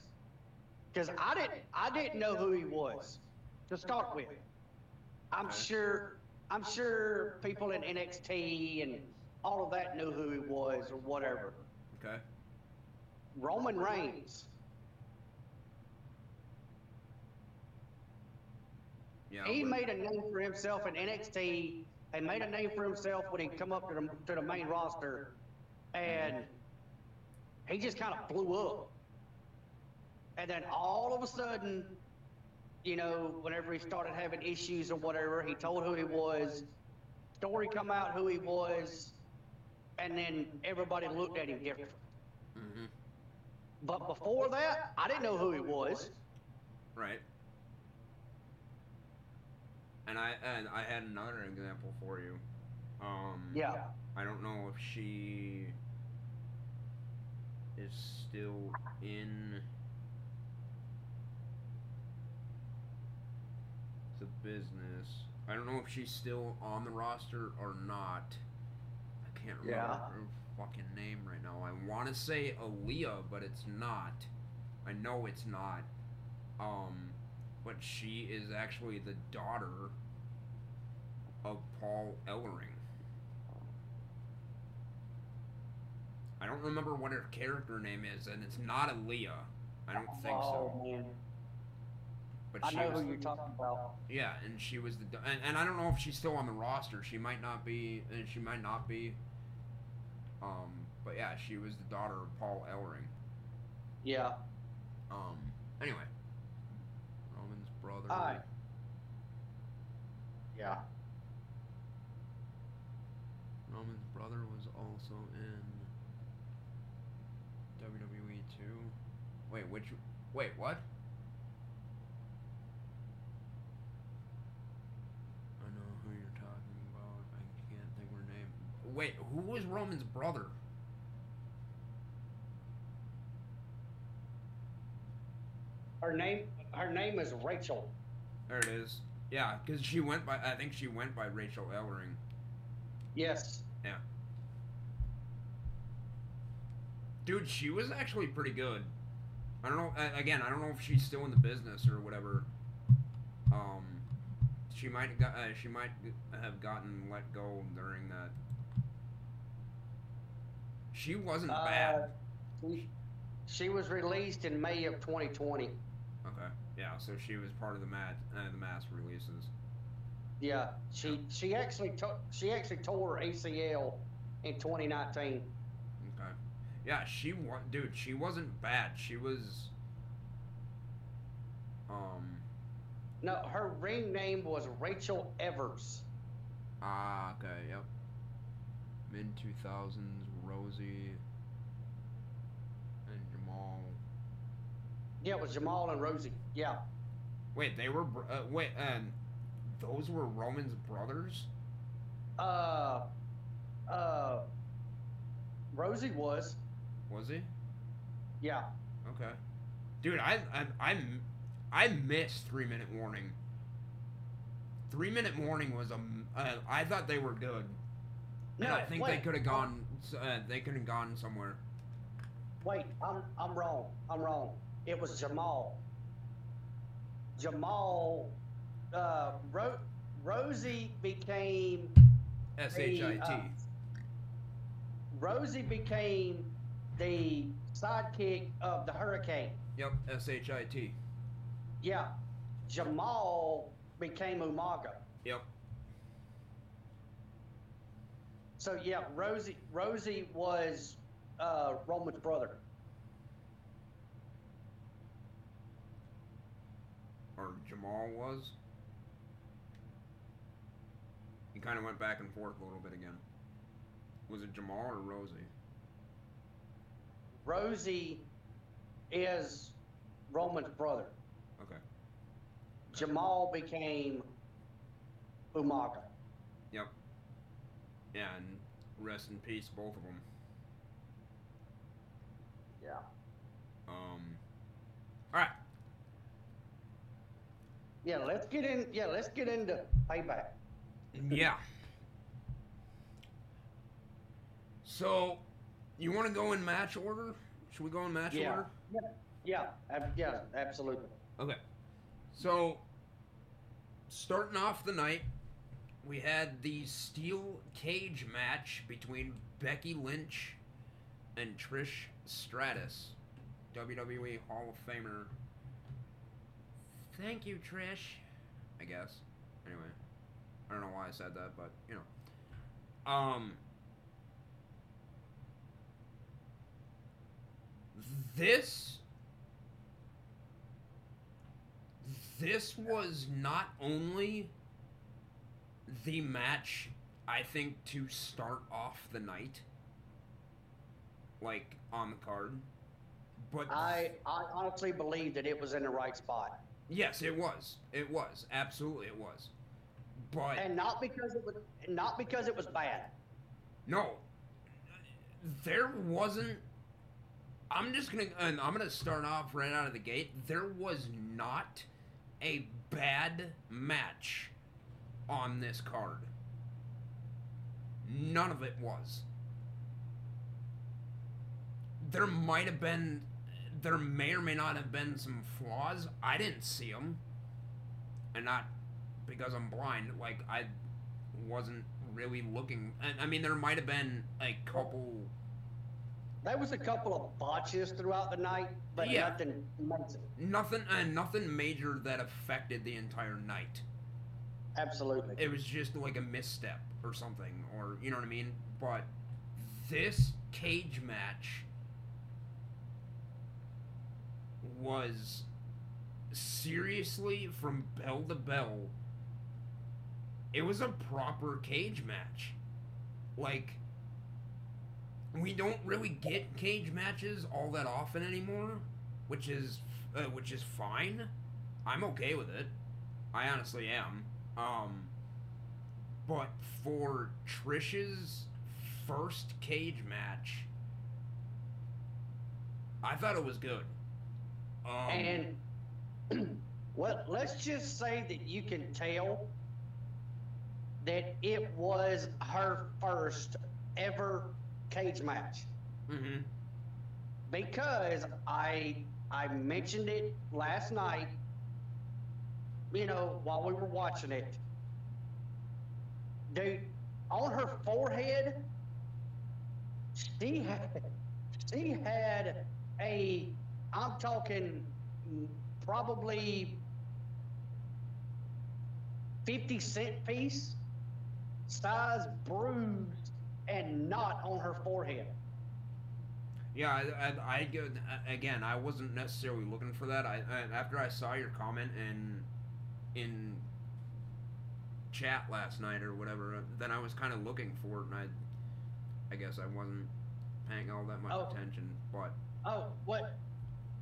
because 0.94 1.10
I 1.18 1.36
didn't, 1.36 1.60
I 1.74 1.90
didn't 1.90 2.18
know 2.18 2.38
who 2.38 2.54
he 2.54 2.64
was 2.64 3.20
to 3.68 3.78
start 3.78 4.16
with. 4.16 4.28
I'm 5.34 5.52
sure, 5.52 6.16
I'm 6.50 6.64
sure 6.64 7.36
people 7.44 7.72
in 7.72 7.82
NXT 7.82 8.82
and 8.82 9.00
all 9.44 9.66
of 9.66 9.72
that 9.72 9.98
knew 9.98 10.10
who 10.10 10.32
he 10.32 10.40
was 10.40 10.90
or 10.90 10.98
whatever. 10.98 11.54
Okay. 12.02 12.16
Roman 13.38 13.78
Reigns. 13.78 14.46
Yeah. 19.32 19.46
He 19.46 19.64
made 19.64 19.90
a 19.90 19.94
name 19.98 20.24
for 20.32 20.40
himself 20.40 20.88
in 20.88 20.96
NXT 20.96 21.84
and 22.14 22.26
made 22.26 22.42
a 22.42 22.50
name 22.50 22.72
for 22.76 22.84
himself 22.84 23.26
when 23.30 23.42
he 23.42 23.48
come 23.48 23.72
up 23.72 23.88
to 23.90 23.94
the, 23.96 24.10
to 24.28 24.36
the 24.36 24.42
main 24.42 24.68
roster, 24.68 25.34
and 25.94 26.44
he 27.68 27.78
just 27.78 27.98
kind 27.98 28.14
of 28.14 28.28
blew 28.28 28.54
up. 28.56 28.90
And 30.38 30.50
then 30.50 30.64
all 30.72 31.14
of 31.16 31.22
a 31.22 31.28
sudden, 31.28 31.84
you 32.84 32.96
know, 32.96 33.36
whenever 33.42 33.74
he 33.74 33.80
started 33.80 34.14
having 34.16 34.42
issues 34.42 34.90
or 34.90 34.96
whatever, 34.96 35.44
he 35.44 35.54
told 35.54 35.84
who 35.84 35.94
he 35.94 36.04
was. 36.04 36.64
Story 37.38 37.68
come 37.74 37.92
out 37.92 38.12
who 38.12 38.28
he 38.28 38.38
was, 38.40 39.14
and 39.98 40.18
then 40.18 40.48
everybody 40.64 41.08
looked 41.08 41.38
at 41.38 41.48
him 41.48 41.60
different. 41.64 41.92
Mhm. 42.58 42.88
But 43.84 44.08
before 44.08 44.50
that, 44.50 44.92
I 44.98 45.08
didn't 45.08 45.24
know 45.24 45.38
who 45.38 45.52
he 45.52 45.60
was. 45.60 46.10
Right. 46.96 47.20
And 50.10 50.18
I 50.18 50.32
and 50.58 50.68
I 50.70 50.84
had 50.92 51.04
another 51.04 51.44
example 51.48 51.94
for 52.02 52.20
you. 52.20 52.40
Um, 53.02 53.52
Yeah. 53.54 53.84
I 54.18 54.24
don't 54.24 54.42
know 54.42 54.70
if 54.74 54.82
she 54.82 55.68
is 57.78 57.94
still 58.28 58.74
in 59.04 59.62
the 64.20 64.26
business. 64.44 65.08
I 65.48 65.54
don't 65.54 65.66
know 65.66 65.80
if 65.86 65.92
she's 65.92 66.10
still 66.12 66.58
on 66.62 66.84
the 66.84 66.90
roster 66.92 67.52
or 67.60 67.76
not. 67.86 68.36
I 69.26 69.40
can't 69.40 69.58
remember 69.60 69.70
Yeah. 69.72 70.10
her 70.10 70.28
fucking 70.58 70.94
name 70.96 71.20
right 71.26 71.42
now. 71.42 71.64
I 71.64 71.72
want 71.88 72.08
to 72.08 72.16
say 72.16 72.56
Aaliyah, 72.60 73.24
but 73.32 73.44
it's 73.44 73.66
not. 73.68 74.26
I 74.86 74.94
know 74.94 75.26
it's 75.28 75.46
not. 75.46 75.84
Um, 76.60 77.09
but 77.70 77.78
she 77.82 78.28
is 78.32 78.46
actually 78.52 78.98
the 78.98 79.14
daughter 79.32 79.92
of 81.46 81.58
Paul 81.80 82.16
Ellering. 82.28 82.74
I 86.42 86.48
don't 86.48 86.62
remember 86.62 86.96
what 86.96 87.12
her 87.12 87.28
character 87.32 87.80
name 87.80 88.06
is, 88.18 88.26
and 88.26 88.42
it's 88.44 88.58
not 88.58 88.90
Aaliyah. 88.90 89.30
I 89.88 89.94
don't 89.94 90.08
think 90.24 90.42
so. 90.42 90.74
Oh, 90.74 90.84
man. 90.84 91.06
But 92.52 92.66
I 92.66 92.70
she 92.72 92.76
know 92.78 92.90
was, 92.90 93.02
who 93.02 93.08
you're 93.08 93.18
talking 93.18 93.54
about. 93.56 93.92
yeah, 94.10 94.34
and 94.44 94.60
she 94.60 94.80
was 94.80 94.96
the, 94.96 95.06
and, 95.20 95.40
and 95.48 95.56
I 95.56 95.64
don't 95.64 95.78
know 95.78 95.92
if 95.94 96.00
she's 96.00 96.18
still 96.18 96.36
on 96.36 96.48
the 96.48 96.52
roster. 96.52 97.04
She 97.04 97.20
might 97.20 97.40
not 97.40 97.64
be, 97.64 98.02
and 98.12 98.28
she 98.28 98.40
might 98.40 98.64
not 98.64 98.88
be. 98.88 99.14
Um, 100.42 100.72
but 101.06 101.14
yeah, 101.18 101.34
she 101.48 101.58
was 101.58 101.76
the 101.76 101.96
daughter 101.96 102.16
of 102.16 102.40
Paul 102.40 102.66
Ellering. 102.74 103.06
Yeah. 104.04 104.32
Um, 105.12 105.38
anyway, 105.80 106.02
brother. 107.90 108.12
Aye. 108.12 108.38
Yeah. 110.58 110.76
Roman's 113.72 114.04
brother 114.14 114.42
was 114.52 114.68
also 114.76 115.16
in 115.34 115.62
WWE 117.84 118.38
too. 118.58 118.78
Wait, 119.52 119.68
which? 119.70 119.86
Wait, 120.34 120.52
what? 120.58 120.82
I 125.62 125.70
know 125.74 125.90
who 126.04 126.12
you're 126.12 126.36
talking 126.36 126.78
about. 126.94 127.26
I 127.34 127.42
can't 127.74 127.90
think 127.98 128.12
of 128.12 128.18
her 128.18 128.26
name. 128.34 128.48
Wait, 128.94 129.14
who 129.34 129.42
was 129.42 129.66
Roman's 129.66 130.04
brother? 130.04 130.46
Her 136.02 136.16
name 136.16 136.46
her 136.72 136.92
name 136.92 137.20
is 137.20 137.34
Rachel. 137.44 137.90
There 138.48 138.60
it 138.60 138.68
is. 138.68 138.98
Yeah, 139.32 139.56
because 139.66 139.82
she 139.84 140.00
went 140.00 140.26
by. 140.26 140.38
I 140.38 140.56
think 140.56 140.74
she 140.74 140.88
went 140.88 141.16
by 141.16 141.26
Rachel 141.28 141.66
Ellering. 141.76 142.14
Yes. 143.16 143.62
Yeah. 143.84 143.96
Dude, 147.26 147.48
she 147.48 147.70
was 147.70 147.92
actually 147.92 148.28
pretty 148.28 148.52
good. 148.52 148.82
I 149.64 149.68
don't 149.70 149.78
know. 149.78 149.92
Again, 150.16 150.42
I 150.42 150.50
don't 150.50 150.62
know 150.62 150.70
if 150.74 150.82
she's 150.82 151.04
still 151.04 151.26
in 151.26 151.32
the 151.32 151.38
business 151.38 151.88
or 151.88 152.00
whatever. 152.00 152.44
Um, 153.52 153.84
she 154.74 154.88
might 154.88 155.10
have 155.10 155.20
got. 155.20 155.36
Uh, 155.36 155.54
she 155.62 155.68
might 155.68 155.92
have 156.42 156.60
gotten 156.62 157.04
let 157.12 157.32
go 157.34 157.64
during 157.76 158.08
that. 158.10 158.30
She 160.94 161.16
wasn't 161.16 161.52
Uh, 161.52 161.66
bad. 161.66 162.10
She 163.48 163.70
was 163.70 163.90
released 163.90 164.46
in 164.46 164.60
May 164.60 164.86
of 164.86 165.00
2020. 165.00 165.70
Yeah. 166.80 166.98
So 166.98 167.12
she 167.18 167.36
was 167.36 167.52
part 167.60 167.76
of 167.76 167.82
the 167.82 167.88
mat. 167.88 168.16
Uh, 168.36 168.50
the 168.52 168.58
mass 168.58 168.84
releases. 168.92 169.50
Yeah. 170.40 170.70
She 170.94 171.20
she 171.30 171.54
actually 171.54 171.90
took 171.92 172.20
she 172.32 172.52
actually 172.52 172.78
tore 172.78 173.18
her 173.18 173.22
ACL 173.22 173.96
in 174.46 174.54
2019. 174.56 175.26
Okay. 175.26 175.44
Yeah, 176.86 177.04
she 177.06 177.34
was. 177.34 177.60
Dude, 177.72 177.92
she 177.94 178.14
wasn't 178.14 178.62
bad. 178.62 178.92
She 178.96 179.18
was. 179.18 179.70
Um. 181.90 182.38
No, 183.22 183.36
her 183.52 183.68
ring 183.82 184.14
name 184.14 184.46
was 184.46 184.66
Rachel 184.80 185.34
Evers. 185.40 186.02
Ah, 186.82 187.34
okay, 187.38 187.68
yep. 187.70 187.84
Mid 189.12 189.36
two 189.36 189.50
thousands, 189.62 190.30
Rosey 190.48 191.12
and 193.10 193.20
Jamal. 193.32 193.82
Yeah, 195.24 195.36
it 195.36 195.42
was 195.42 195.54
Jamal 195.54 195.90
and 195.90 196.00
Rosey. 196.02 196.32
Yeah. 196.56 196.76
Wait, 197.56 197.78
they 197.78 197.90
were 197.90 198.04
uh, 198.30 198.42
wait, 198.50 198.70
and 198.78 199.12
those 199.82 200.10
were 200.10 200.26
Roman's 200.26 200.74
brothers. 200.90 201.46
Uh 202.38 203.02
uh 203.90 204.40
Rosey 205.76 206.14
was. 206.16 206.56
Was 207.10 207.28
he? 207.28 207.42
Yeah. 208.42 208.64
Okay. 209.16 209.32
Dude, 210.02 210.20
I 210.20 210.40
I 210.54 210.66
I, 210.80 210.98
I 211.72 211.88
missed 211.90 212.48
three 212.48 212.66
minute 212.66 212.88
warning. 212.94 213.32
Three 214.92 215.12
minute 215.12 215.38
warning 215.38 215.76
was 215.76 215.92
um. 215.92 216.26
Uh, 216.36 216.54
I 216.70 216.86
thought 216.86 217.08
they 217.08 217.18
were 217.18 217.34
good. 217.34 217.66
And 218.60 218.68
No, 218.68 218.76
I 218.76 218.84
think 218.84 219.06
they 219.06 219.18
could 219.18 219.36
have 219.36 219.44
gone. 219.44 219.86
Uh, 220.18 220.40
they 220.48 220.62
could 220.62 220.74
have 220.74 220.86
gone 220.86 221.16
somewhere. 221.16 221.56
Wait, 222.64 222.86
I'm 223.02 223.22
I'm 223.38 223.54
wrong. 223.58 223.86
I'm 224.10 224.22
wrong. 224.22 224.52
It 224.90 225.00
was 225.00 225.20
Jamal. 225.20 225.78
Jamal 227.40 228.28
uh 228.92 229.34
Ro- 229.52 229.78
Rosey 230.26 230.90
became 231.04 231.88
S 232.58 232.76
H 232.78 233.04
I 233.04 233.14
T. 233.14 233.20
uh, 233.22 233.40
Rosey 235.20 235.62
became 235.62 236.44
the 236.98 237.46
sidekick 237.76 238.48
of 238.62 238.88
the 238.88 238.92
Hurricane. 238.92 239.52
Yep. 239.78 239.94
S 240.12 240.28
H 240.28 240.50
I 240.50 240.64
T. 240.64 240.92
Yeah. 241.84 242.08
Jamal 242.68 243.70
became 244.00 244.40
Umaga. 244.40 244.94
Yep. 245.24 245.42
So 248.58 248.76
yeah, 248.84 249.02
Rosey 249.16 249.56
Rosey 249.72 250.26
was 250.34 250.96
uh 251.40 251.74
Roman's 251.86 252.20
brother. 252.20 252.58
Or 257.40 257.54
Jamal 257.68 258.10
was. 258.14 258.52
He 261.54 261.60
kind 261.62 261.78
of 261.78 261.86
went 261.86 261.98
back 261.98 262.20
and 262.20 262.30
forth 262.34 262.56
a 262.62 262.64
little 262.64 262.80
bit 262.80 262.94
again. 262.94 263.18
Was 264.30 264.44
it 264.44 264.54
Jamal 264.54 264.86
or 264.90 264.98
Rosey? 264.98 265.46
Rosey 267.46 268.18
is 269.12 269.72
Roman's 270.32 270.70
brother. 270.78 271.06
Okay. 271.62 271.80
Jamal 272.94 273.50
became 273.54 274.22
Umaga. 275.56 276.02
Yep. 276.72 276.88
Yeah, 278.14 278.28
and 278.38 278.46
rest 279.00 279.30
in 279.30 279.38
peace, 279.38 279.70
both 279.76 279.96
of 279.96 280.04
them. 280.04 280.22
Yeah. 282.84 282.92
Um. 283.88 284.22
All 285.34 285.40
right. 285.40 285.50
Yeah, 288.10 288.18
let's 288.26 288.48
get 288.48 288.66
in. 288.66 288.88
Yeah, 288.92 289.06
let's 289.06 289.28
get 289.28 289.48
into 289.48 289.80
payback. 290.10 290.46
Yeah. 291.30 291.58
So, 294.84 295.38
you 296.00 296.12
want 296.12 296.28
to 296.28 296.34
go 296.34 296.54
in 296.54 296.66
match 296.66 296.98
order? 296.98 297.36
Should 297.70 297.84
we 297.84 297.92
go 297.92 298.08
in 298.08 298.14
match 298.14 298.34
Yeah. 298.34 298.50
order? 298.50 298.66
Yeah. 298.92 299.00
Yeah. 299.46 299.68
ab- 299.92 300.14
Yeah. 300.18 300.40
Absolutely. 300.56 301.06
Okay. 301.40 301.58
So, 302.34 302.80
starting 304.08 304.58
off 304.58 304.84
the 304.86 304.92
night, 304.94 305.22
we 306.04 306.20
had 306.20 306.64
the 306.64 306.86
steel 306.86 307.60
cage 307.76 308.26
match 308.34 308.86
between 308.88 309.36
Becky 309.60 309.94
Lynch 309.94 310.56
and 311.38 311.56
Trish 311.60 312.06
Stratus, 312.26 313.10
WWE 313.76 314.40
Hall 314.48 314.74
of 314.76 314.92
Famer. 314.92 315.26
Thank 317.22 317.46
you, 317.46 317.56
Trish. 317.58 318.16
I 318.80 318.86
guess. 318.86 319.16
Anyway, 319.66 319.82
I 320.70 320.74
don't 320.74 320.82
know 320.82 320.88
why 320.94 321.08
I 321.08 321.12
said 321.12 321.34
that, 321.36 321.52
but 321.58 321.72
you 321.88 321.96
know. 321.96 323.12
Um. 323.12 323.54
This 328.38 329.00
this 332.40 332.78
was 332.78 333.28
not 333.42 333.66
only 333.82 334.50
the 336.06 336.22
match 336.22 336.90
I 337.28 337.44
think 337.44 337.84
to 337.88 338.08
start 338.08 338.62
off 338.72 339.10
the 339.12 339.20
night 339.20 339.62
like 341.42 341.76
on 341.92 342.12
the 342.12 342.26
card 342.26 342.54
but 343.52 343.68
I 343.72 344.12
I 344.26 344.44
honestly 344.54 344.92
believe 344.92 345.34
that 345.34 345.48
it 345.48 345.60
was 345.60 345.74
in 345.74 345.84
the 345.84 345.90
right 345.90 346.16
spot, 346.16 346.60
yes 346.90 347.22
it 347.22 347.36
was. 347.38 347.76
It 347.94 348.10
was. 348.10 348.46
Absolutely 348.52 349.08
it 349.08 349.18
was. 349.18 349.50
But 350.32 350.58
and 350.60 350.76
not 350.76 351.02
because 351.02 351.36
it 351.36 351.46
was 351.46 351.56
not 351.88 352.18
because 352.18 352.48
it 352.48 352.56
was 352.56 352.66
bad. 352.68 353.02
no. 353.88 354.12
There 355.64 355.92
wasn't 356.06 356.60
I'm 357.72 357.94
just 357.94 358.12
gonna 358.12 358.26
and 358.40 358.60
I'm 358.60 358.74
gonna 358.74 358.90
start 358.90 359.24
off 359.26 359.54
right 359.56 359.72
out 359.72 359.88
of 359.88 359.94
the 359.94 360.00
gate. 360.00 360.32
There 360.48 360.68
was 360.78 361.08
not 361.36 361.84
a 362.42 362.68
bad 362.90 363.52
match 363.70 364.52
on 365.30 365.60
this 365.60 365.80
card. 365.82 366.18
None 368.10 368.52
of 368.52 368.64
it 368.64 368.74
was. 368.82 369.22
There 372.12 372.26
might 372.26 372.66
have 372.66 372.80
been 372.80 373.22
there 373.82 373.98
may 373.98 374.34
or 374.34 374.42
may 374.42 374.56
not 374.56 374.76
have 374.76 374.92
been 374.92 375.18
some 375.18 375.42
flaws 375.58 376.08
i 376.22 376.38
didn't 376.38 376.64
see 376.64 376.92
them 376.92 377.18
and 378.36 378.44
not 378.46 378.66
because 379.28 379.54
i'm 379.54 379.70
blind 379.70 380.10
like 380.20 380.40
i 380.50 380.64
wasn't 381.48 381.84
really 382.14 382.42
looking 382.54 382.92
and 383.02 383.14
i 383.22 383.26
mean 383.26 383.42
there 383.42 383.56
might 383.56 383.78
have 383.78 383.86
been 383.88 384.24
a 384.42 384.56
couple 384.66 385.14
There 386.44 386.58
was 386.58 386.72
a 386.72 386.78
couple 386.78 387.14
of 387.16 387.38
botches 387.40 387.92
throughout 387.92 388.32
the 388.32 388.38
night, 388.38 388.70
but 388.96 389.10
Yeah. 389.10 389.30
nothing 389.30 389.64
major. 389.78 390.20
nothing 390.38 390.84
and 390.90 391.14
nothing 391.14 391.54
major 391.56 392.00
that 392.04 392.20
affected 392.20 392.84
the 392.86 392.96
entire 392.96 393.36
night 393.36 393.82
Absolutely. 394.78 395.36
it 395.38 395.50
was 395.52 395.64
just 395.64 395.96
like 395.96 396.18
a 396.18 396.22
misstep 396.22 396.80
or 397.04 397.14
something 397.14 397.64
or 397.78 397.98
you 398.02 398.10
know 398.10 398.18
what 398.18 398.26
i 398.26 398.30
mean 398.30 398.52
but 398.80 399.04
this 399.90 400.32
cage 400.52 401.02
match 401.02 401.64
was 404.78 405.44
seriously 406.32 407.50
from 407.60 407.86
bell 407.98 408.24
to 408.28 408.36
bell 408.36 408.90
it 410.54 410.64
was 410.64 410.82
a 410.82 410.88
proper 410.88 411.58
cage 411.58 412.04
match. 412.06 412.54
Like 413.38 413.74
we 415.40 415.54
don't 415.54 415.78
really 415.86 416.10
get 416.10 416.56
cage 416.58 416.92
matches 416.92 417.46
all 417.54 417.70
that 417.72 417.86
often 417.86 418.24
anymore 418.24 418.80
which 419.28 419.48
is 419.48 419.80
uh, 420.16 420.24
which 420.24 420.52
is 420.52 420.64
fine. 420.64 421.28
I'm 421.86 422.04
okay 422.04 422.34
with 422.34 422.50
it. 422.50 422.66
I 423.34 423.48
honestly 423.50 423.88
am. 423.88 424.26
Um 424.58 425.04
but 426.28 426.50
for 426.84 427.30
trish's 427.48 428.46
first 429.08 429.54
cage 429.60 430.04
match 430.08 430.66
i 433.04 433.16
thought 433.16 433.36
it 433.36 433.44
was 433.44 433.58
good 433.58 433.84
um, 434.86 435.10
And 435.10 435.58
well, 436.96 437.24
let's 437.28 437.64
just 437.64 437.98
say 437.98 438.24
that 438.28 438.42
you 438.42 438.62
can 438.64 438.92
tell 438.94 439.48
that 441.06 441.38
it 441.42 441.72
was 441.76 442.30
her 442.42 442.92
first 443.00 443.56
ever 443.98 444.56
cage 444.90 445.22
match 445.22 445.66
mhm. 446.10 446.44
because 447.52 448.26
I 448.48 449.06
I 449.32 449.48
mentioned 449.48 450.10
it 450.10 450.36
last 450.52 450.92
night. 450.92 451.28
You 452.94 453.06
know, 453.06 453.42
while 453.44 453.64
we 453.64 453.74
were 453.74 453.86
watching 453.86 454.32
it, 454.32 454.54
dude, 456.54 456.82
on 457.30 457.52
her 457.52 457.68
forehead, 457.86 458.54
she 460.14 460.64
had 460.64 461.02
she 461.70 461.92
had 462.04 462.66
a 463.00 463.56
I'm 463.94 464.12
talking 464.20 464.86
probably 465.86 466.76
50 469.46 469.80
cent 469.80 470.26
piece 470.26 470.76
size 471.68 472.22
bruised 472.46 473.32
and 473.68 474.10
not 474.10 474.42
on 474.44 474.60
her 474.60 474.76
forehead. 474.84 475.28
Yeah, 476.76 476.90
I, 476.90 477.28
I, 477.28 477.56
I 477.56 477.68
again. 478.32 478.64
I 478.64 478.76
wasn't 478.76 479.14
necessarily 479.16 479.66
looking 479.66 479.92
for 479.92 480.06
that. 480.06 480.26
I, 480.26 480.42
I 480.50 480.76
after 480.76 480.98
I 481.00 481.10
saw 481.10 481.34
your 481.34 481.50
comment 481.50 481.92
in 481.98 482.40
in 483.22 483.56
chat 485.12 485.46
last 485.52 485.82
night 485.82 486.04
or 486.04 486.14
whatever, 486.14 486.56
uh, 486.56 486.60
then 486.78 486.92
I 486.92 487.00
was 487.00 487.14
kind 487.14 487.34
of 487.34 487.44
looking 487.44 487.72
for 487.82 488.02
it, 488.02 488.06
and 488.06 488.16
I 488.16 488.26
I 489.34 489.36
guess 489.36 489.60
I 489.60 489.66
wasn't 489.76 490.08
paying 490.70 490.90
all 490.92 491.04
that 491.06 491.22
much 491.24 491.34
Oh. 491.34 491.50
attention. 491.52 491.90
But 492.14 492.32
Oh, 492.66 492.86
what? 493.06 493.36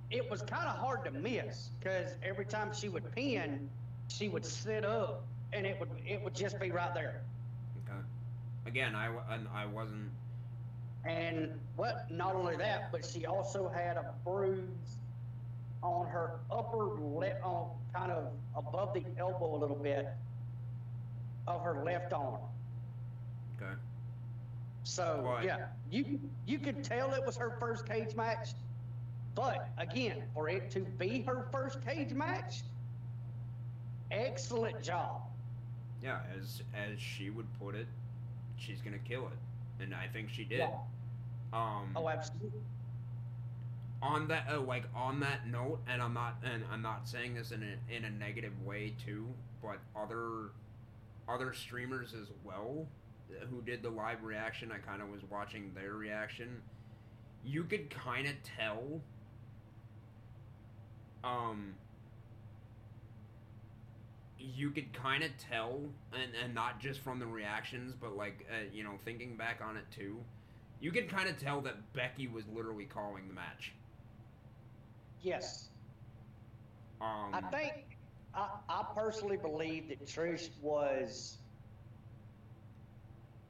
It 0.09 0.29
was 0.29 0.41
kind 0.41 0.67
of 0.67 0.75
hard 0.77 1.03
to 1.05 1.11
miss 1.11 1.71
because 1.79 2.15
every 2.23 2.45
time 2.45 2.71
she 2.73 2.89
would 2.89 3.11
pin, 3.11 3.69
she 4.07 4.27
would 4.29 4.45
sit 4.45 4.85
up 4.85 5.27
and 5.53 5.65
it 5.65 5.79
would 5.79 5.89
it 6.05 6.21
would 6.23 6.35
just 6.35 6.59
be 6.59 6.71
right 6.71 6.93
there. 6.93 7.23
okay, 7.77 7.99
again, 8.65 8.95
I 8.95 9.07
and 9.29 9.47
I 9.49 9.65
wasn't. 9.65 10.11
And 11.05 11.59
what? 11.75 12.09
Not 12.09 12.35
only 12.35 12.55
that, 12.57 12.91
but 12.91 13.05
she 13.05 13.25
also 13.25 13.69
had 13.69 13.97
a 13.97 14.05
bruise 14.23 14.99
on 15.81 16.07
her 16.07 16.39
upper 16.51 16.85
left, 16.99 17.41
on 17.43 17.69
kind 17.93 18.11
of 18.11 18.31
above 18.55 18.93
the 18.93 19.03
elbow 19.17 19.55
a 19.55 19.59
little 19.59 19.75
bit 19.75 20.07
of 21.47 21.61
her 21.61 21.83
left 21.83 22.13
arm. 22.13 22.41
Okay, 23.55 23.73
So 24.83 25.31
yeah, 25.41 25.57
you 25.89 26.19
you 26.45 26.59
could 26.59 26.83
tell 26.83 27.13
it 27.13 27.23
was 27.25 27.37
her 27.37 27.51
first 27.59 27.85
cage 27.85 28.15
match, 28.15 28.49
but 29.37 29.69
again, 29.77 30.23
for 30.33 30.49
it 30.49 30.69
to 30.71 30.79
be 30.81 31.21
her 31.21 31.47
first 31.51 31.85
cage 31.85 32.11
match, 32.13 32.63
excellent 34.11 34.81
job. 34.81 35.21
yeah, 36.03 36.19
as 36.37 36.61
as 36.75 36.99
she 36.99 37.29
would 37.29 37.47
put 37.59 37.75
it, 37.75 37.87
she's 38.57 38.81
gonna 38.81 38.97
kill 38.99 39.27
it, 39.27 39.83
and 39.83 39.93
I 39.93 40.07
think 40.07 40.29
she 40.29 40.43
did. 40.43 40.59
Yeah. 40.59 40.77
Um, 41.53 41.93
Oh, 41.95 42.09
absolutely. 42.09 42.59
on 44.01 44.27
that 44.27 44.47
uh, 44.51 44.59
like 44.59 44.83
on 44.93 45.19
that 45.21 45.47
note 45.47 45.79
and 45.87 46.01
i'm 46.01 46.13
not 46.13 46.35
and 46.43 46.61
i'm 46.71 46.81
not 46.83 47.07
saying 47.07 47.33
this 47.33 47.51
in 47.51 47.63
a, 47.63 47.95
in 47.95 48.03
a 48.05 48.09
negative 48.11 48.51
way 48.65 48.93
too 49.03 49.25
but 49.61 49.77
other 49.99 50.51
other 51.29 51.51
streamers 51.53 52.13
as 52.13 52.27
well 52.43 52.85
uh, 53.31 53.45
who 53.47 53.61
did 53.61 53.81
the 53.81 53.89
live 53.89 54.21
reaction 54.23 54.71
i 54.73 54.77
kind 54.77 55.01
of 55.01 55.09
was 55.09 55.21
watching 55.31 55.71
their 55.73 55.93
reaction 55.93 56.61
you 57.45 57.63
could 57.63 57.89
kind 57.89 58.27
of 58.27 58.33
tell 58.43 59.01
um 61.27 61.75
you 64.39 64.71
could 64.71 64.93
kind 64.93 65.23
of 65.23 65.31
tell, 65.37 65.81
and 66.13 66.31
and 66.43 66.53
not 66.53 66.79
just 66.79 67.01
from 67.01 67.19
the 67.19 67.27
reactions, 67.27 67.95
but 67.95 68.15
like 68.15 68.45
uh, 68.51 68.65
you 68.73 68.83
know, 68.83 68.97
thinking 69.05 69.37
back 69.37 69.61
on 69.61 69.77
it 69.77 69.85
too, 69.91 70.25
you 70.79 70.91
could 70.91 71.09
kind 71.09 71.29
of 71.29 71.37
tell 71.37 71.61
that 71.61 71.93
Becky 71.93 72.27
was 72.27 72.47
literally 72.47 72.85
calling 72.85 73.27
the 73.27 73.33
match. 73.33 73.73
Yes. 75.21 75.69
Um, 77.01 77.33
I 77.33 77.41
think 77.41 77.97
I, 78.33 78.49
I 78.69 78.83
personally 78.95 79.37
believe 79.37 79.89
that 79.89 80.05
Trish 80.05 80.49
was 80.61 81.39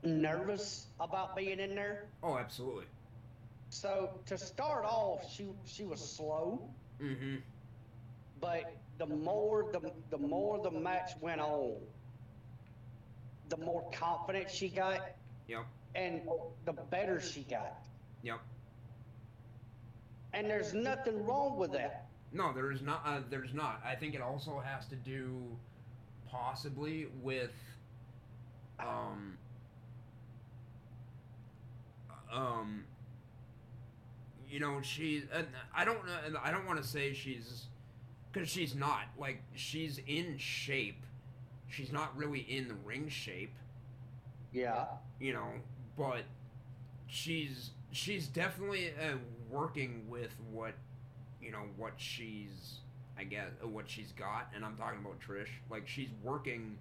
nervous 0.03 0.87
about 0.99 1.35
being 1.35 1.59
in 1.59 1.75
there. 1.75 2.09
oh, 2.23 2.37
absolutely. 2.37 2.85
So 3.69 4.21
to 4.25 4.37
start 4.37 4.85
off, 4.85 5.29
she 5.29 5.51
she 5.65 5.85
was 5.85 6.01
slow, 6.01 6.75
Mm-hmm. 7.01 7.37
But 8.39 8.73
the 8.97 9.05
more 9.05 9.69
the 9.71 9.91
the 10.09 10.17
more 10.17 10.61
the 10.61 10.71
match 10.71 11.11
went 11.21 11.41
on, 11.41 11.75
the 13.49 13.57
more 13.57 13.89
confident 13.91 14.49
she 14.49 14.69
got, 14.69 15.11
Yep. 15.47 15.65
and 15.95 16.21
the 16.65 16.73
better 16.73 17.19
she 17.21 17.41
got. 17.43 17.79
Yep. 18.23 18.39
And 20.33 20.49
there's 20.49 20.73
nothing 20.73 21.25
wrong 21.25 21.57
with 21.57 21.71
that. 21.73 22.07
No, 22.33 22.51
there's 22.53 22.81
not. 22.81 23.01
Uh, 23.05 23.21
there's 23.29 23.53
not. 23.53 23.81
I 23.85 23.95
think 23.95 24.13
it 24.13 24.21
also 24.21 24.59
has 24.59 24.85
to 24.87 24.95
do, 24.95 25.41
possibly 26.29 27.07
with, 27.21 27.53
um, 28.79 29.37
um, 32.31 32.83
you 34.49 34.59
know, 34.59 34.81
she. 34.81 35.23
Uh, 35.33 35.43
I 35.73 35.85
don't 35.85 36.05
know. 36.05 36.39
I 36.43 36.51
don't 36.51 36.65
want 36.67 36.81
to 36.81 36.87
say 36.87 37.13
she's, 37.13 37.67
because 38.37 38.49
she's 38.51 38.75
not. 38.75 39.03
Like 39.17 39.41
she's 39.55 39.99
in 40.07 40.37
shape. 40.37 41.03
She's 41.69 41.91
not 41.91 42.15
really 42.15 42.39
in 42.39 42.67
the 42.67 42.75
ring 42.85 43.09
shape. 43.09 43.53
Yeah. 44.53 44.85
You 45.19 45.33
know, 45.33 45.47
but 45.97 46.23
she's 47.07 47.71
she's 47.91 48.27
definitely 48.27 48.89
uh, 48.91 49.17
working 49.49 50.05
with 50.09 50.35
what 50.51 50.73
you 51.41 51.51
know 51.51 51.63
what 51.77 51.93
she's 51.97 52.79
I 53.17 53.23
guess 53.23 53.49
uh, 53.63 53.67
what 53.67 53.89
she's 53.89 54.11
got, 54.11 54.49
and 54.55 54.63
I'm 54.63 54.75
talking 54.75 54.99
about 54.99 55.19
Trish. 55.19 55.49
Like 55.69 55.87
she's 55.87 56.09
working. 56.23 56.77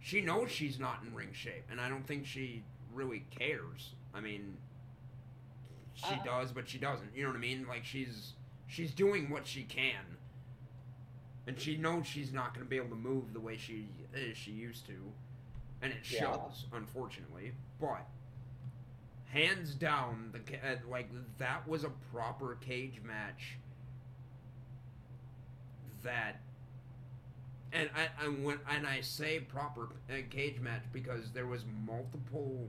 She 0.00 0.20
knows 0.20 0.50
she's 0.50 0.78
not 0.78 1.00
in 1.06 1.14
ring 1.14 1.32
shape, 1.32 1.64
and 1.70 1.80
I 1.80 1.88
don't 1.88 2.06
think 2.06 2.26
she 2.26 2.62
really 2.94 3.24
cares. 3.30 3.90
I 4.14 4.20
mean, 4.20 4.56
she 5.94 6.14
Uh, 6.14 6.22
does, 6.24 6.52
but 6.52 6.68
she 6.68 6.78
doesn't. 6.78 7.14
You 7.14 7.24
know 7.24 7.30
what 7.30 7.36
I 7.36 7.40
mean? 7.40 7.66
Like 7.68 7.84
she's 7.84 8.32
she's 8.66 8.92
doing 8.92 9.30
what 9.30 9.46
she 9.46 9.62
can, 9.64 10.15
and 11.46 11.58
she 11.60 11.76
knows 11.76 12.06
she's 12.06 12.32
not 12.32 12.54
going 12.54 12.64
to 12.66 12.70
be 12.70 12.76
able 12.76 12.88
to 12.90 12.94
move 12.96 13.32
the 13.32 13.40
way 13.40 13.56
she 13.56 13.88
uh, 14.14 14.18
she 14.34 14.50
used 14.50 14.86
to, 14.86 15.12
and 15.82 15.92
it 15.92 15.98
Yeah. 16.10 16.20
shows, 16.32 16.66
unfortunately. 16.72 17.52
But 17.80 18.06
hands 19.26 19.74
down, 19.74 20.32
the 20.32 20.40
uh, 20.56 20.76
like 20.88 21.08
that 21.38 21.66
was 21.68 21.84
a 21.84 21.90
proper 22.12 22.56
cage 22.60 23.00
match. 23.04 23.58
That, 26.02 26.40
and 27.72 27.90
I, 27.96 28.24
I 28.24 28.28
when 28.28 28.58
and 28.70 28.86
I 28.86 29.00
say 29.00 29.40
proper 29.40 29.88
uh, 30.08 30.14
cage 30.30 30.60
match 30.60 30.82
because 30.92 31.32
there 31.32 31.46
was 31.46 31.64
multiple 31.84 32.68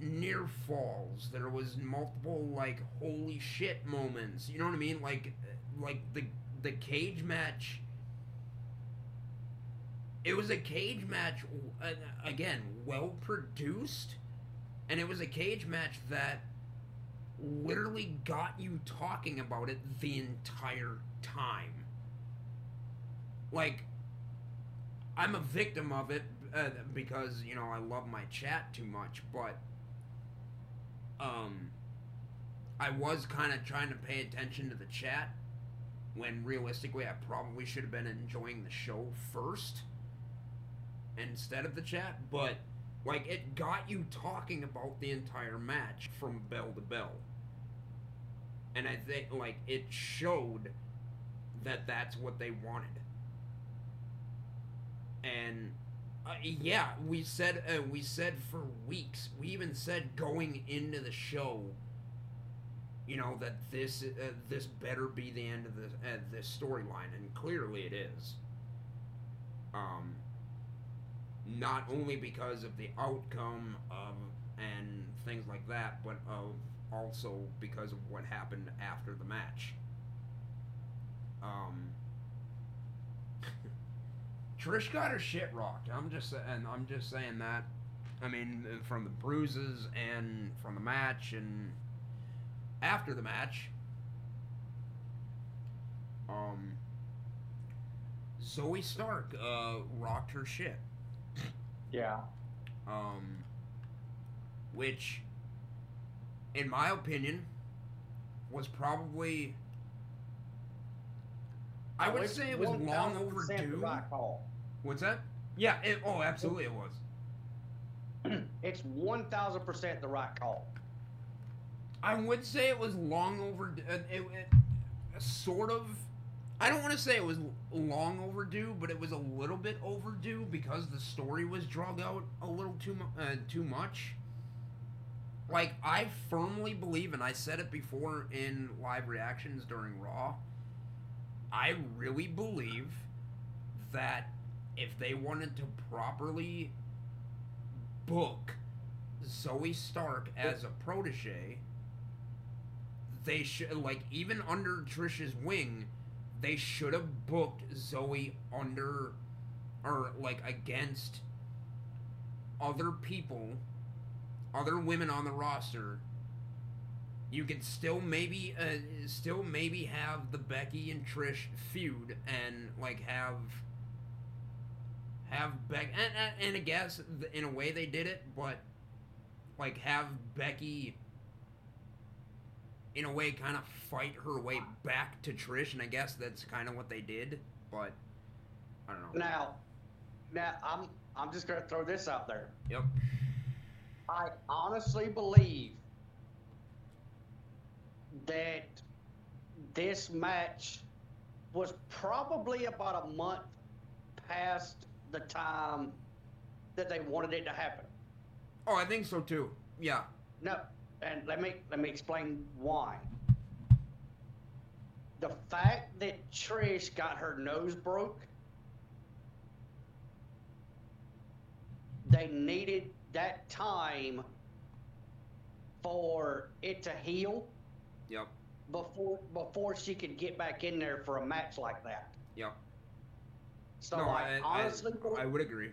near 0.00 0.46
falls. 0.66 1.28
There 1.32 1.48
was 1.48 1.76
multiple 1.76 2.50
like 2.54 2.80
holy 2.98 3.38
shit 3.38 3.84
moments. 3.86 4.48
You 4.48 4.58
know 4.58 4.64
what 4.66 4.74
I 4.74 4.78
mean? 4.78 5.00
Like, 5.02 5.32
like 5.78 6.00
the 6.14 6.24
the 6.62 6.72
cage 6.72 7.22
match. 7.22 7.80
It 10.24 10.36
was 10.36 10.50
a 10.50 10.56
cage 10.56 11.06
match 11.06 11.44
again, 12.24 12.62
well 12.84 13.14
produced, 13.20 14.16
and 14.88 14.98
it 14.98 15.08
was 15.08 15.20
a 15.20 15.26
cage 15.26 15.66
match 15.66 16.00
that 16.10 16.40
literally 17.38 18.16
got 18.24 18.54
you 18.58 18.80
talking 18.84 19.40
about 19.40 19.68
it 19.68 19.78
the 20.00 20.18
entire 20.18 20.98
time. 21.22 21.72
Like, 23.52 23.84
I'm 25.16 25.34
a 25.34 25.40
victim 25.40 25.92
of 25.92 26.10
it 26.10 26.22
uh, 26.54 26.70
because 26.92 27.42
you 27.44 27.54
know 27.54 27.66
I 27.72 27.78
love 27.78 28.08
my 28.08 28.22
chat 28.30 28.72
too 28.74 28.84
much, 28.84 29.22
but 29.32 29.58
um, 31.20 31.70
I 32.78 32.90
was 32.90 33.26
kind 33.26 33.52
of 33.52 33.64
trying 33.64 33.88
to 33.88 33.94
pay 33.94 34.20
attention 34.20 34.70
to 34.70 34.76
the 34.76 34.84
chat 34.86 35.30
when 36.16 36.44
realistically 36.44 37.04
I 37.04 37.12
probably 37.28 37.64
should 37.64 37.82
have 37.82 37.90
been 37.90 38.06
enjoying 38.06 38.64
the 38.64 38.70
show 38.70 39.06
first 39.32 39.82
instead 41.18 41.64
of 41.64 41.74
the 41.74 41.82
chat, 41.82 42.18
but 42.30 42.54
like 43.04 43.26
it 43.26 43.54
got 43.54 43.88
you 43.88 44.04
talking 44.10 44.64
about 44.64 45.00
the 45.00 45.10
entire 45.10 45.58
match 45.58 46.10
from 46.18 46.40
bell 46.50 46.72
to 46.74 46.80
bell. 46.80 47.12
And 48.74 48.86
I 48.86 48.96
think 49.06 49.28
like 49.32 49.58
it 49.66 49.84
showed 49.88 50.70
that 51.64 51.86
that's 51.86 52.16
what 52.16 52.38
they 52.38 52.50
wanted. 52.50 53.00
And 55.24 55.72
uh, 56.26 56.34
yeah, 56.42 56.88
we 57.06 57.22
said 57.22 57.62
uh, 57.68 57.82
we 57.82 58.02
said 58.02 58.34
for 58.50 58.62
weeks. 58.86 59.30
We 59.38 59.48
even 59.48 59.74
said 59.74 60.16
going 60.16 60.62
into 60.68 61.00
the 61.00 61.12
show, 61.12 61.62
you 63.06 63.16
know, 63.16 63.36
that 63.40 63.56
this 63.70 64.02
uh, 64.02 64.26
this 64.48 64.66
better 64.66 65.06
be 65.06 65.30
the 65.30 65.46
end 65.46 65.66
of 65.66 65.76
this 65.76 65.92
uh, 66.04 66.18
this 66.32 66.58
storyline, 66.60 67.14
and 67.16 67.32
clearly 67.34 67.82
it 67.82 67.92
is. 67.92 68.34
Um, 69.74 70.14
not 71.58 71.84
only 71.92 72.16
because 72.16 72.64
of 72.64 72.76
the 72.76 72.90
outcome 72.98 73.76
of 73.90 74.14
and 74.58 75.04
things 75.24 75.46
like 75.48 75.66
that, 75.68 76.04
but 76.04 76.16
of 76.28 76.54
also 76.92 77.40
because 77.60 77.92
of 77.92 77.98
what 78.08 78.24
happened 78.24 78.70
after 78.80 79.14
the 79.14 79.24
match. 79.24 79.74
Um, 81.42 81.88
Trish 84.60 84.92
got 84.92 85.10
her 85.10 85.18
shit 85.18 85.50
rocked. 85.52 85.88
I'm 85.92 86.10
just 86.10 86.32
and 86.32 86.66
I'm 86.66 86.86
just 86.86 87.10
saying 87.10 87.38
that. 87.38 87.64
I 88.22 88.28
mean, 88.28 88.64
from 88.88 89.04
the 89.04 89.10
bruises 89.10 89.88
and 89.94 90.50
from 90.62 90.74
the 90.74 90.80
match 90.80 91.34
and 91.34 91.70
after 92.82 93.14
the 93.14 93.22
match. 93.22 93.68
Um, 96.28 96.72
Zoey 98.42 98.82
Stark 98.82 99.34
uh, 99.40 99.76
rocked 99.98 100.30
her 100.32 100.44
shit. 100.44 100.76
Yeah. 101.92 102.18
Um, 102.88 103.38
which, 104.74 105.20
in 106.54 106.68
my 106.68 106.90
opinion, 106.90 107.44
was 108.50 108.66
probably. 108.68 109.54
I 111.98 112.10
would 112.10 112.28
say 112.28 112.50
it 112.50 112.58
was 112.58 112.68
long 112.80 113.16
overdue. 113.16 113.80
What's 114.82 115.00
that? 115.00 115.20
Yeah. 115.56 115.80
It, 115.82 115.98
oh, 116.04 116.22
absolutely, 116.22 116.64
it 116.64 116.72
was. 116.72 116.90
It's 118.62 118.80
one 118.84 119.24
thousand 119.26 119.60
percent 119.64 120.00
the 120.00 120.08
right 120.08 120.34
call. 120.38 120.66
I 122.02 122.14
would 122.14 122.44
say 122.44 122.68
it 122.68 122.78
was 122.78 122.94
long 122.94 123.40
overdue. 123.40 123.82
It, 123.88 124.06
it, 124.10 124.48
sort 125.18 125.70
of. 125.70 125.88
I 126.60 126.70
don't 126.70 126.80
want 126.80 126.92
to 126.92 126.98
say 126.98 127.16
it 127.16 127.24
was 127.24 127.38
long 127.70 128.18
overdue, 128.20 128.74
but 128.80 128.90
it 128.90 128.98
was 128.98 129.12
a 129.12 129.18
little 129.18 129.56
bit 129.56 129.76
overdue 129.84 130.46
because 130.50 130.86
the 130.88 131.00
story 131.00 131.44
was 131.44 131.66
drug 131.66 132.00
out 132.00 132.24
a 132.40 132.46
little 132.46 132.76
too 132.80 132.94
mu- 132.94 133.22
uh, 133.22 133.36
too 133.50 133.62
much. 133.62 134.14
Like 135.50 135.74
I 135.84 136.08
firmly 136.30 136.74
believe, 136.74 137.12
and 137.12 137.22
I 137.22 137.32
said 137.32 137.60
it 137.60 137.70
before 137.70 138.26
in 138.32 138.70
live 138.82 139.08
reactions 139.08 139.64
during 139.64 140.00
Raw. 140.00 140.34
I 141.52 141.74
really 141.96 142.26
believe 142.26 142.92
that 143.92 144.30
if 144.76 144.98
they 144.98 145.14
wanted 145.14 145.56
to 145.56 145.62
properly 145.90 146.70
book 148.06 148.54
Zoey 149.24 149.74
Stark 149.74 150.30
as 150.36 150.64
a 150.64 150.68
protege, 150.84 151.58
they 153.26 153.42
should 153.42 153.76
like 153.76 154.00
even 154.10 154.42
under 154.48 154.84
Trisha's 154.88 155.34
wing, 155.34 155.86
they 156.40 156.56
should 156.56 156.94
have 156.94 157.26
booked 157.26 157.74
Zoey 157.74 158.32
under 158.58 159.12
or 159.84 160.12
like 160.18 160.42
against 160.46 161.20
other 162.60 162.90
people, 162.90 163.50
other 164.54 164.78
women 164.78 165.10
on 165.10 165.24
the 165.24 165.30
roster. 165.30 165.98
You 167.30 167.44
could 167.44 167.64
still 167.64 168.00
maybe 168.00 168.54
uh, 168.58 168.78
still 169.06 169.42
maybe 169.42 169.84
have 169.84 170.30
the 170.32 170.38
Becky 170.38 170.90
and 170.90 171.04
Trish 171.04 171.46
feud 171.72 172.16
and 172.26 172.70
like 172.80 173.02
have 173.02 173.34
have 175.30 175.68
Beck 175.68 175.88
and, 175.92 176.12
and, 176.16 176.48
and 176.48 176.56
I 176.56 176.60
guess 176.60 177.02
in 177.32 177.44
a 177.44 177.50
way 177.50 177.72
they 177.72 177.86
did 177.86 178.06
it, 178.06 178.22
but 178.36 178.58
like 179.58 179.78
have 179.78 180.06
Becky 180.36 180.94
in 182.96 183.04
a 183.04 183.12
way 183.12 183.30
kind 183.30 183.56
of 183.56 183.64
fight 183.64 184.14
her 184.24 184.40
way 184.40 184.60
back 184.84 185.20
to 185.22 185.32
Trish, 185.32 185.74
and 185.74 185.82
I 185.82 185.86
guess 185.86 186.14
that's 186.14 186.44
kind 186.44 186.68
of 186.68 186.74
what 186.74 186.88
they 186.88 187.00
did. 187.00 187.38
But 187.70 187.92
I 188.88 188.94
don't 188.94 189.14
know. 189.14 189.18
Now, 189.18 189.54
now 190.32 190.54
I'm 190.64 190.88
I'm 191.14 191.32
just 191.32 191.46
gonna 191.46 191.64
throw 191.68 191.84
this 191.84 192.08
out 192.08 192.26
there. 192.26 192.48
Yep. 192.70 192.82
I 194.08 194.28
honestly 194.48 195.08
believe 195.08 195.72
that 198.24 198.68
this 199.74 200.10
match 200.10 200.80
was 201.52 201.74
probably 201.90 202.64
about 202.64 203.04
a 203.04 203.08
month 203.14 203.42
past 204.28 204.86
the 205.12 205.20
time 205.20 205.92
that 206.76 206.88
they 206.88 207.00
wanted 207.00 207.32
it 207.32 207.44
to 207.44 207.50
happen. 207.50 207.84
Oh, 208.66 208.76
I 208.76 208.84
think 208.84 209.06
so 209.06 209.20
too. 209.20 209.50
Yeah. 209.78 210.02
No, 210.42 210.58
and 211.02 211.26
let 211.26 211.40
me 211.40 211.54
let 211.70 211.80
me 211.80 211.88
explain 211.88 212.44
why. 212.58 212.96
The 215.20 215.30
fact 215.50 215.98
that 216.00 216.30
Trish 216.30 216.94
got 216.94 217.16
her 217.16 217.36
nose 217.38 217.74
broke, 217.74 218.20
they 222.10 222.28
needed 222.28 222.90
that 223.12 223.48
time 223.48 224.22
for 225.82 226.48
it 226.62 226.82
to 226.82 226.90
heal 226.90 227.46
Yep. 228.08 228.28
before 228.70 229.18
before 229.32 229.74
she 229.74 229.94
could 229.94 230.16
get 230.16 230.36
back 230.36 230.64
in 230.64 230.78
there 230.78 230.98
for 231.04 231.18
a 231.18 231.26
match 231.26 231.58
like 231.58 231.82
that. 231.84 232.08
Yep. 232.36 232.52
So 233.80 233.96
no, 233.98 234.04
I, 234.04 234.36
I, 234.36 234.40
honestly 234.42 234.92
I, 235.16 235.22
I 235.22 235.26
would 235.26 235.40
agree. 235.40 235.70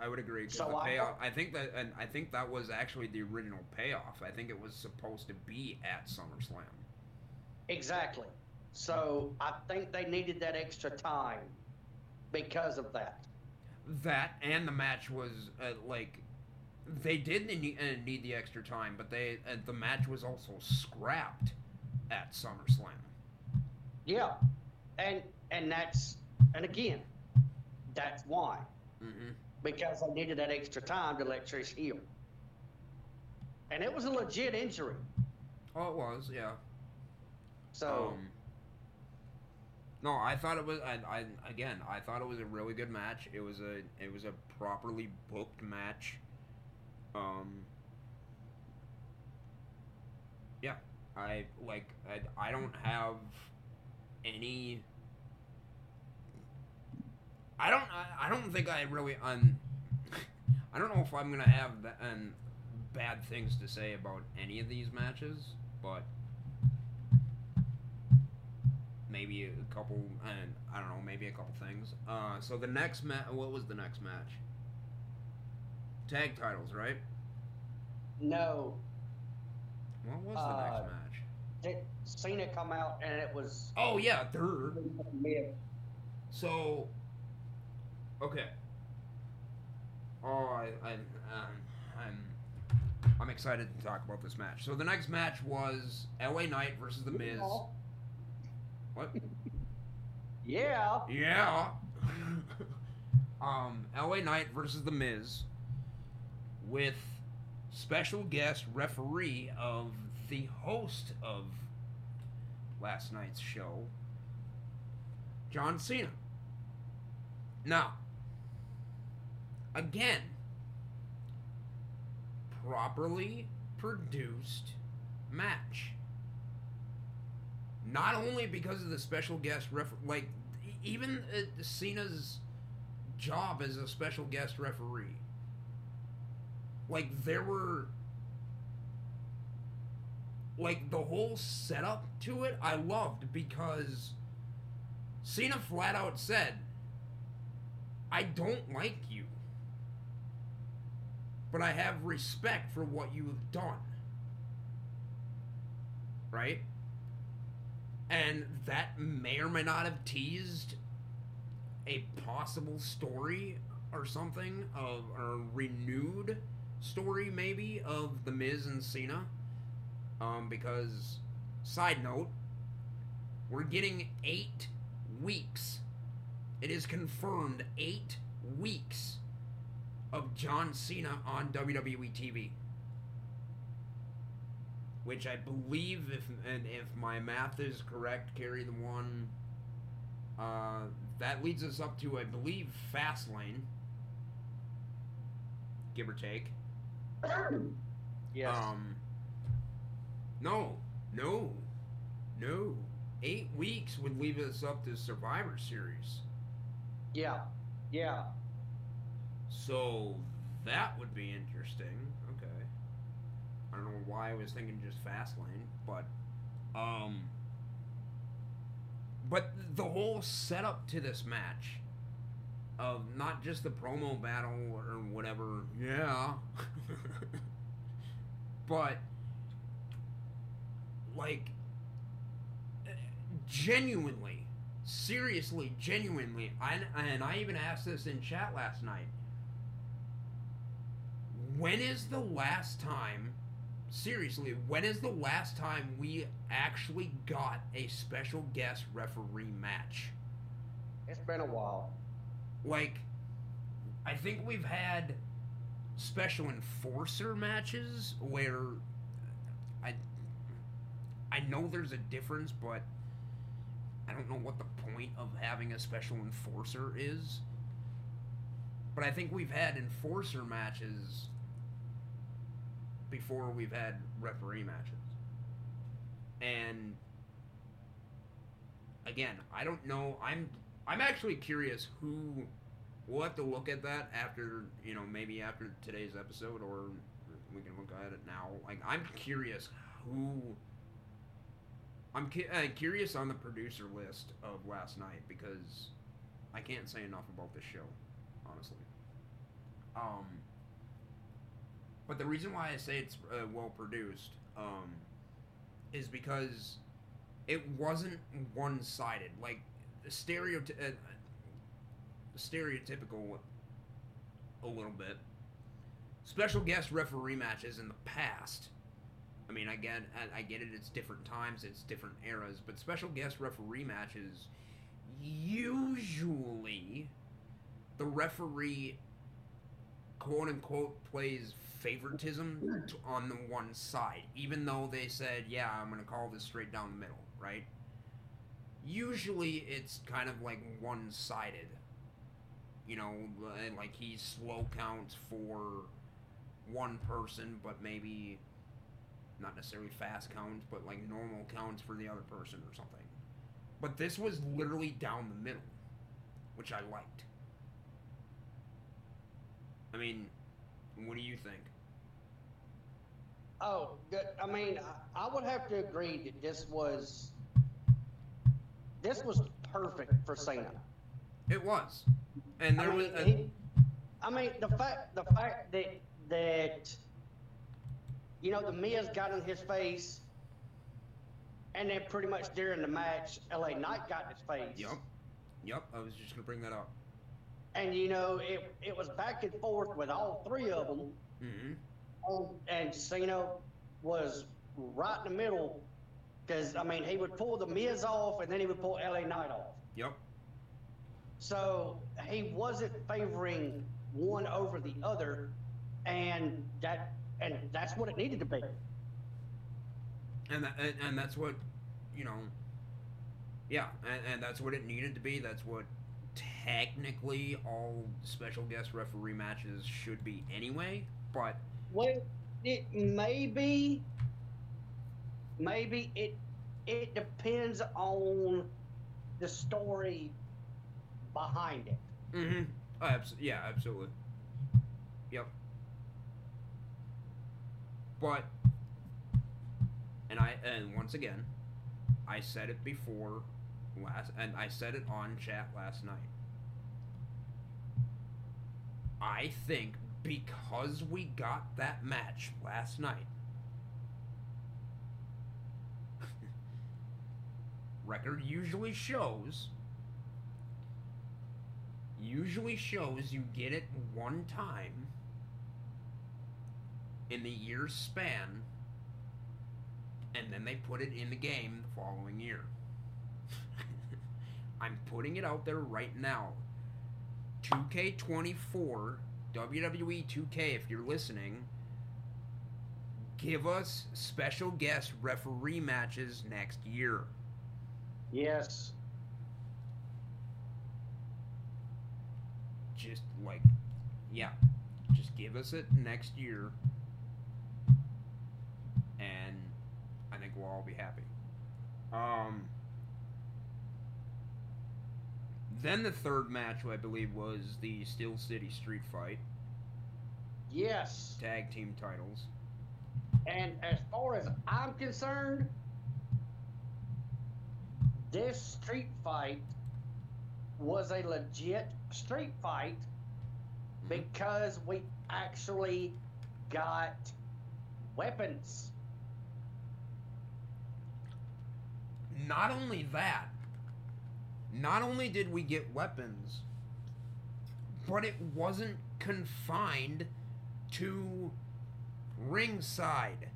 I 0.00 0.08
would 0.08 0.18
agree. 0.18 0.48
So 0.48 0.68
the 0.68 0.76
I- 0.76 1.14
I 1.20 1.30
think 1.30 1.52
that, 1.52 1.72
and 1.74 1.92
I 1.98 2.06
think 2.06 2.32
that 2.32 2.48
was 2.50 2.70
actually 2.70 3.06
the 3.06 3.22
original 3.22 3.60
payoff. 3.76 4.22
I 4.22 4.30
think 4.30 4.50
it 4.50 4.58
was 4.60 4.74
supposed 4.74 5.28
to 5.28 5.34
be 5.34 5.78
at 5.84 6.06
SummerSlam. 6.06 6.64
exactly. 7.68 8.26
So 8.72 9.34
I 9.40 9.52
think 9.68 9.92
they 9.92 10.04
needed 10.04 10.40
that 10.40 10.56
extra 10.56 10.90
time 10.90 11.40
because 12.32 12.78
of 12.78 12.92
that. 12.92 13.24
That 14.02 14.34
and 14.42 14.66
the 14.66 14.72
match 14.72 15.10
was 15.10 15.50
uh, 15.60 15.72
like 15.86 16.18
they 16.86 17.16
did 17.18 17.46
need, 17.46 17.78
uh, 17.78 18.02
need 18.04 18.22
the 18.22 18.34
extra 18.34 18.62
time, 18.62 18.94
but 18.96 19.10
they 19.10 19.38
uh, 19.46 19.56
the 19.64 19.72
match 19.72 20.08
was 20.08 20.24
also 20.24 20.52
scrapped 20.58 21.52
at 22.10 22.32
SummerSlam. 22.32 22.90
Yeah, 24.04 24.32
and 24.98 25.22
and 25.50 25.70
that's 25.70 26.16
and 26.54 26.64
again, 26.64 27.00
that's 27.94 28.24
why 28.26 28.58
Mm-hmm. 29.02 29.30
Because 29.62 30.02
I 30.02 30.12
needed 30.12 30.38
that 30.38 30.50
extra 30.50 30.82
time 30.82 31.18
to 31.18 31.24
let 31.24 31.46
Trish 31.46 31.74
heal, 31.74 31.98
and 33.70 33.82
it 33.82 33.92
was 33.92 34.04
a 34.04 34.10
legit 34.10 34.54
injury. 34.54 34.96
Oh, 35.74 35.88
it 35.90 35.96
was, 35.96 36.30
yeah. 36.32 36.52
So 37.72 38.14
Um, 38.14 38.32
no, 40.02 40.12
I 40.12 40.36
thought 40.36 40.58
it 40.58 40.66
was. 40.66 40.80
I, 40.80 40.98
I 41.08 41.24
again, 41.48 41.80
I 41.88 42.00
thought 42.00 42.20
it 42.20 42.26
was 42.28 42.40
a 42.40 42.44
really 42.44 42.74
good 42.74 42.90
match. 42.90 43.28
It 43.32 43.40
was 43.40 43.60
a 43.60 43.78
it 44.02 44.12
was 44.12 44.24
a 44.24 44.32
properly 44.58 45.10
booked 45.32 45.62
match. 45.62 46.18
Um. 47.14 47.64
Yeah, 50.62 50.74
I 51.16 51.46
like. 51.66 51.88
I, 52.08 52.48
I 52.48 52.50
don't 52.50 52.74
have 52.82 53.16
any. 54.24 54.82
I 57.62 57.70
don't. 57.70 57.84
I, 57.92 58.26
I 58.26 58.28
don't 58.28 58.52
think 58.52 58.68
I 58.68 58.82
really. 58.82 59.16
Um, 59.22 59.56
I 60.74 60.78
don't 60.78 60.94
know 60.94 61.02
if 61.02 61.14
I'm 61.14 61.30
gonna 61.30 61.48
have 61.48 61.82
that, 61.82 61.98
um, 62.00 62.32
bad 62.94 63.22
things 63.24 63.56
to 63.58 63.68
say 63.68 63.94
about 63.94 64.22
any 64.42 64.60
of 64.60 64.68
these 64.68 64.92
matches, 64.92 65.54
but 65.82 66.02
maybe 69.10 69.44
a 69.46 69.74
couple, 69.74 70.02
and 70.26 70.54
I 70.74 70.80
don't 70.80 70.88
know, 70.88 71.02
maybe 71.04 71.26
a 71.28 71.30
couple 71.30 71.54
things. 71.60 71.94
Uh, 72.08 72.40
so 72.40 72.56
the 72.56 72.66
next 72.66 73.04
match, 73.04 73.26
what 73.30 73.52
was 73.52 73.66
the 73.66 73.74
next 73.74 74.02
match? 74.02 74.38
Tag 76.08 76.36
titles, 76.38 76.72
right? 76.72 76.96
no, 78.20 78.74
What 80.04 80.22
was 80.22 80.36
the 80.36 80.40
Uh, 80.40 80.54
next 80.54 80.86
match? 80.86 81.22
did 81.62 81.76
Cena 82.04 82.46
come 82.48 82.72
out 82.72 82.98
and 83.02 83.14
it 83.20 83.32
was 83.34 83.70
Oh 83.76 83.98
yeah, 83.98 84.24
third. 84.32 84.76
So, 86.30 86.88
okay. 88.22 88.44
Oh, 90.24 90.48
I, 90.52 90.68
I, 90.86 90.92
um, 90.92 91.50
I'm, 91.98 93.12
I'm 93.20 93.30
excited 93.30 93.68
to 93.78 93.84
talk 93.84 94.02
about 94.04 94.22
this 94.22 94.38
match. 94.38 94.64
So 94.64 94.74
the 94.74 94.84
next 94.84 95.08
match 95.08 95.42
was 95.44 96.06
L.A. 96.20 96.46
Knight 96.46 96.74
versus 96.80 97.02
The 97.02 97.10
Miz. 97.10 97.40
What? 98.94 99.10
Yeah, 100.44 101.00
Yeah. 101.08 101.68
um, 103.40 103.86
LA 103.96 104.16
Knight 104.16 104.48
versus 104.54 104.82
The 104.82 104.90
Miz 104.90 105.44
with 106.68 106.96
special 107.70 108.24
guest 108.24 108.64
referee 108.74 109.50
of 109.58 109.92
the 110.28 110.48
host 110.62 111.12
of 111.22 111.44
last 112.80 113.12
night's 113.12 113.40
show, 113.40 113.84
John 115.50 115.78
Cena. 115.78 116.08
Now, 117.64 117.92
again, 119.74 120.20
properly 122.64 123.46
produced 123.78 124.72
match. 125.30 125.92
Not 127.90 128.14
only 128.14 128.46
because 128.46 128.82
of 128.82 128.90
the 128.90 128.98
special 128.98 129.38
guest 129.38 129.68
ref 129.72 129.88
like 130.06 130.28
even 130.84 131.24
uh, 131.34 131.62
Cena's 131.62 132.38
job 133.18 133.62
as 133.62 133.76
a 133.76 133.86
special 133.86 134.24
guest 134.24 134.58
referee. 134.58 135.16
Like 136.88 137.24
there 137.24 137.42
were 137.42 137.86
like 140.58 140.90
the 140.90 140.98
whole 140.98 141.36
setup 141.36 142.06
to 142.20 142.44
it 142.44 142.58
I 142.60 142.74
loved 142.74 143.32
because 143.32 144.12
Cena 145.22 145.58
flat 145.58 145.94
out 145.94 146.18
said 146.18 146.54
I 148.10 148.22
don't 148.24 148.72
like 148.74 148.98
you 149.10 149.21
but 151.52 151.60
I 151.60 151.72
have 151.72 152.02
respect 152.02 152.72
for 152.72 152.82
what 152.82 153.14
you 153.14 153.26
have 153.26 153.52
done 153.52 153.78
right 156.30 156.60
and 158.10 158.44
that 158.66 158.98
may 158.98 159.38
or 159.38 159.48
may 159.48 159.62
not 159.62 159.84
have 159.84 160.04
teased 160.04 160.74
a 161.86 162.04
possible 162.24 162.78
story 162.78 163.58
or 163.92 164.04
something 164.04 164.64
of 164.74 165.04
a 165.18 165.38
renewed 165.52 166.38
story 166.80 167.30
maybe 167.30 167.80
of 167.84 168.24
the 168.24 168.30
Miz 168.30 168.66
and 168.66 168.82
Cena. 168.82 169.24
Um, 170.20 170.48
because 170.48 171.18
side 171.62 172.02
note, 172.02 172.28
we're 173.50 173.64
getting 173.64 174.08
eight 174.24 174.68
weeks. 175.20 175.80
It 176.60 176.70
is 176.70 176.86
confirmed 176.86 177.64
eight 177.76 178.16
weeks 178.58 179.16
of 180.12 180.34
John 180.34 180.74
Cena 180.74 181.18
on 181.26 181.48
WWE 181.48 182.12
TV 182.12 182.50
which 185.04 185.26
I 185.26 185.36
believe, 185.36 186.10
if 186.12 186.28
and 186.48 186.64
if 186.66 186.84
my 186.96 187.18
math 187.18 187.58
is 187.60 187.82
correct, 187.82 188.34
carry 188.34 188.64
the 188.64 188.72
one. 188.72 189.28
Uh, 190.38 190.82
that 191.18 191.44
leads 191.44 191.62
us 191.62 191.80
up 191.80 192.00
to, 192.00 192.18
I 192.18 192.24
believe, 192.24 192.68
Fastlane, 192.94 193.62
give 195.94 196.08
or 196.08 196.14
take. 196.14 196.46
yes. 198.34 198.56
Um. 198.56 198.96
No, 200.40 200.76
no, 201.14 201.52
no. 202.40 202.76
Eight 203.22 203.48
weeks 203.56 203.98
would 203.98 204.18
leave 204.18 204.38
us 204.38 204.64
up 204.64 204.84
to 204.86 204.96
Survivor 204.96 205.56
Series, 205.56 206.18
yeah, 207.14 207.38
yeah. 207.92 208.22
So 209.52 210.16
that 210.64 210.98
would 210.98 211.14
be 211.14 211.30
interesting. 211.30 211.98
Okay. 212.36 212.64
I 213.72 213.76
don't 213.76 213.84
know 213.84 214.00
why 214.06 214.30
I 214.30 214.34
was 214.34 214.52
thinking 214.52 214.80
just 214.84 215.04
Fastlane, 215.04 215.66
but 215.86 216.04
um 216.78 217.22
but 219.28 219.52
the 219.76 219.84
whole 219.84 220.20
setup 220.20 220.86
to 220.88 221.00
this 221.00 221.24
match 221.24 221.78
of 222.78 223.02
not 223.16 223.42
just 223.42 223.62
the 223.62 223.70
promo 223.70 224.20
battle 224.20 224.52
or 224.72 224.98
whatever, 225.10 225.64
yeah. 225.80 226.34
but 228.68 228.98
like 231.16 231.46
genuinely, 233.48 234.46
seriously, 234.84 235.72
genuinely, 235.78 236.52
I, 236.60 236.80
and 236.96 237.22
I 237.22 237.38
even 237.38 237.56
asked 237.56 237.84
this 237.84 238.06
in 238.06 238.20
chat 238.20 238.52
last 238.54 238.82
night. 238.82 239.06
When 241.58 241.80
is 241.80 242.06
the 242.06 242.20
last 242.20 242.80
time 242.80 243.32
seriously, 243.90 244.56
when 244.66 244.84
is 244.84 245.00
the 245.00 245.10
last 245.10 245.56
time 245.56 245.94
we 245.98 246.26
actually 246.50 247.12
got 247.26 247.60
a 247.74 247.86
special 247.88 248.44
guest 248.54 248.84
referee 248.94 249.52
match? 249.60 250.10
It's 251.08 251.20
been 251.20 251.40
a 251.40 251.46
while. 251.46 251.90
like 252.64 252.94
I 254.04 254.14
think 254.14 254.44
we've 254.46 254.64
had 254.64 255.14
special 255.96 256.48
enforcer 256.48 257.34
matches 257.36 258.14
where 258.20 258.66
I 259.84 259.94
I 261.30 261.40
know 261.40 261.68
there's 261.70 261.92
a 261.92 261.96
difference, 261.98 262.52
but 262.52 262.82
I 264.08 264.12
don't 264.12 264.28
know 264.28 264.36
what 264.36 264.58
the 264.58 264.64
point 264.90 265.10
of 265.18 265.28
having 265.40 265.72
a 265.72 265.78
special 265.78 266.16
enforcer 266.16 266.92
is. 266.96 267.40
But 268.94 269.04
I 269.04 269.10
think 269.10 269.32
we've 269.32 269.50
had 269.50 269.76
enforcer 269.76 270.44
matches 270.44 271.26
before 273.12 273.50
we've 273.50 273.70
had 273.70 273.96
referee 274.20 274.64
matches. 274.64 274.98
And 276.40 276.96
again, 279.06 279.36
I 279.54 279.62
don't 279.62 279.86
know. 279.86 280.16
I'm 280.20 280.48
I'm 280.88 281.00
actually 281.00 281.36
curious 281.36 281.86
who 282.00 282.42
we'll 283.06 283.22
have 283.22 283.36
to 283.36 283.44
look 283.44 283.68
at 283.68 283.82
that 283.82 284.10
after, 284.12 284.64
you 284.84 284.94
know, 284.94 285.02
maybe 285.12 285.40
after 285.40 285.70
today's 285.84 286.12
episode 286.18 286.62
or 286.62 286.86
we 287.54 287.60
can 287.60 287.72
look 287.78 287.92
at 288.04 288.12
it 288.12 288.20
now. 288.26 288.48
Like 288.66 288.80
I'm 288.84 289.04
curious 289.14 289.68
who 290.04 290.40
I'm 292.14 292.28
cu- 292.30 292.48
uh, 292.52 292.66
curious 292.74 293.14
on 293.14 293.28
the 293.28 293.34
producer 293.34 293.84
list 293.94 294.32
of 294.42 294.66
last 294.66 294.98
night 294.98 295.22
because 295.28 295.90
I 296.54 296.60
can't 296.60 296.88
say 296.88 297.04
enough 297.04 297.24
about 297.34 297.54
this 297.54 297.64
show, 297.72 297.86
honestly. 298.46 298.76
Um, 299.94 300.26
but 302.06 302.18
the 302.18 302.24
reason 302.24 302.52
why 302.52 302.70
I 302.72 302.76
say 302.76 302.98
it's 302.98 303.16
uh, 303.32 303.46
well 303.52 303.72
produced 303.76 304.30
um, 304.56 304.90
is 305.92 306.08
because 306.08 306.76
it 307.46 307.62
wasn't 307.78 308.18
one 308.54 308.82
sided. 308.82 309.30
Like 309.40 309.60
stereoty- 310.08 310.72
uh, 310.80 310.90
stereotypical 312.36 313.38
a 314.62 314.66
little 314.66 314.92
bit. 314.92 315.16
Special 316.24 316.60
guest 316.60 316.92
referee 316.92 317.36
matches 317.36 317.78
in 317.78 317.88
the 317.88 317.94
past. 318.04 318.68
I 319.48 319.52
mean, 319.52 319.68
I 319.68 319.76
get, 319.76 320.02
I 320.34 320.40
get 320.42 320.62
it. 320.62 320.68
It's 320.72 320.88
different 320.88 321.24
times, 321.24 321.64
it's 321.64 321.82
different 321.82 322.14
eras, 322.26 322.60
but 322.64 322.78
special 322.78 323.08
guest 323.10 323.38
referee 323.38 323.84
matches 323.84 324.46
usually 325.22 327.08
the 327.98 328.04
referee 328.04 328.96
quote 330.22 330.48
unquote 330.48 331.02
plays 331.10 331.54
favoritism 331.80 332.84
on 333.04 333.28
the 333.28 333.34
one 333.52 333.74
side, 333.74 334.22
even 334.36 334.64
though 334.64 334.88
they 334.90 335.08
said, 335.08 335.46
"Yeah, 335.48 335.68
I'm 335.68 335.90
going 335.90 336.00
to 336.00 336.06
call 336.06 336.28
this 336.28 336.44
straight 336.44 336.70
down 336.70 336.92
the 336.92 336.98
middle," 336.98 337.18
right? 337.40 337.64
Usually, 338.86 339.64
it's 339.68 339.98
kind 340.06 340.28
of 340.28 340.40
like 340.40 340.60
one-sided. 340.80 341.66
You 342.86 342.96
know, 342.96 343.12
like 343.76 343.94
he 343.94 344.16
slow 344.16 344.66
counts 344.76 345.16
for 345.28 345.86
one 346.70 346.98
person, 347.08 347.58
but 347.64 347.82
maybe 347.82 348.38
not 349.40 349.56
necessarily 349.56 349.88
fast 349.88 350.32
counts, 350.32 350.64
but 350.70 350.86
like 350.86 351.08
normal 351.08 351.44
counts 351.52 351.82
for 351.82 351.94
the 351.94 352.08
other 352.08 352.22
person 352.30 352.60
or 352.68 352.72
something. 352.74 353.04
But 353.80 353.96
this 353.96 354.20
was 354.20 354.40
literally 354.56 354.94
down 355.00 355.28
the 355.28 355.42
middle, 355.42 355.62
which 356.54 356.72
I 356.72 356.80
liked. 356.92 357.24
I 359.94 359.96
mean, 359.96 360.26
what 361.06 361.16
do 361.16 361.20
you 361.20 361.36
think? 361.36 361.60
Oh, 363.60 363.90
good. 364.10 364.26
I 364.42 364.46
mean, 364.46 364.80
I, 365.14 365.28
would 365.32 365.44
have 365.44 365.68
to 365.68 365.76
agree 365.76 366.18
that 366.24 366.42
this 366.42 366.66
was 366.68 367.30
this 369.02 369.24
was 369.24 369.42
perfect 369.72 370.12
for 370.26 370.34
Cena. 370.34 370.70
It 371.48 371.62
was, 371.64 372.04
and 372.60 372.78
there 372.78 372.90
I 372.90 372.94
was. 372.94 373.06
A, 373.14 373.24
he, 373.24 373.50
I 374.22 374.30
mean, 374.30 374.50
the 374.60 374.68
fact 374.68 375.14
the 375.14 375.24
fact 375.34 375.70
that 375.72 376.00
that 376.28 376.94
you 378.40 378.50
know 378.50 378.62
the 378.62 378.72
Miz 378.72 379.06
got 379.14 379.32
in 379.32 379.42
his 379.42 379.60
face, 379.60 380.20
and 381.76 381.88
then 381.88 382.00
pretty 382.08 382.28
much 382.28 382.52
during 382.56 382.80
the 382.80 382.88
match, 382.88 383.38
LA 383.52 383.78
Knight 383.78 384.08
got 384.08 384.24
in 384.24 384.28
his 384.34 384.44
face. 384.48 384.76
Yep. 384.76 384.98
Yep. 385.64 385.82
I 385.94 385.98
was 386.00 386.14
just 386.14 386.34
gonna 386.34 386.42
bring 386.42 386.62
that 386.62 386.72
up. 386.72 386.90
And 387.74 387.94
you 387.94 388.08
know, 388.08 388.40
it 388.42 388.74
it 388.82 388.96
was 388.96 389.08
back 389.10 389.44
and 389.44 389.52
forth 389.60 389.96
with 389.96 390.10
all 390.10 390.42
three 390.46 390.70
of 390.70 390.86
them. 390.86 391.12
Mm-hmm. 391.42 391.72
And, 392.28 392.46
and 392.68 392.94
Cena 392.94 393.46
was 394.02 394.44
right 394.76 395.18
in 395.24 395.32
the 395.32 395.36
middle 395.36 395.80
because 396.46 396.76
I 396.76 396.82
mean 396.82 397.04
he 397.04 397.16
would 397.16 397.36
pull 397.36 397.56
the 397.56 397.66
Miz 397.66 398.04
off 398.04 398.40
and 398.40 398.50
then 398.50 398.60
he 398.60 398.66
would 398.66 398.80
pull 398.80 398.98
LA 399.02 399.20
Knight 399.20 399.50
off. 399.50 399.74
Yep. 399.96 400.12
So 401.38 401.98
he 402.28 402.52
wasn't 402.54 402.92
favoring 403.08 403.84
one 404.12 404.46
over 404.46 404.78
the 404.78 404.94
other, 405.02 405.48
and 406.06 406.62
that 406.82 407.12
and 407.40 407.56
that's 407.72 407.96
what 407.96 408.08
it 408.08 408.16
needed 408.16 408.38
to 408.40 408.44
be. 408.44 408.62
And 410.50 410.64
that, 410.64 410.74
and, 410.78 410.94
and 411.06 411.18
that's 411.18 411.36
what, 411.36 411.54
you 412.16 412.24
know. 412.24 412.36
Yeah, 413.68 413.86
and, 414.06 414.34
and 414.34 414.42
that's 414.42 414.60
what 414.60 414.74
it 414.74 414.86
needed 414.86 415.14
to 415.14 415.20
be. 415.20 415.38
That's 415.38 415.64
what 415.64 415.84
technically 416.34 417.56
all 417.66 418.04
special 418.22 418.62
guest 418.64 418.94
referee 418.94 419.32
matches 419.34 419.84
should 419.84 420.22
be 420.24 420.44
anyway. 420.54 421.04
But 421.32 421.56
Well, 421.92 422.20
it 422.64 422.84
may 422.92 423.46
be, 423.46 424.02
maybe 425.58 426.10
it 426.14 426.36
it 426.86 427.14
depends 427.14 427.80
on 427.94 428.64
the 429.38 429.48
story 429.48 430.30
behind 431.32 431.88
it. 431.88 431.96
Mm-hmm. 432.34 432.62
Oh, 433.00 433.06
abs- 433.06 433.34
yeah, 433.40 433.60
absolutely. 433.68 434.08
Yep. 435.30 435.46
But, 438.20 438.44
and 440.30 440.38
I 440.38 440.54
and 440.64 440.94
once 440.94 441.14
again, 441.14 441.44
I 442.28 442.40
said 442.40 442.70
it 442.70 442.82
before 442.84 443.42
last, 444.02 444.30
and 444.38 444.54
I 444.56 444.68
said 444.68 444.94
it 444.94 445.04
on 445.10 445.36
chat 445.38 445.68
last 445.74 446.04
night. 446.04 446.14
I 449.20 449.50
think 449.66 449.94
because 450.22 451.02
we 451.08 451.24
got 451.24 451.76
that 451.76 452.04
match 452.04 452.52
last 452.64 453.00
night, 453.00 453.26
record 458.06 458.42
usually 458.44 458.92
shows 458.92 459.68
usually 462.20 462.76
shows 462.76 463.32
you 463.32 463.42
get 463.52 463.72
it 463.72 463.84
one 464.14 464.44
time 464.44 465.08
in 467.30 467.42
the 467.42 467.50
year's 467.50 467.94
span 467.94 468.62
and 470.34 470.52
then 470.52 470.64
they 470.64 470.76
put 470.76 471.00
it 471.00 471.12
in 471.12 471.30
the 471.30 471.36
game 471.36 471.82
the 471.82 472.00
following 472.00 472.40
year. 472.40 472.64
I'm 474.82 474.98
putting 475.06 475.36
it 475.36 475.44
out 475.44 475.64
there 475.64 475.78
right 475.78 476.14
now. 476.20 476.48
2K24, 477.62 479.14
WWE 479.54 480.26
2K, 480.26 480.74
if 480.74 480.90
you're 480.90 481.06
listening, 481.06 481.64
give 483.38 483.66
us 483.66 484.04
special 484.12 484.72
guest 484.72 485.12
referee 485.22 485.80
matches 485.80 486.42
next 486.50 486.84
year. 486.84 487.20
Yes. 488.32 488.92
just 493.02 493.22
like 493.44 493.60
yeah 494.32 494.50
just 495.12 495.36
give 495.36 495.56
us 495.56 495.72
it 495.72 495.86
next 496.04 496.38
year 496.38 496.70
and 499.18 499.56
i 500.32 500.36
think 500.36 500.52
we'll 500.54 500.66
all 500.68 500.84
be 500.86 500.94
happy 500.94 501.22
um 502.12 502.62
then 505.82 506.02
the 506.02 506.12
third 506.12 506.50
match 506.50 506.84
i 506.90 506.96
believe 506.96 507.32
was 507.34 507.76
the 507.80 508.04
steel 508.04 508.36
city 508.38 508.70
street 508.70 509.02
fight 509.12 509.38
Yes. 510.72 511.36
tag 511.40 511.70
team 511.70 511.94
titles 512.00 512.46
And 513.46 513.72
as 513.82 513.98
far 514.10 514.36
as 514.36 514.46
I'm 514.66 514.94
concerned, 514.94 515.68
this 518.30 518.60
street 518.82 519.08
fight 519.22 519.60
was 520.78 521.10
a 521.10 521.22
legit 521.26 521.88
street 522.10 522.52
fight 522.62 522.96
mm-hmm. 522.98 524.08
because 524.08 524.78
we 524.86 525.02
actually 525.28 526.12
got 526.70 527.16
weapons. 528.16 528.88
not 532.46 532.70
only 532.70 533.04
that 533.12 533.46
not 534.72 535.02
only 535.02 535.28
did 535.28 535.52
we 535.52 535.62
get 535.62 535.92
weapons 535.94 536.60
but 538.08 538.24
it 538.24 538.34
wasn't 538.54 538.96
confined 539.18 540.26
to 540.92 541.50
ringside 542.48 543.48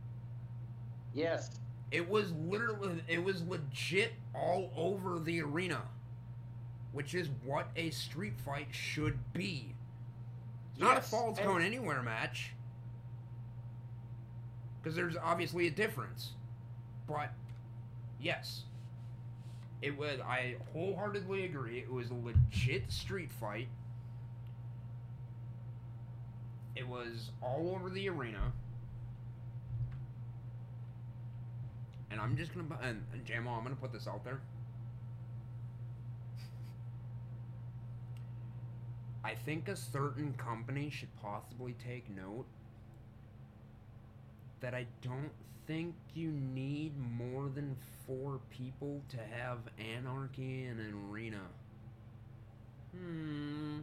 Yes. 1.14 1.50
It 1.90 2.08
was 2.10 2.30
literally, 2.32 3.02
it 3.08 3.22
was 3.24 3.42
legit 3.46 4.12
all 4.34 4.70
over 4.76 5.18
the 5.18 5.40
arena. 5.40 5.82
which 6.92 7.14
is 7.14 7.28
what 7.44 7.68
a 7.76 7.90
street 7.90 8.38
fight 8.40 8.68
should 8.70 9.18
be. 9.34 9.74
It's 10.72 10.80
not 10.80 10.92
a 10.92 10.94
Yes, 10.96 11.10
falls 11.10 11.36
and- 11.38 11.46
going 11.46 11.62
anywhere 11.64 12.02
match. 12.02 12.52
Because 14.82 14.96
there's 14.96 15.16
obviously 15.16 15.66
a 15.66 15.70
difference. 15.70 16.32
But, 17.06 17.32
yes. 18.18 18.64
It 19.82 19.96
was, 19.96 20.20
I 20.20 20.56
wholeheartedly 20.72 21.44
agree, 21.44 21.78
it 21.78 21.92
was 21.92 22.10
a 22.10 22.14
legit 22.14 22.90
street 22.90 23.30
fight. 23.30 23.68
It 26.74 26.86
was 26.86 27.30
all 27.42 27.74
over 27.74 27.90
the 27.90 28.08
arena. 28.08 28.52
And 32.10 32.20
I'm 32.20 32.36
just 32.36 32.54
gonna, 32.54 32.66
and, 32.82 33.04
and 33.12 33.24
Jamal, 33.24 33.58
I'm 33.58 33.64
gonna 33.64 33.76
put 33.76 33.92
this 33.92 34.06
out 34.06 34.24
there. 34.24 34.40
I 39.22 39.34
think 39.34 39.68
a 39.68 39.76
certain 39.76 40.34
company 40.34 40.88
should 40.88 41.14
possibly 41.20 41.74
take 41.84 42.08
note 42.08 42.46
that 44.60 44.74
I 44.74 44.86
don't 45.02 45.30
think 45.66 45.94
you 46.14 46.30
need 46.30 46.92
more 46.98 47.48
than 47.54 47.76
four 48.06 48.40
people 48.50 49.02
to 49.10 49.16
have 49.16 49.58
anarchy 49.78 50.64
in 50.64 50.78
an 50.78 50.94
arena. 51.10 51.40
Hmm. 52.96 53.80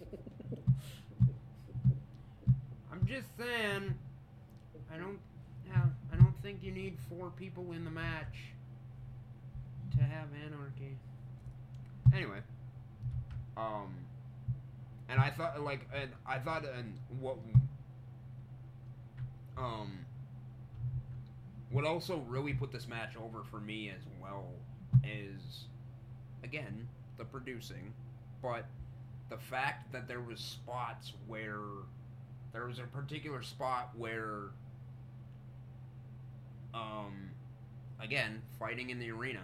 I'm 2.92 3.06
just 3.06 3.26
saying. 3.38 3.94
I 4.92 4.98
don't. 4.98 5.18
Yeah, 5.66 5.84
I 6.12 6.16
don't 6.16 6.34
think 6.42 6.58
you 6.62 6.72
need 6.72 6.96
four 7.08 7.30
people 7.30 7.72
in 7.72 7.84
the 7.84 7.90
match 7.90 8.52
to 9.96 10.02
have 10.02 10.28
anarchy. 10.44 10.96
Anyway. 12.12 12.40
Um. 13.56 13.94
And 15.08 15.18
I 15.18 15.30
thought, 15.30 15.60
like, 15.60 15.88
and 15.94 16.10
I 16.26 16.38
thought, 16.38 16.64
and 16.64 16.94
what. 17.20 17.36
Um. 19.56 20.06
What 21.70 21.84
also 21.84 22.18
really 22.28 22.52
put 22.52 22.72
this 22.72 22.88
match 22.88 23.16
over 23.16 23.44
for 23.44 23.60
me 23.60 23.90
as 23.90 24.02
well 24.20 24.48
is, 25.04 25.66
again, 26.42 26.88
the 27.16 27.24
producing, 27.24 27.94
but 28.42 28.66
the 29.28 29.38
fact 29.38 29.92
that 29.92 30.08
there 30.08 30.20
was 30.20 30.40
spots 30.40 31.12
where 31.28 31.60
there 32.52 32.66
was 32.66 32.78
a 32.80 32.82
particular 32.82 33.42
spot 33.42 33.90
where 33.96 34.50
um 36.74 37.30
again 38.00 38.42
fighting 38.58 38.90
in 38.90 38.98
the 38.98 39.10
arena 39.10 39.42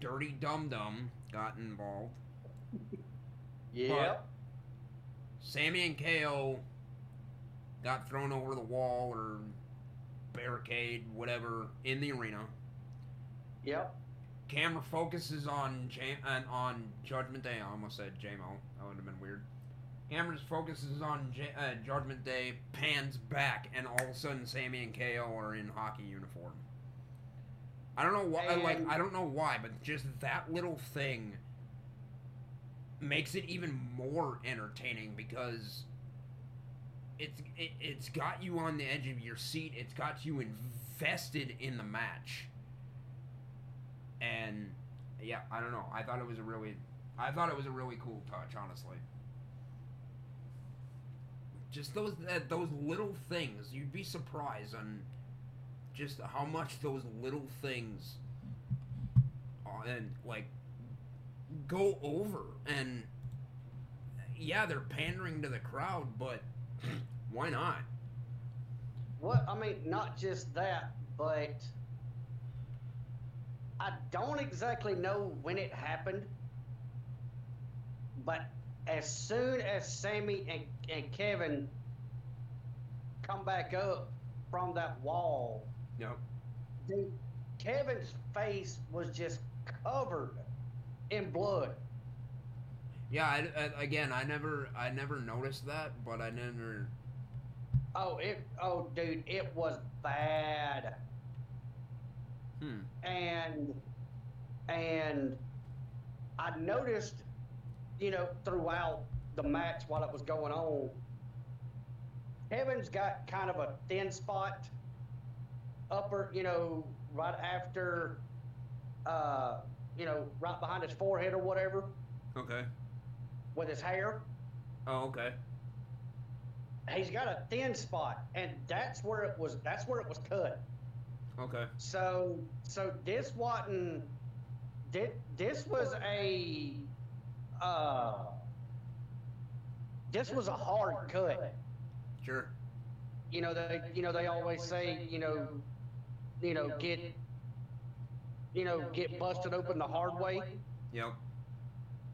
dirty 0.00 0.36
dum 0.40 0.68
dum 0.68 1.10
got 1.32 1.56
involved 1.56 2.12
Yep. 3.72 4.26
Sami 5.40 5.86
and 5.86 5.98
ko 5.98 6.60
got 7.86 8.08
thrown 8.10 8.32
over 8.32 8.56
the 8.56 8.60
wall 8.60 9.12
or 9.14 9.38
barricade 10.32 11.04
whatever 11.14 11.68
in 11.84 12.00
the 12.00 12.10
arena 12.10 12.40
Yep. 13.62 13.94
camera 14.48 14.82
focuses 14.90 15.46
on 15.46 15.88
Jam- 15.88 16.18
on 16.48 16.90
Judgment 17.04 17.44
Day. 17.44 17.60
I 17.60 17.70
almost 17.70 17.96
said 17.96 18.18
JMO. 18.18 18.56
That 18.76 18.86
would 18.88 18.96
have 18.96 19.04
been 19.04 19.20
weird. 19.20 19.44
Camera 20.10 20.36
focuses 20.48 21.00
on 21.00 21.32
J- 21.32 21.52
uh, 21.56 21.74
Judgment 21.84 22.24
Day, 22.24 22.58
pans 22.72 23.16
back, 23.16 23.68
and 23.72 23.86
all 23.86 24.02
of 24.02 24.08
a 24.08 24.14
sudden 24.14 24.46
Sami 24.46 24.82
and 24.82 24.92
KO 24.92 25.36
are 25.38 25.54
in 25.54 25.68
hockey 25.68 26.02
uniform. 26.02 26.54
I 27.96 28.02
don't 28.02 28.12
know 28.12 28.24
why. 28.26 28.52
Like 28.56 28.84
I 28.88 28.98
don't 28.98 29.12
know 29.12 29.24
why, 29.26 29.58
but 29.62 29.80
just 29.82 30.04
that 30.20 30.52
little 30.52 30.76
thing 30.76 31.36
makes 33.00 33.36
it 33.36 33.44
even 33.44 33.72
more 33.96 34.38
entertaining 34.44 35.14
because 35.16 35.84
it's 37.18 37.40
it, 37.56 37.70
it's 37.80 38.08
got 38.08 38.42
you 38.42 38.58
on 38.58 38.76
the 38.78 38.84
edge 38.84 39.08
of 39.08 39.20
your 39.20 39.36
seat. 39.36 39.72
It's 39.76 39.92
got 39.92 40.24
you 40.24 40.40
invested 40.40 41.54
in 41.60 41.76
the 41.76 41.84
match 41.84 42.46
and 44.20 44.70
yeah, 45.22 45.40
I 45.50 45.60
don't 45.60 45.72
know. 45.72 45.86
I 45.92 46.02
thought 46.02 46.18
it 46.18 46.26
was 46.26 46.38
a 46.38 46.42
really, 46.42 46.74
I 47.18 47.30
thought 47.30 47.48
it 47.48 47.56
was 47.56 47.66
a 47.66 47.70
really 47.70 47.98
cool 48.02 48.22
touch, 48.30 48.54
honestly. 48.60 48.96
Just 51.70 51.94
those 51.94 52.14
those 52.48 52.68
little 52.82 53.14
things, 53.28 53.68
you'd 53.72 53.92
be 53.92 54.02
surprised 54.02 54.74
on 54.74 55.00
just 55.94 56.20
how 56.20 56.44
much 56.44 56.80
those 56.80 57.02
little 57.20 57.46
things, 57.60 58.14
uh, 59.66 59.88
and 59.88 60.10
like 60.24 60.46
go 61.68 61.98
over. 62.02 62.44
And 62.66 63.02
yeah, 64.38 64.64
they're 64.64 64.80
pandering 64.80 65.42
to 65.42 65.48
the 65.48 65.58
crowd, 65.58 66.06
but 66.18 66.42
why 67.30 67.50
not? 67.50 67.78
What 69.20 69.44
I 69.48 69.54
mean, 69.58 69.76
not 69.84 70.16
just 70.16 70.52
that, 70.54 70.94
but 71.16 71.62
I 73.80 73.92
don't 74.10 74.40
exactly 74.40 74.94
know 74.94 75.36
when 75.42 75.58
it 75.58 75.72
happened. 75.72 76.22
But 78.24 78.40
as 78.86 79.08
soon 79.08 79.60
as 79.60 80.00
Sami 80.00 80.46
and, 80.48 80.62
and 80.92 81.12
Kevin 81.12 81.68
come 83.22 83.44
back 83.44 83.74
up 83.74 84.10
from 84.50 84.74
that 84.74 85.00
wall, 85.00 85.66
Yep. 85.98 86.18
dude, 86.88 87.12
Kevin's 87.58 88.12
face 88.34 88.78
was 88.90 89.10
just 89.16 89.40
covered 89.82 90.36
in 91.10 91.30
blood. 91.30 91.74
Yeah. 93.10 93.26
I, 93.26 93.48
I, 93.56 93.82
again, 93.82 94.12
I 94.12 94.24
never, 94.24 94.68
I 94.76 94.90
never 94.90 95.20
noticed 95.20 95.66
that, 95.66 95.92
but 96.04 96.20
I 96.20 96.30
never. 96.30 96.88
Oh, 97.94 98.18
it. 98.18 98.40
Oh, 98.60 98.88
dude, 98.94 99.22
it 99.26 99.50
was 99.54 99.78
bad. 100.02 100.96
Hmm. 102.60 102.78
and 103.02 103.74
and 104.68 105.36
I 106.38 106.58
noticed, 106.58 107.22
you 108.00 108.10
know, 108.10 108.28
throughout 108.44 109.00
the 109.36 109.42
match 109.42 109.82
while 109.88 110.02
it 110.02 110.12
was 110.12 110.22
going 110.22 110.52
on, 110.52 110.88
Kevin's 112.50 112.88
got 112.88 113.26
kind 113.26 113.50
of 113.50 113.56
a 113.56 113.74
thin 113.88 114.10
spot, 114.10 114.66
upper, 115.90 116.30
you 116.32 116.42
know, 116.42 116.84
right 117.14 117.34
after, 117.40 118.18
uh, 119.04 119.58
you 119.98 120.06
know, 120.06 120.26
right 120.40 120.58
behind 120.58 120.82
his 120.82 120.92
forehead 120.92 121.34
or 121.34 121.38
whatever, 121.38 121.84
Okay. 122.36 122.64
With 123.56 123.68
his 123.68 123.80
hair. 123.80 124.22
Oh, 124.86 125.04
okay. 125.08 125.32
He's 126.90 127.10
got 127.10 127.26
a 127.26 127.42
thin 127.50 127.74
spot, 127.74 128.24
and 128.34 128.52
that's 128.68 129.02
where 129.02 129.24
it 129.24 129.38
was. 129.38 129.58
That's 129.64 129.88
where 129.88 130.00
it 130.00 130.08
was 130.08 130.18
cut. 130.18 130.62
Okay. 131.40 131.64
So 131.78 132.38
so 132.62 132.92
this 133.04 133.34
wasn't 133.34 134.04
this, 134.92 135.10
this 135.36 135.66
was 135.66 135.94
a 136.04 136.74
uh 137.60 138.14
this 140.12 140.30
was 140.32 140.48
a 140.48 140.52
hard 140.56 141.08
cut. 141.08 141.54
Sure. 142.24 142.48
You 143.30 143.42
know 143.42 143.54
they 143.54 143.80
you 143.94 144.02
know 144.02 144.12
they 144.12 144.26
always 144.26 144.62
say, 144.62 145.06
you 145.10 145.18
know 145.18 145.48
you 146.40 146.54
know 146.54 146.70
get 146.78 147.00
you 148.54 148.64
know 148.64 148.84
get 148.92 149.18
busted 149.18 149.54
open 149.54 149.78
the 149.78 149.88
hard 149.88 150.18
way. 150.18 150.42
Yep. 150.92 151.14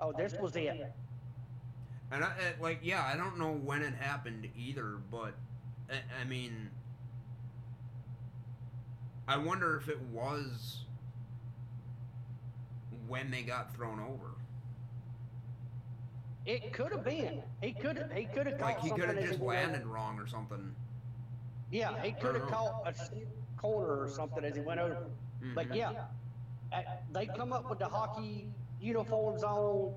Oh, 0.00 0.12
this 0.12 0.34
was 0.38 0.56
it. 0.56 0.92
And 2.12 2.22
I, 2.22 2.28
uh, 2.28 2.32
like, 2.60 2.80
yeah, 2.82 3.02
I 3.10 3.16
don't 3.16 3.38
know 3.38 3.52
when 3.52 3.82
it 3.82 3.94
happened 3.94 4.46
either, 4.56 4.98
but 5.10 5.32
I, 5.90 6.20
I 6.20 6.24
mean, 6.24 6.70
I 9.26 9.38
wonder 9.38 9.76
if 9.78 9.88
it 9.88 10.00
was 10.12 10.84
when 13.08 13.30
they 13.30 13.42
got 13.42 13.74
thrown 13.74 13.98
over. 13.98 14.32
It 16.44 16.72
could 16.72 16.92
have 16.92 17.04
been. 17.04 17.42
He 17.62 17.72
could 17.72 17.96
have 17.96 18.12
he 18.12 18.24
could 18.24 18.46
have 18.46 18.60
Like 18.60 18.80
caught 18.80 18.84
he 18.84 18.90
could 18.90 19.08
have 19.08 19.20
just 19.20 19.38
he 19.38 19.46
went 19.46 19.60
over. 19.60 19.68
landed 19.68 19.86
wrong 19.86 20.18
or 20.18 20.26
something. 20.26 20.74
Yeah, 21.70 22.02
he 22.02 22.12
could 22.12 22.34
have 22.34 22.48
caught 22.48 22.86
a 22.86 22.92
corner 23.56 24.02
or 24.02 24.08
something 24.08 24.44
as 24.44 24.54
he 24.56 24.60
went 24.60 24.80
over. 24.80 24.96
But 25.54 25.68
Mhm. 25.68 25.76
yeah, 25.76 25.92
they 27.12 27.26
come 27.26 27.52
up 27.52 27.70
with 27.70 27.78
the 27.78 27.88
hockey 27.88 28.48
uniforms 28.80 29.42
on, 29.44 29.94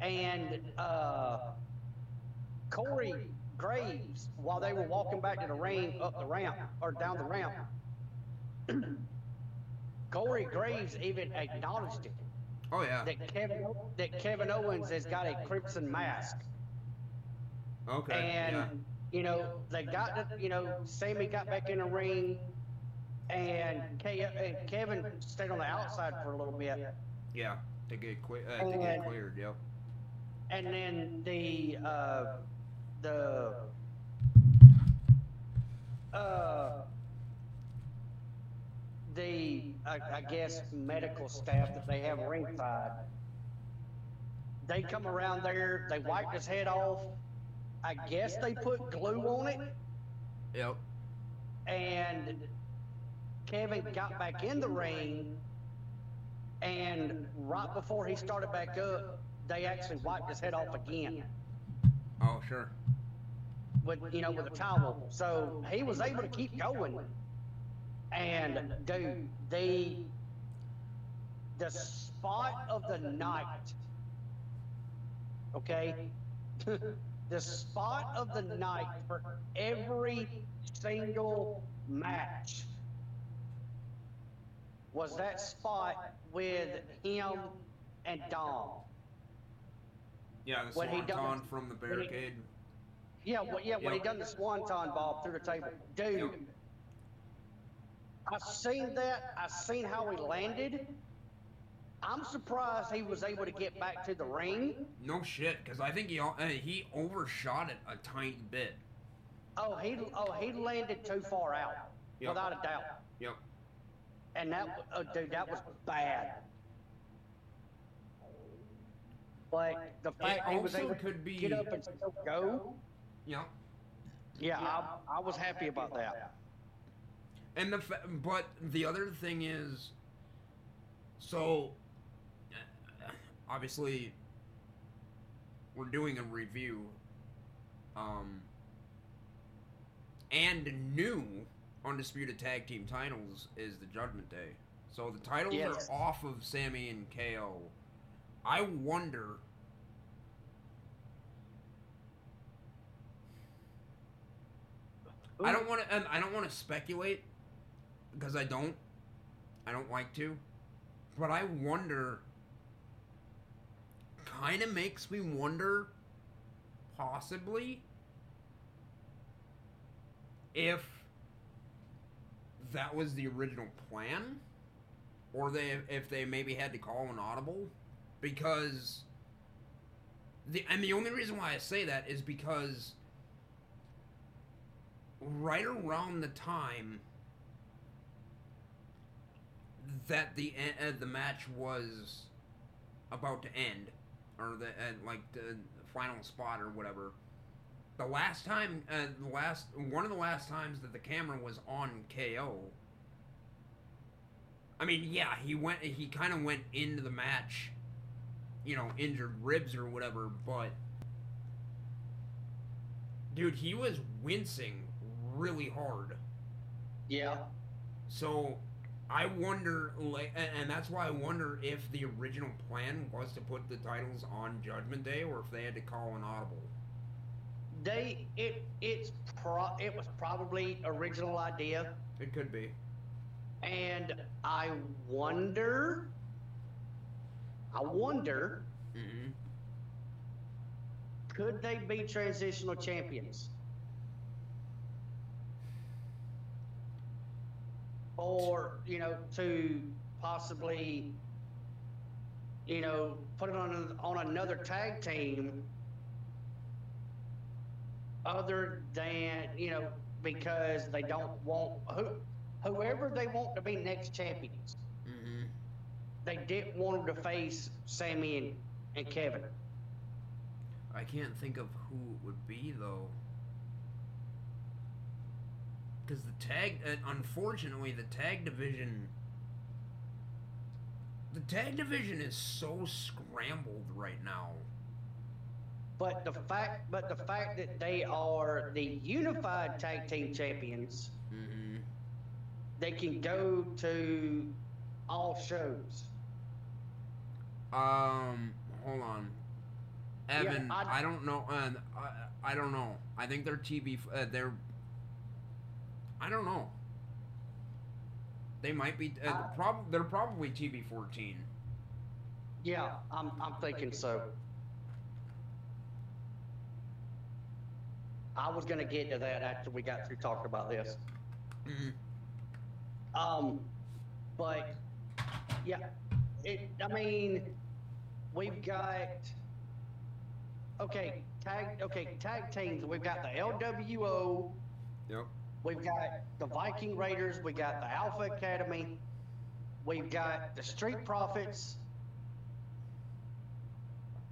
and 0.00 0.72
uh, 0.78 1.38
Corey 2.70 3.30
Graves, 3.56 4.30
while 4.36 4.60
they 4.60 4.72
were 4.72 4.82
walking 4.82 5.20
back 5.20 5.40
to 5.40 5.46
the 5.46 5.54
ring 5.54 5.94
up 6.00 6.18
the 6.18 6.26
ramp 6.26 6.56
or 6.80 6.92
down 6.92 7.18
the 7.18 7.24
ramp, 7.24 7.54
Corey 10.10 10.44
Graves 10.44 10.96
even 10.96 11.32
acknowledged 11.32 12.06
it 12.06 12.12
Oh 12.72 12.82
yeah. 12.82 13.04
that 13.04 13.26
Kevin 13.26 13.66
that 13.96 14.18
Kevin 14.18 14.50
Owens 14.50 14.90
has 14.90 15.06
got 15.06 15.26
a 15.26 15.34
crimson 15.34 15.90
mask. 15.90 16.36
Okay. 17.88 18.14
And 18.14 18.56
yeah. 18.56 18.66
you 19.10 19.22
know, 19.22 19.46
they 19.70 19.84
got 19.84 20.14
the, 20.14 20.26
you 20.40 20.48
know, 20.48 20.68
Sami 20.84 21.26
got 21.26 21.48
back 21.48 21.68
in 21.70 21.78
the 21.78 21.84
ring, 21.86 22.38
and 23.30 23.82
Ke- 23.98 24.20
uh, 24.22 24.54
Kevin 24.66 25.06
stayed 25.20 25.50
on 25.50 25.58
the 25.58 25.64
outside 25.64 26.14
for 26.22 26.32
a 26.32 26.36
little 26.36 26.52
bit, 26.52 26.78
Yeah, 27.34 27.56
to 27.88 27.96
get 27.96 28.22
cle- 28.22 28.44
uh, 28.46 28.64
to 28.64 28.78
get 28.78 29.02
cleared. 29.02 29.36
Yep. 29.36 29.56
And 30.50 30.66
then 30.66 31.22
the 31.24 31.76
uh, 31.84 32.24
the 33.02 33.54
uh, 36.12 36.70
the 39.14 39.62
I, 39.86 39.98
I 40.14 40.20
guess 40.22 40.62
medical 40.72 41.28
staff 41.28 41.74
that 41.74 41.86
they 41.86 42.00
have 42.00 42.18
ringside. 42.20 42.92
They 44.66 44.82
come 44.82 45.06
around 45.06 45.42
there, 45.42 45.86
they 45.88 45.98
wipe 45.98 46.30
his 46.32 46.46
head 46.46 46.68
off. 46.68 46.98
I 47.82 47.94
guess 48.08 48.36
they 48.36 48.54
put 48.54 48.90
glue 48.90 49.20
on 49.22 49.46
it, 49.46 49.60
Yep. 50.54 50.74
and 51.66 52.36
Kevin 53.46 53.82
got 53.94 54.18
back 54.18 54.42
in 54.44 54.60
the 54.60 54.68
ring, 54.68 55.36
and 56.60 57.26
right 57.38 57.72
before 57.72 58.04
he 58.04 58.14
started 58.16 58.50
back 58.52 58.76
up, 58.76 59.17
they 59.48 59.64
actually 59.64 59.96
wiped 59.96 60.28
his 60.28 60.40
head 60.40 60.54
off 60.54 60.74
again 60.74 61.24
Oh 62.20 62.40
sure. 62.48 62.68
with 63.84 64.00
you 64.12 64.20
know 64.20 64.30
with 64.30 64.46
a 64.46 64.50
towel. 64.50 65.06
So 65.10 65.64
he 65.70 65.82
was 65.82 66.00
able 66.00 66.22
to 66.22 66.28
keep 66.28 66.56
going. 66.58 66.98
And 68.12 68.72
dude, 68.86 69.28
the 69.50 69.96
the 71.58 71.70
spot 71.70 72.66
of 72.68 72.82
the 72.88 72.98
night. 72.98 73.44
Okay? 75.54 75.94
the 77.30 77.40
spot 77.40 78.12
of 78.16 78.32
the 78.34 78.42
night 78.56 78.86
for 79.06 79.22
every 79.56 80.28
single 80.74 81.62
match 81.88 82.64
was 84.92 85.16
that 85.16 85.40
spot 85.40 86.14
with 86.32 86.68
him 87.02 87.32
and 88.04 88.20
Dom. 88.30 88.70
Yeah, 90.48 90.64
the 90.64 90.78
When 90.78 90.88
he 90.88 90.94
swanton 90.96 91.16
done- 91.16 91.40
from 91.42 91.68
the 91.68 91.74
when 91.74 91.90
he- 91.90 91.96
barricade. 92.08 92.34
Yeah, 93.22 93.42
well, 93.42 93.60
yeah, 93.60 93.76
when 93.76 93.92
he 93.92 93.98
done 93.98 94.18
the 94.18 94.24
swanton 94.24 94.90
bomb 94.94 95.22
through 95.22 95.32
the 95.32 95.40
table, 95.40 95.68
dude. 95.94 96.46
I 98.26 98.38
seen 98.38 98.94
that. 98.94 99.34
I 99.36 99.46
seen 99.48 99.84
how 99.84 100.08
he 100.08 100.16
landed. 100.16 100.86
I'm 102.02 102.24
surprised 102.24 102.90
he 102.94 103.02
was 103.02 103.22
able 103.24 103.44
to 103.44 103.50
get 103.52 103.78
back 103.78 104.04
to 104.06 104.14
the 104.14 104.24
ring. 104.24 104.86
No 105.02 105.22
shit, 105.22 105.62
because 105.62 105.80
I 105.80 105.90
think 105.90 106.08
he 106.08 106.18
he 106.62 106.86
overshot 106.94 107.68
it 107.68 107.76
a 107.86 107.96
tiny 107.96 108.38
bit. 108.50 108.74
Oh, 109.58 109.76
he 109.76 109.98
oh 110.14 110.32
he 110.32 110.52
landed 110.52 111.04
too 111.04 111.20
far 111.20 111.52
out, 111.52 111.74
Yep. 112.20 112.30
without 112.30 112.52
a 112.58 112.62
doubt. 112.62 112.84
Yep. 113.20 113.36
And 114.34 114.50
that, 114.52 114.86
oh, 114.94 115.02
dude, 115.02 115.30
that 115.30 115.46
was 115.50 115.60
bad. 115.84 116.36
But 119.50 119.92
the 120.02 120.12
fact 120.12 120.48
he 120.48 120.58
was 120.58 120.74
able 120.74 120.94
could 120.94 121.14
to 121.14 121.18
be- 121.20 121.36
get 121.38 121.52
up 121.52 121.68
and 121.72 121.82
still 121.82 122.14
go, 122.24 122.74
Yep. 123.26 123.48
yeah, 124.38 124.58
I, 124.60 124.82
I 125.16 125.20
was 125.20 125.36
happy 125.36 125.68
about 125.68 125.94
that. 125.94 126.32
And 127.56 127.72
the 127.72 127.78
fa- 127.78 128.02
but 128.22 128.44
the 128.70 128.84
other 128.84 129.06
thing 129.10 129.42
is, 129.42 129.90
so 131.18 131.70
uh, 133.04 133.08
obviously 133.50 134.12
we're 135.74 135.86
doing 135.86 136.18
a 136.18 136.22
review, 136.22 136.86
um, 137.96 138.40
and 140.30 140.94
new 140.94 141.24
undisputed 141.84 142.38
tag 142.38 142.66
team 142.66 142.86
titles 142.88 143.48
is 143.56 143.76
the 143.76 143.86
Judgment 143.86 144.28
Day. 144.28 144.50
So 144.90 145.10
the 145.10 145.20
titles 145.20 145.54
Yes. 145.54 145.88
are 145.88 145.94
off 145.94 146.22
of 146.24 146.44
Sami 146.44 146.90
and 146.90 147.06
KO. 147.10 147.56
I 148.44 148.62
wonder. 148.62 149.36
I 155.42 155.52
don't 155.52 155.68
want 155.68 155.88
to. 155.88 155.96
Um, 155.96 156.04
I 156.10 156.18
don't 156.20 156.32
want 156.32 156.48
to 156.48 156.54
speculate 156.54 157.22
because 158.18 158.34
I 158.34 158.44
don't. 158.44 158.74
I 159.66 159.72
don't 159.72 159.90
like 159.90 160.12
to, 160.14 160.36
but 161.18 161.30
I 161.30 161.44
wonder. 161.44 162.20
Kind 164.24 164.62
of 164.62 164.72
makes 164.72 165.10
me 165.10 165.20
wonder, 165.20 165.88
possibly, 166.96 167.82
if 170.54 170.84
that 172.72 172.94
was 172.94 173.14
the 173.14 173.26
original 173.26 173.66
plan, 173.90 174.38
or 175.32 175.50
they 175.50 175.78
if 175.88 176.08
they 176.08 176.24
maybe 176.24 176.54
had 176.54 176.72
to 176.72 176.78
call 176.78 177.08
an 177.10 177.18
audible, 177.18 177.68
because. 178.20 179.00
The, 180.50 180.64
and 180.70 180.82
the 180.82 180.94
only 180.94 181.10
reason 181.10 181.36
why 181.36 181.52
I 181.52 181.58
say 181.58 181.84
that 181.84 182.08
is 182.08 182.22
because 182.22 182.94
right 185.20 185.66
around 185.66 186.22
the 186.22 186.28
time 186.28 187.00
that 190.06 190.34
the 190.36 190.54
uh, 190.80 190.92
the 190.98 191.06
match 191.06 191.42
was 191.56 192.22
about 193.12 193.42
to 193.42 193.48
end, 193.54 193.90
or 194.38 194.54
the 194.58 194.66
uh, 194.66 194.94
like 195.06 195.20
the 195.32 195.56
final 195.92 196.16
spot 196.22 196.60
or 196.60 196.70
whatever. 196.70 197.12
The 197.98 198.06
last 198.06 198.46
time, 198.46 198.82
uh, 198.90 199.06
the 199.20 199.34
last 199.34 199.66
one 199.90 200.04
of 200.04 200.10
the 200.10 200.16
last 200.16 200.48
times 200.48 200.78
that 200.80 200.92
the 200.92 200.98
camera 200.98 201.38
was 201.38 201.58
on 201.68 201.90
KO. 202.14 202.56
I 204.80 204.84
mean, 204.84 205.08
yeah, 205.10 205.34
he 205.44 205.54
went. 205.54 205.80
He 205.80 206.06
kind 206.06 206.32
of 206.32 206.42
went 206.42 206.62
into 206.72 207.02
the 207.02 207.10
match, 207.10 207.72
you 208.68 208.76
know, 208.76 208.90
injured 208.98 209.32
ribs 209.42 209.74
or 209.74 209.86
whatever, 209.86 210.28
but 210.44 210.68
dude, 213.34 213.54
he 213.54 213.72
was 213.72 213.98
wincing 214.22 214.84
really 215.34 215.70
hard. 215.70 216.16
Yeah. 217.08 217.36
So 218.10 218.58
I 219.08 219.24
wonder, 219.24 219.94
like, 219.98 220.32
and, 220.36 220.68
that's 220.68 220.90
why 220.90 221.06
I 221.06 221.10
wonder 221.10 221.58
if 221.62 221.90
the 221.92 222.04
original 222.18 222.50
plan 222.68 223.06
was 223.10 223.32
to 223.32 223.40
put 223.40 223.66
the 223.70 223.76
titles 223.78 224.24
on 224.30 224.60
Judgment 224.62 225.02
Day, 225.02 225.22
or 225.22 225.40
if 225.40 225.50
they 225.50 225.64
had 225.64 225.74
to 225.76 225.80
call 225.80 226.14
an 226.14 226.22
audible. 226.22 226.62
They 227.84 228.26
it 228.36 228.64
it's 228.82 229.12
pro 229.40 229.68
it 229.80 229.96
was 229.96 230.04
probably 230.18 230.78
original 230.84 231.38
idea, 231.38 231.94
It 232.20 232.34
could 232.34 232.52
be. 232.52 232.70
and 233.62 234.14
I 234.44 234.72
wonder. 235.08 236.08
I 237.78 237.82
wonder, 237.82 238.66
Mm-hmm. 238.96 239.32
could 241.34 241.62
they 241.62 241.78
be 241.78 242.04
transitional 242.04 242.76
champions? 242.76 243.50
Or 248.18 248.80
you 248.86 248.98
know, 248.98 249.18
to 249.36 249.82
possibly, 250.20 251.14
you 252.66 252.82
know, 252.82 253.18
put 253.38 253.50
it 253.50 253.56
on 253.56 253.94
on 254.00 254.18
another 254.18 254.56
tag 254.56 255.00
team. 255.02 255.64
Other 258.26 258.82
than 258.94 259.50
you 259.56 259.70
know, 259.70 259.88
because 260.22 260.90
they 260.90 261.02
don't 261.04 261.32
want 261.44 261.74
who, 261.96 262.10
whoever 262.64 263.10
they 263.10 263.28
want 263.28 263.56
to 263.56 263.62
be 263.62 263.76
next 263.76 264.14
champions. 264.14 264.77
They 266.28 266.36
didn't 266.36 266.76
want 266.76 267.06
them 267.06 267.16
to 267.16 267.22
face 267.22 267.70
Sami 267.86 268.36
and, 268.36 268.54
and 268.96 269.08
Kevin. 269.08 269.40
I 270.94 271.02
can't 271.04 271.34
think 271.38 271.56
of 271.56 271.68
who 271.88 271.96
it 271.96 272.18
would 272.22 272.46
be 272.46 272.74
though. 272.78 273.06
Because 276.04 276.22
the 276.24 276.32
tag, 276.46 276.80
uh, 276.86 276.96
unfortunately, 277.10 277.92
the 277.92 278.02
tag 278.02 278.44
division, 278.44 279.08
the 281.32 281.40
tag 281.40 281.78
division 281.78 282.20
is 282.20 282.36
so 282.36 282.84
scrambled 282.84 283.86
right 283.94 284.22
now. 284.22 284.50
But 285.98 286.26
the 286.26 286.32
fact, 286.32 286.90
but 286.90 287.08
the 287.08 287.16
fact 287.16 287.56
that 287.56 287.80
they 287.80 288.04
are 288.04 288.70
the 288.74 289.00
unified 289.02 289.78
tag 289.80 290.08
team 290.08 290.34
champions, 290.34 291.10
Mm-hmm. 291.34 291.76
they 292.80 292.90
can 292.92 293.20
go 293.20 293.66
to 293.78 294.46
all 295.08 295.38
shows. 295.46 296.04
Um, 297.72 298.52
hold 298.84 299.02
on. 299.02 299.30
Evan, 300.28 300.70
I- 300.70 300.98
I, 300.98 301.02
don't 301.02 301.24
know. 301.24 301.44
Uh, 301.48 301.70
I, 301.96 302.52
I 302.52 302.54
don't 302.54 302.72
know. 302.72 302.96
I 303.16 303.26
think 303.26 303.44
they're 303.44 303.56
TV. 303.56 303.98
Uh, 304.14 304.26
they're. 304.30 304.52
I 306.20 306.28
don't 306.28 306.44
know. 306.44 306.68
They 308.62 308.72
might 308.72 308.98
be. 308.98 309.14
Uh, 309.24 309.30
I- 309.30 309.56
prob- 309.56 309.90
they're 309.90 310.04
probably 310.04 310.50
TV 310.50 310.84
fourteen. 310.88 311.36
Yeah, 312.64 312.90
I'm, 313.10 313.30
I'm 313.40 313.54
thinking 313.60 313.92
so. 313.92 314.22
I 318.36 318.50
was 318.50 318.64
gonna 318.64 318.84
get 318.84 319.10
to 319.10 319.18
that 319.18 319.42
after 319.42 319.70
we 319.70 319.82
got 319.82 320.06
through 320.06 320.16
talking 320.16 320.46
about 320.46 320.68
this. 320.70 320.96
Mm-hmm. 321.66 323.18
Um, 323.18 323.60
but 324.36 324.74
yeah, 325.64 325.78
it. 326.44 326.68
I 326.82 326.88
mean, 326.88 327.42
we've 328.34 328.62
got 328.62 329.08
okay 330.80 331.22
tag. 331.42 331.78
Okay, 331.82 332.16
tag 332.20 332.50
teams. 332.50 332.84
We've 332.84 333.02
got 333.02 333.22
the 333.22 333.28
LWO. 333.28 334.50
Yep. 335.08 335.24
We've 335.64 335.82
got 335.82 336.20
the 336.38 336.46
Viking 336.46 336.96
Raiders. 336.96 337.42
We 337.42 337.52
got 337.52 337.80
the 337.80 337.90
Alpha 337.90 338.24
Academy. 338.34 338.98
We've 339.84 340.08
got 340.10 340.54
the 340.56 340.62
Street 340.62 341.04
Profits. 341.04 341.76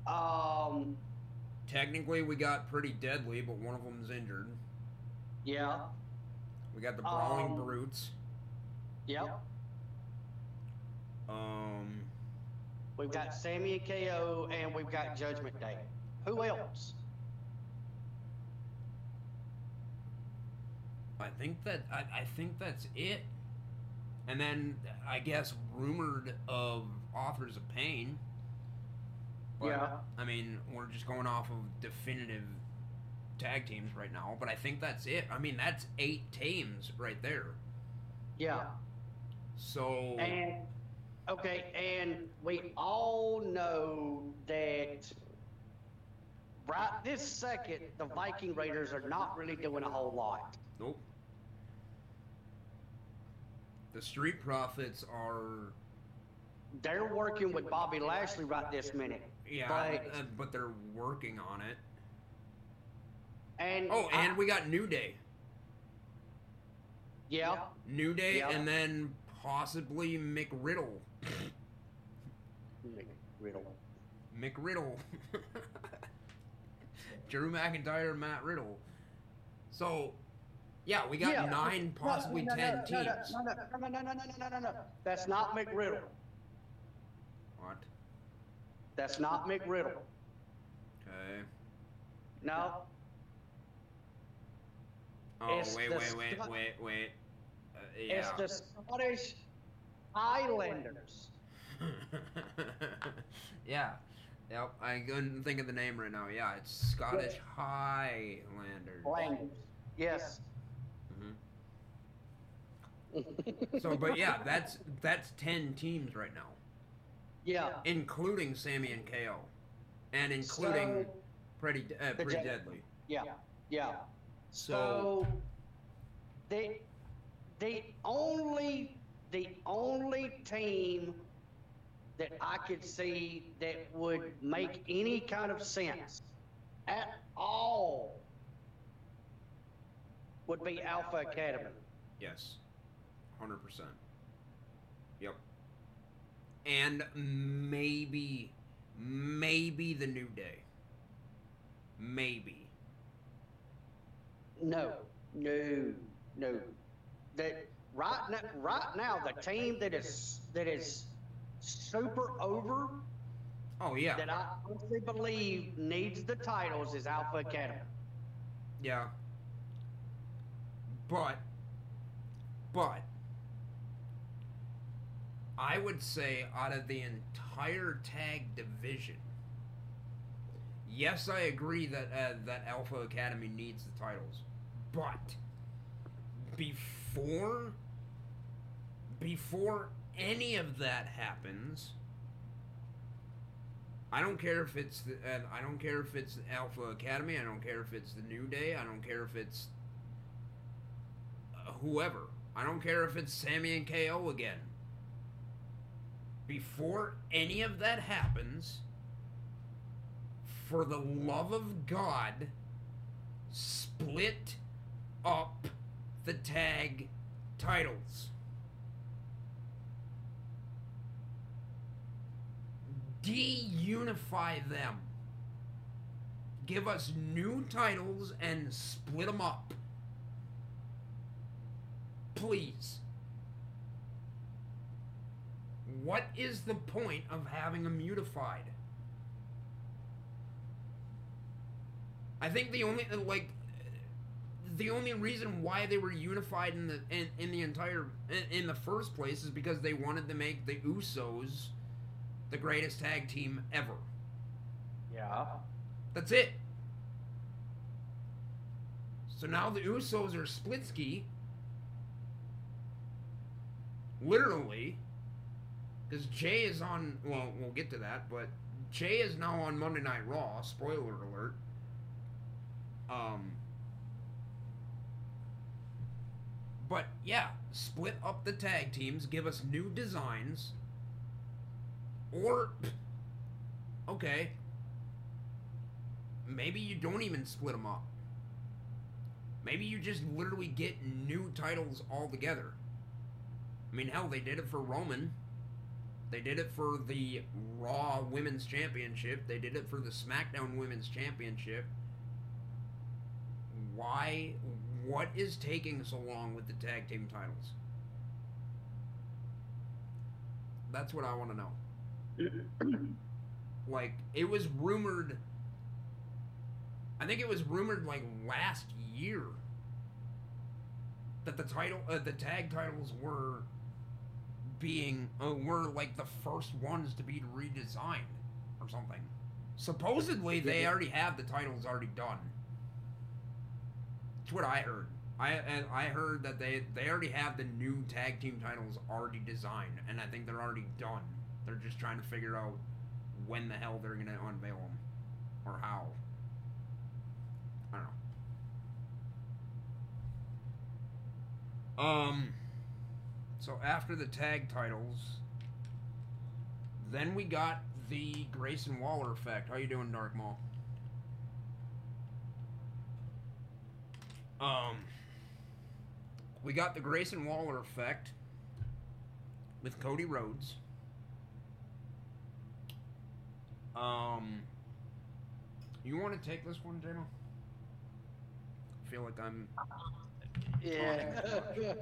Um, 0.07 0.97
Technically, 1.69 2.23
we 2.23 2.37
got 2.37 2.71
pretty 2.71 2.91
deadly, 2.93 3.41
but 3.41 3.57
one 3.57 3.75
of 3.75 3.83
them's 3.83 4.09
injured. 4.11 4.47
yeah, 5.45 5.81
We 6.77 6.81
got 6.81 6.97
the 6.97 7.03
Brawling 7.03 7.47
Um, 7.47 7.57
Brutes. 7.65 8.11
yep. 9.07 9.41
Um, 11.29 12.03
We've 12.97 13.11
got 13.11 13.35
Sami 13.35 13.75
and 13.75 13.87
KO, 13.87 14.49
and 14.51 14.75
we've 14.75 14.91
got 14.91 15.17
Judgment 15.17 15.59
Day. 15.61 15.77
Who 16.25 16.43
else? 16.43 16.95
I 21.21 21.29
think 21.39 21.63
that 21.65 21.83
I, 21.93 22.21
I 22.21 22.25
think 22.37 22.59
that's 22.59 22.89
it. 22.95 23.21
And 24.29 24.41
then 24.41 24.77
I 25.09 25.19
guess 25.19 25.55
rumored 25.75 26.35
of 26.49 26.85
Authors 27.15 27.57
of 27.57 27.67
Pain. 27.75 28.19
But, 29.61 29.69
Yeah. 29.69 29.89
I 30.19 30.25
mean, 30.25 30.59
we're 30.73 30.87
just 30.87 31.07
going 31.07 31.27
off 31.27 31.49
of 31.51 31.57
definitive 31.81 32.43
tag 33.39 33.67
teams 33.67 33.95
right 33.97 34.13
now, 34.13 34.37
but 34.39 34.49
I 34.49 34.55
think 34.55 34.81
that's 34.81 35.07
it. 35.07 35.25
I 35.31 35.39
mean, 35.39 35.57
that's 35.57 35.87
eight 35.99 36.31
teams 36.33 36.93
right 36.99 37.21
there. 37.23 37.55
Yeah. 38.39 38.65
So 39.57 40.17
And 40.19 40.67
okay, 41.29 41.65
and 41.75 42.29
we 42.43 42.73
all 42.77 43.41
know 43.41 44.23
that 44.47 45.11
right 46.69 46.91
this 47.05 47.23
second, 47.27 47.81
the 47.99 48.05
Viking 48.07 48.55
Raiders 48.55 48.93
are 48.93 49.07
not 49.09 49.37
really 49.37 49.57
doing 49.57 49.85
a 49.85 49.89
whole 49.91 50.13
lot. 50.15 50.57
nope. 50.81 50.99
The 53.93 54.03
Street 54.03 54.43
Profits 54.45 55.05
are 55.11 55.73
They're 56.83 57.07
working 57.15 57.53
with 57.53 57.71
Bobby 57.71 57.99
Lashley 57.99 58.45
right 58.45 58.71
this 58.71 58.93
minute. 58.93 59.23
yeah, 59.49 59.69
But- 59.69 60.15
uh, 60.15 60.23
but 60.37 60.53
they're 60.53 60.73
working 60.95 61.39
on 61.39 61.63
it. 61.63 61.79
And 63.59 63.89
Oh, 63.91 64.09
and 64.13 64.33
I- 64.33 64.37
we 64.37 64.45
got 64.47 64.69
New 64.69 64.87
Day. 64.87 65.15
yeah, 67.31 67.65
New 67.87 68.13
Day, 68.13 68.39
Yeah. 68.39 68.51
and 68.51 68.69
then 68.69 69.15
possibly 69.41 70.19
McRiddle. 70.19 71.01
Riddle. 73.41 73.65
McRiddle. 74.41 74.97
Drew 77.29 77.51
McIntyre, 77.51 78.17
Matt 78.17 78.43
Riddle. 78.45 78.77
So, 79.71 80.13
yeah, 80.85 81.07
we 81.07 81.17
got 81.19 81.33
Yeah. 81.33 81.47
nine, 81.47 81.95
No, 82.01 82.01
possibly 82.09 82.43
no, 82.43 82.55
no, 82.55 82.61
ten 82.61 82.75
no, 82.77 82.81
no, 82.81 82.87
teams. 82.87 83.33
No, 83.33 83.41
no, 83.43 83.53
no, 83.53 83.79
no, 83.79 83.89
no, 83.89 83.89
no, 83.89 84.13
no, 84.13 84.23
no, 84.39 84.49
no, 84.49 84.59
no. 84.59 84.73
That's 85.05 85.27
not 85.29 85.55
McRiddle. 85.55 86.01
What? 87.59 87.77
That's 88.97 89.19
not 89.21 89.47
McRiddle. 89.49 89.97
Okay. 91.07 91.43
No, 92.43 92.83
Oh, 95.39 95.59
It's 95.59 95.77
wait, 95.77 95.91
the 95.91 95.97
wait, 95.99 96.17
wait, 96.17 96.33
Scot- 96.37 96.51
wait, 96.51 96.75
wait. 96.81 97.11
Uh, 97.77 97.81
it's 97.95 98.09
yeah. 98.29 98.37
the 98.39 98.49
Scottish 98.49 99.35
Highlanders. 100.17 101.29
yeah. 103.69 103.91
Yep, 104.51 104.73
I 104.81 105.01
couldn't 105.01 105.45
think 105.45 105.61
of 105.61 105.67
the 105.67 105.73
name 105.73 105.99
right 106.01 106.11
now. 106.11 106.29
Yeah, 106.35 106.55
it's 106.57 106.71
Scottish 106.73 107.35
Highlanders. 107.57 109.05
Highlanders. 109.05 109.57
Yes. 109.99 110.41
Mhm. 111.21 111.33
So, 113.81 113.97
but 113.97 114.17
yeah, 114.17 114.39
that's 114.45 114.79
that's 115.03 115.33
ten 115.37 115.73
teams 115.75 116.15
right 116.15 116.35
now, 116.35 116.49
yeah. 117.45 117.71
including 117.85 118.55
Sami 118.55 118.93
and 118.93 119.05
KO, 119.07 119.37
and 120.13 120.33
including 120.33 121.05
So- 121.05 121.11
Pretty 121.61 121.85
uh, 122.01 122.13
Pretty 122.15 122.33
Jet- 122.33 122.45
Deadly. 122.45 122.83
Yeah, 123.09 123.23
yeah. 123.71 123.93
So- 124.51 125.25
So 125.25 125.27
they 126.51 126.81
the 127.59 127.83
only 128.05 128.96
the 129.37 129.49
only 129.67 130.33
team 130.47 131.15
that 132.17 132.33
I 132.41 132.57
could 132.57 132.83
see 132.83 133.43
that 133.61 133.87
would 133.93 134.33
make 134.41 134.83
any 134.89 135.21
kind 135.21 135.53
of 135.53 135.63
sense 135.63 136.23
at 136.89 137.19
all 137.37 138.19
would 140.47 140.65
be 140.65 140.81
Alpha 140.81 141.19
Academy. 141.19 141.69
Yes, 142.19 142.55
hundred 143.39 143.63
percent. 143.63 143.91
Yep. 145.21 145.35
And 146.65 147.05
maybe, 147.15 148.51
maybe 148.99 149.93
the 149.93 150.07
New 150.07 150.29
Day. 150.35 150.61
Maybe. 151.99 152.67
No, 154.63 154.95
no, 155.35 155.93
no. 156.39 156.55
That 157.37 157.69
right 157.97 158.21
now, 158.31 158.39
right 158.61 158.97
now, 158.97 159.19
the 159.25 159.41
team 159.41 159.79
that 159.81 159.95
is 159.95 160.41
that 160.53 160.69
is 160.69 161.07
super 161.61 162.41
over 162.41 162.89
Oh 163.81 163.95
yeah, 163.95 164.17
that 164.17 164.31
I 164.31 164.47
honestly 164.65 165.01
believe 165.01 165.77
needs 165.77 166.23
the 166.23 166.37
titles 166.37 166.95
is 166.95 167.07
Alpha 167.07 167.39
Academy. 167.39 167.81
yeah. 168.83 169.09
But, 171.09 171.37
but, 172.73 173.03
I 175.57 175.79
would 175.79 176.03
say 176.03 176.47
out 176.57 176.73
of 176.73 176.89
the 176.89 177.03
entire 177.03 178.01
tag 178.03 178.57
division, 178.57 179.17
yes, 180.91 181.29
I 181.29 181.41
agree 181.41 181.87
that 181.87 182.09
uh, 182.13 182.35
that 182.47 182.65
Alpha 182.67 182.97
Academy 182.97 183.49
needs 183.55 183.85
the 183.85 184.01
titles, 184.01 184.43
but 184.93 185.35
before 186.57 187.73
before 189.21 189.89
any 190.19 190.57
of 190.57 190.79
that 190.79 191.07
happens, 191.07 191.91
I 194.13 194.21
don't 194.21 194.39
care 194.39 194.63
if 194.63 194.77
it's 194.77 195.03
the 195.03 195.15
uh, 195.15 195.41
I 195.53 195.61
don't 195.61 195.79
care 195.79 196.01
if 196.01 196.15
it's 196.15 196.39
Alpha 196.51 196.83
Academy. 196.83 197.39
I 197.39 197.45
don't 197.45 197.63
care 197.63 197.81
if 197.81 197.93
it's 197.93 198.13
the 198.13 198.23
New 198.23 198.47
Day. 198.47 198.75
I 198.75 198.85
don't 198.85 199.03
care 199.03 199.25
if 199.25 199.37
it's 199.37 199.67
uh, 201.55 201.73
whoever. 201.83 202.29
I 202.55 202.65
don't 202.65 202.81
care 202.81 203.05
if 203.05 203.17
it's 203.17 203.33
Sami 203.33 203.77
and 203.77 203.87
KO 203.87 204.31
again. 204.31 204.59
Before 206.47 207.17
any 207.33 207.61
of 207.63 207.79
that 207.81 208.01
happens, 208.01 208.79
for 210.67 210.85
the 210.85 210.99
love 210.99 211.53
of 211.53 211.87
God, 211.87 212.49
split 213.53 214.57
up 215.25 215.69
the 216.25 216.35
tag 216.35 217.09
titles. 217.59 218.29
De-unify 223.27 224.61
them. 224.71 225.01
Give 226.65 226.87
us 226.87 227.13
new 227.17 227.65
titles 227.69 228.33
and 228.41 228.73
split 228.73 229.27
them 229.27 229.41
up. 229.41 229.75
Please. 232.37 232.99
What 236.05 236.23
is 236.37 236.61
the 236.61 236.75
point 236.75 237.25
of 237.29 237.49
having 237.49 237.83
them 237.83 237.99
unified? 238.01 238.63
I 242.41 242.49
think 242.49 242.71
the 242.71 242.85
only 242.85 243.09
uh, 243.13 243.17
like 243.17 243.49
the 244.77 244.91
only 244.91 245.15
reason 245.15 245.63
why 245.63 245.87
they 245.87 245.99
were 245.99 246.13
unified 246.13 246.75
in 246.75 246.87
the 246.87 247.01
in, 247.11 247.27
in 247.41 247.51
the 247.51 247.63
entire 247.63 248.07
in, 248.31 248.61
in 248.61 248.67
the 248.69 248.75
first 248.75 249.17
place 249.17 249.43
is 249.43 249.51
because 249.51 249.81
they 249.81 249.95
wanted 249.95 250.29
to 250.29 250.35
make 250.35 250.65
the 250.65 250.77
Usos 250.77 251.71
the 252.51 252.57
greatest 252.57 253.01
tag 253.01 253.29
team 253.29 253.63
ever. 253.73 253.95
Yeah. 255.15 255.47
That's 256.15 256.33
it. 256.33 256.51
So 259.39 259.47
now 259.47 259.71
the 259.71 259.81
Usos 259.81 260.35
are 260.35 260.47
split 260.47 260.87
ski. 260.87 261.25
Literally. 264.23 264.97
Because 266.09 266.27
Jay 266.27 266.63
is 266.63 266.81
on. 266.81 267.19
Well, 267.25 267.53
we'll 267.59 267.73
get 267.73 267.91
to 267.91 267.99
that, 267.99 268.31
but 268.31 268.49
Jay 268.93 269.17
is 269.17 269.37
now 269.37 269.61
on 269.61 269.79
Monday 269.79 270.01
Night 270.01 270.27
Raw. 270.27 270.63
Spoiler 270.63 271.15
alert. 271.23 271.55
Um. 273.11 273.53
But 276.89 277.07
yeah, 277.25 277.49
split 277.73 278.15
up 278.25 278.45
the 278.45 278.53
tag 278.53 278.93
teams, 278.93 279.27
give 279.27 279.47
us 279.47 279.63
new 279.69 279.91
designs, 279.93 280.71
or 282.33 282.71
okay, 284.09 284.51
maybe 286.47 286.81
you 286.81 286.95
don't 286.95 287.23
even 287.23 287.45
split 287.45 287.75
them 287.75 287.87
up. 287.87 288.05
Maybe 289.65 289.85
you 289.85 289.99
just 289.99 290.23
literally 290.35 290.69
get 290.69 290.95
new 291.05 291.51
titles 291.55 292.05
altogether. 292.11 292.75
I 293.93 293.97
mean, 293.97 294.09
hell, 294.09 294.29
they 294.31 294.41
did 294.41 294.59
it 294.59 294.69
for 294.69 294.79
Roman. 294.79 295.33
They 296.31 296.41
did 296.41 296.59
it 296.59 296.71
for 296.75 296.99
the 297.07 297.43
Raw 297.79 298.25
Women's 298.31 298.67
Championship. 298.67 299.47
They 299.49 299.59
did 299.59 299.77
it 299.77 299.89
for 299.89 299.97
the 299.97 300.11
SmackDown 300.11 300.77
Women's 300.77 301.09
Championship. 301.09 301.85
Why? 303.95 304.53
What 305.05 305.29
is 305.37 305.57
taking 305.57 306.05
so 306.05 306.19
long 306.19 306.55
with 306.55 306.67
the 306.67 306.75
tag 306.75 307.09
team 307.09 307.29
titles? 307.33 307.73
That's 310.93 311.15
what 311.15 311.25
I 311.25 311.35
want 311.35 311.51
to 311.51 311.57
know. 311.57 311.71
Like, 313.89 314.13
it 314.35 314.49
was 314.49 314.67
rumored. 314.69 315.39
I 317.21 317.27
think 317.27 317.41
it 317.41 317.49
was 317.49 317.63
rumored 317.65 318.07
like 318.07 318.23
last 318.47 318.87
year 319.15 319.43
that 321.45 321.57
the 321.57 321.63
title, 321.63 321.99
uh, 322.09 322.19
the 322.19 322.33
tag 322.33 322.71
titles 322.71 323.13
were 323.21 323.63
being 324.79 325.31
uh, 325.41 325.55
were 325.55 325.85
like 325.85 326.17
the 326.17 326.27
first 326.45 326.75
ones 326.77 327.15
to 327.15 327.23
be 327.23 327.43
redesigned 327.55 328.29
or 328.81 328.89
something. 328.89 329.21
Supposedly, 329.77 330.61
they 330.61 330.87
already 330.87 331.09
have 331.09 331.37
the 331.37 331.43
titles 331.43 331.85
already 331.85 332.09
done. 332.15 332.39
That's 334.41 334.53
what 334.53 334.65
I 334.65 334.79
heard. 334.79 335.07
I 335.39 335.53
and 335.53 335.85
I 335.93 336.05
heard 336.05 336.43
that 336.45 336.59
they 336.59 336.85
they 336.95 337.09
already 337.09 337.29
have 337.29 337.57
the 337.57 337.65
new 337.65 338.05
tag 338.09 338.41
team 338.41 338.61
titles 338.63 338.99
already 339.11 339.39
designed, 339.39 339.99
and 340.09 340.21
I 340.21 340.27
think 340.27 340.47
they're 340.47 340.63
already 340.63 340.87
done. 340.99 341.21
They're 341.67 341.75
just 341.75 341.99
trying 341.99 342.21
to 342.21 342.27
figure 342.27 342.57
out 342.57 342.79
when 343.47 343.69
the 343.69 343.75
hell 343.75 343.99
they're 344.01 344.15
gonna 344.15 344.39
unveil 344.49 344.77
them 344.77 344.99
or 345.65 345.79
how. 345.83 346.07
I 347.93 347.97
don't 347.97 348.07
know. 351.97 352.03
Um. 352.03 352.55
So 353.59 353.81
after 353.85 354.15
the 354.15 354.27
tag 354.27 354.69
titles, 354.73 355.19
then 357.11 357.35
we 357.35 357.43
got 357.45 357.83
the 358.09 358.47
Grayson 358.53 359.01
Waller 359.01 359.33
effect. 359.33 359.69
How 359.69 359.77
you 359.77 359.89
doing, 359.89 360.13
Dark 360.13 360.37
Maul? 360.37 360.59
Um, 364.61 364.97
we 366.63 366.73
got 366.73 366.95
the 366.95 367.01
Grayson 367.01 367.45
Waller 367.45 367.79
effect 367.79 368.31
with 369.83 369.99
Cody 370.01 370.25
Rhodes. 370.25 370.75
Um, 373.97 374.63
you 376.05 376.19
want 376.19 376.41
to 376.41 376.49
take 376.49 376.65
this 376.65 376.77
one, 376.85 377.01
Jano? 377.01 377.25
I 379.07 379.11
feel 379.11 379.23
like 379.23 379.41
I'm. 379.41 379.67
Yeah. 380.83 381.95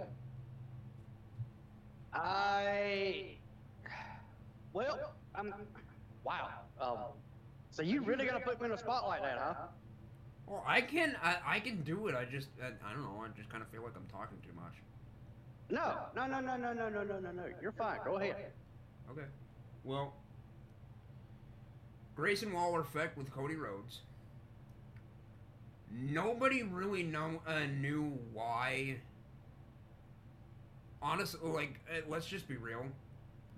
I. 2.13 3.37
Well, 4.73 5.13
I'm. 5.35 5.55
Wow. 6.25 6.49
Um, 6.81 6.99
so 7.71 7.83
you 7.83 8.03
really 8.03 8.27
gonna 8.27 8.41
put 8.41 8.61
me 8.61 8.67
in 8.67 8.73
a 8.73 8.79
spot 8.79 9.07
like 9.07 9.23
that, 9.23 9.39
huh? 9.39 9.55
Well, 10.47 10.65
I 10.67 10.81
can 10.81 11.17
I, 11.23 11.37
I 11.47 11.61
can 11.61 11.83
do 11.83 12.09
it. 12.09 12.15
I 12.15 12.25
just 12.25 12.49
I, 12.63 12.67
I 12.89 12.93
don't 12.93 13.03
know. 13.03 13.25
I 13.25 13.29
just 13.37 13.49
kind 13.49 13.63
of 13.63 13.69
feel 13.71 13.83
like 13.83 13.93
I'm 13.97 14.07
talking 14.11 14.39
too 14.43 14.55
much. 14.55 14.75
No, 15.71 16.07
no, 16.15 16.27
no, 16.27 16.41
no, 16.41 16.57
no, 16.57 16.73
no, 16.73 16.89
no, 16.89 17.03
no, 17.05 17.19
no, 17.21 17.31
no. 17.31 17.45
You're 17.63 17.73
fine. 17.73 17.99
Go 18.05 18.17
ahead. 18.17 18.53
Okay. 19.11 19.27
Well, 19.83 20.15
Grayson 22.15 22.53
Waller 22.53 22.81
effect 22.81 23.17
with 23.17 23.33
Cody 23.33 23.57
Rhodes. 23.57 24.01
Nobody 25.91 26.63
really 26.63 27.03
know 27.03 27.41
uh, 27.47 27.67
knew 27.81 28.19
why. 28.33 28.97
Honestly, 31.03 31.41
like 31.51 31.81
uh, 31.91 32.01
let's 32.09 32.27
just 32.27 32.49
be 32.49 32.57
real. 32.57 32.87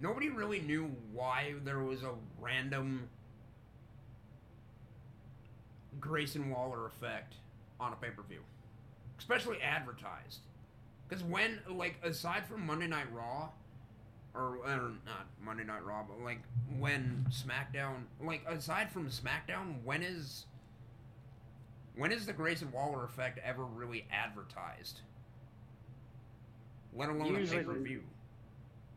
Nobody 0.01 0.29
really 0.29 0.61
knew 0.61 0.91
why 1.13 1.55
there 1.65 1.81
was 1.81 2.03
a 2.03 2.13
random 2.41 3.09
Grayson 6.01 6.51
Waller 6.51 6.87
effect 6.87 7.35
on 7.81 7.93
a 7.93 7.97
pay 7.97 8.11
per 8.11 8.23
view, 8.23 8.41
especially 9.19 9.61
advertised. 9.63 10.41
Because 11.09 11.23
when, 11.25 11.61
like, 11.71 11.99
aside 12.03 12.47
from 12.47 12.67
Monday 12.67 12.89
Night 12.89 13.07
Raw, 13.13 13.51
or, 14.37 14.59
or 14.67 14.93
not 15.05 15.27
Monday 15.43 15.65
Night 15.65 15.85
Raw, 15.85 16.05
but 16.07 16.21
like 16.25 16.41
when 16.79 17.27
SmackDown, 17.31 18.03
like 18.21 18.43
aside 18.49 18.91
from 18.91 19.09
SmackDown, 19.09 19.83
when 19.85 20.03
is 20.03 20.47
when 21.97 22.13
is 22.13 22.27
the 22.27 22.33
Grayson 22.33 22.71
Waller 22.73 23.05
effect 23.05 23.39
ever 23.45 23.65
really 23.65 24.07
advertised? 24.13 25.01
Let 26.95 27.09
alone 27.09 27.35
Usually- 27.35 27.59
a 27.59 27.61
pay 27.61 27.67
per 27.67 27.79
view. 27.79 28.03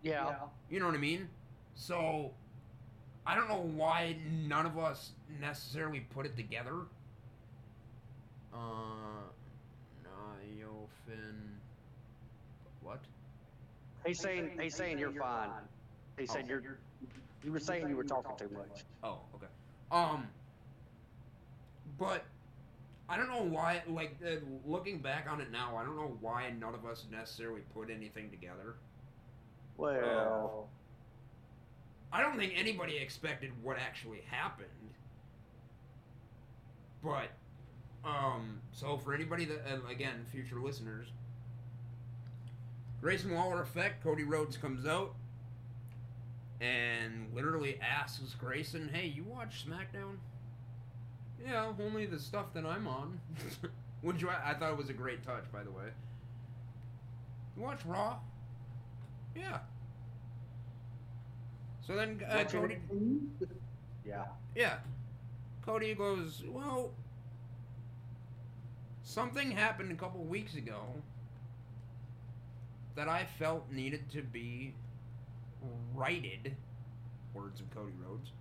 Yeah. 0.02 0.36
You 0.70 0.80
know 0.80 0.86
what 0.86 0.96
I 0.96 1.00
mean? 1.00 1.28
So, 1.76 2.32
I 3.26 3.36
don't 3.36 3.50
know 3.50 3.70
why 3.76 4.16
none 4.48 4.66
of 4.66 4.78
us 4.78 5.12
necessarily 5.42 6.00
put 6.14 6.26
it 6.26 6.36
together. 6.38 6.74
Uh, 8.54 8.58
Niofin. 10.04 11.36
What? 12.82 13.00
He's 14.06 14.20
saying 14.20 14.58
he's 14.62 14.76
saying 14.76 14.98
you're 15.00 15.12
fine. 15.12 15.50
He 16.18 16.26
said 16.26 16.46
Oh. 16.46 16.50
you're. 16.50 16.80
You 17.44 17.54
were 17.54 17.60
saying 17.60 17.88
you 17.88 17.96
were 17.96 18.04
talking 18.04 18.36
too 18.38 18.54
much. 18.54 18.84
Oh, 19.02 19.20
okay. 19.36 19.48
Um, 19.92 20.28
but 21.98 22.26
I 23.08 23.16
don't 23.18 23.30
know 23.30 23.44
why. 23.44 23.82
Like 23.88 24.18
uh, 24.26 24.36
looking 24.66 25.00
back 25.00 25.28
on 25.30 25.40
it 25.40 25.52
now, 25.52 25.78
I 25.78 25.84
don't 25.84 25.96
know 25.96 26.18
why 26.20 26.52
none 26.60 26.76
of 26.76 26.86
us 26.86 27.06
necessarily 27.12 27.62
put 27.74 27.90
anything 27.90 28.30
together. 28.30 28.76
Well, 29.78 30.68
I 32.12 32.22
don't 32.22 32.38
think 32.38 32.54
anybody 32.58 32.98
expected 32.98 33.52
what 33.64 33.78
actually 33.78 34.22
happened. 34.30 34.68
But, 37.02 37.30
um, 38.04 38.60
so 38.74 38.98
for 38.98 39.14
anybody 39.14 39.46
that, 39.46 39.62
uh, 39.66 39.88
again, 39.90 40.26
future 40.30 40.60
listeners, 40.60 41.08
Grayson 43.02 43.34
Waller 43.34 43.62
effect, 43.62 44.04
Cody 44.04 44.24
Rhodes 44.24 44.58
comes 44.58 44.86
out 44.86 45.16
and 46.60 47.34
literally 47.34 47.80
asks 47.82 48.36
Grayson, 48.36 48.90
hey, 48.94 49.08
you 49.08 49.24
watch 49.24 49.66
SmackDown? 49.66 50.18
Yeah, 51.46 51.72
only 51.82 52.06
the 52.06 52.20
stuff 52.20 52.54
that 52.54 52.66
I'm 52.66 52.88
on. 52.88 53.20
Which 54.02 54.24
I, 54.24 54.52
I 54.52 54.54
thought 54.54 54.72
it 54.72 54.78
was 54.78 54.90
a 54.90 54.94
great 54.94 55.24
touch, 55.26 55.46
by 55.52 55.64
the 55.64 55.72
way. 55.72 55.86
You 57.56 57.64
watch 57.64 57.80
Raw? 57.86 58.18
Yeah. 59.36 59.60
So 61.86 61.96
then 61.96 62.22
uh, 62.30 62.44
Cody, 62.44 62.78
yeah. 64.06 64.26
yeah, 64.56 64.76
Cody 65.66 65.96
goes, 65.96 66.44
well, 66.48 66.92
something 69.02 69.50
happened 69.50 69.92
a 69.92 69.96
couple 69.96 70.24
weeks 70.24 70.56
ago 70.56 70.82
that 73.00 73.08
I 73.08 73.24
felt 73.24 73.72
needed 73.72 74.12
to 74.12 74.22
be 74.22 74.74
righted. 75.96 76.54
Words 77.34 77.62
of 77.62 77.74
Cody 77.74 77.94
Rhodes, 78.06 78.32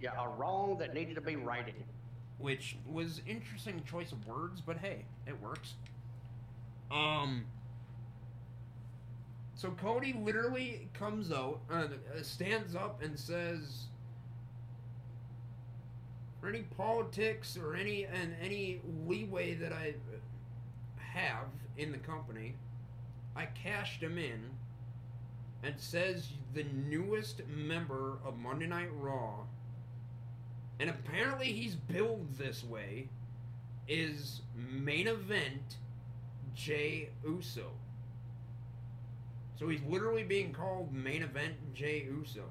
Yeah, 0.00 0.12
a 0.16 0.28
wrong 0.28 0.78
that 0.78 0.94
needed 0.94 1.16
to 1.16 1.20
be 1.20 1.34
righted. 1.34 1.74
which 2.38 2.76
was 2.86 3.22
interesting 3.26 3.82
choice 3.82 4.12
of 4.12 4.24
words, 4.24 4.60
but 4.60 4.76
hey, 4.76 5.04
it 5.26 5.40
works. 5.42 5.74
Um. 6.92 7.46
So 9.56 9.72
Cody 9.72 10.12
literally 10.12 10.88
comes 10.92 11.32
out, 11.32 11.58
uh, 11.68 11.74
uh, 11.74 12.22
stands 12.22 12.76
up, 12.76 13.02
and 13.02 13.18
says, 13.18 13.86
"For 16.40 16.48
any 16.48 16.62
politics 16.62 17.56
or 17.56 17.74
any 17.74 18.04
and 18.04 18.36
any 18.40 18.80
leeway 19.06 19.54
that 19.54 19.72
I 19.72 19.94
have 20.98 21.48
in 21.78 21.90
the 21.90 21.98
company, 21.98 22.54
I 23.36 23.46
cashed 23.46 24.02
him 24.02 24.18
in." 24.18 24.50
And 25.62 25.78
says 25.78 26.32
the 26.54 26.64
newest 26.64 27.46
member 27.46 28.18
of 28.24 28.38
Monday 28.38 28.66
Night 28.66 28.90
Raw, 28.92 29.46
and 30.78 30.90
apparently 30.90 31.52
he's 31.52 31.74
billed 31.74 32.36
this 32.36 32.62
way, 32.62 33.08
is 33.88 34.42
main 34.54 35.08
event 35.08 35.76
Jay 36.54 37.10
Uso. 37.24 37.70
So 39.58 39.68
he's 39.68 39.82
literally 39.82 40.22
being 40.22 40.52
called 40.52 40.92
main 40.92 41.22
event 41.22 41.54
Jay 41.74 42.04
Uso. 42.04 42.44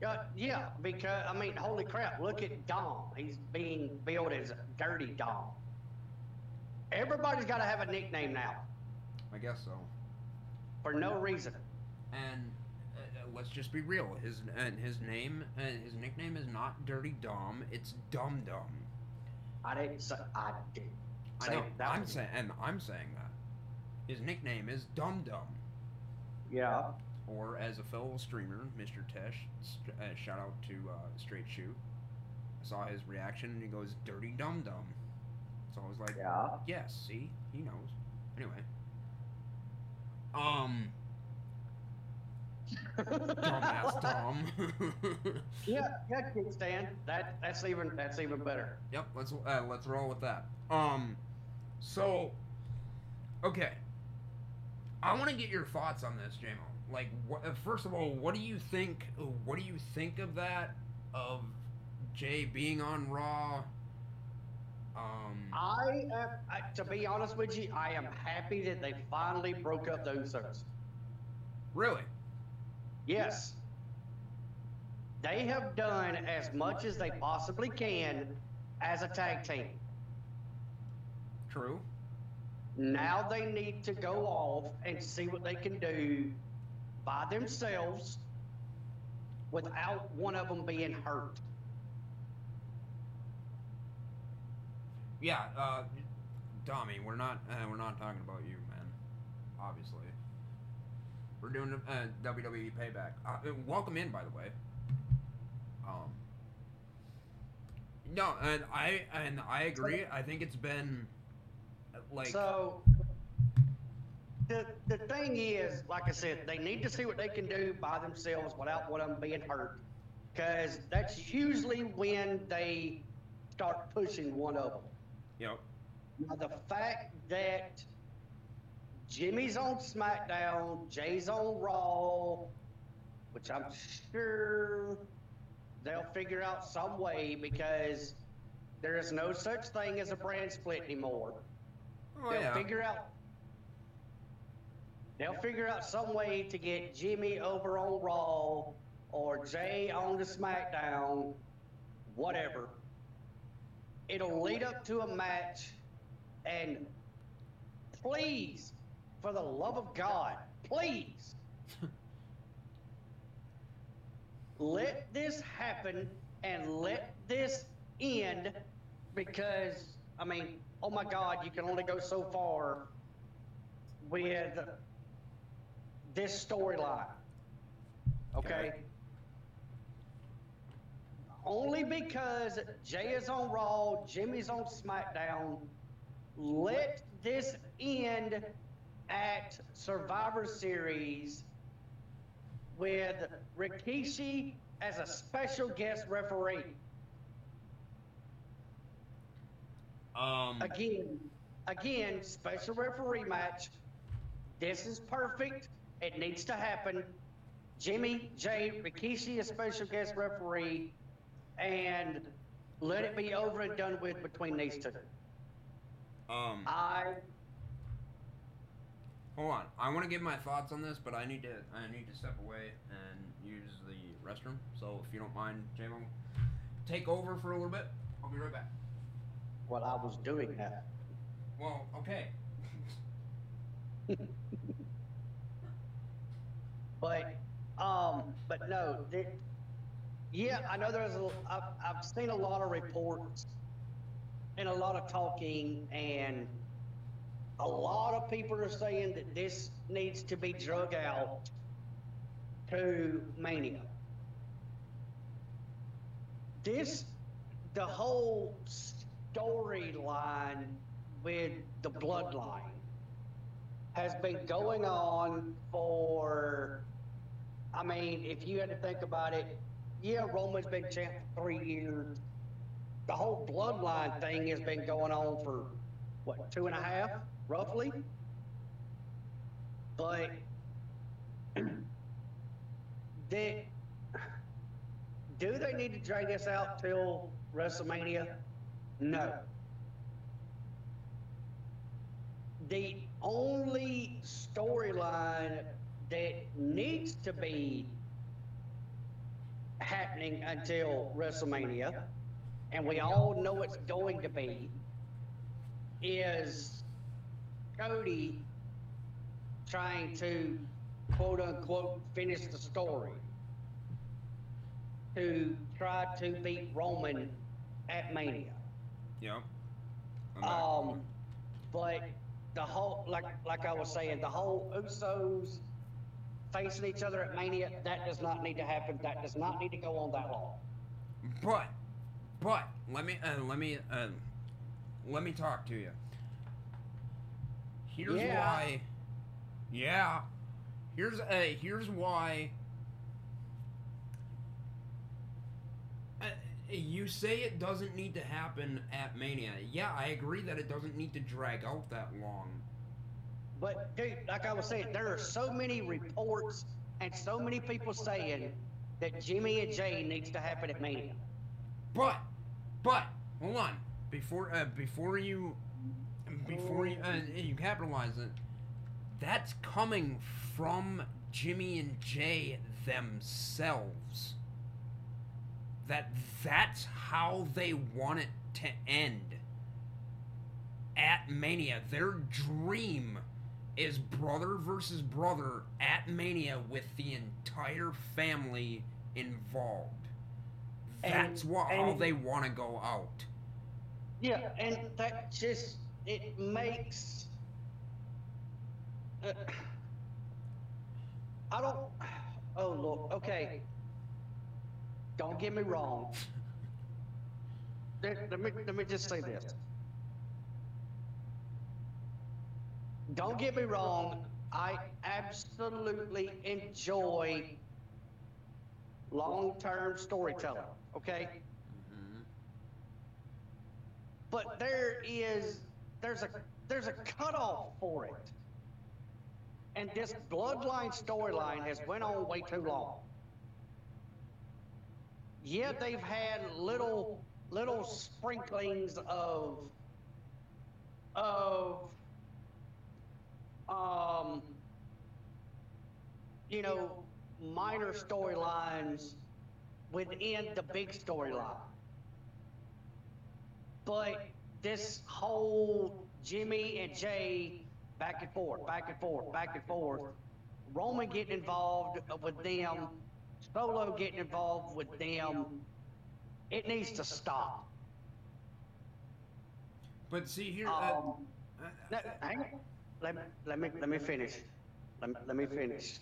Yeah, 0.00 0.22
yeah, 0.36 0.68
because 0.82 1.24
I 1.28 1.32
mean, 1.32 1.56
holy 1.56 1.84
crap! 1.84 2.20
Look 2.20 2.42
at 2.42 2.66
Dom. 2.66 3.04
He's 3.16 3.38
being 3.52 3.98
billed 4.04 4.32
as 4.32 4.52
Dirty 4.78 5.14
Dom. 5.16 5.46
Everybody's 6.92 7.44
got 7.44 7.58
to 7.58 7.64
have 7.64 7.80
a 7.80 7.90
nickname 7.90 8.32
now. 8.32 8.56
I 9.34 9.38
guess 9.38 9.58
so. 9.64 9.72
for 10.82 10.92
no 10.94 11.14
reason. 11.18 11.54
And 12.12 12.50
uh, 12.96 13.00
uh, 13.00 13.26
let's 13.34 13.48
just 13.48 13.72
be 13.72 13.80
real. 13.80 14.16
His 14.22 14.40
and 14.56 14.78
his 14.78 15.00
name 15.00 15.44
and 15.58 15.82
his 15.82 15.94
nickname 15.94 16.36
is 16.36 16.46
not 16.52 16.84
Dirty 16.86 17.16
Dom. 17.20 17.64
It's 17.72 17.94
Dum 18.10 18.42
Dum. 18.46 18.78
I 19.64 19.74
didn't 19.74 20.00
say 20.00 20.16
I 20.34 20.52
did. 20.74 20.84
I 21.40 21.54
know. 21.54 21.64
that 21.78 21.88
I'm 21.90 22.06
saying, 22.06 22.28
and 22.34 22.50
I'm 22.62 22.78
saying 22.78 23.08
that 23.16 23.30
his 24.12 24.20
nickname 24.20 24.68
is 24.68 24.84
Dum 24.94 25.22
Dum. 25.26 25.46
Yeah. 26.52 26.82
Or 27.26 27.56
as 27.58 27.78
a 27.78 27.82
fellow 27.84 28.14
streamer, 28.18 28.68
Mr. 28.78 28.98
Tesh, 29.12 29.34
st- 29.62 29.96
uh, 29.98 30.14
shout 30.14 30.38
out 30.38 30.52
to 30.68 30.74
uh, 30.90 30.94
Straight 31.16 31.46
Shoe. 31.48 31.74
I 32.62 32.68
saw 32.68 32.86
his 32.86 33.00
reaction 33.08 33.50
and 33.50 33.62
he 33.62 33.68
goes, 33.68 33.94
"Dirty 34.04 34.34
Dum 34.38 34.62
Dum." 34.64 34.84
So 35.74 35.80
I 35.84 35.88
was 35.88 35.98
like, 35.98 36.14
Yeah. 36.16 36.48
"Yes, 36.68 36.94
see, 37.08 37.30
he 37.52 37.60
knows." 37.62 37.88
Anyway, 38.36 38.62
um, 40.34 40.88
dumbass 42.98 44.00
Dom. 44.00 44.46
yeah, 45.66 45.88
yeah, 46.10 46.30
kickstand. 46.34 46.88
That 47.06 47.36
that's 47.42 47.64
even 47.64 47.92
that's 47.96 48.18
even 48.18 48.40
better. 48.40 48.76
Yep, 48.92 49.06
let's 49.14 49.32
uh, 49.32 49.62
let's 49.68 49.86
roll 49.86 50.08
with 50.08 50.20
that. 50.20 50.46
Um, 50.70 51.16
so, 51.80 52.30
okay, 53.44 53.72
I 55.02 55.14
want 55.14 55.28
to 55.28 55.36
get 55.36 55.48
your 55.48 55.64
thoughts 55.66 56.02
on 56.04 56.16
this, 56.16 56.36
JMO. 56.36 56.92
Like, 56.92 57.08
what, 57.26 57.44
uh, 57.44 57.52
first 57.64 57.86
of 57.86 57.94
all, 57.94 58.10
what 58.10 58.34
do 58.34 58.40
you 58.40 58.58
think? 58.70 59.06
What 59.44 59.58
do 59.58 59.64
you 59.64 59.74
think 59.94 60.18
of 60.18 60.34
that? 60.36 60.74
Of 61.12 61.40
Jay 62.14 62.44
being 62.44 62.80
on 62.80 63.08
Raw? 63.08 63.62
Um, 64.96 65.36
I, 65.52 66.06
am, 66.12 66.28
I 66.50 66.60
to 66.76 66.84
be 66.84 67.06
honest 67.06 67.36
with 67.36 67.56
you, 67.58 67.68
I 67.74 67.90
am 67.90 68.06
happy 68.24 68.62
that 68.62 68.80
they 68.80 68.94
finally 69.10 69.52
broke 69.52 69.88
up 69.88 70.04
the 70.04 70.12
Usos. 70.12 70.60
really? 71.74 72.02
Yes. 73.06 73.54
They 75.22 75.46
have 75.46 75.74
done 75.74 76.16
as 76.16 76.52
much 76.52 76.84
as 76.84 76.96
they 76.96 77.10
possibly 77.20 77.70
can 77.70 78.26
as 78.80 79.02
a 79.02 79.08
tag 79.08 79.42
team. 79.42 79.68
True. 81.50 81.80
Now 82.76 83.26
they 83.28 83.46
need 83.46 83.84
to 83.84 83.92
go 83.94 84.26
off 84.26 84.64
and 84.84 85.02
see 85.02 85.26
what 85.28 85.44
they 85.44 85.54
can 85.54 85.78
do 85.78 86.30
by 87.04 87.24
themselves 87.30 88.18
without 89.50 90.10
one 90.16 90.34
of 90.34 90.48
them 90.48 90.66
being 90.66 90.92
hurt. 90.92 91.38
Yeah, 95.24 95.44
uh, 95.56 95.84
Tommy, 96.66 97.00
we're 97.00 97.16
not 97.16 97.38
uh, 97.50 97.54
we're 97.70 97.78
not 97.78 97.98
talking 97.98 98.20
about 98.20 98.42
you, 98.46 98.56
man. 98.68 98.84
Obviously, 99.58 100.04
we're 101.40 101.48
doing 101.48 101.80
uh, 101.88 101.92
WWE 102.22 102.72
Payback. 102.78 103.12
Uh, 103.26 103.38
welcome 103.66 103.96
in, 103.96 104.10
by 104.10 104.22
the 104.22 104.28
way. 104.36 104.48
Um, 105.88 106.10
no, 108.14 108.34
and 108.42 108.64
I 108.70 109.06
and 109.14 109.40
I 109.48 109.62
agree. 109.62 110.04
I 110.12 110.20
think 110.20 110.42
it's 110.42 110.56
been 110.56 111.06
uh, 111.94 112.00
like 112.12 112.26
so 112.26 112.82
the 114.46 114.66
the 114.88 114.98
thing 114.98 115.38
is, 115.38 115.84
like 115.88 116.06
I 116.06 116.12
said, 116.12 116.46
they 116.46 116.58
need 116.58 116.82
to 116.82 116.90
see 116.90 117.06
what 117.06 117.16
they 117.16 117.28
can 117.28 117.46
do 117.46 117.74
by 117.80 117.98
themselves 117.98 118.54
without 118.58 118.90
one 118.90 119.00
of 119.00 119.08
them 119.08 119.20
being 119.22 119.40
hurt, 119.48 119.80
because 120.34 120.80
that's 120.90 121.32
usually 121.32 121.80
when 121.80 122.40
they 122.50 123.00
start 123.48 123.94
pushing 123.94 124.36
one 124.36 124.58
of 124.58 124.70
them. 124.72 124.82
You 125.38 125.46
know, 125.46 125.58
Now 126.18 126.36
the 126.36 126.48
fact 126.68 127.14
that 127.28 127.82
Jimmy's 129.08 129.56
on 129.56 129.76
SmackDown, 129.76 130.88
Jay's 130.90 131.28
on 131.28 131.60
Raw, 131.60 132.46
which 133.32 133.50
I'm 133.50 133.64
sure 134.12 134.96
they'll 135.82 136.06
figure 136.14 136.42
out 136.42 136.64
some 136.64 136.98
way 136.98 137.36
because 137.40 138.14
there 138.80 138.96
is 138.98 139.12
no 139.12 139.32
such 139.32 139.68
thing 139.68 140.00
as 140.00 140.10
a 140.10 140.16
brand 140.16 140.52
split 140.52 140.82
anymore. 140.84 141.34
oh 142.22 142.30
they'll 142.30 142.40
yeah, 142.40 142.54
figure 142.54 142.82
out 142.82 143.06
they'll 145.18 145.40
figure 145.40 145.68
out 145.68 145.84
some 145.84 146.12
way 146.14 146.42
to 146.44 146.58
get 146.58 146.94
Jimmy 146.94 147.38
over 147.38 147.78
on 147.78 148.00
Raw 148.02 148.72
or 149.12 149.44
Jay 149.46 149.90
on 149.90 150.16
the 150.16 150.24
SmackDown, 150.24 151.34
whatever. 152.16 152.68
It'll 154.08 154.42
lead 154.42 154.62
up 154.62 154.84
to 154.86 155.00
a 155.00 155.14
match 155.14 155.70
and 156.44 156.86
please, 158.02 158.72
for 159.22 159.32
the 159.32 159.40
love 159.40 159.78
of 159.78 159.94
God, 159.94 160.34
please 160.62 161.34
let 164.58 165.12
this 165.12 165.40
happen 165.58 166.08
and 166.42 166.70
let 166.70 167.14
this 167.28 167.64
end 168.00 168.52
because 169.14 169.94
I 170.18 170.24
mean, 170.24 170.60
oh 170.82 170.90
my 170.90 171.04
God, 171.04 171.38
you 171.44 171.50
can 171.50 171.64
only 171.64 171.82
go 171.82 171.98
so 171.98 172.22
far 172.22 172.88
with 174.10 174.58
this 176.14 176.44
storyline. 176.44 177.06
Okay? 178.36 178.72
Only 181.46 181.84
because 181.84 182.58
Jay 182.84 183.08
is 183.14 183.28
on 183.28 183.50
Raw, 183.50 184.04
Jimmy's 184.06 184.48
on 184.48 184.64
SmackDown. 184.64 185.58
Let 186.36 187.02
this 187.22 187.56
end 187.78 188.42
at 189.10 189.58
Survivor 189.74 190.46
Series 190.46 191.44
with 192.78 193.16
Rikishi 193.58 194.54
as 194.80 194.98
a 194.98 195.06
special 195.06 195.68
guest 195.68 196.06
referee. 196.08 196.64
um, 200.16 200.58
Again, 200.62 201.18
again, 201.66 202.22
special 202.22 202.74
referee 202.74 203.24
match. 203.24 203.68
This 204.60 204.86
is 204.86 204.98
perfect. 204.98 205.68
It 206.00 206.18
needs 206.18 206.44
to 206.44 206.54
happen. 206.54 207.04
Jimmy, 207.78 208.30
Jay, 208.36 208.72
Rikishi, 208.82 209.40
a 209.40 209.44
special 209.44 209.86
guest 209.86 210.14
referee, 210.16 210.92
and 211.58 212.20
let 212.80 213.04
it 213.04 213.16
be 213.16 213.34
over 213.34 213.60
and 213.60 213.76
done 213.76 213.98
with 214.00 214.22
between 214.22 214.56
these 214.56 214.76
two. 214.78 214.90
um, 216.28 216.62
I 216.66 217.14
hold 219.36 219.50
on. 219.52 219.64
I 219.78 219.88
want 219.92 220.04
to 220.04 220.08
give 220.10 220.22
my 220.22 220.36
thoughts 220.36 220.72
on 220.72 220.82
this, 220.82 220.98
but 221.02 221.14
I 221.14 221.24
need 221.24 221.42
to 221.42 221.50
I 221.74 221.90
need 221.90 222.06
to 222.10 222.16
step 222.16 222.36
away 222.44 222.72
and 222.90 223.20
use 223.44 223.70
the 223.86 223.94
restroom. 224.28 224.56
So 224.78 225.04
if 225.06 225.12
you 225.12 225.20
don't 225.20 225.34
mind, 225.34 225.62
JMO, 225.78 226.02
take 226.88 227.08
over 227.08 227.36
for 227.36 227.52
a 227.52 227.56
little 227.56 227.70
bit. 227.70 227.86
I'll 228.22 228.30
be 228.30 228.38
right 228.38 228.52
back. 228.52 228.68
well, 229.68 229.84
I 229.84 230.02
was 230.04 230.16
doing 230.24 230.56
that. 230.56 230.84
Well, 231.60 231.86
okay. 231.98 232.28
But, 237.00 237.36
um, 237.76 238.22
but 238.48 238.66
no, 238.68 239.04
the, 239.10 239.26
yeah, 240.34 240.58
I 240.68 240.76
know 240.76 240.90
there's 240.90 241.14
a, 241.14 241.28
I've, 241.48 241.62
I've 241.96 242.04
seen 242.04 242.28
a 242.28 242.34
lot 242.34 242.60
of 242.60 242.72
reports 242.72 243.46
and 244.58 244.68
a 244.68 244.74
lot 244.74 244.96
of 244.96 245.08
talking 245.08 245.86
and 245.92 246.48
a 247.60 247.68
lot 247.68 248.14
of 248.14 248.28
people 248.28 248.56
are 248.56 248.68
saying 248.68 249.14
that 249.14 249.32
this 249.32 249.70
needs 249.88 250.24
to 250.24 250.36
be 250.36 250.52
drug 250.52 250.92
out 250.92 251.48
to 252.70 253.22
Mania. 253.38 253.80
This, 256.64 257.04
the 257.74 257.86
whole 257.86 258.56
storyline 259.36 260.64
with 261.22 261.52
the 261.82 261.90
bloodline 261.90 262.60
has 263.92 264.16
been 264.16 264.44
going 264.46 264.84
on 264.84 265.54
for, 265.70 266.80
I 267.72 267.84
mean, 267.84 268.24
if 268.26 268.48
you 268.48 268.58
had 268.58 268.70
to 268.70 268.76
think 268.76 269.02
about 269.02 269.32
it, 269.32 269.46
yeah, 270.04 270.26
Roman's 270.34 270.66
been 270.66 270.84
champ 270.90 271.12
for 271.34 271.40
three 271.44 271.64
years. 271.64 272.18
The 273.06 273.14
whole 273.14 273.48
bloodline 273.50 274.20
thing 274.20 274.48
has 274.48 274.60
been 274.60 274.84
going 274.84 275.10
on 275.10 275.42
for, 275.42 275.64
what, 276.26 276.50
two 276.52 276.66
and 276.66 276.76
a 276.76 276.80
half, 276.80 277.08
roughly? 277.48 277.90
But, 279.96 280.30
do 281.56 281.62
they 285.40 285.72
need 285.74 285.94
to 285.94 286.00
drag 286.00 286.26
this 286.26 286.46
out 286.46 286.82
till 286.82 287.30
WrestleMania? 287.56 288.28
No. 289.00 289.32
The 292.68 292.96
only 293.22 294.20
storyline 294.22 295.62
that 296.10 296.34
needs 296.58 297.14
to 297.22 297.32
be 297.32 297.86
happening 299.84 300.42
until 300.44 301.12
WrestleMania, 301.16 302.02
and 302.72 302.84
we 302.86 303.00
all 303.00 303.40
know 303.40 303.62
it's 303.62 303.76
going 303.88 304.20
to 304.22 304.28
be, 304.28 304.68
is 306.02 306.82
Cody 307.78 308.38
trying 309.68 310.16
to 310.16 310.58
quote 311.16 311.40
unquote 311.40 312.00
finish 312.14 312.46
the 312.46 312.58
story 312.58 313.10
to 315.14 315.56
try 315.78 316.06
to 316.18 316.30
beat 316.30 316.70
Roman 316.74 317.28
at 317.88 318.12
Mania. 318.12 318.52
Yep. 319.20 319.42
Um, 320.42 321.00
but 321.72 322.02
the 322.54 322.62
whole, 322.62 323.04
like, 323.06 323.24
like 323.46 323.64
I 323.66 323.72
was 323.72 323.92
saying, 323.92 324.20
the 324.20 324.28
whole 324.28 324.72
Usos 324.76 325.58
facing 326.54 326.84
each 326.84 327.02
other 327.02 327.24
at 327.24 327.34
Mania, 327.34 327.70
that 327.84 328.06
does 328.06 328.22
not 328.22 328.42
need 328.42 328.56
to 328.56 328.62
happen. 328.64 328.98
That 329.02 329.20
does 329.22 329.36
not 329.36 329.60
need 329.60 329.70
to 329.72 329.76
go 329.76 329.98
on 329.98 330.12
that 330.12 330.30
long. 330.30 330.52
But, 331.42 331.66
but 332.40 332.68
let 332.90 333.04
me 333.04 333.18
uh, 333.22 333.42
let 333.44 333.58
me 333.58 333.78
uh, 333.92 334.08
let 335.08 335.22
me 335.22 335.32
talk 335.32 335.66
to 335.66 335.74
you. 335.74 335.90
Here's 337.88 338.14
Yeah. 338.14 338.38
why. 338.38 338.80
Yeah. 339.72 340.20
Here's 340.96 341.20
uh, 341.20 341.42
here's 341.60 341.88
why. 341.88 342.50
Uh, 346.22 346.26
you 346.70 347.06
say 347.08 347.38
it 347.38 347.58
doesn't 347.58 347.94
need 347.96 348.14
to 348.14 348.20
happen 348.20 348.80
at 348.92 349.16
Mania. 349.18 349.52
Yeah, 349.72 349.90
I 349.96 350.08
agree 350.08 350.42
that 350.42 350.58
it 350.58 350.68
doesn't 350.68 350.96
need 350.96 351.12
to 351.14 351.20
drag 351.20 351.64
out 351.64 351.90
that 351.90 352.08
long. 352.20 352.48
But 353.64 353.96
dude, 353.96 354.18
like 354.28 354.44
I 354.44 354.52
was 354.52 354.66
saying, 354.66 354.88
there 354.92 355.10
are 355.10 355.16
so 355.16 355.50
many 355.50 355.80
reports 355.80 356.66
and 357.00 357.14
so 357.14 357.38
many 357.38 357.60
people 357.60 357.94
saying 357.94 358.52
that 359.00 359.22
Jimmy 359.22 359.60
and 359.60 359.72
Jay 359.72 360.04
needs 360.06 360.28
to 360.32 360.38
happen 360.38 360.68
at 360.68 360.82
Mania. 360.82 361.14
But, 361.94 362.16
but 362.82 363.04
hold 363.40 363.56
on. 363.56 363.78
Before 364.10 364.54
uh, 364.54 364.66
before 364.76 365.16
you 365.16 365.56
before 366.46 366.86
you, 366.86 366.98
uh, 367.02 367.14
you 367.34 367.54
capitalize 367.54 368.18
it, 368.18 368.28
that's 369.18 369.54
coming 369.62 370.18
from 370.54 371.02
Jimmy 371.32 371.78
and 371.78 371.98
Jay 372.02 372.58
themselves. 372.84 374.34
That 375.88 376.12
that's 376.44 376.84
how 376.84 377.48
they 377.54 377.72
want 377.72 378.18
it 378.18 378.28
to 378.56 378.68
end. 378.86 379.36
At 380.98 381.30
Mania, 381.30 381.80
their 381.90 382.10
dream 382.30 383.20
is 383.76 383.98
brother 383.98 384.56
versus 384.56 385.02
brother 385.02 385.62
at 385.80 386.08
Mania 386.08 386.60
with 386.70 386.84
the 386.96 387.14
entire 387.14 387.92
family 388.14 388.82
involved. 389.16 389.90
That's 391.02 391.42
And- 391.42 391.50
what 391.50 391.70
how 391.70 391.92
they 391.94 392.12
want 392.12 392.44
to 392.44 392.50
go 392.50 392.80
out. 392.82 393.24
Yeah, 394.20 394.50
and 394.58 394.78
that 394.96 395.30
just 395.32 395.76
it 396.06 396.38
makes. 396.38 397.26
Uh, 399.22 399.32
I 401.52 401.60
don't. 401.60 401.86
Oh 402.56 402.70
look, 402.70 403.10
okay. 403.12 403.60
Don't 405.18 405.38
get 405.38 405.54
me 405.54 405.62
wrong. 405.62 406.12
Let, 408.02 408.30
let 408.30 408.40
me 408.40 408.50
let 408.66 408.74
me 408.74 408.84
just 408.84 409.08
say 409.08 409.20
this. 409.20 409.54
Don't 413.14 413.38
get 413.38 413.56
me 413.56 413.62
wrong. 413.62 414.24
I 414.52 414.76
absolutely 415.04 416.30
enjoy 416.44 417.56
long-term 419.10 419.98
storytelling. 419.98 420.62
Okay. 420.96 421.28
but 424.34 424.58
there 424.58 425.00
is 425.06 425.60
there's 426.00 426.24
a 426.24 426.28
there's 426.66 426.88
a 426.88 426.92
cutoff 426.92 427.68
for 427.78 428.04
it 428.06 428.30
and 429.76 429.88
this 429.94 430.12
bloodline 430.28 430.90
storyline 430.90 431.64
has 431.64 431.80
went 431.86 432.02
on 432.02 432.26
way 432.26 432.40
too 432.40 432.60
long 432.60 432.96
yeah 435.44 435.70
they've 435.70 436.02
had 436.02 436.40
little 436.56 437.24
little 437.50 437.84
sprinklings 437.84 438.98
of 439.06 439.58
of 441.14 441.78
um 443.68 444.42
you 446.50 446.62
know 446.62 446.90
minor 447.40 447.92
storylines 447.92 449.14
within 449.92 450.48
the 450.54 450.62
big 450.62 450.90
storyline 450.90 451.56
but 453.84 454.26
this 454.62 455.02
whole 455.06 456.04
Jimmy 456.24 456.80
and 456.80 456.96
Jay 456.96 457.60
back 457.98 458.22
and 458.22 458.30
forth, 458.32 458.66
back 458.66 458.88
and 458.88 458.98
forth, 458.98 459.32
back 459.32 459.54
and 459.54 459.64
forth, 459.64 460.00
Roman 460.72 461.08
getting 461.08 461.38
involved 461.38 462.00
with 462.22 462.42
them, 462.42 462.88
Solo 463.52 463.94
getting 463.96 464.18
involved 464.18 464.74
with 464.74 464.98
them, 464.98 465.46
it 466.50 466.66
needs 466.66 466.90
to 466.92 467.04
stop. 467.04 467.68
But 470.10 470.28
see 470.28 470.50
here, 470.50 470.68
uh, 470.68 470.98
Um, 470.98 471.26
uh, 471.62 471.68
no, 471.90 471.98
hang 472.20 472.38
on. 472.38 472.60
Let, 473.04 473.16
me- 473.16 473.22
let 473.44 473.58
me 473.58 473.70
let 473.80 473.88
me 473.90 473.98
finish. 473.98 474.32
Let 475.02 475.10
me, 475.10 475.16
let 475.26 475.36
me 475.36 475.46
finish. 475.46 475.98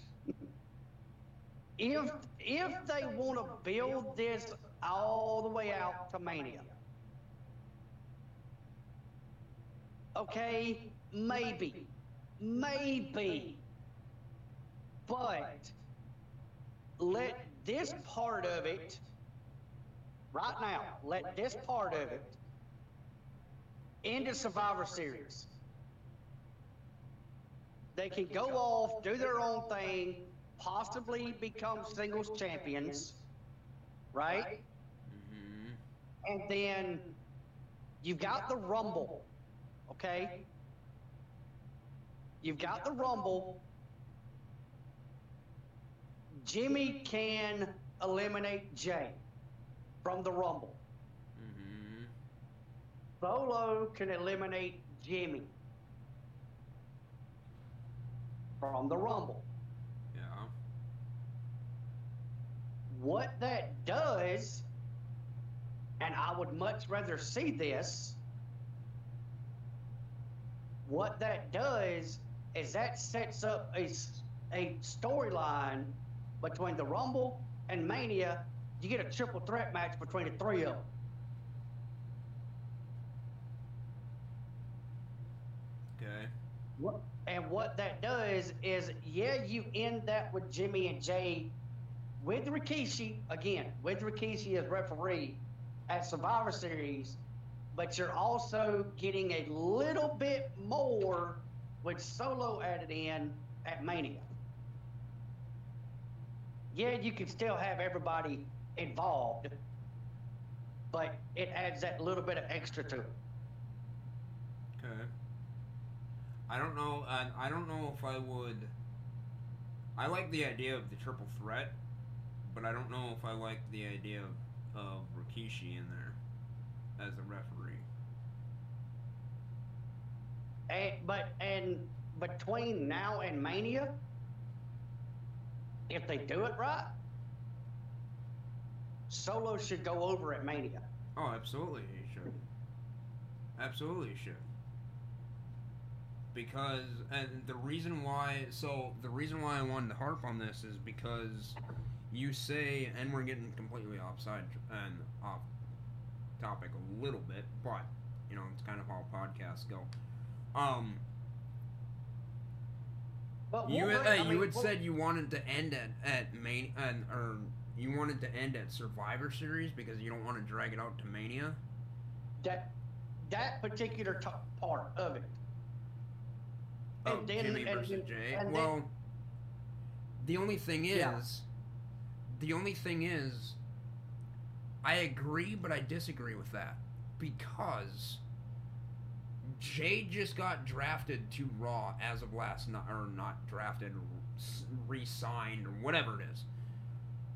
if 1.78 2.12
if 2.38 2.72
they 2.86 3.04
want 3.16 3.40
to 3.40 3.46
build 3.64 4.16
this 4.16 4.54
all 4.84 5.42
the 5.42 5.48
way 5.48 5.72
out 5.72 6.12
to 6.12 6.20
Mania, 6.20 6.60
okay, 10.16 10.92
maybe, 11.12 11.88
maybe, 12.40 13.58
but 15.08 15.70
let 17.00 17.36
this 17.64 17.92
part 18.06 18.46
of 18.46 18.64
it 18.66 19.00
right 20.32 20.54
now. 20.60 20.82
Let 21.02 21.34
this 21.36 21.56
part 21.66 21.94
of 21.94 22.12
it 22.12 22.36
into 24.04 24.34
Survivor 24.36 24.86
Series. 24.86 25.46
They 27.96 28.08
can 28.10 28.26
go 28.28 28.56
off, 28.56 29.02
do 29.02 29.16
their 29.16 29.38
own 29.40 29.62
thing, 29.68 30.16
possibly 30.58 31.32
become 31.32 31.84
singles 31.84 32.30
champions, 32.30 33.14
right? 34.12 34.46
mhm. 35.10 35.76
And 36.26 36.48
then 36.48 37.16
you've 38.02 38.18
got 38.18 38.48
the 38.48 38.56
Rumble, 38.56 39.26
okay? 39.90 40.30
You've 42.42 42.58
got 42.58 42.84
the 42.84 42.92
Rumble. 42.92 43.62
Jimmy 46.44 47.02
can 47.04 47.74
eliminate 48.02 48.74
Jay 48.74 49.20
from 50.02 50.22
the 50.22 50.32
Rumble. 50.32 50.80
Mhm. 51.38 52.08
Solo 53.20 53.86
can 53.94 54.10
eliminate 54.10 54.82
Jimmy 55.00 55.51
from 58.62 58.88
the 58.88 58.96
Rumble. 58.96 59.44
yeah, 60.14 60.46
What 63.00 63.40
that 63.40 63.84
does, 63.86 64.64
and 66.00 66.14
I 66.14 66.38
would 66.38 66.52
much 66.52 66.88
rather 66.88 67.18
see 67.18 67.50
this, 67.50 68.16
what 70.86 71.18
that 71.20 71.52
does 71.52 72.20
is 72.54 72.72
that 72.74 72.98
sets 72.98 73.44
up 73.44 73.72
a, 73.76 73.90
a 74.52 74.78
storyline 74.82 75.84
between 76.40 76.76
the 76.76 76.84
Rumble 76.84 77.40
and 77.68 77.86
Mania. 77.88 78.46
You 78.80 78.88
get 78.88 79.00
a 79.00 79.10
triple 79.10 79.40
threat 79.40 79.72
match 79.72 79.98
between 79.98 80.26
the 80.26 80.32
three 80.32 80.64
of 80.64 80.74
them. 80.76 80.84
okay, 85.96 86.28
What, 86.78 87.00
and 87.26 87.48
what 87.50 87.76
that 87.76 88.02
does 88.02 88.52
is, 88.62 88.90
yeah, 89.04 89.44
you 89.44 89.64
end 89.74 90.02
that 90.06 90.32
with 90.34 90.50
Jimmy 90.50 90.88
and 90.88 91.00
Jay 91.02 91.50
with 92.24 92.46
Rikishi, 92.46 93.16
again, 93.30 93.66
with 93.82 94.00
Rikishi 94.00 94.56
as 94.56 94.66
referee 94.68 95.36
at 95.88 96.06
Survivor 96.06 96.52
Series, 96.52 97.16
but 97.76 97.98
you're 97.98 98.12
also 98.12 98.86
getting 98.96 99.32
a 99.32 99.46
little 99.50 100.14
bit 100.18 100.50
more 100.56 101.36
with 101.82 102.00
Solo 102.00 102.60
added 102.62 102.90
in 102.90 103.32
at 103.66 103.84
Mania. 103.84 104.20
Yeah, 106.74 106.92
you 106.92 107.12
can 107.12 107.28
still 107.28 107.56
have 107.56 107.80
everybody 107.80 108.46
involved, 108.76 109.48
but 110.90 111.14
it 111.36 111.50
adds 111.54 111.82
that 111.82 112.00
little 112.00 112.22
bit 112.22 112.38
of 112.38 112.44
extra 112.48 112.84
to 112.84 112.96
it. 112.96 113.10
okay. 114.84 115.02
I 116.52 116.58
don't 116.58 116.74
know. 116.74 117.06
Uh, 117.08 117.24
I 117.38 117.48
don't 117.48 117.66
know 117.66 117.94
if 117.96 118.04
I 118.04 118.18
would. 118.18 118.68
I 119.96 120.06
like 120.06 120.30
the 120.30 120.44
idea 120.44 120.76
of 120.76 120.90
the 120.90 120.96
triple 120.96 121.26
threat, 121.40 121.72
but 122.54 122.66
I 122.66 122.72
don't 122.72 122.90
know 122.90 123.16
if 123.16 123.24
I 123.24 123.32
like 123.32 123.60
the 123.72 123.86
idea 123.86 124.20
of, 124.20 124.78
of 124.78 125.00
Rikishi 125.16 125.78
in 125.78 125.86
there 125.88 126.12
as 127.00 127.14
a 127.16 127.22
referee. 127.22 127.72
And, 130.68 130.92
but 131.06 131.32
and 131.40 131.88
between 132.20 132.86
now 132.86 133.20
and 133.20 133.42
Mania, 133.42 133.88
if 135.88 136.06
they 136.06 136.18
do 136.18 136.44
it 136.44 136.52
right, 136.58 136.84
Solo 139.08 139.56
should 139.56 139.84
go 139.84 140.02
over 140.02 140.34
at 140.34 140.44
Mania. 140.44 140.82
Oh, 141.16 141.32
absolutely, 141.34 141.82
he 141.96 142.12
should. 142.12 142.32
Absolutely, 143.58 144.10
he 144.10 144.16
should. 144.22 144.36
Because, 146.34 146.84
and 147.10 147.42
the 147.46 147.54
reason 147.54 148.02
why, 148.02 148.46
so 148.50 148.92
the 149.02 149.10
reason 149.10 149.42
why 149.42 149.58
I 149.58 149.62
wanted 149.62 149.88
to 149.90 149.94
harp 149.96 150.24
on 150.24 150.38
this 150.38 150.64
is 150.64 150.76
because 150.78 151.54
you 152.12 152.32
say, 152.32 152.90
and 152.98 153.12
we're 153.12 153.22
getting 153.22 153.52
completely 153.56 153.98
offside 153.98 154.44
and 154.70 154.98
off 155.22 155.40
topic 156.40 156.70
a 156.74 157.04
little 157.04 157.20
bit, 157.20 157.44
but 157.62 157.82
you 158.30 158.36
know 158.36 158.42
it's 158.54 158.62
kind 158.62 158.80
of 158.80 158.86
how 158.86 159.04
podcasts 159.14 159.68
go. 159.68 159.80
Um, 160.58 160.94
But 163.50 163.68
you 163.70 163.86
had, 163.88 164.06
uh, 164.06 164.24
you 164.30 164.40
had 164.40 164.54
said 164.54 164.82
you 164.82 164.94
wanted 164.94 165.30
to 165.32 165.46
end 165.46 165.74
at 165.74 165.90
at 166.10 166.32
main 166.34 166.72
and 166.78 167.04
or 167.10 167.36
you 167.76 167.96
wanted 167.96 168.20
to 168.22 168.34
end 168.34 168.56
at 168.56 168.72
Survivor 168.72 169.30
Series 169.30 169.70
because 169.70 170.00
you 170.00 170.08
don't 170.10 170.24
want 170.24 170.38
to 170.38 170.42
drag 170.42 170.72
it 170.72 170.78
out 170.78 170.96
to 170.98 171.06
Mania. 171.06 171.54
that 172.42 172.70
that 173.30 173.60
particular 173.62 174.14
t- 174.14 174.28
part 174.60 174.92
of 174.96 175.16
it. 175.16 175.22
Oh, 177.04 177.18
And 177.18 177.28
then- 177.28 177.44
Jimmy 177.46 177.62
and 177.66 177.80
versus 177.80 177.90
then- 177.90 178.06
Jay. 178.06 178.34
and 178.34 178.46
then- 178.48 178.52
well, 178.54 178.90
the 180.26 180.36
only 180.36 180.56
thing 180.56 180.84
is, 180.84 180.98
Yeah. 180.98 181.20
the 182.40 182.52
only 182.52 182.74
thing 182.74 183.02
is, 183.02 183.54
I 184.84 184.94
agree, 184.96 185.54
but 185.54 185.70
I 185.72 185.80
disagree 185.80 186.34
with 186.34 186.50
that 186.52 186.76
because 187.18 188.18
Jay 189.60 190.04
just 190.04 190.36
got 190.36 190.64
drafted 190.64 191.30
to 191.32 191.48
Raw 191.58 191.94
as 192.00 192.22
of 192.22 192.32
last 192.34 192.68
night, 192.68 192.88
or 192.88 193.06
not 193.14 193.46
drafted, 193.46 193.94
s- 194.36 194.64
re-signed, 194.88 195.66
or 195.66 195.70
whatever 195.70 196.20
it 196.20 196.28
is. 196.32 196.44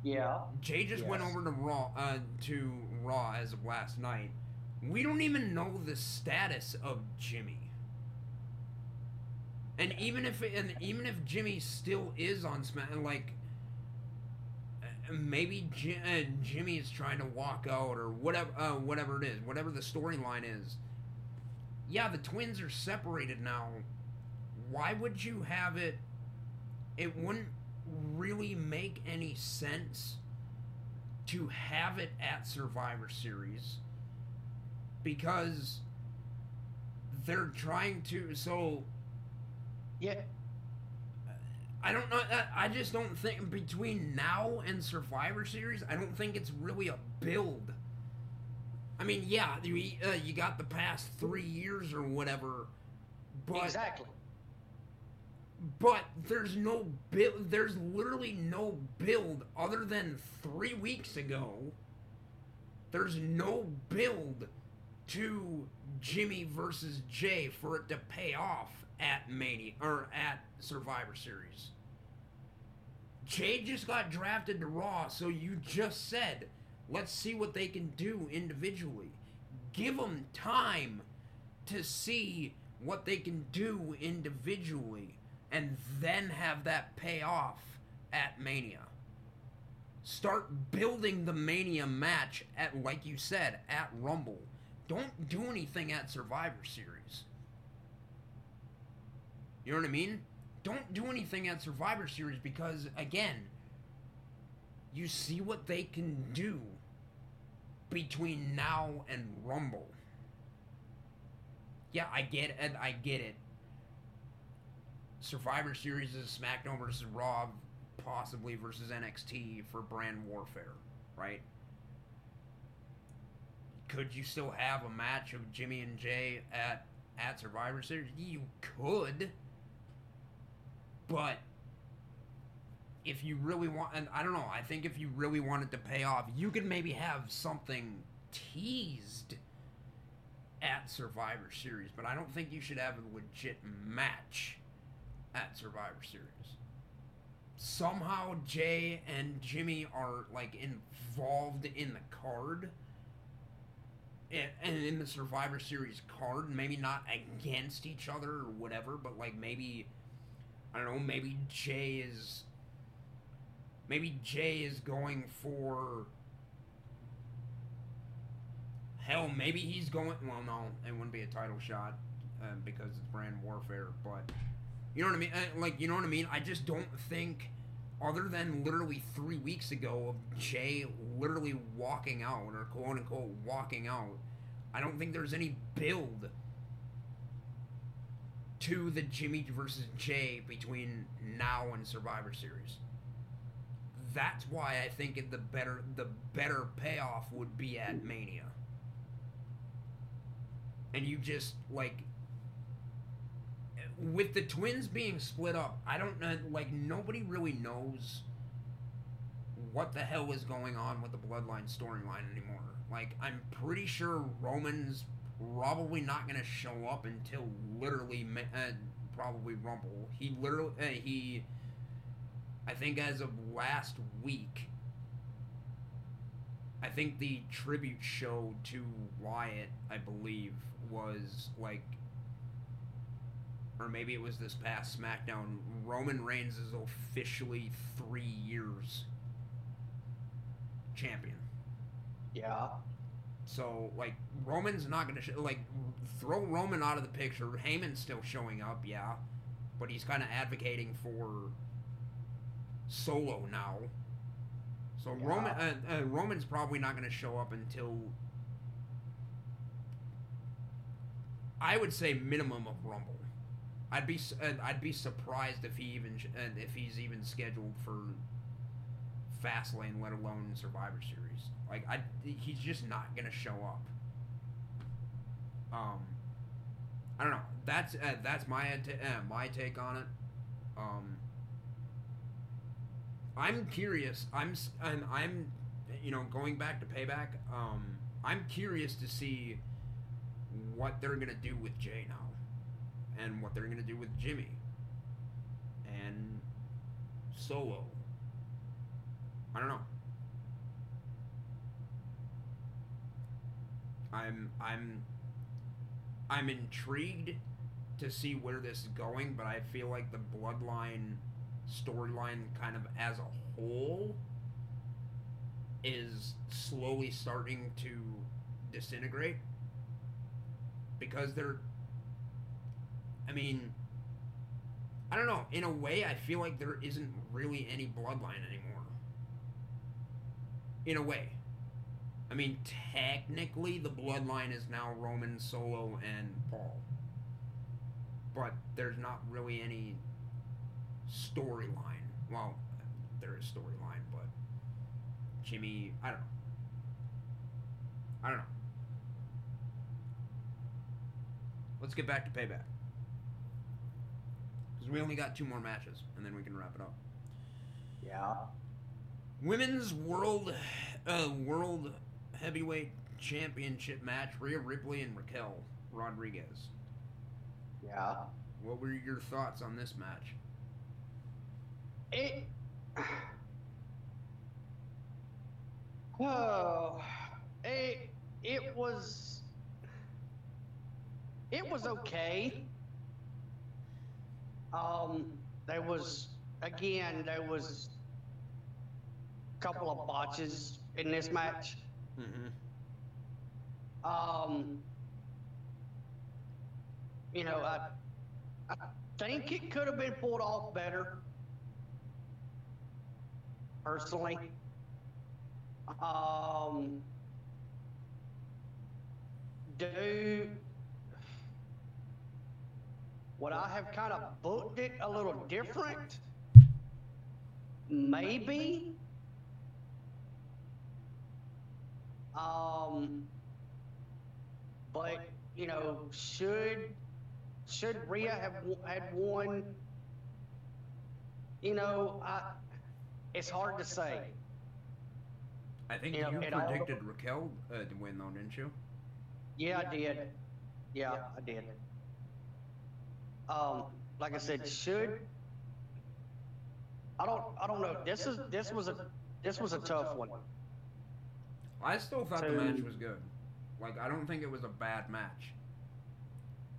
Yeah. 0.03 0.43
Jay 0.61 0.87
just 0.87 1.05
went 1.05 1.23
over 1.23 1.43
to 1.45 1.51
Raw 1.51 1.91
uh, 1.97 2.19
to 2.43 2.73
Raw 3.03 3.33
as 3.35 3.53
of 3.53 3.65
last 3.65 3.99
night. 3.99 4.31
We 4.83 5.03
don't 5.05 5.21
even 5.23 5.55
know 5.55 5.81
the 5.85 5.97
status 5.97 6.75
of 6.75 7.01
Jimmy. 7.19 7.66
And 9.79 9.95
even 9.99 10.25
if 10.25 10.43
and 10.43 10.75
even 10.81 11.07
if 11.07 11.25
Jimmy 11.25 11.61
still 11.61 12.13
is 12.17 12.45
on 12.45 12.65
Smack, 12.65 12.97
like 12.97 13.33
uh, 14.83 15.13
maybe 15.13 15.69
uh, 16.05 16.23
Jimmy 16.43 16.77
is 16.79 16.91
trying 16.91 17.19
to 17.19 17.27
walk 17.27 17.67
out 17.71 17.99
or 17.99 18.09
whatever, 18.09 18.51
uh, 18.59 18.71
whatever 18.73 19.23
it 19.23 19.29
is, 19.29 19.41
whatever 19.43 19.71
the 19.71 19.81
storyline 19.81 20.45
is. 20.45 20.77
Yeah, 21.89 22.09
the 22.09 22.19
twins 22.19 22.61
are 22.61 22.71
separated 22.71 23.41
now. 23.43 23.69
Why 24.71 24.95
would 24.95 25.23
you 25.23 25.43
have 25.43 25.77
it? 25.77 25.99
It 26.97 27.17
wouldn't 27.17 27.49
really 28.15 28.55
make 28.55 29.03
any 29.07 29.35
sense 29.35 30.17
to 31.27 31.49
have 31.49 31.99
it 31.99 32.11
at 32.21 32.47
Survivor 32.47 33.09
Series 33.09 33.77
because 35.05 35.81
they're 37.27 37.53
trying 37.55 38.03
to. 38.03 38.35
So 38.35 38.85
Yeah. 40.01 40.15
I 41.83 41.93
don't 41.93 42.11
know. 42.11 42.21
I- 42.55 42.69
just 42.69 42.93
don't 42.93 43.17
think 43.17 43.49
between 43.51 44.15
now 44.15 44.63
and 44.67 44.83
Survivor 44.83 45.45
Series, 45.45 45.83
I 45.89 45.95
don't 45.95 46.17
think 46.17 46.35
it's 46.37 46.51
really 46.51 46.89
a 46.89 46.99
build. 47.21 47.73
I 48.99 49.05
mean, 49.05 49.25
yeah, 49.27 49.57
you 49.63 49.93
uh, 50.05 50.13
you 50.13 50.33
got 50.33 50.59
the 50.59 50.65
past 50.65 51.09
three 51.19 51.43
years 51.43 51.93
or 51.93 52.03
whatever, 52.03 52.67
but 53.47 53.65
exactly. 53.65 54.07
but 55.79 56.01
there's 56.27 56.57
no 56.57 56.87
build. 57.11 57.51
There's 57.51 57.77
literally 57.77 58.33
no 58.33 58.79
build 58.99 59.45
other 59.57 59.85
than 59.85 60.19
three 60.43 60.75
weeks 60.75 61.17
ago. 61.17 61.73
There's 62.91 63.17
no 63.17 63.67
build 63.91 64.49
to 65.09 65.67
Jimmy 66.01 66.45
versus 66.45 67.03
Jay 67.11 67.49
for 67.49 67.77
it 67.77 67.89
to 67.91 67.97
pay 68.09 68.35
off 68.35 68.86
at 69.01 69.31
Mania 69.31 69.73
or 69.81 70.09
at 70.15 70.45
Survivor 70.61 71.15
Series. 71.15 71.71
Jay 73.27 73.63
just 73.63 73.87
got 73.87 74.11
drafted 74.11 74.61
to 74.61 74.67
Raw, 74.67 75.09
so 75.09 75.29
you 75.29 75.57
just 75.67 76.09
said, 76.09 76.47
let's 76.89 77.13
see 77.13 77.35
what 77.35 77.55
they 77.55 77.67
can 77.67 77.93
do 77.97 78.29
individually. 78.31 79.11
Give 79.73 79.97
them 79.97 80.27
time 80.33 81.03
to 81.67 81.83
see 81.83 82.55
what 82.81 83.05
they 83.05 83.17
can 83.17 83.47
do 83.53 83.97
individually 84.01 85.15
and 85.51 85.77
then 86.01 86.29
have 86.29 86.65
that 86.65 86.95
pay 86.97 87.23
off 87.23 87.63
at 88.13 88.41
Mania. 88.41 88.87
Start 90.05 90.71
building 90.71 91.25
the 91.25 91.33
Mania 91.33 91.87
match 91.87 92.45
at, 92.57 92.81
like 92.85 93.05
you 93.05 93.17
said, 93.17 93.59
at 93.69 93.91
Rumble. 94.01 94.39
Don't 94.87 95.29
do 95.29 95.43
anything 95.51 95.93
at 95.93 96.11
Survivor 96.11 96.65
Series. 96.65 97.25
You 99.67 99.73
know 99.73 99.79
what 99.81 99.89
I 99.89 99.91
mean? 99.91 100.23
Don't 100.63 100.95
do 100.95 101.07
anything 101.07 101.49
at 101.49 101.61
Survivor 101.61 102.07
Series 102.07 102.39
because, 102.41 102.89
again, 102.97 103.35
you 104.95 105.09
see 105.09 105.41
what 105.41 105.67
they 105.67 105.83
can 105.83 106.25
do 106.33 106.61
between 107.91 108.55
now 108.55 109.05
and 109.09 109.27
Rumble. 109.45 109.89
Yeah, 111.93 112.05
I 112.15 112.23
get 112.23 112.51
it. 112.51 112.73
I 112.81 112.93
get 112.93 113.21
it. 113.21 113.35
Survivor 115.21 115.75
Series 115.75 116.15
is 116.15 116.39
SmackDown 116.41 116.79
versus 116.79 117.05
Raw, 117.07 117.49
possibly 118.05 118.55
versus 118.55 118.91
NXT 118.91 119.65
for 119.73 119.81
brand 119.81 120.25
warfare, 120.29 120.75
right? 121.17 121.41
Could 123.89 124.15
you 124.15 124.23
still 124.23 124.53
have 124.57 124.85
a 124.85 124.91
match 124.91 125.33
of 125.33 125.53
Jimmy 125.53 125.81
and 125.81 125.99
Jay 125.99 126.43
at 126.53 126.87
at 127.19 127.41
Survivor 127.41 127.83
Series? 127.83 128.09
You 128.17 128.43
could, 128.61 129.31
but 131.09 131.37
if 133.05 133.25
you 133.25 133.37
really 133.37 133.69
want, 133.69 133.91
and 133.95 134.09
I 134.13 134.23
don't 134.23 134.33
know, 134.33 134.51
I 134.53 134.63
think 134.63 134.85
if 134.85 134.99
you 134.99 135.09
really 135.15 135.41
wanted 135.41 135.71
to 135.71 135.79
pay 135.79 136.05
off, 136.05 136.27
you 136.37 136.51
could 136.51 136.65
maybe 136.67 136.93
have 136.93 137.25
something 137.29 138.03
teased 138.33 139.35
at 140.63 140.91
Survivor 140.91 141.51
Series, 141.53 141.91
but 141.95 142.05
I 142.05 142.15
don't 142.15 142.33
think 142.35 142.53
you 142.53 142.61
should 142.61 142.79
have 142.79 142.95
a 142.95 143.15
legit 143.15 143.59
match 143.87 144.59
at 145.35 145.57
Survivor 145.57 146.03
Series. 146.03 146.27
Somehow 147.57 148.37
Jay 148.47 149.01
and 149.17 149.41
Jimmy 149.41 149.87
are 149.95 150.25
like 150.33 150.55
involved 150.55 151.67
in 151.77 151.95
the 151.95 152.01
card. 152.11 152.71
And 154.63 154.85
in 154.85 154.99
the 154.99 155.07
Survivor 155.07 155.61
Series 155.61 156.03
card, 156.19 156.51
maybe 156.55 156.77
not 156.77 157.05
against 157.41 157.87
each 157.87 158.09
other 158.09 158.31
or 158.31 158.51
whatever, 158.59 158.97
but 158.97 159.17
like 159.17 159.37
maybe 159.39 159.87
I 160.77 160.85
don't 160.85 160.93
know, 160.93 160.99
maybe 160.99 161.39
Jay 161.49 162.05
is 162.07 162.45
maybe 163.89 164.19
Jay 164.23 164.59
is 164.59 164.81
going 164.81 165.25
for 165.43 166.05
hell, 168.99 169.31
maybe 169.35 169.61
he's 169.61 169.89
going 169.89 170.09
well 170.09 170.43
no, 170.45 170.67
it 170.87 170.93
wouldn't 170.93 171.13
be 171.13 171.23
a 171.23 171.27
title 171.27 171.59
shot 171.59 171.99
uh, 172.43 172.47
because 172.65 172.89
it's 172.89 173.05
brand 173.11 173.37
warfare, 173.43 173.89
but 174.05 174.31
you 174.95 175.03
know 175.03 175.09
what 175.09 175.17
I 175.17 175.19
mean? 175.19 175.33
Uh, 175.35 175.61
Like, 175.61 175.81
you 175.81 175.89
know 175.89 175.95
what 175.95 176.05
I 176.05 176.09
mean? 176.09 176.29
I 176.31 176.41
just 176.41 176.67
don't 176.67 176.87
think, 177.09 177.51
other 178.03 178.29
than 178.29 178.63
literally 178.65 179.03
three 179.15 179.39
weeks 179.39 179.71
ago 179.71 180.09
of 180.15 180.39
Jay 180.39 180.85
literally 181.19 181.55
walking 181.77 182.23
out, 182.23 182.49
or 182.53 182.67
quote 182.73 182.99
unquote 182.99 183.31
walking 183.47 183.87
out, 183.89 184.19
I 184.75 184.81
don't 184.81 184.99
think 184.99 185.13
there's 185.15 185.33
any 185.33 185.57
build 185.75 186.29
to 188.61 188.91
the 188.91 189.03
Jimmy 189.03 189.47
versus 189.51 189.87
Jay 189.97 190.43
between 190.47 191.07
now 191.37 191.67
and 191.75 191.87
Survivor 191.87 192.33
Series. 192.33 192.79
That's 194.15 194.45
why 194.51 194.77
I 194.85 194.89
think 194.89 195.31
the 195.31 195.39
better 195.39 195.85
the 195.95 196.07
better 196.35 196.69
payoff 196.77 197.31
would 197.33 197.59
be 197.59 197.79
at 197.79 198.03
Mania. 198.03 198.45
And 200.95 201.05
you 201.05 201.19
just 201.19 201.55
like 201.71 201.99
with 203.99 204.35
the 204.35 204.43
twins 204.43 204.87
being 204.87 205.19
split 205.19 205.57
up, 205.57 205.81
I 205.87 205.99
don't 205.99 206.19
know. 206.21 206.39
Like 206.51 206.73
nobody 206.73 207.23
really 207.23 207.53
knows 207.53 208.23
what 209.73 209.93
the 209.93 210.01
hell 210.01 210.33
is 210.33 210.45
going 210.45 210.77
on 210.77 211.03
with 211.03 211.13
the 211.13 211.19
bloodline 211.19 211.65
storyline 211.67 212.31
anymore. 212.33 212.63
Like 212.91 213.17
I'm 213.21 213.41
pretty 213.51 213.87
sure 213.87 214.25
Roman's 214.41 215.05
probably 215.55 216.01
not 216.01 216.27
gonna 216.27 216.45
show 216.45 216.87
up 216.91 217.05
until 217.05 217.49
literally 217.79 218.27
uh, 218.55 218.73
probably 219.17 219.55
Rumble. 219.55 220.09
He 220.19 220.37
literally 220.41 220.73
uh, 220.81 220.85
he. 220.85 221.45
I 222.69 222.75
think 222.75 222.99
as 222.99 223.21
of 223.21 223.31
last 223.55 223.97
week. 224.23 224.69
I 226.83 226.89
think 226.89 227.19
the 227.19 227.43
tribute 227.51 227.99
show 228.01 228.55
to 228.65 228.85
Wyatt, 229.19 229.71
I 229.91 229.97
believe, 229.97 230.53
was 230.91 231.49
like 231.59 231.83
or 233.79 233.89
maybe 233.89 234.15
it 234.15 234.21
was 234.21 234.39
this 234.39 234.55
past 234.55 235.01
SmackDown. 235.01 235.59
Roman 235.85 236.25
Reigns 236.25 236.57
is 236.57 236.73
officially 236.73 237.71
three 237.97 238.23
years 238.23 239.05
champion. 240.95 241.37
Yeah. 242.35 242.69
So 243.47 243.93
like 243.97 244.15
Roman's 244.45 244.87
not 244.87 245.09
gonna 245.09 245.23
sh- 245.23 245.31
like 245.37 245.61
throw 246.21 246.41
Roman 246.45 246.83
out 246.83 246.99
of 246.99 247.03
the 247.05 247.09
picture. 247.09 247.47
Heyman's 247.65 247.99
still 248.01 248.21
showing 248.23 248.61
up, 248.61 248.83
yeah, 248.85 249.15
but 249.81 249.91
he's 249.91 250.05
kind 250.05 250.23
of 250.23 250.29
advocating 250.31 250.95
for 251.03 251.51
Solo 252.89 253.47
now. 253.51 253.79
So 255.03 255.13
Yeah. 255.19 255.27
Roman 255.27 255.53
uh, 255.53 255.75
uh, 255.89 256.03
Roman's 256.05 256.45
probably 256.45 256.79
not 256.79 256.95
gonna 256.97 257.11
show 257.11 257.39
up 257.39 257.53
until 257.53 257.99
I 261.61 261.77
would 261.77 261.93
say 261.93 262.15
minimum 262.15 262.67
of 262.67 262.85
Rumble. 262.85 263.15
I'd 263.91 264.07
be 264.07 264.19
uh, 264.43 264.53
I'd 264.63 264.81
be 264.81 264.93
surprised 264.93 265.65
if 265.65 265.77
he 265.77 265.85
even 265.95 266.19
sh- 266.19 266.27
uh, 266.37 266.49
if 266.57 266.75
he's 266.75 266.99
even 266.99 267.25
scheduled 267.25 267.75
for 267.85 267.97
Fastlane, 269.43 270.01
let 270.03 270.13
alone 270.13 270.51
Survivor 270.55 271.01
Series. 271.03 271.51
Like 271.69 271.89
I, 271.89 272.01
he's 272.23 272.59
just 272.59 272.89
not 272.89 273.15
gonna 273.17 273.31
show 273.31 273.51
up. 273.51 273.83
Um, 275.73 276.07
I 277.19 277.25
don't 277.25 277.33
know. 277.33 277.41
That's 277.65 277.95
uh, 277.95 278.15
that's 278.23 278.47
my 278.47 278.75
uh, 278.75 279.23
my 279.29 279.49
take 279.49 279.79
on 279.79 279.97
it. 279.99 280.07
Um, 280.77 281.17
I'm 283.37 283.67
curious. 283.67 284.27
I'm 284.33 284.55
I'm, 284.83 285.05
I'm 285.13 285.53
you 286.03 286.11
know 286.11 286.25
going 286.31 286.57
back 286.57 286.81
to 286.81 286.87
payback. 286.87 287.29
Um, 287.53 287.99
I'm 288.25 288.45
curious 288.49 288.95
to 288.97 289.09
see 289.09 289.59
what 290.75 291.01
they're 291.01 291.17
gonna 291.17 291.35
do 291.35 291.57
with 291.57 291.77
Jay 291.79 292.07
now, 292.09 293.23
and 293.23 293.43
what 293.43 293.55
they're 293.55 293.67
gonna 293.67 293.83
do 293.83 293.97
with 293.97 294.17
Jimmy, 294.19 294.49
and 295.87 296.41
Solo. 297.37 297.85
I 299.55 299.59
don't 299.59 299.69
know. 299.69 299.81
I'm 304.17 304.51
I'm 304.61 305.03
I'm 306.31 306.49
intrigued 306.49 307.31
to 307.99 308.11
see 308.11 308.35
where 308.35 308.61
this 308.61 308.79
is 308.79 308.89
going, 308.89 309.35
but 309.35 309.47
I 309.47 309.61
feel 309.73 309.89
like 309.89 310.11
the 310.11 310.19
bloodline 310.19 311.17
storyline 311.71 312.45
kind 312.61 312.77
of 312.77 312.83
as 312.99 313.19
a 313.19 313.27
whole 313.61 314.15
is 315.85 316.35
slowly 316.51 317.11
starting 317.11 317.71
to 317.77 317.91
disintegrate 318.73 319.37
because 320.99 321.35
they're 321.35 321.61
I 323.29 323.33
mean 323.33 323.73
I 325.11 325.17
don't 325.17 325.27
know, 325.27 325.47
in 325.53 325.63
a 325.65 325.71
way 325.71 326.05
I 326.05 326.15
feel 326.15 326.41
like 326.41 326.59
there 326.59 326.79
isn't 326.83 327.13
really 327.33 327.69
any 327.73 327.87
bloodline 327.97 328.45
anymore. 328.49 328.83
In 330.85 330.97
a 330.97 331.03
way. 331.03 331.31
I 332.31 332.35
mean, 332.35 332.59
technically, 332.93 333.79
the 333.79 333.89
bloodline 333.89 334.55
is 334.55 334.65
now 334.71 334.93
Roman, 334.99 335.39
Solo, 335.39 335.99
and 336.05 336.35
Paul. 336.51 336.77
But 338.35 338.53
there's 338.75 338.99
not 338.99 339.21
really 339.31 339.63
any 339.63 339.95
storyline. 341.11 342.03
Well, 342.31 342.57
there 343.21 343.37
is 343.41 343.47
storyline, 343.47 344.03
but 344.13 344.27
Jimmy, 345.45 345.93
I 346.03 346.11
don't 346.11 346.21
know. 346.21 346.27
I 348.25 348.29
don't 348.29 348.39
know. 348.39 348.45
Let's 351.81 351.95
get 351.95 352.07
back 352.07 352.25
to 352.25 352.39
payback. 352.39 352.65
Because 354.79 354.93
we 354.93 355.01
only 355.01 355.15
got 355.15 355.37
two 355.37 355.45
more 355.45 355.61
matches, 355.61 356.03
and 356.17 356.27
then 356.27 356.35
we 356.35 356.43
can 356.43 356.57
wrap 356.57 356.73
it 356.75 356.81
up. 356.81 356.95
Yeah. 358.05 358.35
Women's 359.43 359.95
World 359.95 360.53
uh, 361.07 361.29
World 361.45 361.93
Heavyweight 362.41 362.91
Championship 363.19 364.03
match: 364.03 364.31
Rhea 364.41 364.59
Ripley 364.59 365.03
and 365.03 365.17
Raquel 365.17 365.55
Rodriguez. 365.93 366.69
Yeah. 367.85 368.15
What 368.63 368.81
were 368.81 368.93
your 368.93 369.21
thoughts 369.31 369.63
on 369.63 369.77
this 369.77 369.95
match? 369.99 370.35
It. 372.13 372.45
Oh, 376.19 377.03
it 377.63 378.09
it 378.43 378.75
was. 378.75 379.43
It 381.51 381.71
was 381.71 381.87
okay. 381.87 382.65
Um, 384.73 385.27
there 385.67 385.83
was 385.83 386.29
again 386.63 387.23
there 387.27 387.43
was 387.43 387.89
a 389.59 389.63
couple 389.63 389.91
of 389.91 390.07
botches 390.07 390.79
in 390.97 391.11
this 391.11 391.31
match. 391.31 391.77
Mm-hmm. 392.21 392.49
Um, 394.05 394.79
you 397.35 397.45
know, 397.45 397.59
I 397.59 397.81
I 398.71 398.75
think 399.19 399.53
it 399.53 399.71
could 399.71 399.87
have 399.87 399.99
been 399.99 400.13
pulled 400.13 400.41
off 400.41 400.73
better. 400.75 401.19
Personally, 403.85 404.39
um, 406.03 407.01
do 409.79 410.49
would 413.39 413.53
I 413.53 413.69
have 413.69 413.93
kind 413.93 414.13
of 414.13 414.43
booked 414.43 414.79
it 414.79 414.93
a 415.01 415.09
little 415.09 415.45
different? 415.49 416.17
Maybe. 417.89 418.97
Um, 422.37 423.27
but 424.93 425.29
you 425.57 425.67
know, 425.67 426.01
should 426.11 426.91
should 427.69 427.97
Rhea 428.09 428.31
have 428.33 428.53
had 428.85 429.15
won? 429.15 429.65
You 431.63 431.75
know, 431.75 432.23
I, 432.25 432.43
it's 433.35 433.49
hard 433.49 433.79
to 433.79 433.85
say. 433.85 434.21
I 435.89 435.99
think 435.99 436.17
You 436.17 436.23
know, 436.23 436.31
you 436.31 436.41
and 436.41 436.55
all- 436.55 436.67
predicted 436.69 437.03
Raquel 437.03 437.51
uh, 437.73 437.79
to 437.79 437.97
win, 437.99 438.19
though, 438.19 438.31
didn't 438.31 438.57
you? 438.57 438.71
Yeah, 439.57 439.83
I 439.87 439.95
did. 439.95 440.19
Yeah, 440.95 441.13
I 441.37 441.41
did. 441.41 441.65
Um, 443.49 443.85
like 444.19 444.35
I 444.35 444.39
said, 444.39 444.67
should 444.67 445.21
I 447.19 447.25
don't 447.27 447.43
I 447.61 447.67
don't 447.67 447.81
know. 447.81 447.97
This 448.05 448.27
is 448.27 448.39
this 448.51 448.73
was 448.73 448.89
a 448.89 448.97
this 449.43 449.61
was 449.61 449.73
a 449.73 449.79
tough 449.79 450.15
one. 450.17 450.29
I 451.83 451.99
still 451.99 452.25
thought 452.25 452.43
the 452.43 452.51
match 452.53 452.81
was 452.81 452.97
good. 452.97 453.19
Like, 453.81 453.99
I 453.99 454.09
don't 454.09 454.27
think 454.27 454.43
it 454.43 454.51
was 454.51 454.65
a 454.65 454.69
bad 454.69 455.11
match. 455.11 455.53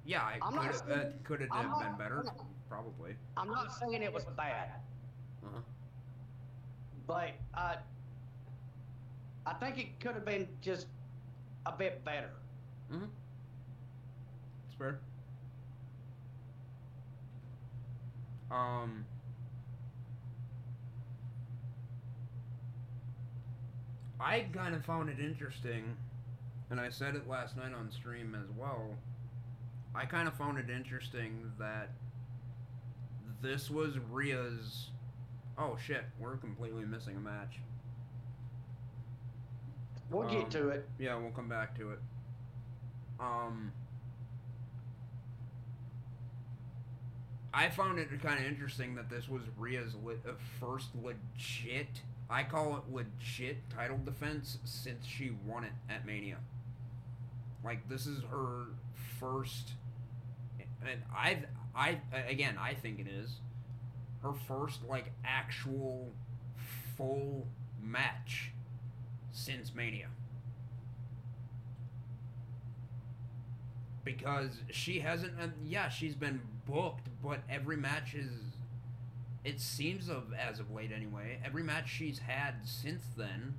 Yeah, 0.05 0.29
it 0.31 0.39
I'm 0.41 0.53
could 0.53 0.91
uh, 0.91 1.05
could 1.23 1.41
have 1.41 1.49
I'm 1.51 1.63
been 1.63 1.71
not- 1.71 1.97
better, 1.99 2.19
I'm 2.19 2.25
not- 2.25 2.45
probably. 2.69 3.15
I'm 3.35 3.49
not 3.49 3.73
saying 3.73 4.01
it 4.03 4.11
was 4.13 4.25
bad, 4.37 4.71
Uh-huh. 5.45 5.59
but 7.05 7.31
I 7.53 7.77
I 9.45 9.53
think 9.53 9.77
it 9.77 9.99
could 9.99 10.15
have 10.15 10.25
been 10.25 10.47
just 10.61 10.87
a 11.65 11.71
bit 11.71 12.03
better. 12.03 12.31
Mm-hmm. 12.91 13.05
It's 14.67 14.75
fair. 14.77 14.99
Um. 18.51 19.05
I 24.19 24.41
kind 24.53 24.73
of 24.75 24.83
found 24.83 25.09
it 25.09 25.19
interesting, 25.19 25.95
and 26.69 26.79
I 26.79 26.89
said 26.89 27.15
it 27.15 27.27
last 27.27 27.55
night 27.55 27.73
on 27.73 27.91
stream 27.91 28.35
as 28.35 28.49
well. 28.57 28.95
I 29.93 30.05
kind 30.05 30.27
of 30.27 30.33
found 30.35 30.57
it 30.57 30.69
interesting 30.69 31.51
that 31.59 31.89
this 33.41 33.69
was 33.69 33.97
Rhea's. 34.11 34.89
Oh 35.57 35.77
shit, 35.83 36.03
we're 36.19 36.37
completely 36.37 36.85
missing 36.85 37.15
a 37.15 37.19
match. 37.19 37.59
We'll 40.09 40.27
Um, 40.27 40.31
get 40.33 40.51
to 40.51 40.69
it. 40.69 40.87
Yeah, 40.99 41.15
we'll 41.15 41.31
come 41.31 41.49
back 41.49 41.75
to 41.77 41.91
it. 41.91 41.99
Um, 43.19 43.71
I 47.53 47.69
found 47.69 47.97
it 47.99 48.09
kind 48.21 48.39
of 48.39 48.45
interesting 48.45 48.95
that 48.95 49.09
this 49.09 49.27
was 49.27 49.41
Rhea's 49.57 49.95
le- 49.95 50.13
uh, 50.13 50.35
first 50.59 50.89
legit, 50.95 52.01
I 52.29 52.43
call 52.43 52.77
it 52.77 52.93
legit 52.93 53.69
title 53.69 53.99
defense 54.03 54.57
since 54.65 55.05
she 55.05 55.31
won 55.45 55.63
it 55.63 55.71
at 55.89 56.05
Mania. 56.05 56.37
Like 57.63 57.87
this 57.89 58.05
is 58.05 58.23
her 58.29 58.65
first, 59.19 59.71
and 60.81 61.01
I, 61.15 61.43
I 61.75 61.99
again 62.27 62.57
I 62.59 62.73
think 62.73 62.99
it 62.99 63.07
is 63.07 63.39
her 64.21 64.33
first 64.47 64.79
like 64.87 65.11
actual 65.25 66.11
full 66.95 67.47
match 67.81 68.51
since 69.31 69.73
Mania. 69.73 70.07
because 74.07 74.61
she 74.71 74.99
hasn't. 74.99 75.33
Yeah, 75.65 75.89
she's 75.89 76.15
been 76.15 76.39
booked, 76.65 77.09
but 77.21 77.41
every 77.49 77.75
match 77.75 78.15
is. 78.15 78.31
It 79.47 79.61
seems 79.61 80.09
of 80.09 80.33
as 80.33 80.59
of 80.59 80.71
late 80.71 80.91
anyway. 80.93 81.39
Every 81.41 81.63
match 81.63 81.89
she's 81.89 82.19
had 82.19 82.55
since 82.65 83.05
then 83.15 83.53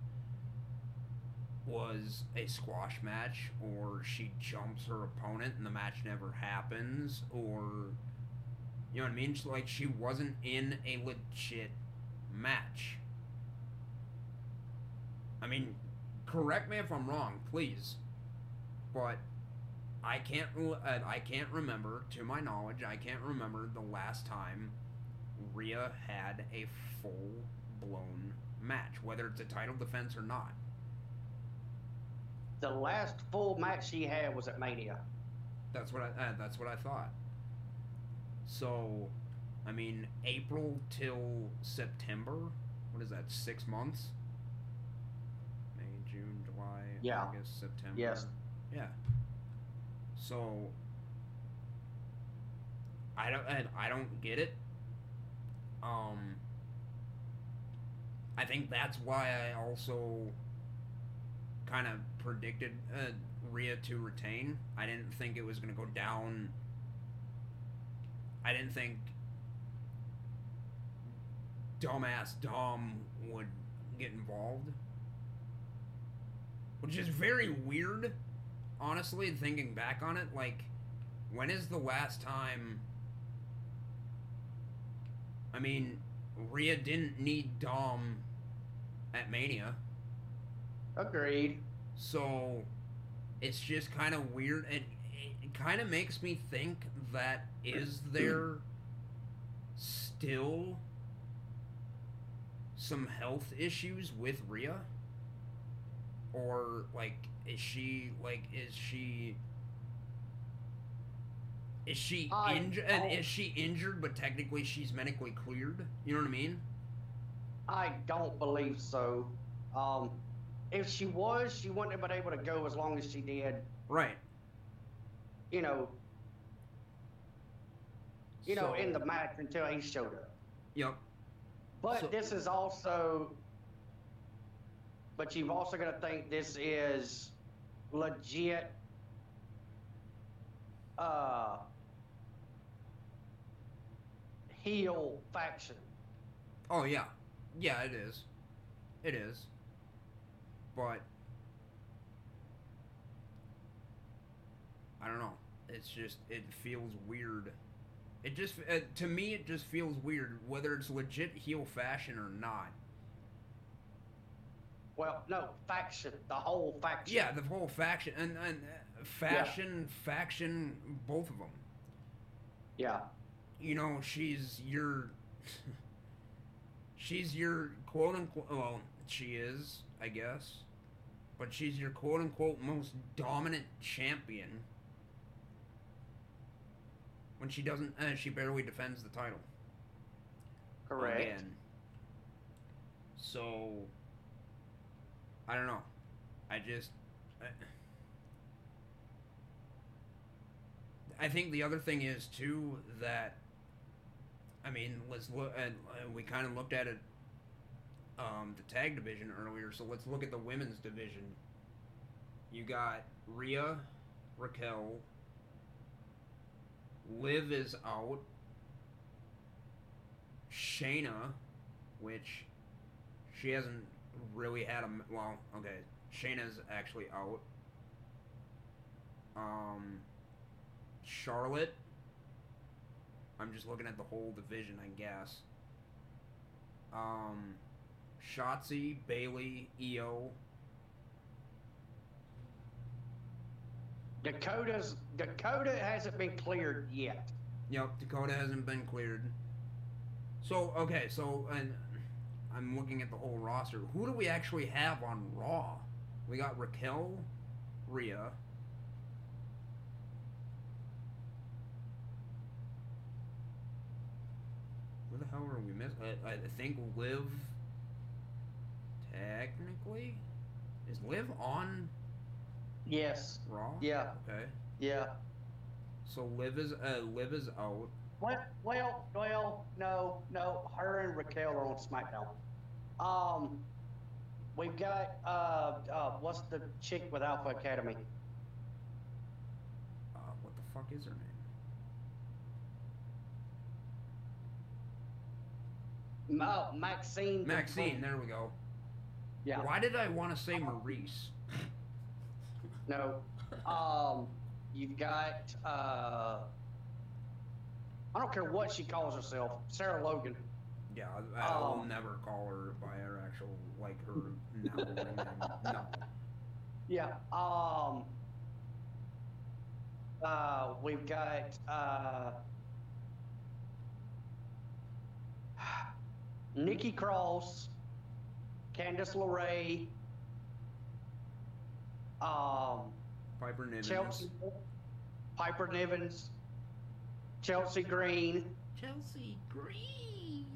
was 1.65 2.24
a 2.36 2.47
squash 2.47 2.98
match, 3.02 3.51
or 3.59 4.02
she 4.05 4.32
jumps 4.39 4.85
her 4.85 5.05
opponent 5.05 5.55
and 5.56 5.65
the 5.65 5.70
match 5.70 6.01
never 6.05 6.32
happens, 6.43 7.23
or 7.31 7.86
you 8.93 9.01
know 9.01 9.05
what 9.05 9.12
I 9.12 9.15
mean? 9.15 9.35
Like 9.47 9.66
she 9.66 9.86
wasn't 9.86 10.36
in 10.44 10.77
a 10.85 11.02
legit 11.06 11.70
match. 12.35 12.98
I 15.40 15.47
mean, 15.47 15.74
correct 16.27 16.69
me 16.69 16.77
if 16.77 16.93
I'm 16.93 17.09
wrong, 17.09 17.40
please, 17.51 17.94
but 18.93 19.16
I 20.05 20.19
can't. 20.19 20.51
Uh, 20.59 20.98
I 21.06 21.20
can't 21.20 21.48
remember, 21.48 22.02
to 22.10 22.24
my 22.24 22.40
knowledge, 22.40 22.85
I 22.86 22.97
can't 22.97 23.23
remember 23.23 23.70
the 23.73 23.81
last 23.81 24.27
time 24.27 24.70
Rhea 25.59 25.90
had 26.06 26.44
a 26.55 26.66
full 27.02 27.35
blown 27.82 28.32
match, 28.62 28.94
whether 29.02 29.26
it's 29.26 29.40
a 29.40 29.44
title 29.44 29.74
defense 29.74 30.16
or 30.16 30.22
not. 30.22 30.52
The 32.60 32.70
last 32.70 33.16
full 33.32 33.59
match 33.59 33.90
she 33.90 34.05
had 34.05 34.35
was 34.36 34.47
at 34.47 34.60
Mania. 34.60 34.98
That's 35.72 35.93
what 35.93 36.02
I. 36.02 36.22
Uh, 36.22 36.32
that's 36.39 36.59
what 36.60 36.68
I 36.68 36.76
thought. 36.76 37.10
So, 38.47 39.09
I 39.66 39.72
mean, 39.72 40.06
April 40.24 40.78
till 40.90 41.51
September. 41.62 42.36
What 42.93 43.02
is 43.02 43.10
that? 43.10 43.24
Six 43.26 43.66
months. 43.66 44.06
May, 45.76 45.85
June, 46.10 46.44
July, 46.44 46.82
yeah. 47.02 47.22
August, 47.22 47.59
September. 47.59 48.01
Yes. 48.01 48.26
Yeah. 48.74 48.86
So 50.16 50.68
I 53.16 53.30
don't 53.30 53.43
and 53.48 53.68
I 53.76 53.89
don't 53.89 54.20
get 54.20 54.39
it. 54.39 54.55
Um 55.83 56.37
I 58.37 58.45
think 58.45 58.71
that's 58.71 58.99
why 59.05 59.31
I 59.31 59.61
also 59.61 60.19
kind 61.67 61.87
of 61.87 61.95
predicted 62.25 62.73
uh, 62.95 63.11
Rhea 63.51 63.77
to 63.77 63.99
retain. 63.99 64.59
I 64.77 64.87
didn't 64.87 65.13
think 65.15 65.37
it 65.37 65.45
was 65.45 65.59
going 65.59 65.75
to 65.75 65.79
go 65.79 65.87
down. 65.87 66.51
I 68.45 68.53
didn't 68.53 68.73
think 68.73 68.99
dumbass 71.81 72.41
Dom 72.41 73.01
would 73.29 73.49
get 73.99 74.13
involved. 74.13 74.71
Which 76.81 76.97
is 76.97 77.09
very 77.09 77.51
weird 77.51 78.13
honestly, 78.81 79.31
thinking 79.31 79.75
back 79.75 80.03
on 80.03 80.17
it, 80.17 80.29
like, 80.35 80.65
when 81.33 81.51
is 81.51 81.69
the 81.69 81.79
last 81.79 82.23
time? 82.23 82.81
I 85.59 85.60
mean, 85.60 85.98
Rhea 86.52 86.76
didn't 86.76 87.18
need 87.18 87.59
Dom 87.59 88.18
at 89.12 89.28
Mania. 89.28 89.74
Agreed. 90.97 91.59
So, 91.97 92.62
it's 93.40 93.59
just 93.59 93.90
kind 93.90 94.14
of 94.14 94.32
weird. 94.32 94.66
It, 94.70 94.85
it 95.43 95.52
kind 95.55 95.80
of 95.80 95.90
makes 95.90 96.22
me 96.22 96.40
think 96.48 96.85
that 97.12 97.47
is 97.64 98.02
there 98.12 98.59
still 99.76 100.78
some 102.76 103.09
health 103.09 103.52
issues 103.59 104.12
with 104.16 104.40
Rhea? 104.48 104.76
Or, 106.32 106.85
like, 106.94 107.16
is 107.48 107.59
she 107.59 108.10
like 108.22 108.43
is 108.52 108.74
she 108.74 109.35
is 111.89 111.97
she 111.97 112.31
injured 112.51 112.85
is 113.10 113.24
she 113.24 113.52
injured 113.56 114.01
but 114.01 114.15
technically 114.15 114.65
she's 114.65 114.93
medically 114.93 115.32
cleared? 115.32 115.85
You 116.05 116.15
know 116.15 116.20
what 116.20 116.28
i 116.28 116.31
mean? 116.31 116.60
I 117.69 117.93
don't 118.06 118.39
believe 118.39 118.81
so. 118.81 119.27
Um 119.77 120.10
if 120.70 120.89
she 120.89 121.06
was 121.06 121.59
she 121.59 121.70
wouldn't 121.70 121.93
have 121.93 122.01
been 122.01 122.12
able 122.12 122.31
to 122.31 122.36
go 122.36 122.66
as 122.66 122.74
long 122.74 122.98
as 122.98 123.10
she 123.10 123.20
did. 123.20 123.56
Right. 123.89 124.16
You 125.51 125.62
know. 125.62 125.89
You 128.44 128.55
so, 128.55 128.60
know 128.60 128.74
in 128.74 128.93
the 128.93 129.05
match 129.05 129.35
until 129.39 129.66
he 129.66 129.81
showed 129.81 130.15
up. 130.15 130.31
Yep 130.74 130.94
but 131.82 132.01
so, 132.01 132.06
this 132.09 132.32
is 132.32 132.47
also 132.47 133.31
but 135.16 135.35
you've 135.35 135.51
also 135.51 135.77
got 135.77 135.90
to 136.01 136.06
think 136.06 136.31
this 136.31 136.56
is 136.60 137.31
legit 137.93 138.70
uh, 140.98 141.59
heel 144.69 145.20
faction. 145.32 145.77
Oh 146.70 146.85
yeah, 146.85 147.05
yeah, 147.59 147.82
it 147.82 147.93
is. 147.95 148.23
It 149.03 149.15
is. 149.15 149.47
But 150.77 151.01
I 155.03 155.09
don't 155.09 155.19
know. 155.19 155.32
It's 155.69 155.89
just 155.89 156.19
it 156.28 156.45
feels 156.62 156.93
weird. 157.07 157.53
It 158.24 158.36
just 158.36 158.55
uh, 158.70 158.81
to 158.97 159.07
me 159.07 159.35
it 159.35 159.47
just 159.47 159.65
feels 159.65 159.97
weird 160.03 160.39
whether 160.47 160.74
it's 160.74 160.90
legit 160.90 161.35
heel 161.35 161.65
fashion 161.65 162.19
or 162.19 162.31
not. 162.40 162.69
Well, 164.97 165.23
no, 165.28 165.51
faction, 165.69 166.12
the 166.27 166.35
whole 166.35 166.77
faction. 166.82 167.16
Yeah, 167.16 167.31
the 167.31 167.43
whole 167.43 167.69
faction 167.69 168.15
and 168.19 168.36
and 168.45 168.61
uh, 168.65 169.05
fashion, 169.05 169.86
yeah. 169.89 170.12
faction, 170.12 170.77
both 171.07 171.31
of 171.31 171.39
them. 171.39 171.49
Yeah. 172.77 172.99
You 173.60 173.74
know, 173.74 173.98
she's 174.02 174.60
your. 174.66 175.10
she's 176.97 177.35
your 177.35 177.70
quote 177.86 178.14
unquote. 178.14 178.51
Well, 178.51 178.80
she 179.06 179.36
is, 179.36 179.78
I 180.01 180.09
guess, 180.09 180.59
but 181.39 181.52
she's 181.52 181.78
your 181.78 181.90
quote 181.90 182.20
unquote 182.20 182.60
most 182.60 182.93
dominant 183.16 183.64
champion. 183.80 184.60
When 187.39 187.48
she 187.48 187.62
doesn't, 187.62 187.94
uh, 188.01 188.16
she 188.16 188.30
barely 188.30 188.62
defends 188.62 189.02
the 189.02 189.09
title. 189.10 189.39
Correct. 190.89 191.20
Again. 191.20 191.55
So 193.16 193.70
I 195.48 195.55
don't 195.55 195.66
know. 195.66 195.82
I 196.51 196.59
just. 196.59 196.90
I, 197.40 197.47
I 201.20 201.28
think 201.28 201.51
the 201.52 201.62
other 201.62 201.78
thing 201.78 202.02
is 202.02 202.26
too 202.26 202.78
that. 203.01 203.36
I 204.69 204.70
mean, 204.70 205.01
let's 205.11 205.31
look. 205.35 205.55
Uh, 205.57 205.70
we 206.15 206.23
kind 206.23 206.47
of 206.47 206.55
looked 206.55 206.74
at 206.74 206.86
it, 206.86 206.99
um, 208.19 208.55
the 208.57 208.74
tag 208.74 208.97
division 208.97 209.32
earlier. 209.43 209.73
So 209.73 209.85
let's 209.89 210.07
look 210.07 210.23
at 210.23 210.31
the 210.31 210.36
women's 210.39 210.78
division. 210.78 211.23
You 212.53 212.65
got 212.65 213.05
Rhea, 213.27 213.78
Raquel. 214.36 214.97
Liv 217.19 217.51
is 217.51 217.74
out. 217.86 218.19
Shayna, 220.53 221.32
which 222.01 222.45
she 223.40 223.51
hasn't 223.51 223.85
really 224.35 224.65
had 224.65 224.85
a 224.85 224.89
well. 225.11 225.39
Okay, 225.57 225.78
Shayna's 226.15 226.59
actually 226.70 227.07
out. 227.15 227.40
Um, 229.35 230.01
Charlotte. 231.05 231.73
I'm 233.40 233.52
just 233.52 233.69
looking 233.69 233.86
at 233.86 233.97
the 233.97 234.02
whole 234.02 234.35
division, 234.35 234.78
I 234.82 234.89
guess. 234.98 235.36
Um, 236.93 237.55
Shotzi, 238.35 238.97
Bayley, 239.06 239.70
Io. 239.81 240.31
Dakota's 244.24 244.97
Dakota 245.16 245.70
hasn't 245.70 246.19
been 246.19 246.36
cleared 246.36 246.89
yet. 246.93 247.31
Yep, 247.70 248.01
Dakota 248.01 248.32
hasn't 248.32 248.66
been 248.66 248.85
cleared. 248.86 249.31
So 250.43 250.73
okay, 250.77 251.06
so 251.09 251.47
and 251.52 251.73
I'm 252.55 252.77
looking 252.77 253.02
at 253.02 253.10
the 253.10 253.16
whole 253.16 253.39
roster. 253.39 253.81
Who 253.94 254.06
do 254.06 254.12
we 254.12 254.27
actually 254.27 254.66
have 254.66 255.02
on 255.02 255.24
Raw? 255.35 255.77
We 256.28 256.36
got 256.36 256.59
Raquel, 256.59 257.12
Rhea. 257.86 258.31
The 265.19 265.27
hell 265.31 265.49
are 265.51 265.61
we 265.61 265.73
missing? 265.73 265.97
I, 266.24 266.31
I 266.31 266.36
think 266.57 266.77
Liv. 266.97 267.23
Technically, 269.12 270.15
is 270.90 270.99
Liv 271.07 271.27
on? 271.40 271.89
Yes. 272.86 273.40
Raw. 273.49 273.73
Yeah. 273.81 274.11
Okay. 274.28 274.45
Yeah. 274.78 275.07
So 276.05 276.28
Liv 276.36 276.59
is 276.59 276.73
uh, 276.73 277.01
Liv 277.15 277.32
is 277.32 277.49
out. 277.59 277.89
Well, 278.20 278.39
well, 278.65 279.07
well, 279.15 279.65
no, 279.78 280.23
no. 280.32 280.70
Her 280.77 281.01
and 281.01 281.16
Raquel 281.16 281.51
are 281.53 281.66
on 281.66 281.77
SmackDown. 281.77 282.28
Um, 283.05 283.59
we've 284.57 284.77
got 284.77 285.16
uh, 285.24 285.74
uh, 285.93 286.11
what's 286.20 286.40
the 286.51 286.61
chick 286.81 287.09
with 287.12 287.23
Alpha 287.23 287.51
Academy? 287.51 287.97
Uh, 290.16 290.20
what 290.43 290.53
the 290.57 290.62
fuck 290.74 290.86
is 290.97 291.05
her 291.05 291.11
name? 291.11 291.28
Maxine. 296.29 297.47
Maxine. 297.47 298.01
There 298.01 298.17
we 298.17 298.27
go. 298.27 298.51
Yeah. 299.45 299.61
Why 299.61 299.79
did 299.79 299.97
I 299.97 300.09
want 300.09 300.37
to 300.37 300.43
say 300.43 300.59
Maurice? 300.59 301.31
No. 302.89 303.17
Um, 303.67 304.27
you've 304.75 304.97
got. 304.97 305.55
Uh, 305.65 306.39
I 308.15 308.19
don't 308.19 308.33
care 308.33 308.45
what 308.45 308.73
she 308.73 308.83
calls 308.85 309.15
herself, 309.15 309.53
Sarah 309.69 310.03
Logan. 310.05 310.35
Yeah, 310.97 311.05
I, 311.37 311.41
I 311.41 311.59
will 311.61 311.81
Um, 311.83 311.89
never 311.89 312.19
call 312.25 312.47
her 312.49 312.73
by 312.81 312.97
her 312.99 313.21
actual 313.25 313.49
like 313.81 313.97
her 314.07 314.33
now 314.77 314.93
name. 314.93 315.29
No. 315.65 315.81
Yeah. 316.89 317.13
Um. 317.33 318.03
Uh, 320.23 320.75
we've 320.83 321.07
got. 321.07 321.57
Uh, 321.69 322.31
Nikki 326.55 326.93
Cross, 326.93 327.69
Candice 328.77 329.15
LeRae, 329.15 329.87
um, 332.20 332.81
Piper 333.41 333.66
Niven. 333.66 333.83
Chelsea, 333.83 334.31
Piper 335.37 335.69
Nivens, 335.69 336.25
Chelsea 337.43 337.83
Green, 337.83 338.45
Chelsea 338.81 339.37
Green. 339.49 340.47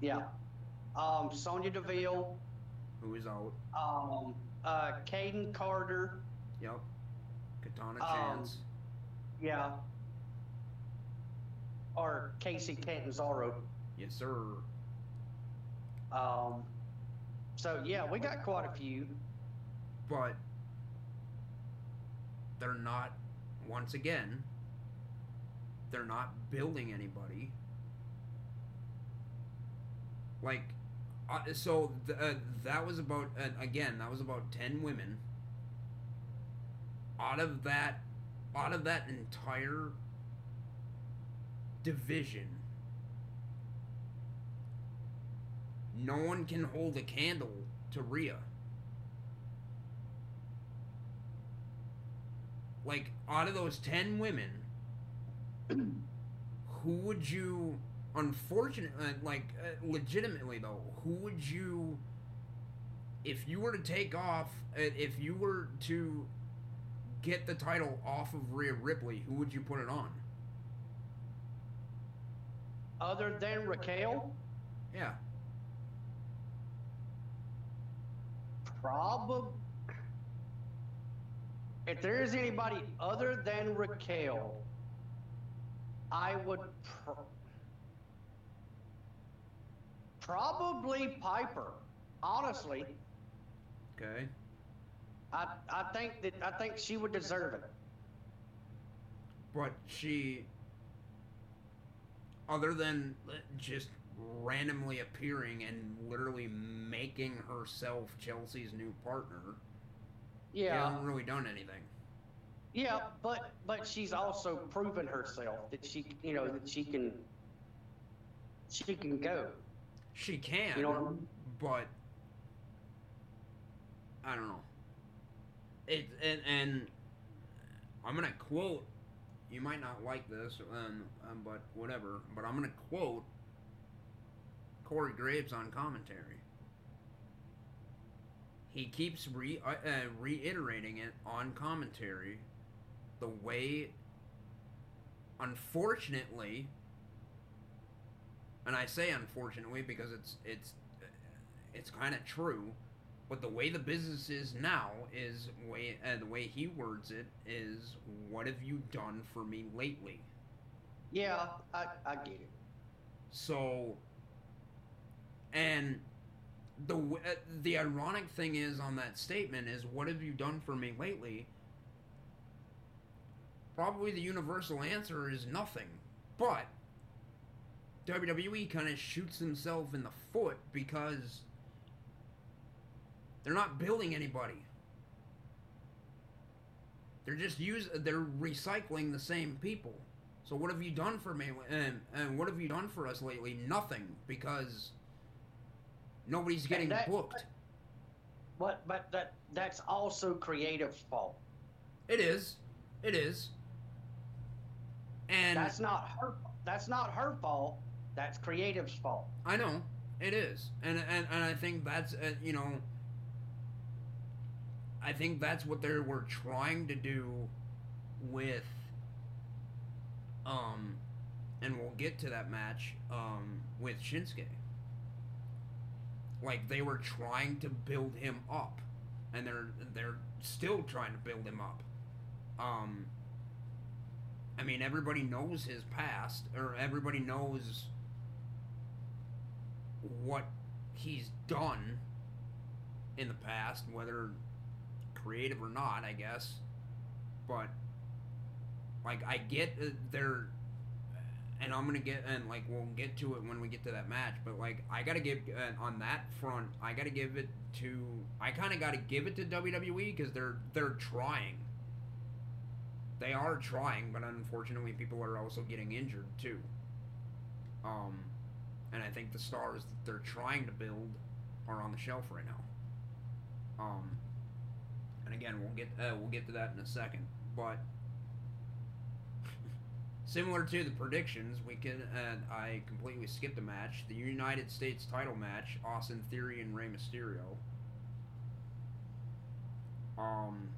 yeah, 0.00 0.22
um, 0.96 1.30
Sonya 1.32 1.70
Deville, 1.70 2.36
Who 3.00 3.14
is 3.14 3.26
out? 3.26 3.52
um, 3.76 4.34
uh, 4.64 4.92
Kayden 5.06 5.52
Carter, 5.52 6.14
Yep. 6.60 6.80
Katana 7.62 8.02
Um, 8.04 8.38
Chance. 8.38 8.58
yeah, 9.40 9.70
or 11.94 12.32
Kacy 12.40 12.80
Catanzaro. 12.80 13.54
Yes, 13.96 14.12
sir. 14.14 14.34
Um, 16.12 16.62
so 17.56 17.82
yeah, 17.84 18.04
we 18.10 18.18
got 18.18 18.42
quite 18.42 18.64
a 18.66 18.76
few. 18.76 19.06
But 20.08 20.34
they're 22.60 22.74
not. 22.74 23.12
Once 23.66 23.92
again, 23.94 24.42
they're 25.90 26.06
not 26.06 26.32
building 26.50 26.92
anybody. 26.92 27.50
Like, 30.42 30.62
uh, 31.30 31.40
so 31.52 31.92
th- 32.06 32.18
uh, 32.18 32.34
that 32.64 32.86
was 32.86 32.98
about 32.98 33.30
uh, 33.38 33.48
again. 33.60 33.98
That 33.98 34.10
was 34.10 34.20
about 34.20 34.50
ten 34.50 34.82
women. 34.82 35.18
Out 37.20 37.40
of 37.40 37.64
that, 37.64 38.00
out 38.56 38.72
of 38.72 38.84
that 38.84 39.08
entire 39.08 39.90
division, 41.82 42.46
no 45.98 46.16
one 46.16 46.44
can 46.44 46.64
hold 46.64 46.96
a 46.96 47.02
candle 47.02 47.50
to 47.92 48.02
Rhea. 48.02 48.36
Like, 52.84 53.10
out 53.28 53.48
of 53.48 53.54
those 53.54 53.78
10 53.78 54.18
women, 54.18 54.50
who 55.68 56.90
would 56.90 57.28
you, 57.28 57.78
unfortunately, 58.14 59.06
like, 59.22 59.44
uh, 59.62 59.68
legitimately 59.86 60.58
though, 60.58 60.80
who 61.04 61.10
would 61.10 61.42
you, 61.44 61.98
if 63.24 63.46
you 63.46 63.60
were 63.60 63.72
to 63.72 63.82
take 63.82 64.14
off, 64.14 64.48
uh, 64.76 64.80
if 64.80 65.20
you 65.20 65.34
were 65.34 65.68
to 65.80 66.26
get 67.20 67.46
the 67.46 67.54
title 67.54 67.98
off 68.06 68.32
of 68.32 68.54
Rhea 68.54 68.72
Ripley, 68.72 69.22
who 69.28 69.34
would 69.34 69.52
you 69.52 69.60
put 69.60 69.80
it 69.80 69.88
on? 69.88 70.08
Other 73.00 73.36
than 73.38 73.66
Raquel, 73.66 74.32
Yeah. 74.94 75.12
Probably. 78.82 79.50
If 81.86 82.02
there 82.02 82.22
is 82.22 82.34
anybody 82.34 82.80
other 83.00 83.42
than 83.44 83.74
Raquel, 83.74 84.54
I 86.12 86.36
would 86.36 86.60
pr- 87.04 87.12
probably 90.20 91.16
Piper. 91.20 91.72
Honestly, 92.22 92.84
Okay. 93.96 94.26
I 95.32 95.46
I 95.70 95.82
think 95.94 96.20
that 96.22 96.34
I 96.42 96.50
think 96.50 96.76
she 96.76 96.96
would 96.96 97.12
deserve 97.12 97.54
it. 97.54 97.62
But 99.54 99.72
she, 99.86 100.44
other 102.48 102.74
than 102.74 103.14
just 103.56 103.88
randomly 104.18 105.00
appearing 105.00 105.64
and 105.64 105.96
literally 106.08 106.48
making 106.48 107.36
herself 107.48 108.16
Chelsea's 108.18 108.72
new 108.72 108.92
partner, 109.04 109.56
she 110.54 110.74
Yeah, 110.74 110.74
hasn't 110.74 111.02
really 111.02 111.24
done 111.24 111.46
anything. 111.46 111.82
yeah, 112.72 113.00
but 113.22 113.52
but 113.66 113.86
she's 113.86 114.12
also 114.12 114.56
proven 114.56 115.06
herself 115.06 115.70
that 115.70 115.84
she 115.84 116.04
you 116.22 116.34
know 116.34 116.48
that 116.48 116.68
she 116.68 116.84
can 116.84 117.12
she 118.68 118.94
can 118.96 119.18
go. 119.18 119.50
She 120.14 120.38
can, 120.38 120.74
You 120.74 120.82
know 120.82 120.90
what 120.90 120.98
I 120.98 121.02
mean? 121.02 121.26
but 121.60 121.86
I 124.24 124.34
don't 124.34 124.48
know. 124.48 124.60
It 125.86 126.08
and, 126.22 126.40
and 126.46 126.86
I'm 128.04 128.14
gonna 128.14 128.32
quote. 128.38 128.86
You 129.50 129.60
might 129.60 129.80
not 129.80 130.02
like 130.04 130.28
this, 130.28 130.60
um, 130.70 131.04
um, 131.30 131.42
but 131.44 131.62
whatever. 131.74 132.22
But 132.34 132.44
I'm 132.44 132.54
gonna 132.54 132.72
quote 132.88 133.24
Corey 134.88 135.12
Graves 135.12 135.52
on 135.52 135.70
commentary. 135.70 136.40
He 138.70 138.86
keeps 138.86 139.28
re 139.28 139.60
uh, 139.64 139.70
uh, 139.86 139.90
reiterating 140.18 140.96
it 140.96 141.12
on 141.26 141.52
commentary. 141.52 142.38
The 143.20 143.28
way, 143.28 143.90
unfortunately, 145.40 146.68
and 148.66 148.74
I 148.74 148.86
say 148.86 149.10
unfortunately 149.10 149.82
because 149.82 150.12
it's 150.12 150.36
it's 150.46 150.72
it's 151.74 151.90
kind 151.90 152.14
of 152.14 152.24
true. 152.24 152.72
But 153.28 153.42
the 153.42 153.48
way 153.48 153.68
the 153.68 153.78
business 153.78 154.30
is 154.30 154.54
now 154.58 154.92
is 155.12 155.50
way 155.68 155.98
uh, 156.02 156.18
the 156.18 156.24
way 156.24 156.46
he 156.46 156.68
words 156.68 157.10
it 157.10 157.26
is 157.46 157.96
what 158.30 158.46
have 158.46 158.62
you 158.62 158.80
done 158.90 159.20
for 159.34 159.44
me 159.44 159.66
lately? 159.74 160.20
Yeah, 161.12 161.48
I 161.74 161.86
I 162.06 162.14
get 162.14 162.40
it. 162.40 162.48
So 163.30 163.98
and 165.52 166.00
the 166.86 166.94
uh, 166.96 167.34
the 167.62 167.78
ironic 167.78 168.28
thing 168.30 168.54
is 168.54 168.78
on 168.80 168.96
that 168.96 169.18
statement 169.18 169.68
is 169.68 169.84
what 169.84 170.08
have 170.08 170.22
you 170.22 170.32
done 170.32 170.60
for 170.64 170.76
me 170.76 170.92
lately? 170.98 171.46
Probably 173.74 174.10
the 174.10 174.20
universal 174.20 174.82
answer 174.82 175.30
is 175.30 175.46
nothing. 175.46 175.86
But 176.36 176.66
WWE 178.06 178.70
kind 178.70 178.88
of 178.88 178.98
shoots 178.98 179.38
themselves 179.38 179.94
in 179.94 180.02
the 180.02 180.10
foot 180.32 180.56
because 180.72 181.40
they're 183.44 183.54
not 183.54 183.78
building 183.78 184.14
anybody. 184.14 184.62
They're 187.24 187.34
just 187.34 187.60
use 187.60 187.88
they're 187.94 188.26
recycling 188.40 189.12
the 189.12 189.18
same 189.18 189.58
people. 189.60 189.94
So 190.44 190.56
what 190.56 190.70
have 190.70 190.82
you 190.82 190.90
done 190.90 191.18
for 191.18 191.34
me 191.34 191.50
and 191.68 192.00
and 192.14 192.38
what 192.38 192.48
have 192.48 192.60
you 192.60 192.68
done 192.68 192.88
for 192.88 193.06
us 193.06 193.20
lately? 193.20 193.58
Nothing 193.66 194.16
because 194.26 194.92
nobody's 196.28 196.66
getting 196.66 196.88
that- 196.90 197.10
booked. 197.10 197.44
But 198.58 198.86
but 198.88 199.10
that 199.12 199.34
that's 199.54 199.80
also 199.86 200.34
creative's 200.34 201.00
fault. 201.10 201.36
It 202.08 202.20
is. 202.20 202.56
It 203.02 203.14
is. 203.14 203.50
And 205.28 205.56
That's 205.56 205.78
not 205.78 206.08
her. 206.20 206.34
That's 206.64 206.88
not 206.88 207.12
her 207.12 207.36
fault. 207.40 207.76
That's 208.16 208.38
creative's 208.38 208.94
fault. 208.94 209.26
I 209.46 209.56
know 209.56 209.82
it 210.20 210.34
is, 210.34 210.70
and 210.82 210.98
and, 211.08 211.26
and 211.30 211.44
I 211.44 211.54
think 211.54 211.84
that's 211.84 212.14
uh, 212.14 212.34
you 212.42 212.52
know, 212.52 212.66
I 215.04 215.12
think 215.12 215.40
that's 215.40 215.64
what 215.64 215.80
they 215.82 215.98
were 215.98 216.24
trying 216.28 216.88
to 216.88 216.94
do 216.94 217.26
with, 218.30 218.64
um, 220.44 220.96
and 221.62 221.78
we'll 221.78 221.94
get 221.96 222.18
to 222.20 222.30
that 222.30 222.50
match 222.50 222.94
um 223.10 223.60
with 223.78 224.00
Shinsuke. 224.00 224.46
Like 226.42 226.68
they 226.68 226.82
were 226.82 226.98
trying 226.98 227.58
to 227.60 227.68
build 227.68 228.14
him 228.16 228.40
up, 228.50 228.80
and 229.34 229.46
they're 229.46 229.68
they're 229.94 230.18
still 230.42 230.82
trying 230.82 231.12
to 231.12 231.18
build 231.18 231.44
him 231.44 231.60
up. 231.60 231.82
Um. 232.58 233.06
I 234.60 234.64
mean, 234.64 234.82
everybody 234.82 235.22
knows 235.22 235.64
his 235.66 235.82
past, 235.96 236.42
or 236.56 236.74
everybody 236.76 237.20
knows 237.20 237.84
what 240.24 240.46
he's 240.94 241.30
done 241.46 242.00
in 243.16 243.28
the 243.28 243.34
past, 243.34 243.84
whether 243.92 244.30
creative 245.14 245.62
or 245.62 245.68
not, 245.68 246.02
I 246.04 246.12
guess. 246.12 246.54
But 247.46 247.68
like 249.04 249.24
I 249.26 249.38
get 249.38 249.74
uh, 249.80 249.90
their, 250.10 250.48
and 251.60 251.72
I'm 251.72 251.86
gonna 251.86 251.98
get 251.98 252.24
and 252.26 252.48
like 252.48 252.62
we'll 252.68 252.88
get 252.96 253.16
to 253.18 253.34
it 253.34 253.42
when 253.42 253.60
we 253.60 253.68
get 253.68 253.84
to 253.84 253.92
that 253.92 254.08
match. 254.08 254.34
But 254.44 254.58
like 254.58 254.84
I 254.90 255.02
gotta 255.02 255.20
give 255.20 255.38
uh, 255.48 255.82
on 255.82 255.98
that 255.98 256.26
front, 256.40 256.68
I 256.82 256.92
gotta 256.92 257.10
give 257.10 257.36
it 257.36 257.48
to 257.80 257.98
I 258.40 258.50
kind 258.50 258.72
of 258.72 258.80
gotta 258.80 258.98
give 258.98 259.26
it 259.26 259.36
to 259.36 259.44
WWE 259.44 260.16
because 260.16 260.32
they're 260.32 260.56
they're 260.74 260.96
trying. 260.98 261.56
They 263.20 263.32
are 263.32 263.56
trying, 263.56 264.12
but 264.12 264.22
unfortunately, 264.22 264.92
people 264.92 265.22
are 265.22 265.38
also 265.38 265.62
getting 265.62 265.92
injured 265.92 266.26
too. 266.40 266.58
Um, 267.84 268.18
and 268.92 269.02
I 269.02 269.08
think 269.08 269.32
the 269.32 269.38
stars 269.40 269.82
that 269.82 270.06
they're 270.06 270.22
trying 270.24 270.66
to 270.66 270.72
build 270.72 271.08
are 271.66 271.82
on 271.82 271.90
the 271.90 271.98
shelf 271.98 272.24
right 272.30 272.44
now. 272.44 273.84
Um, 273.84 274.10
and 275.26 275.34
again, 275.34 275.60
we'll 275.60 275.70
get 275.70 275.88
uh, 276.00 276.14
we'll 276.18 276.30
get 276.30 276.46
to 276.46 276.52
that 276.52 276.72
in 276.74 276.80
a 276.80 276.86
second. 276.86 277.26
But 277.56 277.78
similar 280.28 280.62
to 280.62 280.84
the 280.84 280.90
predictions, 280.90 281.58
we 281.66 281.74
can 281.74 282.02
I 282.52 282.82
completely 282.86 283.26
skipped 283.26 283.58
a 283.58 283.62
match, 283.62 284.04
the 284.08 284.14
United 284.14 284.70
States 284.70 285.06
title 285.10 285.34
match, 285.34 285.78
Austin 285.84 286.22
Theory 286.30 286.60
and 286.60 286.76
Rey 286.76 286.86
Mysterio. 286.86 287.56
Um, 290.18 290.68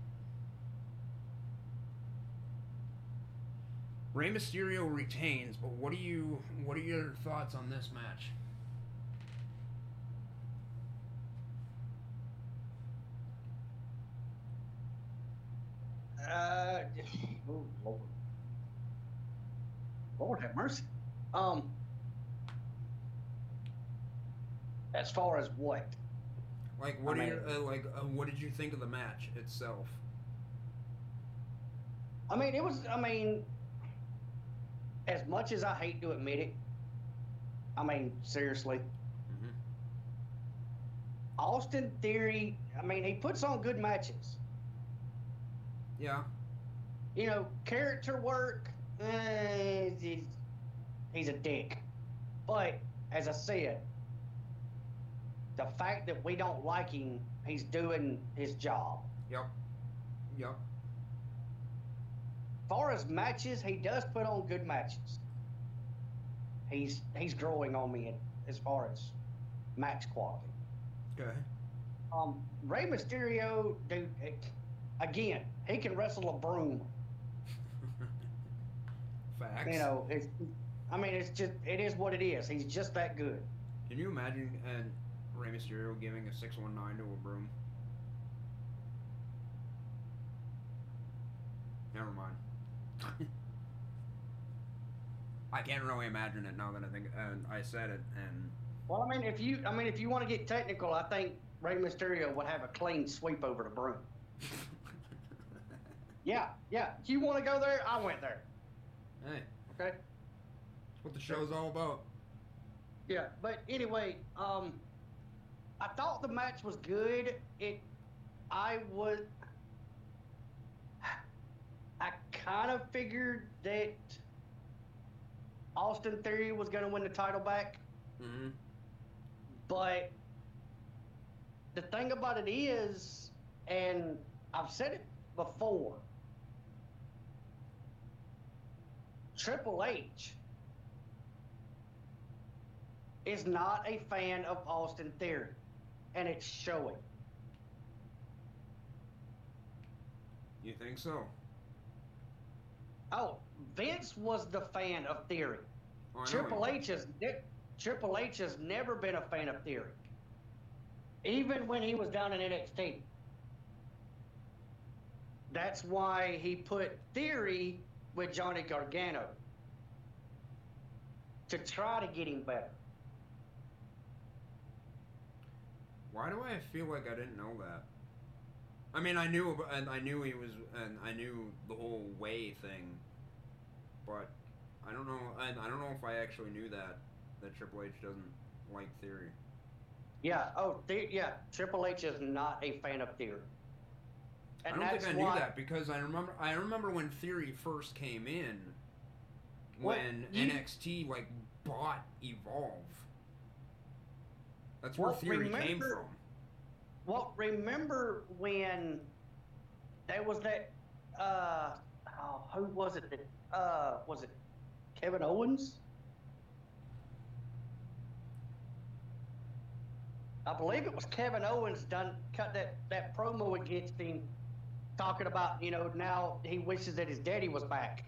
Rey 4.14 4.30
Mysterio 4.30 4.84
retains, 4.94 5.56
but 5.56 5.70
what 5.72 5.90
do 5.92 5.98
you 5.98 6.42
what 6.64 6.76
are 6.76 6.80
your 6.80 7.14
thoughts 7.24 7.54
on 7.56 7.70
this 7.70 7.90
match? 7.92 8.30
Uh, 16.28 16.82
oh, 17.48 17.64
Lord. 17.84 18.00
Lord 20.20 20.40
have 20.42 20.54
mercy. 20.54 20.82
Um, 21.34 21.62
as 24.94 25.10
far 25.10 25.38
as 25.38 25.48
what? 25.56 25.86
Like, 26.80 27.02
what 27.02 27.16
I 27.16 27.20
are 27.20 27.24
mean- 27.24 27.28
your 27.28 27.48
uh, 27.48 27.58
like? 27.60 27.84
Uh, 27.86 28.00
what 28.06 28.28
did 28.28 28.40
you 28.40 28.50
think 28.50 28.72
of 28.72 28.80
the 28.80 28.86
match 28.86 29.30
itself? 29.36 29.88
I 32.30 32.36
mean, 32.36 32.54
it 32.54 32.62
was. 32.62 32.82
I 32.92 33.00
mean, 33.00 33.42
as 35.08 35.26
much 35.26 35.52
as 35.52 35.64
I 35.64 35.74
hate 35.74 36.00
to 36.02 36.12
admit 36.12 36.38
it, 36.38 36.54
I 37.76 37.82
mean, 37.82 38.12
seriously, 38.22 38.76
Mm-hmm. 38.78 39.48
Austin 41.38 41.90
Theory. 42.02 42.56
I 42.78 42.84
mean, 42.84 43.04
he 43.04 43.14
puts 43.14 43.42
on 43.42 43.60
good 43.62 43.78
matches. 43.78 44.36
Yeah, 45.98 46.22
You 47.14 47.26
know, 47.26 47.46
character 47.66 48.18
work. 48.22 48.69
He's, 49.00 50.18
he's 51.12 51.28
a 51.28 51.32
dick. 51.32 51.78
But 52.46 52.78
as 53.12 53.28
I 53.28 53.32
said, 53.32 53.80
the 55.56 55.66
fact 55.78 56.06
that 56.06 56.22
we 56.24 56.36
don't 56.36 56.64
like 56.64 56.90
him, 56.90 57.20
he's 57.46 57.62
doing 57.64 58.18
his 58.36 58.54
job. 58.54 59.00
yep, 59.30 59.46
yep. 60.38 60.56
far 62.68 62.92
as 62.92 63.06
matches, 63.06 63.60
he 63.60 63.74
does 63.76 64.04
put 64.14 64.26
on 64.26 64.46
good 64.46 64.66
matches. 64.66 65.18
He's 66.70 67.02
he's 67.16 67.34
growing 67.34 67.74
on 67.74 67.90
me 67.90 68.14
as 68.48 68.58
far 68.58 68.88
as 68.92 69.10
match 69.76 70.08
quality. 70.12 70.46
Okay. 71.18 71.30
Um, 72.12 72.40
Rey 72.66 72.86
Mysterio, 72.86 73.76
dude, 73.88 74.08
again, 75.00 75.42
he 75.66 75.78
can 75.78 75.94
wrestle 75.96 76.28
a 76.30 76.38
broom. 76.38 76.80
Facts. 79.40 79.72
You 79.72 79.78
know, 79.78 80.06
it's. 80.10 80.26
I 80.92 80.96
mean, 80.96 81.14
it's 81.14 81.30
just 81.30 81.52
it 81.66 81.80
is 81.80 81.96
what 81.96 82.14
it 82.14 82.22
is. 82.22 82.46
He's 82.48 82.64
just 82.64 82.94
that 82.94 83.16
good. 83.16 83.40
Can 83.88 83.98
you 83.98 84.08
imagine 84.08 84.50
and 84.68 84.90
Rey 85.34 85.48
Mysterio 85.48 85.98
giving 86.00 86.26
a 86.28 86.34
six 86.34 86.58
one 86.58 86.74
nine 86.74 86.96
to 86.98 87.02
a 87.02 87.16
broom? 87.24 87.48
Never 91.94 92.10
mind. 92.12 92.34
I 95.52 95.62
can't 95.62 95.82
really 95.82 96.06
imagine 96.06 96.46
it 96.46 96.56
now 96.56 96.70
that 96.72 96.84
I 96.84 96.92
think 96.92 97.06
and 97.18 97.44
I 97.50 97.60
said 97.62 97.90
it 97.90 98.00
and 98.16 98.50
Well, 98.86 99.02
I 99.02 99.08
mean, 99.08 99.26
if 99.26 99.40
you, 99.40 99.58
I 99.66 99.72
mean, 99.72 99.88
if 99.88 99.98
you 99.98 100.08
want 100.08 100.22
to 100.22 100.28
get 100.28 100.46
technical, 100.46 100.94
I 100.94 101.02
think 101.02 101.32
Rey 101.60 101.76
Mysterio 101.76 102.32
would 102.34 102.46
have 102.46 102.62
a 102.62 102.68
clean 102.68 103.08
sweep 103.08 103.42
over 103.42 103.64
the 103.64 103.70
broom. 103.70 103.96
Yeah, 106.22 106.48
yeah. 106.70 106.90
If 107.02 107.08
you 107.08 107.18
want 107.18 107.38
to 107.38 107.42
go 107.44 107.58
there, 107.58 107.80
I 107.88 107.98
went 107.98 108.20
there. 108.20 108.42
Hey, 109.24 109.42
Okay. 109.72 109.92
that's 110.92 111.04
what 111.04 111.14
the 111.14 111.20
show's 111.20 111.52
all 111.52 111.68
about. 111.68 112.02
Yeah, 113.08 113.26
but 113.42 113.62
anyway, 113.68 114.16
um, 114.36 114.80
I 115.80 115.88
thought 115.88 116.22
the 116.22 116.28
match 116.28 116.62
was 116.62 116.76
good. 116.76 117.34
It, 117.58 117.80
I 118.50 118.78
was, 118.92 119.18
I 122.00 122.10
kind 122.32 122.70
of 122.70 122.82
figured 122.90 123.48
that 123.62 123.94
Austin 125.76 126.22
Theory 126.22 126.52
was 126.52 126.68
going 126.68 126.84
to 126.84 126.90
win 126.90 127.02
the 127.02 127.08
title 127.08 127.40
back, 127.40 127.78
Mm-hmm. 128.22 128.48
but 129.68 130.10
the 131.74 131.82
thing 131.82 132.12
about 132.12 132.36
it 132.36 132.50
is, 132.50 133.30
and 133.66 134.18
I've 134.52 134.70
said 134.70 134.92
it 134.92 135.06
before, 135.36 135.96
Triple 139.40 139.82
H 139.84 140.34
is 143.24 143.46
not 143.46 143.86
a 143.88 144.00
fan 144.10 144.44
of 144.44 144.58
Austin 144.66 145.10
Theory, 145.18 145.48
and 146.14 146.28
it's 146.28 146.44
showing. 146.44 146.94
You 150.62 150.74
think 150.74 150.98
so? 150.98 151.24
Oh, 153.12 153.38
Vince 153.74 154.14
was 154.14 154.46
the 154.50 154.60
fan 154.74 155.06
of 155.06 155.26
Theory. 155.26 155.58
Oh, 156.14 156.24
Triple 156.26 156.66
H 156.66 156.88
has 156.88 157.06
ne- 157.22 157.40
Triple 157.78 158.18
H 158.18 158.36
has 158.38 158.58
never 158.58 158.94
been 158.94 159.14
a 159.14 159.22
fan 159.22 159.48
of 159.48 159.62
Theory, 159.62 159.92
even 161.24 161.66
when 161.66 161.82
he 161.82 161.94
was 161.94 162.08
down 162.08 162.34
in 162.34 162.40
NXT. 162.42 162.96
That's 165.52 165.82
why 165.82 166.38
he 166.42 166.56
put 166.56 166.98
Theory 167.14 167.80
with 168.14 168.32
Johnny 168.32 168.62
Gargano 168.62 169.24
to 171.48 171.58
try 171.58 172.04
to 172.04 172.06
get 172.12 172.28
him 172.28 172.42
better. 172.42 172.70
Why 176.12 176.28
do 176.30 176.42
I 176.42 176.58
feel 176.72 176.86
like 176.86 177.06
I 177.10 177.14
didn't 177.14 177.36
know 177.36 177.52
that? 177.60 177.84
I 178.92 179.00
mean, 179.00 179.16
I 179.16 179.28
knew, 179.28 179.56
and 179.72 179.88
I 179.88 180.00
knew 180.00 180.22
he 180.22 180.34
was, 180.34 180.50
and 180.84 180.98
I 181.04 181.12
knew 181.12 181.50
the 181.68 181.74
whole 181.74 182.04
way 182.18 182.56
thing, 182.60 182.98
but 184.06 184.28
I 184.88 184.92
don't 184.92 185.06
know, 185.06 185.20
and 185.40 185.58
I 185.58 185.68
don't 185.68 185.78
know 185.78 185.94
if 185.96 186.04
I 186.04 186.16
actually 186.16 186.50
knew 186.50 186.68
that 186.70 186.98
that 187.42 187.56
Triple 187.56 187.82
H 187.82 187.92
doesn't 188.02 188.30
like 188.72 188.88
Theory. 189.00 189.30
Yeah. 190.22 190.50
Oh, 190.56 190.80
the- 190.86 191.08
yeah. 191.10 191.30
Triple 191.52 191.86
H 191.86 192.04
is 192.04 192.20
not 192.20 192.58
a 192.62 192.72
fan 192.80 193.00
of 193.00 193.16
Theory. 193.16 193.40
I 194.64 194.70
don't 194.70 194.88
think 194.90 195.08
I 195.08 195.12
knew 195.12 195.24
that 195.24 195.56
because 195.56 195.90
I 195.90 195.98
remember, 195.98 196.32
I 196.38 196.52
remember 196.52 196.90
when 196.90 197.08
Theory 197.08 197.52
first 197.52 197.94
came 197.94 198.26
in, 198.26 198.60
Well, 199.80 199.96
when 199.96 200.26
you- 200.32 200.50
NXT 200.50 201.08
like 201.08 201.26
bought 201.64 202.04
Evolve. 202.22 202.74
That's 204.82 204.98
where 204.98 205.10
Well, 205.10 205.18
Theory 205.18 205.48
came 205.50 205.78
from. 205.80 206.04
Well, 207.06 207.32
remember 207.36 208.24
when 208.38 209.00
there 210.06 210.22
was 210.22 210.40
that? 210.40 210.70
Uh, 211.18 211.76
oh, 212.20 212.42
who 212.54 212.64
was 212.66 212.96
it? 212.96 213.10
That 213.10 213.26
uh, 213.56 213.98
was 214.06 214.22
it 214.22 214.30
Kevin 215.00 215.22
Owens? 215.22 215.80
I 220.46 220.54
believe 220.54 220.86
it 220.86 220.94
was 220.94 221.04
Kevin 221.06 221.44
Owens 221.44 221.82
done 221.84 222.16
cut 222.36 222.54
that 222.54 222.76
that 222.88 223.16
promo 223.16 223.60
against 223.60 223.98
him, 223.98 224.22
talking 225.00 225.26
about 225.26 225.62
you 225.62 225.70
know 225.70 225.90
now 225.94 226.36
he 226.44 226.58
wishes 226.58 226.94
that 226.96 227.08
his 227.08 227.18
daddy 227.18 227.48
was 227.48 227.64
back. 227.64 228.04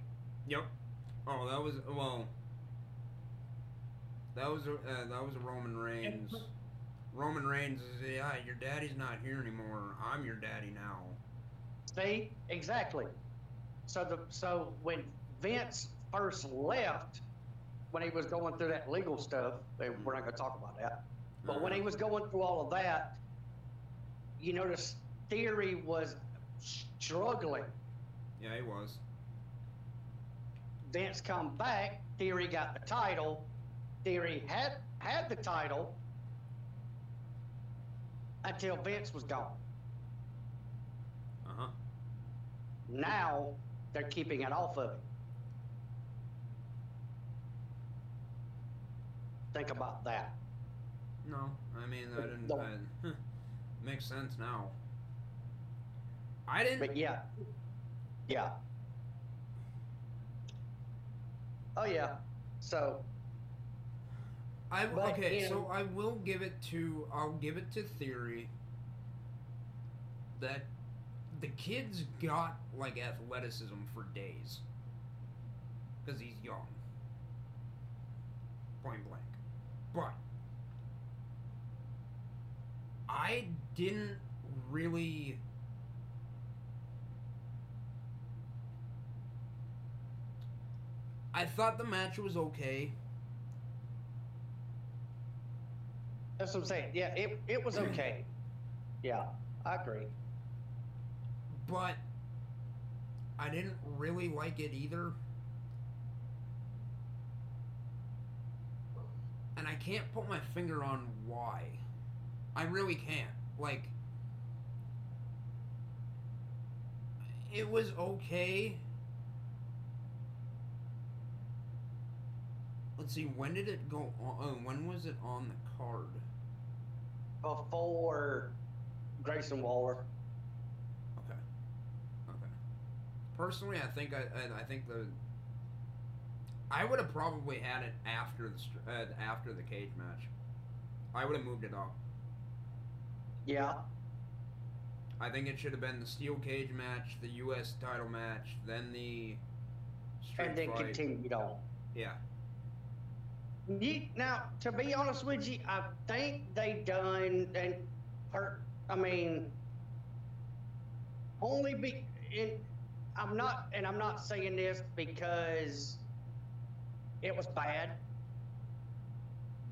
Yep. 0.46 0.64
Oh, 1.26 1.48
that 1.48 1.62
was 1.62 1.74
well. 1.88 2.26
That 4.34 4.50
was 4.50 4.66
a 4.66 4.72
uh, 4.74 5.08
that 5.08 5.24
was 5.24 5.34
a 5.36 5.38
Roman 5.38 5.76
Reigns. 5.76 6.34
Roman 7.14 7.46
Reigns 7.46 7.80
is 7.80 8.10
yeah, 8.14 8.32
your 8.44 8.54
daddy's 8.56 8.96
not 8.96 9.18
here 9.24 9.40
anymore. 9.40 9.94
I'm 10.12 10.24
your 10.24 10.36
daddy 10.36 10.70
now. 10.74 10.98
See, 11.94 12.30
exactly. 12.48 13.06
So 13.86 14.04
the 14.04 14.18
so 14.28 14.72
when 14.82 15.02
Vince 15.40 15.88
first 16.12 16.50
left, 16.50 17.20
when 17.90 18.02
he 18.02 18.10
was 18.10 18.26
going 18.26 18.56
through 18.56 18.68
that 18.68 18.90
legal 18.90 19.18
stuff, 19.18 19.54
we're 19.78 20.14
not 20.14 20.20
going 20.20 20.32
to 20.32 20.38
talk 20.38 20.58
about 20.58 20.78
that. 20.78 21.04
But 21.44 21.60
when 21.60 21.72
he 21.72 21.80
was 21.80 21.96
going 21.96 22.24
through 22.30 22.42
all 22.42 22.64
of 22.64 22.70
that, 22.70 23.16
you 24.40 24.52
notice 24.52 24.96
Theory 25.28 25.74
was 25.74 26.16
struggling. 27.02 27.64
Yeah, 28.40 28.56
he 28.56 28.62
was. 28.62 28.98
Vince 30.92 31.20
come 31.20 31.56
back, 31.56 32.00
Theory 32.18 32.46
got 32.46 32.74
the 32.74 32.86
title. 32.86 33.44
Theory 34.04 34.42
had 34.46 34.74
had 34.98 35.28
the 35.28 35.36
title 35.36 35.94
until 38.44 38.76
Vince 38.76 39.12
was 39.12 39.24
gone. 39.24 39.56
Uh 41.46 41.50
huh. 41.56 41.66
Now 42.88 43.46
they're 43.92 44.02
keeping 44.04 44.42
it 44.42 44.52
off 44.52 44.76
of 44.76 44.90
him. 44.90 44.96
Think 49.54 49.70
about 49.70 50.04
that. 50.04 50.34
No, 51.28 51.50
I 51.76 51.86
mean 51.86 52.08
I 52.16 52.20
didn't. 52.20 52.52
I, 52.52 53.06
huh, 53.06 53.12
makes 53.84 54.04
sense 54.04 54.34
now. 54.38 54.70
I 56.48 56.64
didn't. 56.64 56.80
But 56.80 56.96
yeah. 56.96 57.20
Yeah. 58.28 58.50
Oh 61.76 61.84
yeah. 61.84 62.16
So 62.60 63.04
I 64.70 64.86
But, 64.86 65.12
okay, 65.12 65.40
you 65.40 65.48
so 65.48 65.68
I 65.70 65.82
will 65.82 66.16
give 66.24 66.42
it 66.42 66.60
to 66.70 67.06
I'll 67.12 67.32
give 67.32 67.56
it 67.56 67.70
to 67.72 67.82
Theory 67.82 68.48
that 70.40 70.64
the 71.40 71.48
kid's 71.48 72.04
got 72.22 72.56
like 72.76 72.98
athleticism 72.98 73.74
for 73.94 74.04
days 74.14 74.60
because 76.04 76.20
he's 76.20 76.34
young, 76.42 76.66
point 78.82 79.06
blank. 79.08 79.22
But 79.94 80.14
I 83.08 83.44
didn't 83.76 84.16
really. 84.70 85.38
I 91.34 91.44
thought 91.44 91.78
the 91.78 91.84
match 91.84 92.18
was 92.18 92.36
okay. 92.36 92.92
that's 96.38 96.54
what 96.54 96.60
I'm 96.60 96.66
saying. 96.66 96.90
Yeah, 96.94 97.14
it 97.14 97.38
it 97.48 97.64
was 97.64 97.76
hmm. 97.76 97.84
okay. 97.84 98.24
Yeah, 99.02 99.24
I 99.64 99.76
agree. 99.76 100.06
but 101.68 101.94
I 103.38 103.48
didn't 103.48 103.76
really 103.96 104.28
like 104.28 104.58
it 104.60 104.72
either. 104.72 105.12
And 109.56 109.66
I 109.68 109.74
can't 109.74 110.04
put 110.12 110.28
my 110.28 110.40
finger 110.54 110.84
on 110.84 111.06
why. 111.26 111.62
I 112.56 112.64
really 112.64 112.94
can't. 112.96 113.30
Like, 113.58 113.84
it 117.54 117.68
was 117.68 117.92
okay. 117.98 118.76
Let's 123.02 123.14
see, 123.14 123.24
when 123.24 123.52
did 123.52 123.66
it 123.66 123.90
go 123.90 124.12
on? 124.22 124.36
Oh, 124.40 124.58
when 124.62 124.86
was 124.86 125.06
it 125.06 125.16
on 125.24 125.48
the 125.48 125.54
card? 125.76 126.06
Before 127.42 128.52
Grayson 129.24 129.60
Waller. 129.60 129.96
Okay. 131.18 131.40
Okay. 132.28 132.52
Personally, 133.36 133.78
I 133.78 133.88
think 133.88 134.14
I, 134.14 134.18
I, 134.20 134.60
I 134.60 134.62
think 134.62 134.86
the 134.86 135.04
I 136.70 136.84
would 136.84 137.00
have 137.00 137.12
probably 137.12 137.58
had 137.58 137.82
it 137.82 137.92
after 138.06 138.52
the 138.86 138.92
uh, 138.92 139.06
after 139.20 139.52
the 139.52 139.64
cage 139.64 139.90
match. 139.98 140.28
I 141.12 141.24
would 141.24 141.36
have 141.36 141.44
moved 141.44 141.64
it 141.64 141.74
up. 141.74 141.96
Yeah. 143.46 143.72
I 145.20 145.28
think 145.28 145.48
it 145.48 145.58
should 145.58 145.72
have 145.72 145.80
been 145.80 145.98
the 145.98 146.06
steel 146.06 146.36
cage 146.36 146.70
match, 146.70 147.16
the 147.20 147.28
U.S. 147.28 147.74
title 147.80 148.08
match, 148.08 148.50
then 148.64 148.92
the 148.92 149.34
And 150.38 150.56
then 150.56 150.68
fight. 150.68 150.84
continued 150.94 151.32
on. 151.32 151.56
Yeah. 151.96 152.12
Ye- 153.68 154.10
Now, 154.16 154.44
to 154.60 154.72
be 154.72 154.94
honest 154.94 155.24
with 155.24 155.46
you, 155.48 155.58
I 155.66 155.82
think 156.08 156.54
they 156.54 156.82
done 156.84 157.48
and 157.54 157.74
per, 158.30 158.58
I 158.88 158.96
mean, 158.96 159.50
only 161.40 161.74
be 161.74 162.04
in. 162.36 162.50
I'm 163.16 163.36
not, 163.36 163.66
and 163.72 163.86
I'm 163.86 163.98
not 163.98 164.20
saying 164.20 164.56
this 164.56 164.82
because 164.96 165.98
it 167.22 167.34
was 167.36 167.46
bad, 167.46 167.90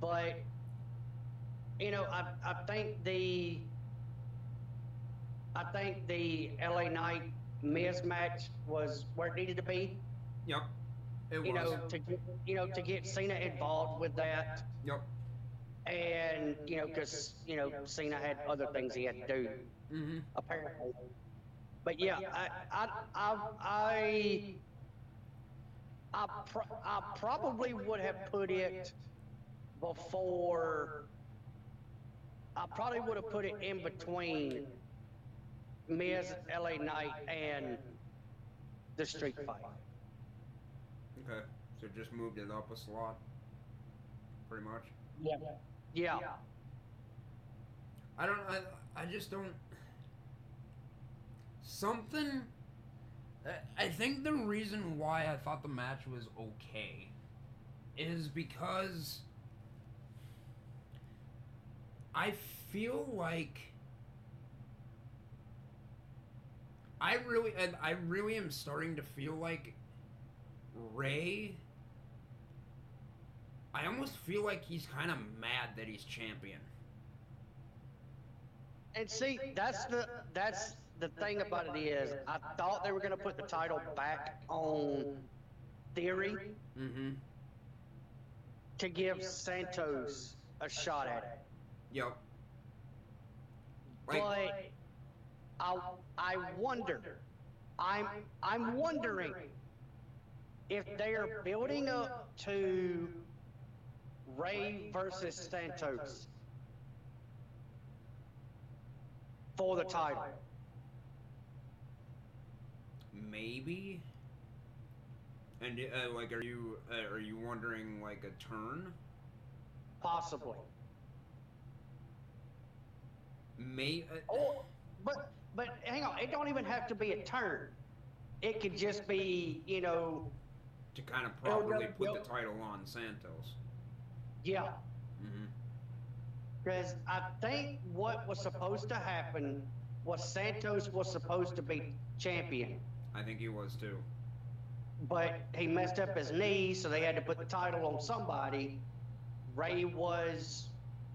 but 0.01 0.37
you 1.79 1.91
know, 1.91 2.07
I 2.13 2.25
I 2.45 2.55
think 2.67 3.03
the 3.05 3.59
I 5.55 5.65
think 5.65 6.07
the 6.07 6.51
LA 6.61 6.89
Knight 6.89 7.23
Miz 7.63 8.03
match 8.05 8.51
was 8.67 9.05
where 9.15 9.29
it 9.29 9.35
needed 9.37 9.57
to 9.57 9.63
be 9.63 9.99
Yep. 10.47 10.61
It 11.31 11.45
you 11.45 11.53
was. 11.53 11.73
know, 11.73 11.79
to 11.89 11.99
get, 11.99 12.21
you 12.47 12.55
know, 12.55 12.67
to 12.67 12.83
get 12.83 13.07
Cena 13.07 13.35
involved 13.35 14.01
with 14.01 14.15
that, 14.17 14.63
Yep. 14.85 15.03
and 15.87 16.57
you 16.67 16.77
know, 16.77 16.87
because 16.87 17.35
you 17.47 17.57
know, 17.57 17.73
Cena 17.85 18.17
had 18.19 18.39
other 18.47 18.67
things 18.67 18.95
he 18.95 19.05
had 19.05 19.17
to 19.17 19.23
do 19.23 19.49
Mm-hmm. 19.93 20.19
apparently. 20.37 20.93
But 21.85 21.99
yeah, 21.99 22.19
I, 22.33 22.49
I, 22.71 22.89
I, 23.15 23.37
I, 23.61 24.57
I, 26.13 26.27
pro- 26.47 26.79
I 26.85 27.01
probably 27.15 27.75
would 27.75 28.01
have 28.01 28.25
put 28.25 28.51
it 28.51 28.93
before. 29.81 31.07
I 32.57 32.67
probably 32.75 33.01
would 33.01 33.17
have 33.17 33.29
put 33.29 33.45
it 33.45 33.57
in 33.61 33.81
between 33.81 34.67
Miz, 35.89 36.35
LA 36.49 36.77
Knight, 36.79 37.15
and 37.29 37.79
the 38.97 39.07
Street 39.07 39.37
Fight. 39.47 39.65
Okay. 41.29 41.41
So 41.81 41.87
just 41.97 42.13
moved 42.13 42.39
it 42.39 42.51
up 42.51 42.71
a 42.73 42.77
slot. 42.77 43.19
Pretty 44.49 44.65
much. 44.65 44.85
Yeah. 45.95 46.19
Yeah. 46.21 46.29
I 48.19 48.27
don't. 48.27 48.39
I, 48.49 48.61
I 49.03 49.07
just 49.07 49.31
don't. 49.31 49.53
Something. 51.63 52.43
I- 53.47 53.85
I 53.85 53.89
think 53.89 54.23
the 54.25 54.33
reason 54.35 54.99
why 54.99 55.33
I 55.33 55.37
thought 55.37 55.63
the 55.63 55.69
match 55.69 56.07
was 56.07 56.27
okay 56.39 57.09
is 57.97 58.29
because 58.29 59.21
I 62.15 62.33
feel 62.71 63.09
like 63.15 63.59
I 67.01 67.15
really, 67.27 67.53
and 67.57 67.75
I 67.83 67.93
really 67.93 68.37
am 68.37 68.51
starting 68.51 68.97
to 68.97 69.03
feel 69.03 69.35
like 69.35 69.73
Rey. 70.75 71.59
I 73.75 73.87
almost 73.87 74.17
feel 74.17 74.43
like 74.43 74.65
he's 74.65 74.87
kind 74.87 75.11
of 75.11 75.19
mad 75.41 75.77
that 75.77 75.87
he's 75.87 76.05
champion. 76.05 76.61
And 78.95 79.11
see, 79.11 79.41
that's 79.55 79.85
the 79.87 80.09
that's 80.33 80.77
the 80.99 81.09
thing 81.09 81.41
about 81.41 81.67
it 81.67 81.77
is, 81.77 82.15
I 82.27 82.39
thought 82.57 82.83
they 82.83 82.93
were 82.93 83.01
gonna 83.01 83.17
put 83.17 83.37
the 83.37 83.43
title 83.43 83.81
back 83.95 84.35
on 84.49 85.05
Theory 85.95 86.41
Mm-hmm. 86.79 87.11
to 88.79 88.89
give 88.89 89.23
Santos 89.23 90.37
a 90.61 90.69
shot 90.69 91.07
at 91.07 91.25
it, 91.25 91.39
Yep. 91.93 92.17
Like, 94.07 94.27
but 94.27 94.53
I 95.61 95.77
I 96.19 96.37
wonder, 96.37 97.03
I'm 97.79 98.09
I'm 98.43 98.73
wondering 98.75 99.35
if 100.71 100.97
they 100.97 101.15
are 101.15 101.43
building 101.45 101.89
up 101.89 102.35
to 102.39 103.09
Rey 104.37 104.91
versus 104.93 105.35
Santos 105.35 106.29
for 109.57 109.77
the 109.77 109.85
title. 109.85 110.25
maybe. 113.31 114.01
And 115.61 115.79
uh, 115.79 116.15
like, 116.15 116.33
are 116.33 116.43
you 116.43 116.79
uh, 116.91 117.13
are 117.13 117.19
you 117.19 117.37
wondering 117.37 118.01
like 118.01 118.25
a 118.25 118.43
turn? 118.43 118.93
Possibly. 120.01 120.57
May. 123.59 124.05
Uh, 124.11 124.17
Oh, 124.33 124.65
but 125.05 125.33
but 125.55 125.69
hang 125.83 126.05
on, 126.05 126.19
it 126.19 126.31
don't 126.31 126.49
even 126.49 126.65
have 126.65 126.87
to 126.89 126.95
be 126.95 127.13
a 127.13 127.23
turn. 127.23 127.69
It 128.41 128.61
could 128.61 128.77
just 128.77 129.07
be, 129.07 129.61
you 129.67 129.83
know, 129.83 130.31
to 130.95 131.03
kind 131.03 131.27
of 131.27 131.37
properly 131.43 131.87
no, 131.87 131.93
put 131.99 132.07
no. 132.07 132.15
the 132.15 132.21
title 132.21 132.61
on 132.63 132.81
Santos. 132.87 133.55
yeah. 134.45 134.69
Mm-hmm. 135.23 135.45
Because 136.65 136.95
I 137.07 137.21
think 137.41 137.79
what 137.93 138.27
was 138.29 138.41
supposed 138.41 138.89
to 138.91 138.95
happen 138.97 139.63
was 140.05 140.27
Santos 140.33 140.89
was 140.93 141.11
supposed 141.11 141.57
to 141.57 141.63
be 141.63 141.93
champion, 142.19 142.81
I 143.15 143.23
think 143.23 143.39
he 143.39 143.49
was 143.49 143.77
too. 143.77 143.97
but 145.09 145.41
he 145.57 145.67
messed 145.67 145.99
up 145.99 146.17
his 146.17 146.31
knee, 146.33 146.75
so 146.75 146.89
they 146.89 147.01
had 147.03 147.17
to 147.17 147.23
put 147.23 147.39
the 147.39 147.45
title 147.45 147.87
on 147.87 148.01
somebody. 148.01 148.79
Rey 149.57 149.85
was 149.85 150.69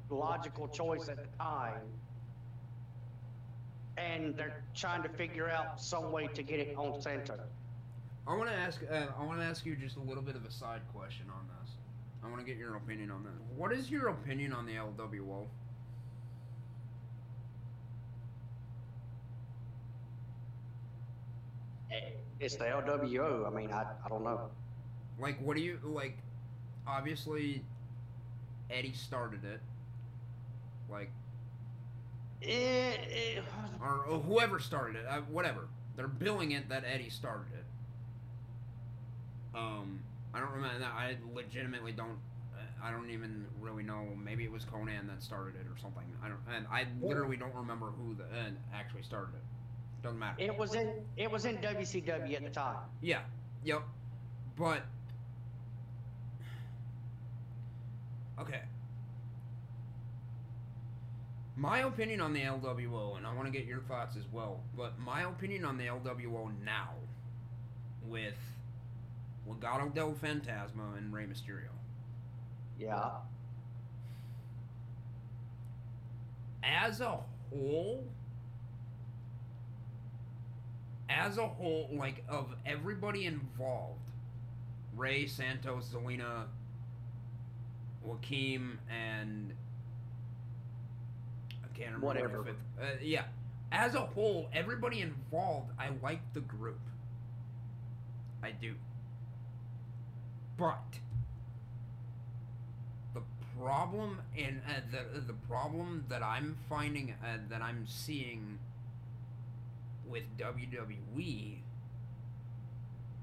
the 0.09 0.15
logical 0.15 0.67
choice 0.67 1.09
at 1.09 1.17
the 1.17 1.37
time. 1.37 1.81
And 3.97 4.35
they're 4.35 4.63
trying 4.75 5.03
to 5.03 5.09
figure 5.09 5.49
out 5.49 5.79
some 5.81 6.11
way 6.11 6.27
to 6.27 6.43
get 6.43 6.59
it 6.59 6.75
on 6.77 7.01
Santos. 7.01 7.39
I 8.27 8.35
want 8.35 8.49
to 8.49 8.55
ask. 8.55 8.81
Uh, 8.89 9.05
I 9.19 9.23
want 9.23 9.39
to 9.39 9.45
ask 9.45 9.65
you 9.65 9.75
just 9.75 9.97
a 9.97 10.01
little 10.01 10.23
bit 10.23 10.35
of 10.35 10.45
a 10.45 10.51
side 10.51 10.81
question 10.93 11.25
on 11.29 11.47
this. 11.61 11.73
I 12.23 12.27
want 12.27 12.39
to 12.39 12.45
get 12.45 12.57
your 12.57 12.75
opinion 12.75 13.11
on 13.11 13.23
this. 13.23 13.33
What 13.55 13.71
is 13.71 13.91
your 13.91 14.07
opinion 14.09 14.51
on 14.53 14.65
the 14.65 14.73
LWO? 14.73 15.45
It's 22.39 22.55
the 22.55 22.65
LWO. 22.65 23.47
I 23.47 23.49
mean, 23.55 23.71
I, 23.71 23.85
I 24.05 24.09
don't 24.09 24.23
know. 24.23 24.49
Like, 25.19 25.39
what 25.41 25.55
do 25.55 25.63
you 25.63 25.79
like? 25.83 26.17
Obviously, 26.87 27.63
Eddie 28.69 28.93
started 28.93 29.43
it. 29.45 29.61
Like, 30.89 31.09
Eh, 32.41 32.95
eh, 33.37 33.41
or, 33.81 34.05
or 34.05 34.19
whoever 34.19 34.59
started 34.59 34.97
it, 34.97 35.05
uh, 35.09 35.21
whatever. 35.21 35.67
They're 35.95 36.07
billing 36.07 36.51
it 36.51 36.69
that 36.69 36.83
Eddie 36.85 37.09
started 37.09 37.53
it. 37.53 37.64
Um, 39.56 40.01
I 40.34 40.40
don't 40.40 40.51
remember. 40.51 40.80
that. 40.80 40.92
I 40.92 41.16
legitimately 41.34 41.93
don't. 41.93 42.17
I 42.84 42.92
don't 42.92 43.09
even 43.09 43.45
really 43.59 43.84
know. 43.84 44.06
Maybe 44.24 44.43
it 44.43 44.51
was 44.51 44.64
Konnan 44.66 45.08
that 45.08 45.24
started 45.24 45.56
it 45.56 45.66
or 45.67 45.77
something. 45.82 46.03
I 46.24 46.27
don't. 46.27 46.40
And 46.56 46.67
I 46.72 46.85
literally 47.01 47.38
don't 47.38 47.56
remember 47.56 47.88
who 47.88 48.14
the 48.16 48.25
uh, 48.25 48.51
actually 48.74 49.03
started 49.03 49.35
it. 49.35 49.42
Doesn't 50.03 50.19
matter. 50.19 50.35
it 50.38 50.56
was 50.56 50.75
in 50.75 50.92
it 51.17 51.32
was 51.32 51.45
in 51.45 51.58
WCW 51.58 52.35
at 52.35 52.43
the 52.43 52.50
time. 52.50 52.77
Yeah. 53.01 53.22
Yep. 53.64 53.82
But 54.58 54.84
okay. 58.40 58.61
My 61.58 61.80
opinion 61.80 62.19
on 62.19 62.34
the 62.34 62.42
LWO, 62.42 63.16
and 63.17 63.25
I 63.25 63.34
want 63.34 63.45
to 63.45 63.51
get 63.51 63.66
your 63.66 63.80
thoughts 63.80 64.17
as 64.17 64.25
well. 64.32 64.59
But 64.75 65.00
my 65.00 65.24
opinion 65.24 65.64
on 65.64 65.77
the 65.77 65.85
LWO 65.85 66.51
now, 66.64 66.90
with 68.06 68.35
Legado 69.48 69.93
del 69.93 70.14
Fantasma 70.15 70.98
and 70.98 71.14
Rey 71.14 71.25
Mysterio, 71.25 71.69
Yeah. 72.80 73.11
as 76.64 76.99
a 77.01 77.19
whole, 77.51 78.03
as 81.09 81.38
a 81.38 81.48
whole, 81.48 81.90
like 81.93 82.24
of 82.27 82.56
everybody 82.65 83.25
involved, 83.25 83.99
Rey, 84.95 85.27
Santos, 85.27 85.90
Zelina, 85.93 86.45
Joaquin, 88.03 88.80
and 88.90 89.53
I 91.64 91.67
can't 91.77 91.88
remember 91.95 92.06
Whatever. 92.07 92.38
the 92.40 92.43
fifth. 92.45 92.57
Uh, 92.82 92.85
yeah, 93.01 93.25
as 93.72 93.93
a 93.95 94.01
whole, 94.01 94.49
everybody 94.53 95.01
involved, 95.01 95.72
I 95.77 95.90
like 96.01 96.33
the 96.33 96.41
group. 96.41 96.80
I 98.41 98.51
do. 98.51 98.75
But 100.58 100.84
the 103.14 103.22
problem 103.59 104.22
and 104.38 104.61
uh, 104.67 104.82
the 104.92 105.19
the 105.19 105.34
problem 105.34 106.06
that 106.09 106.24
I'm 106.24 106.58
finding 106.69 107.14
uh, 107.24 107.38
that 107.50 107.61
I'm 107.61 107.85
seeing 107.88 108.59
with 110.08 110.24
WWE 110.38 111.58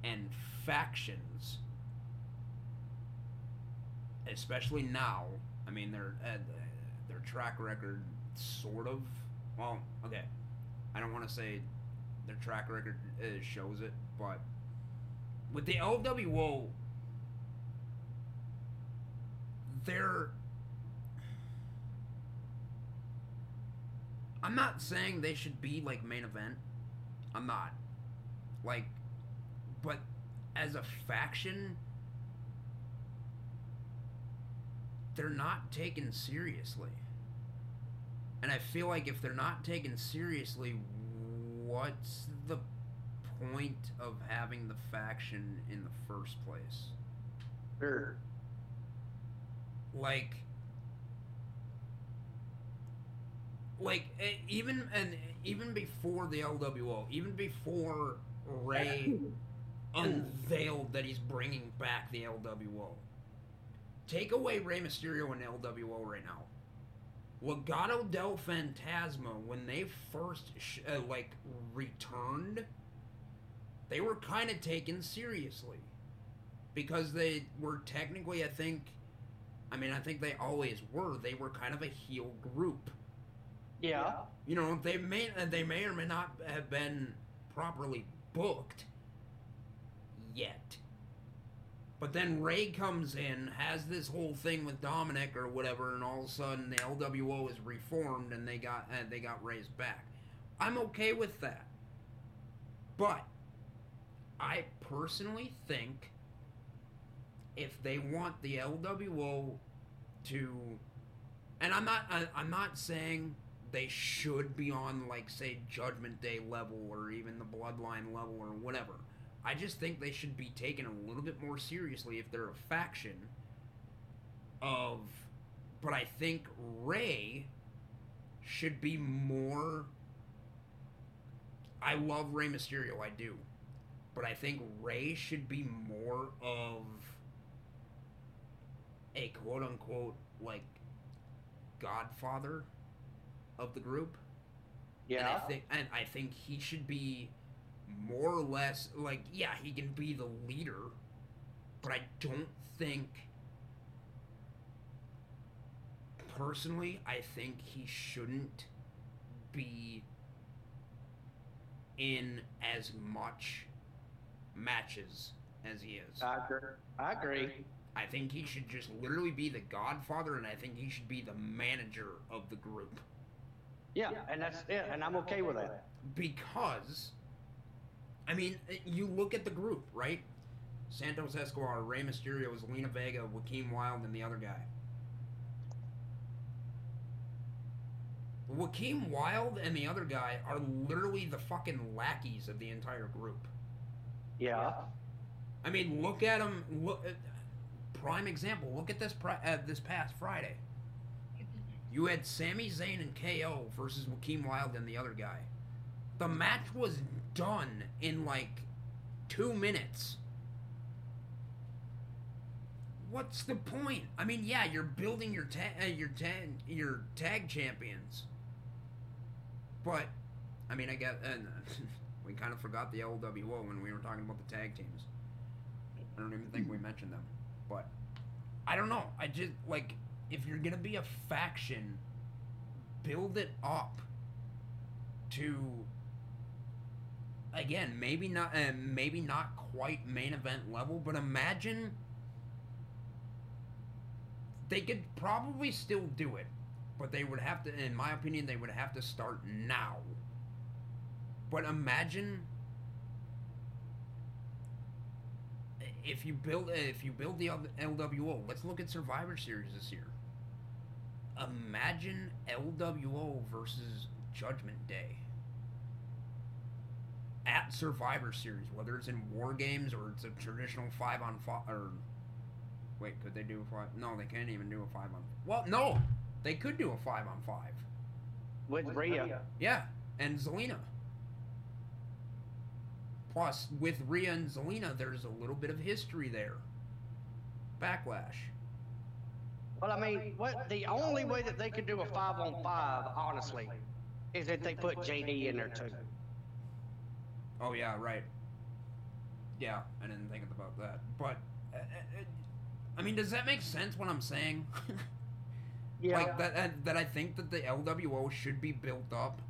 and 0.05 0.29
factions, 0.65 1.59
especially 4.31 4.83
now. 4.83 5.27
I 5.67 5.71
mean, 5.71 5.93
their 5.93 6.15
uh, 6.25 6.39
their 7.09 7.21
track 7.21 7.57
record 7.59 8.03
sort 8.35 8.87
of. 8.87 9.01
Well, 9.59 9.79
okay, 10.07 10.23
I 10.95 11.01
don't 11.01 11.13
want 11.13 11.27
to 11.27 11.33
say 11.33 11.61
their 12.27 12.37
track 12.37 12.71
record 12.71 12.97
uh, 13.21 13.27
shows 13.43 13.81
it, 13.81 13.93
but 14.19 14.41
with 15.53 15.67
the 15.67 15.75
LWO, 15.75 16.67
they're. 19.85 20.31
I'm 24.43 24.55
not 24.55 24.83
saying 24.83 25.21
they 25.21 25.35
should 25.35 25.61
be 25.61 25.83
like 25.85 26.05
main 26.05 26.25
event. 26.25 26.57
I'm 27.35 27.47
not. 27.47 27.73
Like, 28.65 28.85
but 29.83 29.99
as 30.57 30.75
a 30.75 30.83
faction, 31.07 31.77
they're 35.17 35.31
not 35.31 35.71
taken 35.71 36.13
seriously. 36.13 36.91
And 38.43 38.51
I 38.51 38.59
feel 38.59 38.89
like 38.89 39.07
if 39.07 39.23
they're 39.23 39.35
not 39.35 39.65
taken 39.65 39.97
seriously, 39.97 40.75
what's 41.65 42.27
the 42.49 42.59
point 43.41 43.93
of 44.01 44.15
having 44.29 44.69
the 44.69 44.75
faction 44.91 45.61
in 45.71 45.85
the 45.85 45.91
first 46.13 46.37
place? 46.45 46.87
Sure. 47.79 48.17
Like 49.95 50.37
like 53.81 54.05
eh, 54.21 54.35
even 54.49 54.89
and 54.95 55.17
even 55.45 55.73
before 55.73 56.27
the 56.29 56.41
LWO, 56.43 57.07
even 57.11 57.33
before 57.33 58.17
Rey 58.47 59.15
unveiled 59.95 60.93
that 60.93 61.05
he's 61.05 61.19
bringing 61.19 61.73
back 61.79 62.11
the 62.13 62.25
LWO. 62.25 62.97
Take 64.07 64.33
away 64.33 64.59
Rey 64.59 64.81
Mysterio 64.81 65.33
and 65.33 65.41
LWO 65.43 66.05
right 66.05 66.25
now. 66.25 66.45
Legado 67.43 68.09
del 68.11 68.39
Fantasma, 68.39 69.45
when 69.47 69.67
they 69.67 69.87
first 70.13 70.53
sh- 70.59 70.81
uh, 70.89 71.01
like 71.09 71.31
returned, 71.75 72.65
they 73.89 74.01
were 74.01 74.17
kind 74.17 74.51
of 74.51 74.61
taken 74.61 75.03
seriously 75.03 75.79
because 76.75 77.13
they 77.13 77.47
were 77.61 77.79
technically, 77.85 78.45
I 78.45 78.49
think, 78.49 78.83
I 79.73 79.77
mean, 79.77 79.91
I 79.91 79.99
think 79.99 80.21
they 80.21 80.35
always 80.39 80.79
were. 80.93 81.17
They 81.17 81.35
were 81.35 81.49
kind 81.49 81.73
of 81.73 81.83
a 81.83 81.87
heel 81.87 82.31
group. 82.55 82.91
Yeah. 83.81 84.13
You 84.47 84.55
know, 84.55 84.79
they 84.83 84.99
may 84.99 85.31
uh, 85.31 85.47
they 85.49 85.63
may 85.63 85.85
or 85.85 85.95
may 85.95 86.05
not 86.05 86.33
have 86.47 86.69
been 86.69 87.15
properly 87.55 88.05
booked 88.35 88.85
yet. 90.35 90.77
But 91.99 92.13
then 92.13 92.43
Rey 92.43 92.67
comes 92.67 93.15
in, 93.15 93.51
has 93.57 93.85
this 93.85 94.09
whole 94.09 94.35
thing 94.35 94.65
with 94.65 94.81
Dominic 94.81 95.37
or 95.37 95.47
whatever, 95.49 95.95
and 95.95 96.03
all 96.03 96.21
of 96.21 96.27
a 96.27 96.29
sudden 96.29 96.69
the 96.69 96.77
LWO 96.77 97.51
is 97.51 97.57
reformed 97.65 98.33
and 98.33 98.47
they 98.47 98.59
got 98.59 98.89
uh, 98.93 99.05
they 99.09 99.21
got 99.21 99.43
Rey's 99.43 99.69
back. 99.69 100.05
I'm 100.61 100.77
okay 100.79 101.13
with 101.13 101.41
that. 101.41 101.65
But 102.99 103.25
I 104.39 104.65
personally 104.81 105.53
think 105.67 106.12
if 107.57 107.83
they 107.83 107.99
want 107.99 108.41
the 108.43 108.57
LWO 108.57 109.53
to 110.25 110.49
and 111.61 111.73
I'm 111.73 111.85
not 111.85 112.03
I, 112.11 112.27
I'm 112.35 112.51
not 112.51 112.79
saying 112.79 113.35
they 113.71 113.89
should 113.89 114.57
be 114.57 114.71
on 114.71 115.09
like 115.09 115.31
say 115.31 115.59
Judgment 115.69 116.21
Day 116.21 116.41
level 116.49 116.79
or 116.91 117.11
even 117.11 117.39
the 117.39 117.45
Bloodline 117.45 118.13
level 118.13 118.37
or 118.39 118.49
whatever. 118.49 118.93
I 119.45 119.55
just 119.55 119.81
think 119.81 120.01
they 120.01 120.13
should 120.13 120.37
be 120.37 120.53
taken 120.55 120.87
a 120.87 121.09
little 121.09 121.23
bit 121.23 121.43
more 121.43 121.59
seriously 121.59 122.19
if 122.19 122.31
they're 122.31 122.49
a 122.49 122.55
faction 122.69 123.15
of 124.61 125.01
but 125.83 125.93
I 125.93 126.05
think 126.19 126.47
Rey 126.83 127.47
should 128.45 128.81
be 128.81 128.97
more 128.97 129.85
I 131.85 131.95
love 131.95 132.33
Rey 132.33 132.49
Mysterio, 132.49 133.01
I 133.01 133.09
do. 133.11 133.35
But 134.15 134.25
I 134.25 134.35
think 134.35 134.63
Rey 134.81 135.15
should 135.15 135.49
be 135.49 135.67
more 135.89 136.29
of 136.41 136.85
a 139.15 139.29
quote 139.29 139.63
unquote 139.63 140.15
like 140.41 140.65
godfather 141.81 142.65
of 143.59 143.75
the 143.75 143.81
group. 143.81 144.17
And 145.09 145.19
Yeah. 145.19 145.37
I 145.37 145.41
think 145.47 145.65
and 145.71 145.87
I 145.93 146.05
think 146.05 146.33
he 146.33 146.59
should 146.59 146.87
be 146.87 147.29
more 147.89 148.31
or 148.33 148.43
less 148.43 148.89
like 148.97 149.25
yeah, 149.33 149.55
he 149.63 149.73
can 149.73 149.89
be 149.89 150.13
the 150.15 150.29
leader, 150.49 150.91
but 151.83 151.93
I 151.93 152.01
don't 152.21 152.49
think 152.79 153.09
personally, 156.37 157.01
I 157.07 157.21
think 157.35 157.61
he 157.63 157.87
shouldn't 157.87 158.67
be 159.53 160.03
in 161.99 162.41
as 162.77 162.93
much 163.13 163.67
matches 164.57 165.33
as 165.65 165.83
he 165.83 166.01
is. 166.11 166.23
I 166.23 166.39
agree. 166.45 166.69
I 166.99 167.13
agree. 167.13 167.65
I 167.95 168.07
think 168.07 168.33
he 168.33 168.45
should 168.45 168.69
just 168.69 168.89
literally 169.01 169.31
be 169.31 169.49
the 169.49 169.61
godfather 169.61 170.37
and 170.37 170.47
I 170.47 170.55
think 170.55 170.77
he 170.77 170.91
should 170.91 171.09
be 171.09 171.21
the 171.21 171.35
manager 171.35 172.09
of 172.31 172.49
the 172.49 172.57
group. 172.57 173.01
Yeah, 173.95 174.11
and 174.31 174.41
that's 174.41 174.65
it. 174.69 174.87
And 174.91 175.05
I'm 175.05 175.17
okay 175.17 175.43
with 175.43 175.57
that. 175.57 175.85
because 176.15 177.11
I 178.27 178.35
mean, 178.35 178.59
uh, 178.71 178.75
you 178.85 179.07
look 179.07 179.35
at 179.35 179.45
the 179.45 179.51
group, 179.51 179.85
right? 179.93 180.21
Santos 180.91 181.35
Escobar, 181.35 181.83
Rey 181.83 182.03
Mysterio, 182.03 182.49
Zelina 182.59 182.89
Vega, 182.89 183.25
Joaquin 183.25 183.71
Wilde, 183.71 184.05
and 184.05 184.15
the 184.15 184.23
other 184.23 184.37
guy. 184.37 184.61
Joaquin 188.49 189.11
Wilde 189.11 189.59
and 189.63 189.75
the 189.75 189.87
other 189.87 190.05
guy 190.05 190.37
are 190.47 190.61
literally 190.87 191.25
the 191.25 191.39
fucking 191.39 191.97
lackeys 191.97 192.49
of 192.49 192.59
the 192.59 192.69
entire 192.69 193.07
group. 193.07 193.47
Yeah. 194.39 194.73
I 195.65 195.71
mean, 195.71 196.03
look 196.03 196.23
at 196.23 196.41
them. 196.41 196.65
Look, 196.83 197.05
at, 197.07 197.15
prime 198.03 198.27
example. 198.27 198.73
Look 198.75 198.91
at 198.91 198.99
this 198.99 199.13
pri- 199.13 199.39
uh, 199.45 199.59
this 199.67 199.81
past 199.81 200.15
Friday. 200.19 200.57
You 201.93 202.07
had 202.07 202.25
Sami 202.25 202.71
Zayn 202.71 203.01
and 203.01 203.15
KO 203.15 203.67
versus 203.77 204.07
Joaquin 204.07 204.45
Wilde 204.45 204.75
and 204.77 204.89
the 204.89 204.97
other 204.97 205.11
guy. 205.11 205.41
The 206.19 206.29
match 206.29 206.75
was 206.75 206.99
done 207.35 207.85
in 208.01 208.25
like 208.25 208.63
two 209.29 209.53
minutes. 209.53 210.17
What's 213.11 213.43
the 213.43 213.57
point? 213.57 214.05
I 214.17 214.25
mean, 214.25 214.41
yeah, 214.43 214.65
you're 214.65 214.83
building 214.85 215.35
your 215.35 215.45
ta- 215.45 215.77
uh, 215.83 215.87
your 215.87 216.09
tag 216.09 216.55
your 216.67 217.03
tag 217.15 217.47
champions, 217.47 218.25
but 219.85 220.07
I 220.71 220.75
mean, 220.75 220.89
I 220.89 220.95
guess 220.95 221.17
and 221.25 221.47
we 222.25 222.33
kind 222.33 222.55
of 222.55 222.61
forgot 222.61 222.91
the 222.91 223.01
LWO 223.01 223.67
when 223.67 223.83
we 223.83 223.93
were 223.93 223.99
talking 223.99 224.25
about 224.25 224.39
the 224.49 224.55
tag 224.55 224.75
teams. 224.75 225.03
I 226.17 226.23
don't 226.23 226.33
even 226.33 226.47
think 226.53 226.71
we 226.71 226.79
mentioned 226.79 227.13
them, 227.13 227.23
but 227.73 227.87
I 228.67 228.77
don't 228.77 228.89
know. 228.89 229.05
I 229.19 229.27
just 229.27 229.53
like 229.67 229.95
if 230.31 230.47
you're 230.47 230.59
gonna 230.59 230.77
be 230.77 230.97
a 230.97 231.03
faction, 231.29 231.99
build 233.03 233.39
it 233.39 233.51
up 233.65 234.01
to 235.31 235.57
again 237.55 237.99
maybe 237.99 238.29
not 238.29 238.55
uh, 238.55 238.73
maybe 238.77 239.21
not 239.21 239.57
quite 239.75 240.07
main 240.07 240.35
event 240.35 240.71
level, 240.71 241.01
but 241.05 241.17
imagine 241.17 241.93
they 244.69 244.81
could 244.81 245.03
probably 245.17 245.71
still 245.71 246.07
do 246.17 246.37
it, 246.37 246.47
but 246.99 247.13
they 247.13 247.25
would 247.25 247.41
have 247.41 247.63
to, 247.65 247.75
in 247.79 247.95
my 247.95 248.13
opinion, 248.13 248.47
they 248.47 248.57
would 248.57 248.71
have 248.71 248.95
to 248.95 249.03
start 249.03 249.41
now. 249.47 249.97
But 251.51 251.65
imagine 251.65 252.41
if 256.05 256.27
you 256.27 256.35
build 256.35 256.71
if 256.73 257.05
you 257.05 257.13
build 257.13 257.39
the 257.39 257.51
LWO. 257.81 258.41
Let's 258.47 258.65
look 258.65 258.81
at 258.81 258.91
Survivor 258.91 259.37
Series 259.37 259.73
this 259.75 259.91
year. 259.93 260.07
Imagine 261.39 262.31
LWO 262.49 263.43
versus 263.51 264.07
Judgment 264.35 264.87
Day 264.87 265.17
at 267.47 267.73
Survivor 267.73 268.33
Series, 268.33 268.67
whether 268.75 268.97
it's 268.97 269.09
in 269.09 269.21
War 269.33 269.53
Games 269.53 269.93
or 269.93 270.13
it's 270.15 270.25
a 270.25 270.31
traditional 270.43 270.87
five 270.99 271.23
on 271.23 271.39
five 271.45 271.63
or 271.69 271.91
Wait, 273.01 273.21
could 273.25 273.35
they 273.35 273.43
do 273.43 273.65
a 273.67 273.75
five? 273.75 273.89
No, 273.99 274.17
they 274.17 274.27
can't 274.27 274.49
even 274.49 274.71
do 274.71 274.81
a 274.83 274.95
five 274.95 275.09
on. 275.13 275.25
Well, 275.45 275.65
no, 275.67 276.01
they 276.45 276.55
could 276.55 276.79
do 276.79 276.93
a 276.93 276.97
five 277.05 277.27
on 277.27 277.43
five. 277.45 277.73
With, 278.69 278.85
With 278.85 278.95
Rhea. 278.95 279.25
Rhea. 279.25 279.41
Yeah, 279.59 279.83
and 280.21 280.39
Zelina. 280.39 280.77
Plus, 283.33 283.69
with 283.81 283.99
Rhea 284.07 284.33
and 284.33 284.49
Zelina, 284.49 284.97
there's 284.97 285.25
a 285.25 285.29
little 285.29 285.55
bit 285.55 285.71
of 285.71 285.79
history 285.79 286.29
there. 286.29 286.57
Backlash. 287.81 288.37
Well, 289.81 289.91
I 289.91 289.99
mean, 289.99 290.35
what 290.37 290.69
the 290.69 290.87
only 290.87 291.25
way 291.25 291.43
that 291.43 291.59
they 291.59 291.71
could 291.71 291.87
do 291.87 292.03
a 292.03 292.07
five 292.07 292.39
on 292.39 292.63
five, 292.63 293.07
honestly, 293.17 293.69
is 294.33 294.49
if 294.49 294.63
they 294.63 294.75
put 294.75 294.99
JD 294.99 295.47
in 295.47 295.57
there 295.57 295.69
too. 295.69 295.91
Oh 297.61 297.73
yeah, 297.73 297.97
right. 297.99 298.23
Yeah, 299.59 299.81
I 300.03 300.07
didn't 300.07 300.29
think 300.31 300.45
about 300.57 300.79
that, 300.79 301.01
but 301.19 301.37
uh, 301.75 301.79
uh 301.79 302.25
I 302.97 303.03
mean, 303.03 303.17
does 303.17 303.31
that 303.31 303.47
make 303.47 303.63
sense 303.63 303.99
what 303.99 304.09
I'm 304.09 304.21
saying? 304.21 304.67
yeah. 306.03 306.19
Like 306.19 306.39
that, 306.39 306.55
that 306.55 306.85
that 306.85 306.97
I 306.97 307.05
think 307.05 307.37
that 307.37 307.51
the 307.51 307.61
LWO 307.61 308.31
should 308.31 308.61
be 308.61 308.73
built 308.73 309.13
up. 309.13 309.41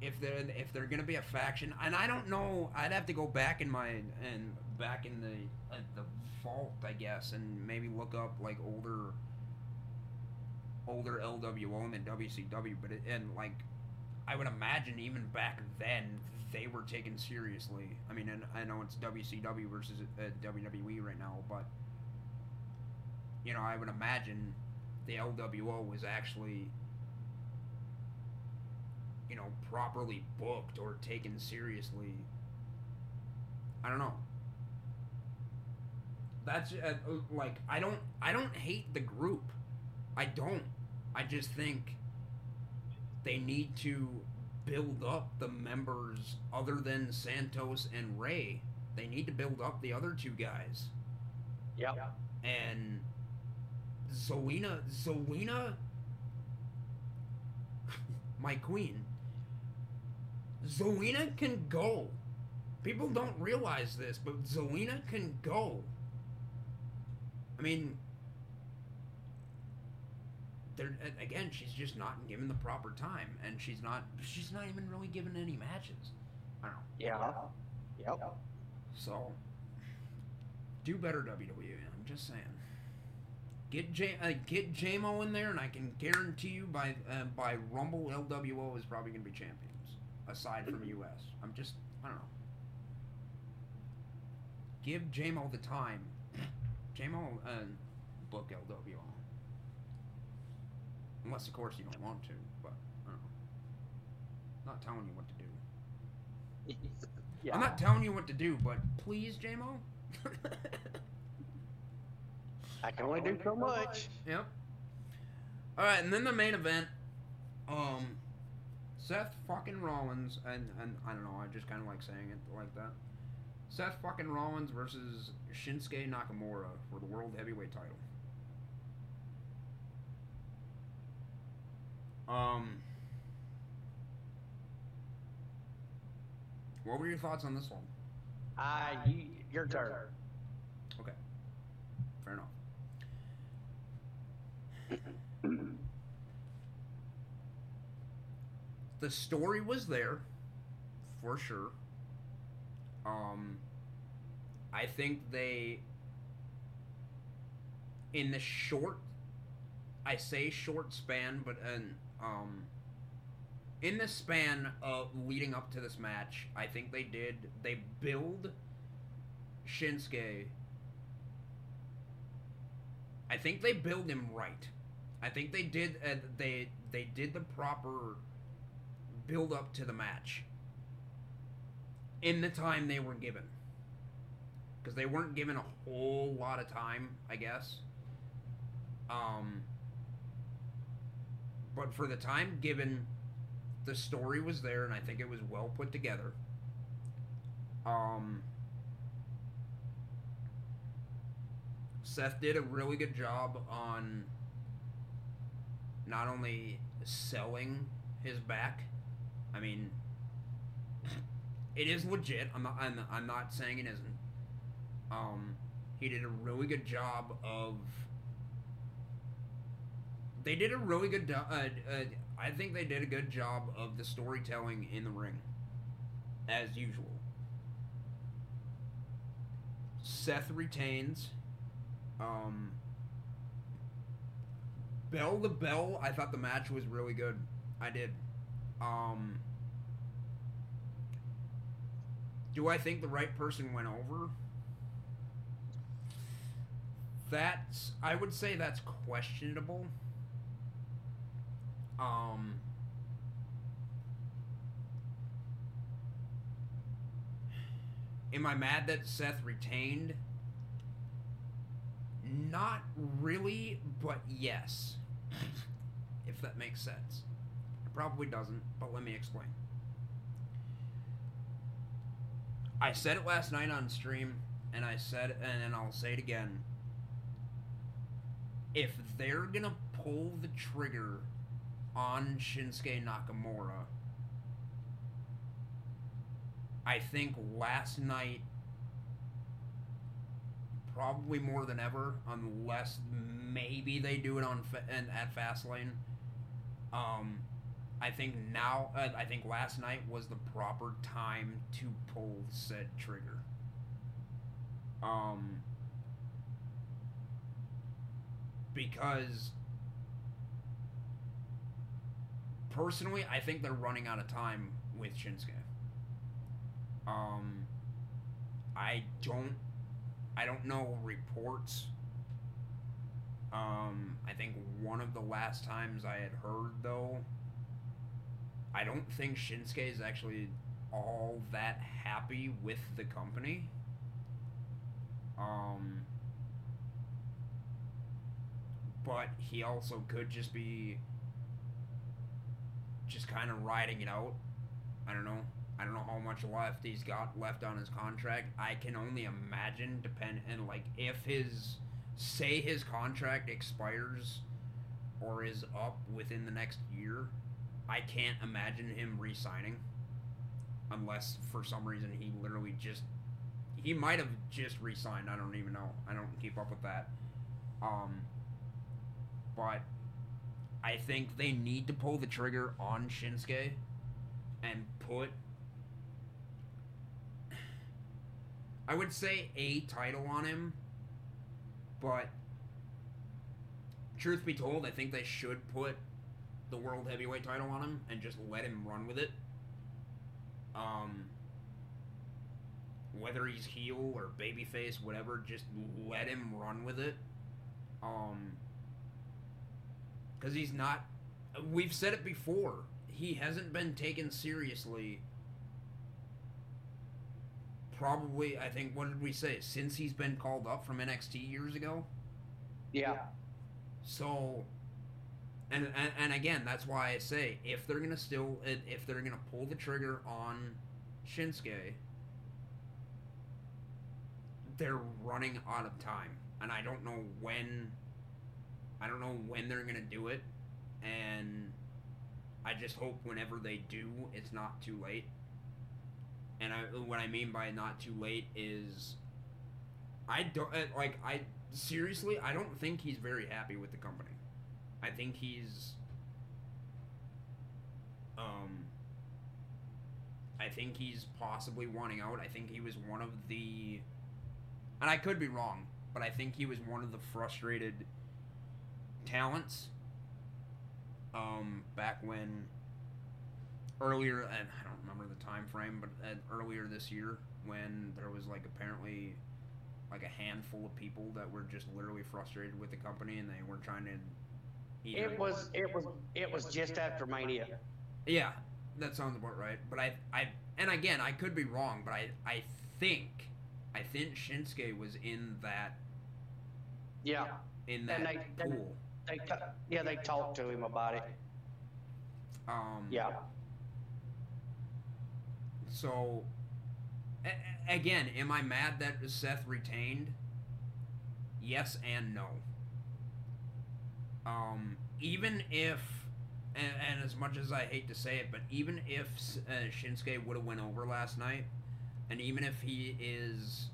If 0.00 0.20
they're 0.20 0.44
if 0.56 0.72
they're 0.72 0.86
gonna 0.86 1.02
be 1.02 1.16
a 1.16 1.22
faction, 1.22 1.74
and 1.82 1.94
I 1.94 2.06
don't 2.06 2.28
know, 2.28 2.70
I'd 2.74 2.92
have 2.92 3.06
to 3.06 3.12
go 3.12 3.26
back 3.26 3.60
in 3.60 3.70
my 3.70 3.88
and 3.88 4.54
back 4.78 5.06
in 5.06 5.20
the 5.20 5.74
uh, 5.74 5.80
the 5.94 6.02
vault, 6.42 6.72
I 6.84 6.92
guess, 6.92 7.32
and 7.32 7.66
maybe 7.66 7.88
look 7.88 8.14
up 8.14 8.34
like 8.40 8.58
older 8.64 9.12
older 10.88 11.20
LWO 11.22 11.90
than 11.90 12.04
WCW, 12.04 12.76
but 12.80 12.92
it, 12.92 13.02
and 13.08 13.34
like 13.34 13.54
I 14.28 14.36
would 14.36 14.46
imagine 14.46 14.98
even 14.98 15.26
back 15.32 15.60
then 15.78 16.20
they 16.52 16.66
were 16.66 16.82
taken 16.82 17.18
seriously. 17.18 17.88
I 18.10 18.12
mean, 18.12 18.28
and 18.28 18.44
I 18.54 18.64
know 18.64 18.82
it's 18.82 18.96
WCW 18.96 19.68
versus 19.68 19.94
uh, 20.18 20.22
WWE 20.42 21.04
right 21.04 21.18
now, 21.18 21.38
but 21.48 21.64
you 23.44 23.52
know, 23.52 23.60
I 23.60 23.76
would 23.76 23.88
imagine 23.88 24.54
the 25.06 25.16
LWO 25.16 25.88
was 25.88 26.02
actually 26.04 26.66
you 29.28 29.36
know 29.36 29.46
properly 29.70 30.22
booked 30.38 30.78
or 30.78 30.96
taken 31.02 31.38
seriously. 31.38 32.14
I 33.84 33.88
don't 33.88 33.98
know. 33.98 34.14
That's 36.44 36.72
uh, 36.72 36.94
like 37.32 37.56
I 37.68 37.80
don't 37.80 37.98
I 38.22 38.32
don't 38.32 38.54
hate 38.54 38.92
the 38.94 39.00
group. 39.00 39.42
I 40.16 40.24
don't. 40.24 40.62
I 41.14 41.22
just 41.24 41.50
think 41.50 41.96
they 43.24 43.38
need 43.38 43.74
to 43.76 44.08
build 44.66 45.02
up 45.04 45.30
the 45.38 45.48
members 45.48 46.36
other 46.52 46.76
than 46.76 47.12
Santos 47.12 47.88
and 47.96 48.18
Rey. 48.18 48.60
They 48.96 49.06
need 49.06 49.26
to 49.26 49.32
build 49.32 49.60
up 49.60 49.80
the 49.82 49.92
other 49.92 50.16
two 50.18 50.30
guys. 50.30 50.86
Yep. 51.78 52.16
And 52.44 53.00
Zelina, 54.12 54.80
Zelina, 54.90 55.74
my 58.40 58.56
queen. 58.56 59.05
Zelina 60.66 61.36
can 61.36 61.64
go. 61.68 62.08
People 62.82 63.08
don't 63.08 63.34
realize 63.38 63.96
this, 63.96 64.18
but 64.22 64.44
Zelina 64.44 65.06
can 65.08 65.38
go. 65.42 65.82
I 67.58 67.62
mean, 67.62 67.96
again, 71.20 71.50
she's 71.50 71.72
just 71.72 71.96
not 71.96 72.26
given 72.28 72.48
the 72.48 72.54
proper 72.54 72.90
time, 72.90 73.28
and 73.44 73.60
she's 73.60 73.82
not 73.82 74.04
she's 74.22 74.52
not 74.52 74.64
even 74.68 74.88
really 74.90 75.08
given 75.08 75.36
any 75.36 75.56
matches. 75.56 76.12
I 76.62 76.68
don't 76.68 76.76
know. 76.76 77.50
Yeah. 78.04 78.12
Yep. 78.20 78.34
So 78.94 79.32
do 80.84 80.96
better, 80.96 81.20
WWE. 81.22 81.48
I'm 81.48 82.04
just 82.04 82.28
saying. 82.28 82.40
Get 83.70 83.92
J 83.92 84.16
uh, 84.22 84.32
get 84.46 84.72
JMO 84.72 85.22
in 85.22 85.32
there, 85.32 85.50
and 85.50 85.58
I 85.58 85.68
can 85.68 85.92
guarantee 85.98 86.48
you 86.48 86.66
by 86.66 86.94
uh, 87.10 87.24
by 87.36 87.56
Rumble 87.72 88.12
LWO 88.14 88.78
is 88.78 88.84
probably 88.84 89.10
going 89.10 89.24
to 89.24 89.30
be 89.30 89.36
champions, 89.36 89.75
aside 90.28 90.64
from 90.64 90.82
US. 90.84 91.20
I'm 91.42 91.52
just 91.54 91.74
I 92.04 92.08
don't 92.08 92.16
know. 92.16 92.22
Give 94.84 95.02
JMO 95.12 95.50
the 95.50 95.58
time. 95.58 96.00
JMO 96.96 97.38
uh, 97.44 97.64
book 98.30 98.50
LWO. 98.50 99.00
Unless, 101.24 101.48
of 101.48 101.52
course, 101.52 101.74
you 101.76 101.84
don't 101.90 102.00
want 102.02 102.22
to, 102.24 102.30
but 102.62 102.72
I 103.06 103.10
don't 103.10 103.20
know. 103.20 103.28
I'm 104.62 104.66
not 104.72 104.80
telling 104.80 105.08
you 105.08 105.12
what 105.14 105.26
to 105.28 105.34
do. 105.34 106.76
yeah. 107.42 107.54
I'm 107.54 107.60
not 107.60 107.76
telling 107.76 108.04
you 108.04 108.12
what 108.12 108.28
to 108.28 108.32
do, 108.32 108.56
but 108.62 108.76
please, 108.98 109.36
JMO. 109.36 109.78
I 112.84 112.90
can 112.92 113.06
only 113.06 113.20
do 113.20 113.36
so 113.42 113.56
much. 113.56 114.08
Yep. 114.28 114.46
All 115.76 115.84
right, 115.84 116.02
and 116.02 116.12
then 116.12 116.22
the 116.22 116.32
main 116.32 116.54
event. 116.54 116.86
Um, 117.68 118.16
Seth 118.98 119.34
fucking 119.46 119.80
Rollins, 119.80 120.40
and, 120.44 120.68
and 120.80 120.96
I 121.06 121.12
don't 121.12 121.22
know, 121.22 121.40
I 121.40 121.46
just 121.52 121.68
kind 121.68 121.80
of 121.80 121.86
like 121.86 122.02
saying 122.02 122.30
it 122.30 122.38
like 122.54 122.74
that. 122.74 122.92
Seth 123.68 123.96
fucking 124.02 124.28
Rollins 124.28 124.70
versus 124.70 125.30
Shinsuke 125.52 126.10
Nakamura 126.10 126.70
for 126.90 126.98
the 126.98 127.06
World 127.06 127.34
Heavyweight 127.36 127.72
title. 127.72 127.96
Um, 132.28 132.78
what 136.84 136.98
were 136.98 137.06
your 137.06 137.18
thoughts 137.18 137.44
on 137.44 137.54
this 137.54 137.70
one? 137.70 137.82
Uh, 138.58 138.96
you, 139.06 139.26
your 139.52 139.66
turn. 139.66 140.08
Okay, 141.00 141.12
fair 142.24 142.40
enough. 145.50 145.60
the 149.06 149.12
story 149.12 149.60
was 149.60 149.86
there, 149.86 150.18
for 151.22 151.38
sure. 151.38 151.70
Um, 153.06 153.56
I 154.72 154.86
think 154.86 155.20
they, 155.30 155.78
in 158.12 158.32
the 158.32 158.40
short, 158.40 158.98
I 160.04 160.16
say 160.16 160.50
short 160.50 160.92
span, 160.92 161.42
but 161.44 161.56
an 161.72 161.94
um, 162.20 162.64
in 163.80 163.96
the 163.96 164.08
span 164.08 164.72
of 164.82 165.10
leading 165.24 165.54
up 165.54 165.70
to 165.74 165.80
this 165.80 166.00
match, 166.00 166.48
I 166.56 166.66
think 166.66 166.90
they 166.90 167.04
did 167.04 167.36
they 167.62 167.82
build 168.00 168.50
Shinsuke. 169.68 170.46
I 173.30 173.36
think 173.36 173.62
they 173.62 173.72
build 173.72 174.10
him 174.10 174.26
right. 174.32 174.68
I 175.22 175.28
think 175.28 175.52
they 175.52 175.62
did 175.62 176.00
uh, 176.04 176.16
they 176.36 176.70
they 176.90 177.04
did 177.04 177.34
the 177.34 177.40
proper 177.40 178.16
build 179.26 179.52
up 179.52 179.72
to 179.74 179.84
the 179.84 179.92
match. 179.92 180.44
in 182.22 182.40
the 182.40 182.48
time 182.48 182.88
they 182.88 182.98
were 182.98 183.14
given. 183.14 183.42
Because 184.82 184.94
they 184.96 185.06
weren't 185.06 185.34
given 185.34 185.56
a 185.56 185.64
whole 185.84 186.36
lot 186.38 186.58
of 186.60 186.68
time, 186.68 187.16
I 187.28 187.36
guess. 187.36 187.76
Um, 189.10 189.62
but 191.74 191.94
for 191.94 192.06
the 192.06 192.16
time 192.16 192.58
given, 192.60 193.06
the 193.84 193.94
story 193.94 194.40
was 194.40 194.62
there, 194.62 194.84
and 194.84 194.94
I 194.94 195.00
think 195.00 195.20
it 195.20 195.28
was 195.28 195.40
well 195.48 195.72
put 195.76 195.92
together. 195.92 196.32
Um, 197.84 198.42
Seth 202.02 202.40
did 202.40 202.56
a 202.56 202.62
really 202.62 202.96
good 202.96 203.14
job 203.14 203.58
on 203.68 204.24
not 206.06 206.28
only 206.28 206.80
selling 207.04 207.86
his 208.22 208.38
back. 208.38 208.88
I 209.56 209.60
mean, 209.60 209.90
it 211.74 211.88
is 211.88 212.04
legit. 212.04 212.48
I'm 212.54 212.62
not. 212.62 212.76
I'm, 212.78 213.00
I'm 213.10 213.26
not 213.26 213.54
saying 213.54 213.78
it 213.78 213.86
isn't. 213.86 214.18
Um, 215.10 215.56
he 215.98 216.08
did 216.08 216.24
a 216.24 216.28
really 216.28 216.66
good 216.66 216.84
job 216.84 217.36
of. 217.42 217.76
They 220.44 220.54
did 220.54 220.72
a 220.72 220.76
really 220.76 221.08
good. 221.08 221.34
Uh, 221.34 221.54
uh, 221.54 221.68
I 222.38 222.50
think 222.50 222.74
they 222.74 222.84
did 222.84 223.02
a 223.02 223.06
good 223.06 223.30
job 223.30 223.72
of 223.76 223.96
the 223.96 224.04
storytelling 224.04 224.88
in 224.92 225.04
the 225.04 225.10
ring, 225.10 225.38
as 226.48 226.76
usual. 226.76 227.04
Seth 230.02 230.50
retains. 230.50 231.28
Um, 232.20 232.72
bell 235.10 235.38
to 235.38 235.48
bell, 235.48 235.98
I 236.02 236.10
thought 236.10 236.32
the 236.32 236.38
match 236.38 236.70
was 236.70 236.84
really 236.86 237.14
good. 237.14 237.38
I 237.80 237.90
did. 237.90 238.10
Um, 238.80 239.38
do 242.56 242.68
I 242.68 242.78
think 242.78 243.02
the 243.02 243.06
right 243.06 243.36
person 243.38 243.72
went 243.74 243.86
over? 243.86 244.30
That's 247.30 247.92
I 248.02 248.14
would 248.14 248.32
say 248.32 248.56
that's 248.56 248.80
questionable. 248.80 249.86
Um 252.00 252.54
Am 258.32 258.46
I 258.46 258.54
mad 258.54 258.86
that 258.86 259.06
Seth 259.06 259.42
retained? 259.44 260.14
Not 262.50 262.82
really, 263.20 263.80
but 264.02 264.18
yes. 264.28 264.96
if 266.26 266.40
that 266.42 266.58
makes 266.58 266.80
sense. 266.80 267.22
It 267.86 267.94
probably 267.94 268.26
doesn't, 268.26 268.62
but 268.80 268.92
let 268.92 269.02
me 269.02 269.14
explain. 269.14 269.46
I 272.80 272.92
said 272.92 273.16
it 273.16 273.26
last 273.26 273.52
night 273.52 273.70
on 273.70 273.88
stream, 273.88 274.34
and 274.74 274.84
I 274.84 274.96
said, 274.96 275.36
and 275.42 275.74
I'll 275.74 275.92
say 275.92 276.12
it 276.12 276.18
again. 276.18 276.62
If 278.74 278.96
they're 279.16 279.46
gonna 279.46 279.74
pull 279.92 280.38
the 280.42 280.48
trigger 280.48 281.20
on 281.94 282.36
Shinsuke 282.38 283.02
Nakamura, 283.02 283.86
I 286.84 286.98
think 286.98 287.34
last 287.56 287.98
night, 287.98 288.42
probably 290.94 291.38
more 291.38 291.64
than 291.64 291.80
ever, 291.80 292.14
unless 292.28 292.98
maybe 293.52 293.98
they 293.98 294.18
do 294.18 294.38
it 294.38 294.44
on 294.44 294.62
and 294.88 295.08
at 295.10 295.34
Fastlane. 295.34 295.92
Um, 296.92 297.40
I 298.00 298.10
think 298.10 298.34
now, 298.52 298.90
uh, 298.96 299.08
I 299.16 299.24
think 299.24 299.44
last 299.46 299.80
night 299.80 300.00
was 300.08 300.26
the 300.26 300.36
proper 300.54 300.94
time 301.02 301.60
to 301.78 301.86
pull 302.12 302.36
said 302.50 302.88
trigger. 302.98 303.38
Um, 305.02 305.62
because 308.74 309.50
personally, 312.70 313.24
I 313.30 313.40
think 313.40 313.62
they're 313.62 313.72
running 313.72 314.06
out 314.06 314.18
of 314.18 314.28
time 314.28 314.72
with 314.98 315.12
Shinsuke. 315.14 315.50
Um, 317.06 317.66
I 318.76 319.04
don't, 319.22 319.54
I 320.36 320.44
don't 320.44 320.66
know 320.66 320.98
reports. 321.02 321.86
Um, 323.52 324.18
I 324.28 324.34
think 324.34 324.54
one 324.82 325.00
of 325.00 325.14
the 325.14 325.20
last 325.20 325.64
times 325.64 326.04
I 326.04 326.16
had 326.16 326.32
heard 326.42 326.72
though 326.82 327.16
I 328.76 328.84
don't 328.84 329.10
think 329.12 329.38
Shinsuke 329.38 329.90
is 329.90 330.02
actually 330.02 330.48
all 330.92 331.40
that 331.50 331.80
happy 332.04 332.52
with 332.62 332.78
the 332.96 333.04
company. 333.04 333.64
Um, 335.38 336.02
but 339.04 339.28
he 339.38 339.62
also 339.62 340.02
could 340.08 340.28
just 340.28 340.52
be 340.52 340.98
just 343.08 343.28
kind 343.28 343.50
of 343.50 343.62
riding 343.62 344.02
it 344.02 344.08
out. 344.08 344.34
I 345.08 345.14
don't 345.14 345.24
know. 345.24 345.38
I 345.78 345.84
don't 345.84 345.94
know 345.94 346.04
how 346.06 346.18
much 346.18 346.44
left 346.44 346.84
he's 346.84 347.02
got 347.02 347.38
left 347.38 347.64
on 347.64 347.78
his 347.78 347.88
contract. 347.88 348.52
I 348.58 348.74
can 348.74 348.94
only 348.94 349.24
imagine 349.24 350.00
depend 350.02 350.40
and 350.50 350.66
like 350.66 350.84
if 350.98 351.24
his 351.24 351.76
say 352.16 352.60
his 352.60 352.82
contract 352.82 353.48
expires 353.48 354.40
or 355.20 355.44
is 355.44 355.64
up 355.74 355.98
within 356.14 356.44
the 356.44 356.50
next 356.50 356.78
year, 356.94 357.28
I 357.88 358.00
can't 358.00 358.36
imagine 358.42 358.90
him 358.90 359.16
re-signing 359.18 359.76
unless 360.90 361.38
for 361.52 361.64
some 361.64 361.84
reason 361.84 362.10
he 362.18 362.32
literally 362.42 362.74
just 362.78 363.02
he 363.76 363.94
might 363.94 364.18
have 364.18 364.28
just 364.50 364.80
re-signed. 364.80 365.28
I 365.30 365.36
don't 365.36 365.54
even 365.54 365.72
know. 365.72 365.90
I 366.08 366.14
don't 366.14 366.28
keep 366.40 366.58
up 366.58 366.70
with 366.70 366.82
that. 366.82 367.08
Um, 367.82 368.22
but 369.54 369.82
I 370.82 370.96
think 370.96 371.36
they 371.36 371.52
need 371.52 371.86
to 371.86 371.92
pull 371.92 372.18
the 372.18 372.26
trigger 372.26 372.74
on 372.80 373.08
Shinsuke 373.08 373.72
and 374.62 374.84
put 374.98 375.30
I 378.88 378.94
would 378.94 379.12
say 379.12 379.50
a 379.56 379.80
title 379.80 380.26
on 380.28 380.44
him, 380.44 380.72
but 382.00 382.28
truth 384.18 384.44
be 384.44 384.54
told, 384.54 384.86
I 384.86 384.90
think 384.90 385.10
they 385.10 385.24
should 385.24 385.58
put 385.74 385.96
the 386.70 386.76
world 386.76 387.06
heavyweight 387.08 387.44
title 387.44 387.68
on 387.70 387.82
him 387.82 388.00
and 388.10 388.20
just 388.20 388.36
let 388.50 388.64
him 388.64 388.82
run 388.86 389.06
with 389.06 389.18
it. 389.18 389.30
Um, 390.74 391.26
whether 393.18 393.46
he's 393.46 393.64
heel 393.64 394.12
or 394.14 394.30
babyface, 394.38 395.02
whatever, 395.02 395.42
just 395.46 395.64
let 396.06 396.28
him 396.28 396.52
run 396.54 396.84
with 396.84 396.98
it. 396.98 397.14
Um, 398.02 398.52
because 400.38 400.54
he's 400.54 400.72
not. 400.72 401.04
We've 401.72 401.92
said 401.92 402.12
it 402.12 402.24
before. 402.24 402.84
He 403.08 403.34
hasn't 403.34 403.72
been 403.72 403.94
taken 403.94 404.30
seriously. 404.30 405.20
Probably, 407.98 408.58
I 408.58 408.68
think. 408.68 408.94
What 408.94 409.08
did 409.08 409.22
we 409.22 409.32
say? 409.32 409.58
Since 409.60 409.96
he's 409.96 410.12
been 410.12 410.36
called 410.36 410.66
up 410.66 410.86
from 410.86 410.98
NXT 410.98 411.50
years 411.50 411.74
ago. 411.74 412.04
Yeah. 412.92 413.16
So 414.02 414.66
and, 415.70 415.88
and 415.96 416.10
and 416.18 416.32
again, 416.32 416.62
that's 416.64 416.86
why 416.86 417.10
I 417.10 417.18
say 417.18 417.58
if 417.64 417.86
they're 417.86 417.98
gonna 418.00 418.16
still 418.16 418.58
if 418.64 419.06
they're 419.06 419.20
gonna 419.20 419.38
pull 419.50 419.66
the 419.66 419.74
trigger 419.74 420.20
on 420.26 420.74
Shinsuke, 421.28 421.94
they're 424.78 425.00
running 425.24 425.58
out 425.68 425.86
of 425.86 425.98
time, 425.98 426.36
and 426.60 426.70
I 426.70 426.82
don't 426.82 427.04
know 427.04 427.24
when. 427.40 427.90
I 429.00 429.08
don't 429.08 429.20
know 429.20 429.36
when 429.46 429.68
they're 429.68 429.82
gonna 429.82 430.00
do 430.00 430.28
it, 430.28 430.40
and 431.02 431.72
I 432.64 432.74
just 432.74 432.96
hope 432.96 433.20
whenever 433.24 433.58
they 433.58 433.82
do, 433.88 434.10
it's 434.32 434.52
not 434.52 434.80
too 434.82 434.98
late. 435.02 435.24
And 436.60 436.72
I, 436.72 436.78
what 436.98 437.18
I 437.18 437.26
mean 437.26 437.52
by 437.52 437.70
not 437.70 438.00
too 438.00 438.14
late 438.18 438.46
is, 438.56 439.16
I 440.28 440.44
don't 440.44 440.70
like 440.96 441.18
I 441.24 441.40
seriously 441.72 442.38
I 442.38 442.52
don't 442.52 442.80
think 442.80 443.00
he's 443.02 443.18
very 443.18 443.46
happy 443.46 443.76
with 443.76 443.90
the 443.90 443.98
company. 443.98 444.35
I 445.06 445.10
think 445.10 445.36
he's 445.36 445.92
um 448.36 448.86
I 450.58 450.68
think 450.68 450.96
he's 450.96 451.26
possibly 451.38 451.86
wanting 451.86 452.20
out. 452.20 452.40
I 452.40 452.48
think 452.48 452.70
he 452.70 452.80
was 452.80 452.94
one 453.08 453.22
of 453.22 453.30
the 453.48 454.00
and 455.00 455.10
I 455.10 455.16
could 455.16 455.38
be 455.38 455.48
wrong, 455.48 455.86
but 456.12 456.22
I 456.22 456.30
think 456.30 456.56
he 456.56 456.66
was 456.66 456.78
one 456.80 457.02
of 457.02 457.12
the 457.12 457.18
frustrated 457.32 457.94
talents 459.24 459.86
um 461.34 461.82
back 461.96 462.18
when 462.22 462.64
earlier 464.00 464.42
and 464.42 464.68
I 464.80 464.82
don't 464.84 464.98
remember 465.02 465.26
the 465.32 465.44
time 465.44 465.66
frame, 465.70 466.00
but 466.00 466.10
earlier 466.52 466.88
this 466.90 467.12
year 467.12 467.38
when 467.64 468.12
there 468.16 468.30
was 468.30 468.46
like 468.46 468.62
apparently 468.64 469.34
like 470.10 470.22
a 470.22 470.42
handful 470.42 470.86
of 470.86 470.94
people 470.96 471.30
that 471.34 471.50
were 471.50 471.62
just 471.62 471.86
literally 471.96 472.22
frustrated 472.30 472.78
with 472.78 472.90
the 472.90 472.96
company 472.96 473.38
and 473.38 473.48
they 473.48 473.62
were 473.68 473.78
trying 473.78 474.04
to 474.04 474.12
it 475.06 475.38
was 475.38 475.70
it 475.74 475.94
was 475.94 476.04
it 476.34 476.50
was 476.52 476.66
just 476.66 476.98
after 476.98 477.26
Mania. 477.26 477.66
Yeah, 478.26 478.52
that 478.98 479.16
sounds 479.16 479.36
about 479.36 479.56
right. 479.56 479.78
But 479.88 479.98
I, 480.00 480.14
I, 480.32 480.48
and 480.78 480.90
again, 480.90 481.20
I 481.20 481.30
could 481.32 481.54
be 481.54 481.64
wrong, 481.64 482.02
but 482.04 482.12
I, 482.12 482.30
I 482.44 482.64
think, 482.98 483.28
I 483.94 484.00
think 484.00 484.34
Shinsuke 484.34 484.98
was 484.98 485.14
in 485.22 485.56
that, 485.62 485.96
Yeah, 487.22 487.46
in 487.86 488.06
that 488.06 488.24
they- 488.24 488.40
they- 488.56 488.64
pool. 488.70 488.96
they 489.28 489.38
ta- 489.38 489.70
yeah 489.88 490.02
they 490.02 490.16
talked 490.16 490.56
to 490.56 490.68
him 490.68 490.82
about 490.82 491.14
it. 491.14 491.22
Um, 492.68 493.06
Yeah, 493.10 493.30
So, 495.88 496.44
a- 497.44 497.48
a- 497.48 497.94
again, 497.94 498.28
am 498.36 498.50
I 498.50 498.60
mad 498.62 498.98
that 498.98 499.16
Seth 499.30 499.64
retained? 499.66 500.34
Yes 501.62 501.96
and 502.04 502.34
no. 502.34 502.46
Um, 504.46 504.96
even 505.20 505.64
if, 505.70 506.00
and, 506.76 506.86
and 507.10 507.24
as 507.24 507.36
much 507.36 507.56
as 507.58 507.72
I 507.72 507.86
hate 507.86 508.08
to 508.08 508.14
say 508.14 508.36
it, 508.38 508.48
but 508.52 508.60
even 508.70 509.00
if 509.06 509.26
uh, 509.68 509.88
Shinsuke 509.90 510.44
would 510.46 510.56
have 510.56 510.66
went 510.66 510.80
over 510.80 511.06
last 511.06 511.38
night, 511.38 511.64
and 512.30 512.40
even 512.40 512.64
if 512.64 512.80
he 512.82 513.16
is, 513.20 513.88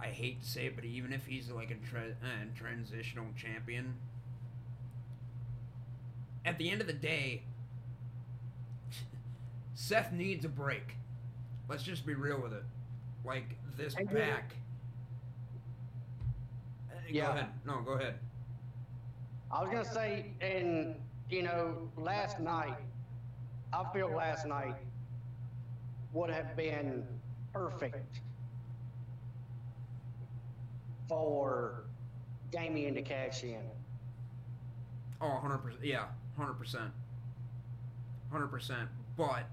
I 0.00 0.08
hate 0.08 0.42
to 0.42 0.48
say 0.48 0.66
it, 0.66 0.76
but 0.76 0.84
even 0.84 1.12
if 1.12 1.26
he's 1.26 1.50
like 1.50 1.70
a 1.70 1.76
tra- 1.76 2.16
uh, 2.22 2.44
transitional 2.56 3.26
champion, 3.36 3.96
at 6.44 6.58
the 6.58 6.70
end 6.70 6.80
of 6.80 6.86
the 6.86 6.92
day, 6.92 7.42
Seth 9.74 10.12
needs 10.12 10.44
a 10.44 10.48
break. 10.48 10.96
Let's 11.68 11.82
just 11.82 12.06
be 12.06 12.14
real 12.14 12.40
with 12.40 12.52
it. 12.52 12.64
Like 13.24 13.56
this 13.76 13.94
you- 13.98 14.06
back. 14.06 14.54
Yeah. 17.08 17.26
Go 17.26 17.32
ahead. 17.32 17.46
No, 17.66 17.80
go 17.82 17.92
ahead. 17.92 18.14
I 19.52 19.62
was 19.62 19.70
gonna 19.70 19.84
say, 19.84 20.32
and 20.40 20.94
you 21.28 21.42
know, 21.42 21.90
last 21.96 22.40
night, 22.40 22.76
I 23.72 23.84
feel 23.92 24.10
last 24.14 24.46
night 24.46 24.74
would 26.12 26.30
have 26.30 26.56
been 26.56 27.06
perfect 27.52 28.20
for 31.08 31.84
Damian 32.50 32.94
to 32.94 33.02
cash 33.02 33.42
in. 33.42 33.62
Oh, 35.20 35.40
100%. 35.44 35.78
Yeah, 35.82 36.06
100%. 36.38 36.90
100%. 38.32 38.88
But, 39.16 39.44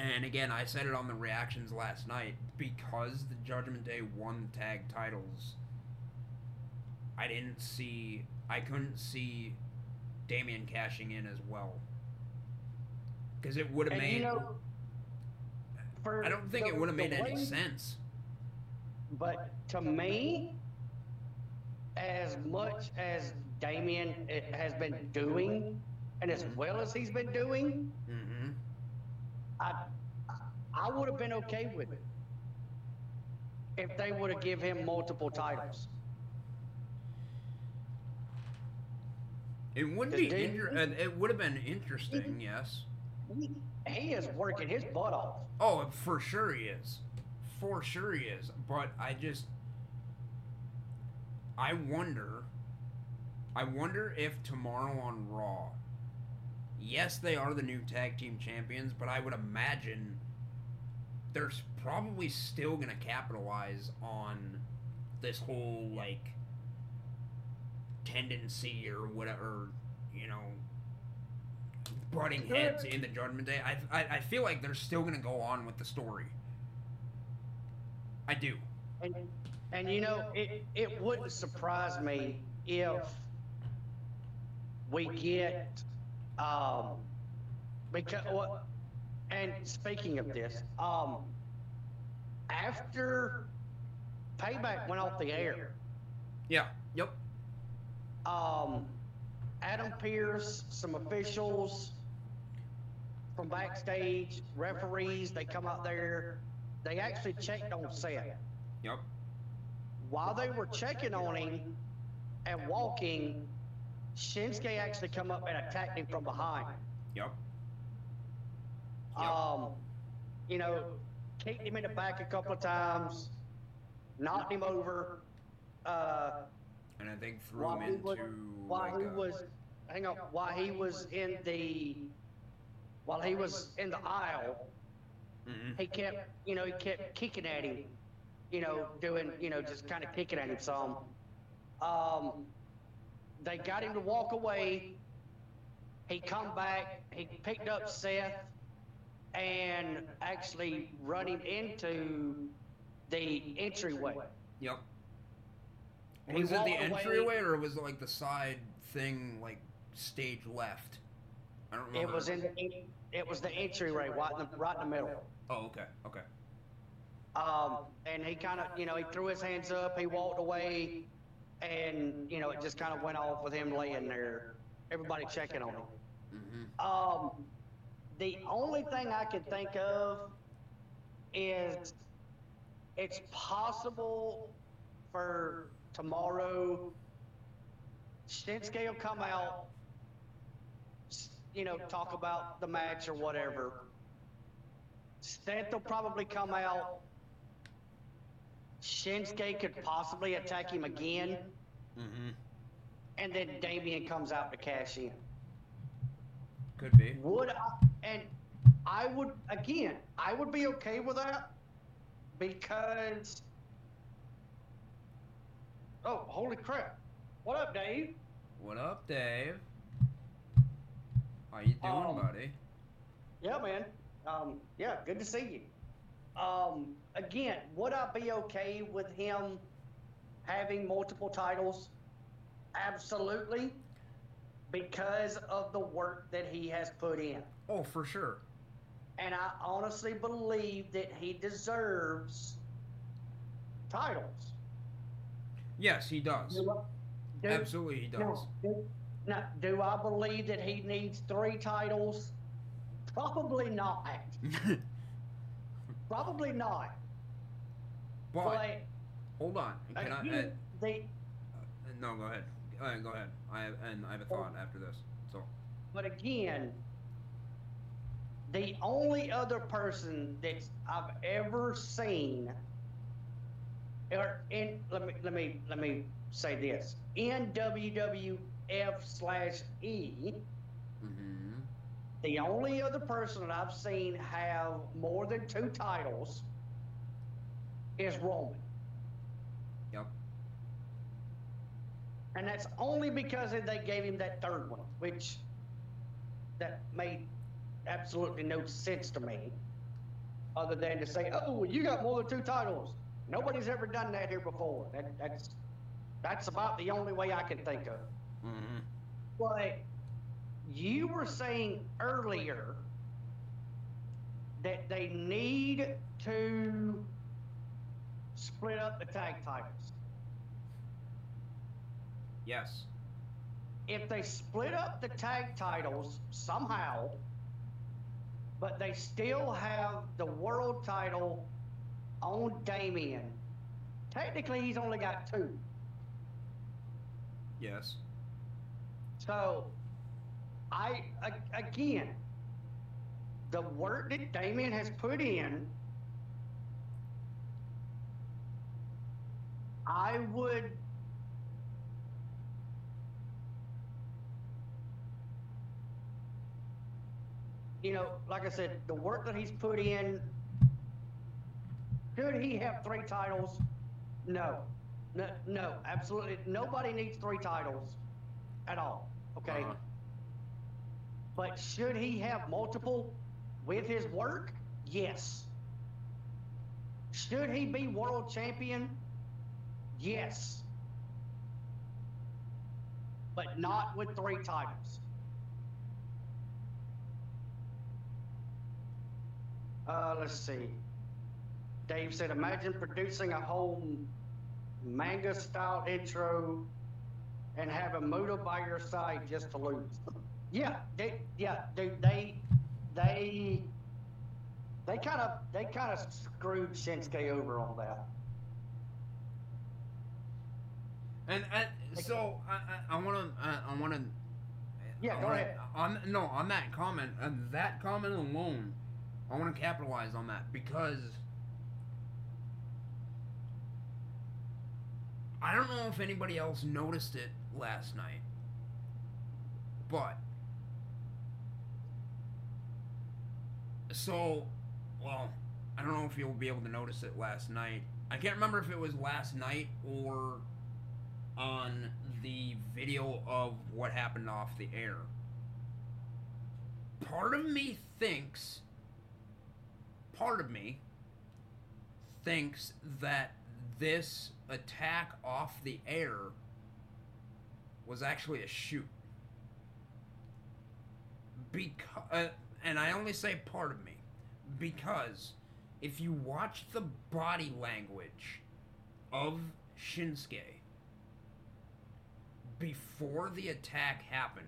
and 0.00 0.24
again, 0.24 0.50
I 0.50 0.64
said 0.64 0.86
it 0.86 0.94
on 0.94 1.06
the 1.06 1.14
reactions 1.14 1.72
last 1.72 2.06
night 2.08 2.34
because 2.56 3.24
the 3.28 3.34
Judgment 3.44 3.84
Day 3.84 4.00
won 4.16 4.48
tag 4.56 4.88
titles. 4.88 5.56
I 7.18 7.28
didn't 7.28 7.60
see, 7.60 8.24
I 8.48 8.60
couldn't 8.60 8.98
see 8.98 9.54
Damian 10.28 10.66
cashing 10.66 11.10
in 11.12 11.26
as 11.26 11.38
well. 11.48 11.74
Because 13.40 13.56
it 13.56 13.70
would 13.72 13.90
have 13.92 14.00
made. 14.00 14.14
you 14.18 14.20
know, 14.24 14.56
for 16.02 16.24
I 16.24 16.28
don't 16.28 16.50
think 16.50 16.66
the- 16.66 16.72
it 16.72 16.78
would 16.78 16.88
have 16.88 16.96
the 16.96 17.02
made 17.08 17.12
any 17.12 17.34
way- 17.34 17.44
sense. 17.44 17.98
But 19.18 19.50
to 19.68 19.80
me, 19.80 20.54
as 21.96 22.36
much 22.46 22.90
as 22.96 23.34
Damian 23.60 24.26
has 24.52 24.72
been 24.74 25.10
doing, 25.12 25.80
and 26.22 26.30
as 26.30 26.44
well 26.56 26.80
as 26.80 26.92
he's 26.92 27.10
been 27.10 27.30
doing. 27.32 27.92
I 29.62 29.72
I 30.74 30.90
would 30.90 31.08
have 31.08 31.18
been 31.18 31.32
okay 31.34 31.70
with 31.74 31.92
it 31.92 32.02
if 33.78 33.96
they 33.96 34.12
would 34.12 34.30
have 34.30 34.42
give 34.42 34.60
him 34.60 34.84
multiple 34.84 35.30
titles. 35.30 35.88
It 39.74 39.84
would 39.84 40.10
The 40.10 40.28
be. 40.28 40.44
Inter- 40.44 40.68
it 40.98 41.16
would 41.16 41.30
have 41.30 41.38
been 41.38 41.56
interesting. 41.56 42.38
Yes. 42.40 42.84
He 43.86 44.12
is 44.12 44.26
working 44.28 44.68
his 44.68 44.84
butt 44.84 45.14
off. 45.14 45.36
Oh, 45.60 45.86
for 45.90 46.20
sure 46.20 46.52
he 46.52 46.64
is. 46.64 46.98
For 47.60 47.82
sure 47.82 48.12
he 48.12 48.26
is. 48.26 48.50
But 48.68 48.90
I 49.00 49.14
just 49.14 49.46
I 51.56 51.72
wonder 51.72 52.44
I 53.56 53.64
wonder 53.64 54.14
if 54.18 54.42
tomorrow 54.42 54.98
on 55.00 55.26
Raw 55.28 55.68
Yes, 56.82 57.18
they 57.18 57.36
are 57.36 57.54
the 57.54 57.62
new 57.62 57.80
tag 57.80 58.18
team 58.18 58.38
champions, 58.44 58.92
but 58.92 59.08
I 59.08 59.20
would 59.20 59.34
imagine 59.34 60.18
they're 61.32 61.52
probably 61.82 62.28
still 62.28 62.76
going 62.76 62.88
to 62.88 63.06
capitalize 63.06 63.90
on 64.02 64.60
this 65.20 65.38
whole 65.38 65.90
like 65.94 66.34
tendency 68.04 68.88
or 68.88 69.06
whatever, 69.06 69.68
you 70.14 70.26
know, 70.26 70.40
butting 72.12 72.46
heads 72.46 72.84
in 72.84 73.00
the 73.00 73.06
Judgment 73.08 73.46
Day. 73.46 73.60
I, 73.64 73.76
I, 73.96 74.16
I 74.16 74.20
feel 74.20 74.42
like 74.42 74.60
they're 74.60 74.74
still 74.74 75.02
going 75.02 75.14
to 75.14 75.20
go 75.20 75.40
on 75.40 75.64
with 75.64 75.78
the 75.78 75.84
story. 75.84 76.26
I 78.28 78.34
do. 78.34 78.54
And 79.00 79.14
and 79.72 79.90
you 79.90 80.00
know, 80.00 80.30
it 80.34 80.64
it 80.74 81.00
wouldn't 81.00 81.32
surprise 81.32 82.00
me 82.00 82.40
if 82.66 83.02
we 84.90 85.06
get 85.06 85.82
um 86.42 86.86
because 87.92 88.24
what 88.30 88.64
and 89.30 89.52
speaking 89.64 90.18
of 90.18 90.32
this, 90.34 90.62
um 90.78 91.16
after 92.50 93.44
payback 94.38 94.88
went 94.88 95.00
off 95.00 95.18
the 95.18 95.32
air, 95.32 95.70
Yeah. 96.48 96.66
Yep. 96.94 97.10
um 98.26 98.84
Adam 99.62 99.92
Pearce, 99.98 100.64
some 100.70 100.94
officials 100.96 101.92
from 103.36 103.48
backstage, 103.48 104.42
referees, 104.56 105.30
they 105.30 105.44
come 105.44 105.66
out 105.66 105.84
there, 105.84 106.38
they 106.84 106.98
actually 106.98 107.34
checked 107.34 107.72
on 107.72 107.92
Seth. 107.92 108.26
Yep. 108.82 108.98
while 110.10 110.34
they 110.34 110.50
were 110.50 110.66
checking 110.66 111.14
on 111.14 111.36
him 111.36 111.76
and 112.46 112.66
walking, 112.66 113.46
Shinsuke 114.16 114.78
actually 114.78 115.08
come 115.08 115.30
up 115.30 115.46
and 115.48 115.56
attacked 115.56 115.98
him 115.98 116.06
from 116.06 116.24
behind. 116.24 116.66
Yep. 117.14 117.30
Yep. 119.18 119.28
Um, 119.28 119.68
you 120.48 120.58
know, 120.58 120.84
kicked 121.38 121.66
him 121.66 121.76
in 121.76 121.82
the 121.82 121.88
back 121.88 122.20
a 122.20 122.24
couple 122.24 122.52
of 122.52 122.60
times, 122.60 123.28
knocked 124.18 124.52
him 124.52 124.62
over. 124.62 125.18
Uh, 125.84 126.42
And 127.00 127.10
I 127.10 127.16
think 127.16 127.42
threw 127.42 127.68
him 127.70 127.82
into 127.82 127.98
was, 128.04 128.18
while 128.66 128.92
like 128.92 129.00
he 129.00 129.06
a- 129.06 129.12
was, 129.12 129.42
hang 129.88 130.06
on, 130.06 130.16
while 130.30 130.52
he 130.52 130.70
was 130.70 131.06
in 131.10 131.38
the, 131.44 131.96
while 133.04 133.20
he 133.20 133.34
was 133.34 133.70
in 133.78 133.90
the 133.90 133.98
aisle, 134.06 134.66
Mhm. 135.48 135.78
he 135.78 135.86
kept, 135.88 136.28
you 136.46 136.54
know, 136.54 136.64
he 136.64 136.72
kept 136.72 137.14
kicking 137.16 137.46
at 137.46 137.64
him, 137.64 137.84
you 138.52 138.60
know, 138.60 138.86
doing, 139.00 139.32
you 139.40 139.50
know, 139.50 139.60
just 139.60 139.88
kind 139.88 140.04
of 140.04 140.12
kicking 140.12 140.38
at 140.38 140.48
him 140.48 140.58
some. 140.60 140.98
Um, 141.80 142.46
they 143.44 143.58
got 143.58 143.82
him 143.82 143.92
to 143.94 144.00
walk 144.00 144.32
away. 144.32 144.94
He 146.08 146.20
come 146.20 146.54
back. 146.54 147.02
He 147.10 147.24
picked 147.42 147.68
up 147.68 147.88
Seth 147.88 148.44
and 149.34 149.98
actually 150.20 150.92
run 151.02 151.26
him 151.26 151.40
into 151.40 152.48
the 153.10 153.54
entryway. 153.58 154.14
Yep. 154.60 154.78
Was 156.32 156.52
it 156.52 156.64
the 156.64 156.72
entryway 156.72 157.38
or 157.38 157.56
was 157.58 157.76
it 157.76 157.82
like 157.82 157.98
the 157.98 158.08
side 158.08 158.58
thing, 158.92 159.38
like 159.40 159.58
stage 159.94 160.40
left? 160.52 160.98
I 161.72 161.76
don't 161.76 161.86
remember. 161.86 162.08
It 162.08 162.14
was 162.14 162.28
in 162.28 162.40
the, 162.40 162.84
it 163.12 163.26
was 163.26 163.40
the 163.40 163.50
entryway 163.50 164.08
right 164.08 164.32
in 164.32 164.38
the, 164.38 164.56
right 164.56 164.76
in 164.76 164.90
the 164.90 164.96
middle. 164.96 165.22
Oh, 165.50 165.66
okay, 165.66 165.84
okay. 166.06 166.20
Um, 167.34 167.78
and 168.04 168.24
he 168.24 168.34
kind 168.34 168.60
of, 168.60 168.66
you 168.78 168.84
know, 168.84 168.94
he 168.96 169.04
threw 169.10 169.26
his 169.26 169.40
hands 169.40 169.72
up, 169.72 169.98
he 169.98 170.06
walked 170.06 170.38
away, 170.38 171.04
and, 171.62 172.30
you 172.30 172.40
know, 172.40 172.50
it 172.50 172.60
just 172.60 172.76
kind 172.78 172.94
of 172.94 173.02
went 173.02 173.16
off 173.16 173.42
with 173.42 173.52
him 173.52 173.74
laying 173.74 174.08
there, 174.08 174.54
everybody 174.90 175.24
checking 175.32 175.62
on 175.62 175.70
him. 175.70 175.82
Mm-hmm. 176.34 176.86
Um, 176.86 177.30
the 178.18 178.38
only 178.48 178.84
thing 178.90 179.08
I 179.08 179.24
can 179.24 179.42
think 179.44 179.76
of 179.76 180.30
is 181.34 181.94
it's 182.96 183.20
possible 183.30 184.50
for 185.10 185.68
tomorrow, 185.92 186.92
Shinsuke 188.28 188.86
will 188.86 188.94
come 188.94 189.20
out, 189.20 189.66
you 191.54 191.64
know, 191.64 191.76
talk 191.88 192.12
about 192.12 192.60
the 192.60 192.66
match 192.66 193.08
or 193.08 193.14
whatever. 193.14 193.72
Seth 195.20 195.72
will 195.72 195.80
probably 195.80 196.24
come 196.24 196.52
out. 196.54 197.00
Shinsuke 198.82 199.60
could 199.60 199.82
possibly 199.84 200.34
attack 200.34 200.70
him 200.70 200.84
again, 200.84 201.38
Mm-hmm. 201.98 202.30
and 203.18 203.34
then 203.34 203.48
Damian 203.60 204.06
comes 204.06 204.32
out 204.32 204.50
to 204.50 204.56
cash 204.56 204.96
in. 204.96 205.10
Could 206.78 206.96
be. 206.96 207.14
Would 207.22 207.50
I, 207.50 207.86
and 208.02 208.22
I 208.86 209.06
would 209.08 209.30
again, 209.50 209.96
I 210.18 210.32
would 210.32 210.50
be 210.50 210.66
okay 210.68 211.00
with 211.00 211.16
that 211.16 211.50
because 212.38 213.42
oh, 216.04 216.24
holy 216.26 216.56
crap! 216.56 216.98
What 217.44 217.58
up, 217.58 217.74
Dave? 217.74 218.14
What 218.62 218.78
up, 218.78 219.06
Dave? 219.06 219.56
How 221.52 221.60
you 221.60 221.74
doing, 221.74 221.92
Um, 221.94 222.16
buddy? 222.16 222.50
Yeah, 223.42 223.58
man. 223.62 223.84
Um, 224.26 224.54
yeah, 224.78 224.96
good 225.04 225.18
to 225.18 225.24
see 225.26 225.40
you. 225.52 225.60
Um, 226.36 226.94
again, 227.14 227.58
would 227.76 227.92
I 227.92 228.08
be 228.12 228.32
okay 228.32 228.82
with 228.92 229.08
him 229.16 229.58
having 230.42 230.86
multiple 230.86 231.28
titles? 231.28 231.88
Absolutely. 232.74 233.72
Because 234.70 235.36
of 235.48 235.72
the 235.72 235.78
work 235.80 236.30
that 236.30 236.46
he 236.50 236.68
has 236.68 236.90
put 236.98 237.20
in. 237.20 237.42
Oh, 237.68 237.82
for 237.82 238.04
sure. 238.04 238.38
And 239.18 239.34
I 239.34 239.50
honestly 239.62 240.14
believe 240.14 240.90
that 240.92 241.12
he 241.20 241.34
deserves 241.34 242.54
titles. 243.90 244.52
Yes, 245.78 246.08
he 246.08 246.20
does. 246.20 246.54
Do, 246.54 246.80
do- 247.42 247.48
Absolutely, 247.48 248.00
he 248.00 248.06
does. 248.06 248.46
Now, 248.62 248.74
now, 249.26 249.44
do 249.60 249.82
I 249.82 249.96
believe 250.00 250.46
that 250.46 250.60
he 250.60 250.80
needs 250.80 251.20
three 251.28 251.56
titles? 251.58 252.32
Probably 253.12 253.68
not. 253.68 254.06
Probably 256.12 256.52
not. 256.52 256.94
but 258.34 258.44
But 258.44 258.82
hold 259.38 259.56
on. 259.56 259.72
Can 259.88 259.96
I? 259.96 260.10
Uh, 260.10 260.20
again, 260.20 260.52
they, 260.82 261.06
uh, 261.56 261.90
no, 262.02 262.16
go 262.16 262.24
ahead. 262.24 262.44
Uh, 262.78 262.98
go 262.98 263.10
ahead. 263.12 263.28
I 263.50 263.62
have, 263.62 263.74
and 263.90 264.04
I 264.06 264.12
have 264.12 264.20
a 264.20 264.24
thought 264.26 264.52
after 264.60 264.78
this. 264.78 264.96
So. 265.32 265.42
but 265.94 266.04
again, 266.04 266.70
the 268.52 268.76
only 268.82 269.32
other 269.32 269.58
person 269.58 270.36
that 270.42 270.62
I've 270.86 271.12
ever 271.24 271.74
seen, 271.74 272.52
or 274.10 274.42
in 274.50 274.80
let 274.90 275.06
me 275.06 275.14
let 275.22 275.32
me 275.32 275.60
let 275.70 275.78
me 275.78 276.04
say 276.30 276.56
this 276.56 276.96
in 277.16 277.50
WWF 277.54 278.38
slash 279.02 279.60
E. 279.80 280.34
The 282.22 282.38
only 282.38 282.80
other 282.80 283.00
person 283.00 283.46
that 283.46 283.50
I've 283.50 283.74
seen 283.74 284.14
have 284.14 284.74
more 285.00 285.26
than 285.26 285.46
two 285.48 285.70
titles 285.70 286.42
is 287.98 288.16
Roman. 288.18 288.54
Yep. 289.92 290.06
And 292.36 292.46
that's 292.46 292.66
only 292.78 293.10
because 293.10 293.50
they 293.50 293.80
gave 293.84 294.04
him 294.04 294.16
that 294.18 294.40
third 294.40 294.70
one, 294.70 294.80
which 295.00 295.36
that 296.58 296.80
made 296.96 297.26
absolutely 297.88 298.44
no 298.44 298.64
sense 298.66 299.10
to 299.10 299.20
me. 299.20 299.38
Other 300.56 300.76
than 300.76 300.98
to 301.00 301.06
say, 301.06 301.32
oh, 301.46 301.64
you 301.64 301.82
got 301.82 302.02
more 302.02 302.22
than 302.22 302.38
two 302.38 302.44
titles. 302.44 302.90
Nobody's 303.28 303.68
ever 303.68 303.86
done 303.86 304.12
that 304.12 304.28
here 304.28 304.40
before. 304.40 304.86
That, 304.92 305.18
that's 305.18 305.50
that's 306.22 306.46
about 306.48 306.78
the 306.78 306.90
only 306.90 307.12
way 307.12 307.32
I 307.32 307.42
can 307.42 307.58
think 307.58 307.86
of. 307.86 307.98
Mm-hmm. 308.46 308.78
But 309.38 309.78
you 310.74 311.08
were 311.08 311.26
saying 311.26 311.80
earlier 312.00 312.76
that 314.62 314.88
they 314.88 315.08
need 315.08 315.94
to 316.24 317.04
split 318.34 318.78
up 318.78 318.98
the 318.98 319.04
tag 319.04 319.36
titles. 319.44 319.92
Yes. 322.46 322.84
If 323.88 324.08
they 324.08 324.22
split 324.22 324.74
up 324.74 325.00
the 325.00 325.08
tag 325.08 325.56
titles 325.56 326.18
somehow, 326.30 327.10
but 328.60 328.78
they 328.78 328.92
still 328.92 329.52
have 329.52 330.04
the 330.16 330.26
world 330.26 330.84
title 330.84 331.44
on 332.22 332.54
Damian, 332.64 333.32
technically 334.10 334.60
he's 334.60 334.76
only 334.76 334.98
got 334.98 335.26
two. 335.30 335.48
Yes. 337.60 337.96
So, 339.18 339.64
I 340.72 341.02
again, 341.52 342.08
the 343.50 343.60
work 343.60 344.10
that 344.10 344.32
Damian 344.32 344.72
has 344.72 344.90
put 344.90 345.20
in, 345.20 345.66
I 349.86 350.20
would. 350.32 350.70
You 357.82 357.94
know, 357.94 358.06
like 358.30 358.46
I 358.46 358.48
said, 358.48 358.80
the 358.86 358.94
work 358.94 359.26
that 359.26 359.34
he's 359.34 359.50
put 359.50 359.78
in. 359.78 360.20
Should 362.16 362.40
he 362.40 362.56
have 362.58 362.84
three 362.84 363.02
titles? 363.06 363.58
No. 364.26 364.58
No, 365.14 365.28
no, 365.46 365.74
absolutely. 365.84 366.38
Nobody 366.46 366.92
needs 366.92 367.16
three 367.18 367.38
titles 367.38 367.90
at 368.68 368.78
all. 368.78 369.10
Okay. 369.36 369.62
Uh-huh. 369.62 369.74
But 371.36 371.58
should 371.58 371.96
he 371.96 372.18
have 372.20 372.48
multiple 372.50 373.12
with 373.64 373.86
his 373.86 374.06
work? 374.06 374.52
Yes. 374.86 375.44
Should 377.12 377.50
he 377.50 377.66
be 377.66 377.88
world 377.88 378.30
champion? 378.30 378.90
Yes. 380.00 380.62
But 383.34 383.58
not 383.58 383.96
with 383.96 384.14
three 384.14 384.38
titles. 384.42 385.00
Uh, 389.88 390.16
let's 390.18 390.38
see. 390.38 390.68
Dave 391.88 392.14
said, 392.14 392.30
imagine 392.30 392.72
producing 392.72 393.32
a 393.32 393.40
whole 393.40 393.82
manga 394.84 395.34
style 395.34 395.84
intro 395.88 396.64
and 397.56 397.70
having 397.70 398.08
Muda 398.08 398.36
by 398.36 398.60
your 398.60 398.80
side 398.80 399.22
just 399.28 399.50
to 399.50 399.58
lose. 399.58 399.98
Yeah, 400.52 400.76
they, 400.98 401.14
yeah, 401.38 401.62
dude, 401.74 402.00
they, 402.02 402.34
they, 402.94 403.62
they 404.86 404.98
kind 404.98 405.20
of, 405.20 405.38
they 405.52 405.64
kind 405.64 405.92
of 405.92 406.06
screwed 406.12 406.72
Shinsuke 406.74 407.30
over 407.30 407.58
on 407.58 407.74
that. 407.78 408.06
And, 411.28 411.44
and 411.54 411.68
so 412.04 412.34
I, 412.90 412.98
want 412.98 413.16
to 413.16 413.30
I, 413.42 413.80
want 413.80 413.94
to 413.94 414.00
Yeah, 415.00 415.20
go 415.20 415.28
ahead. 415.28 415.56
on 415.74 415.98
no 416.06 416.22
on 416.22 416.48
that 416.48 416.72
comment 416.72 417.12
on 417.22 417.48
that 417.52 417.80
comment 417.80 418.12
alone 418.12 418.74
I 419.30 419.38
want 419.38 419.54
to 419.54 419.58
capitalize 419.60 420.14
on 420.14 420.26
that 420.26 420.52
because 420.52 420.98
I 425.40 425.54
don't 425.54 425.68
know 425.68 425.86
if 425.88 426.00
anybody 426.00 426.38
else 426.38 426.64
noticed 426.64 427.14
it 427.14 427.30
last 427.56 427.96
night 427.96 428.20
but 429.88 430.18
so 433.92 434.46
well 435.02 435.30
I 435.78 435.82
don't 435.82 435.94
know 435.94 436.04
if 436.10 436.18
you'll 436.18 436.32
be 436.32 436.48
able 436.48 436.60
to 436.62 436.70
notice 436.70 437.02
it 437.02 437.18
last 437.18 437.50
night 437.50 437.82
I 438.10 438.16
can't 438.16 438.34
remember 438.34 438.58
if 438.58 438.70
it 438.70 438.78
was 438.78 438.94
last 438.94 439.34
night 439.34 439.68
or 439.88 440.34
on 441.36 441.90
the 442.22 442.56
video 442.74 443.22
of 443.26 443.54
what 443.72 443.90
happened 443.90 444.28
off 444.28 444.56
the 444.58 444.68
air. 444.74 444.96
Part 447.08 447.34
of 447.34 447.48
me 447.48 447.78
thinks, 447.98 448.60
part 450.12 450.40
of 450.40 450.50
me 450.50 450.78
thinks 452.24 452.74
that 453.00 453.32
this 453.78 454.30
attack 454.48 455.12
off 455.24 455.62
the 455.64 455.80
air 455.86 456.16
was 457.86 458.02
actually 458.02 458.42
a 458.42 458.46
shoot. 458.46 458.86
Because, 461.50 462.02
uh, 462.10 462.28
and 462.64 462.78
I 462.78 462.92
only 462.92 463.12
say 463.12 463.40
part 463.44 463.70
of 463.70 463.84
me, 463.84 463.96
because 464.58 465.32
if 465.80 466.00
you 466.00 466.12
watch 466.12 466.64
the 466.72 466.82
body 467.10 467.52
language 467.60 468.40
of 469.12 469.40
Shinsuke 469.78 470.40
before 472.58 473.30
the 473.34 473.48
attack 473.48 474.02
happened, 474.10 474.46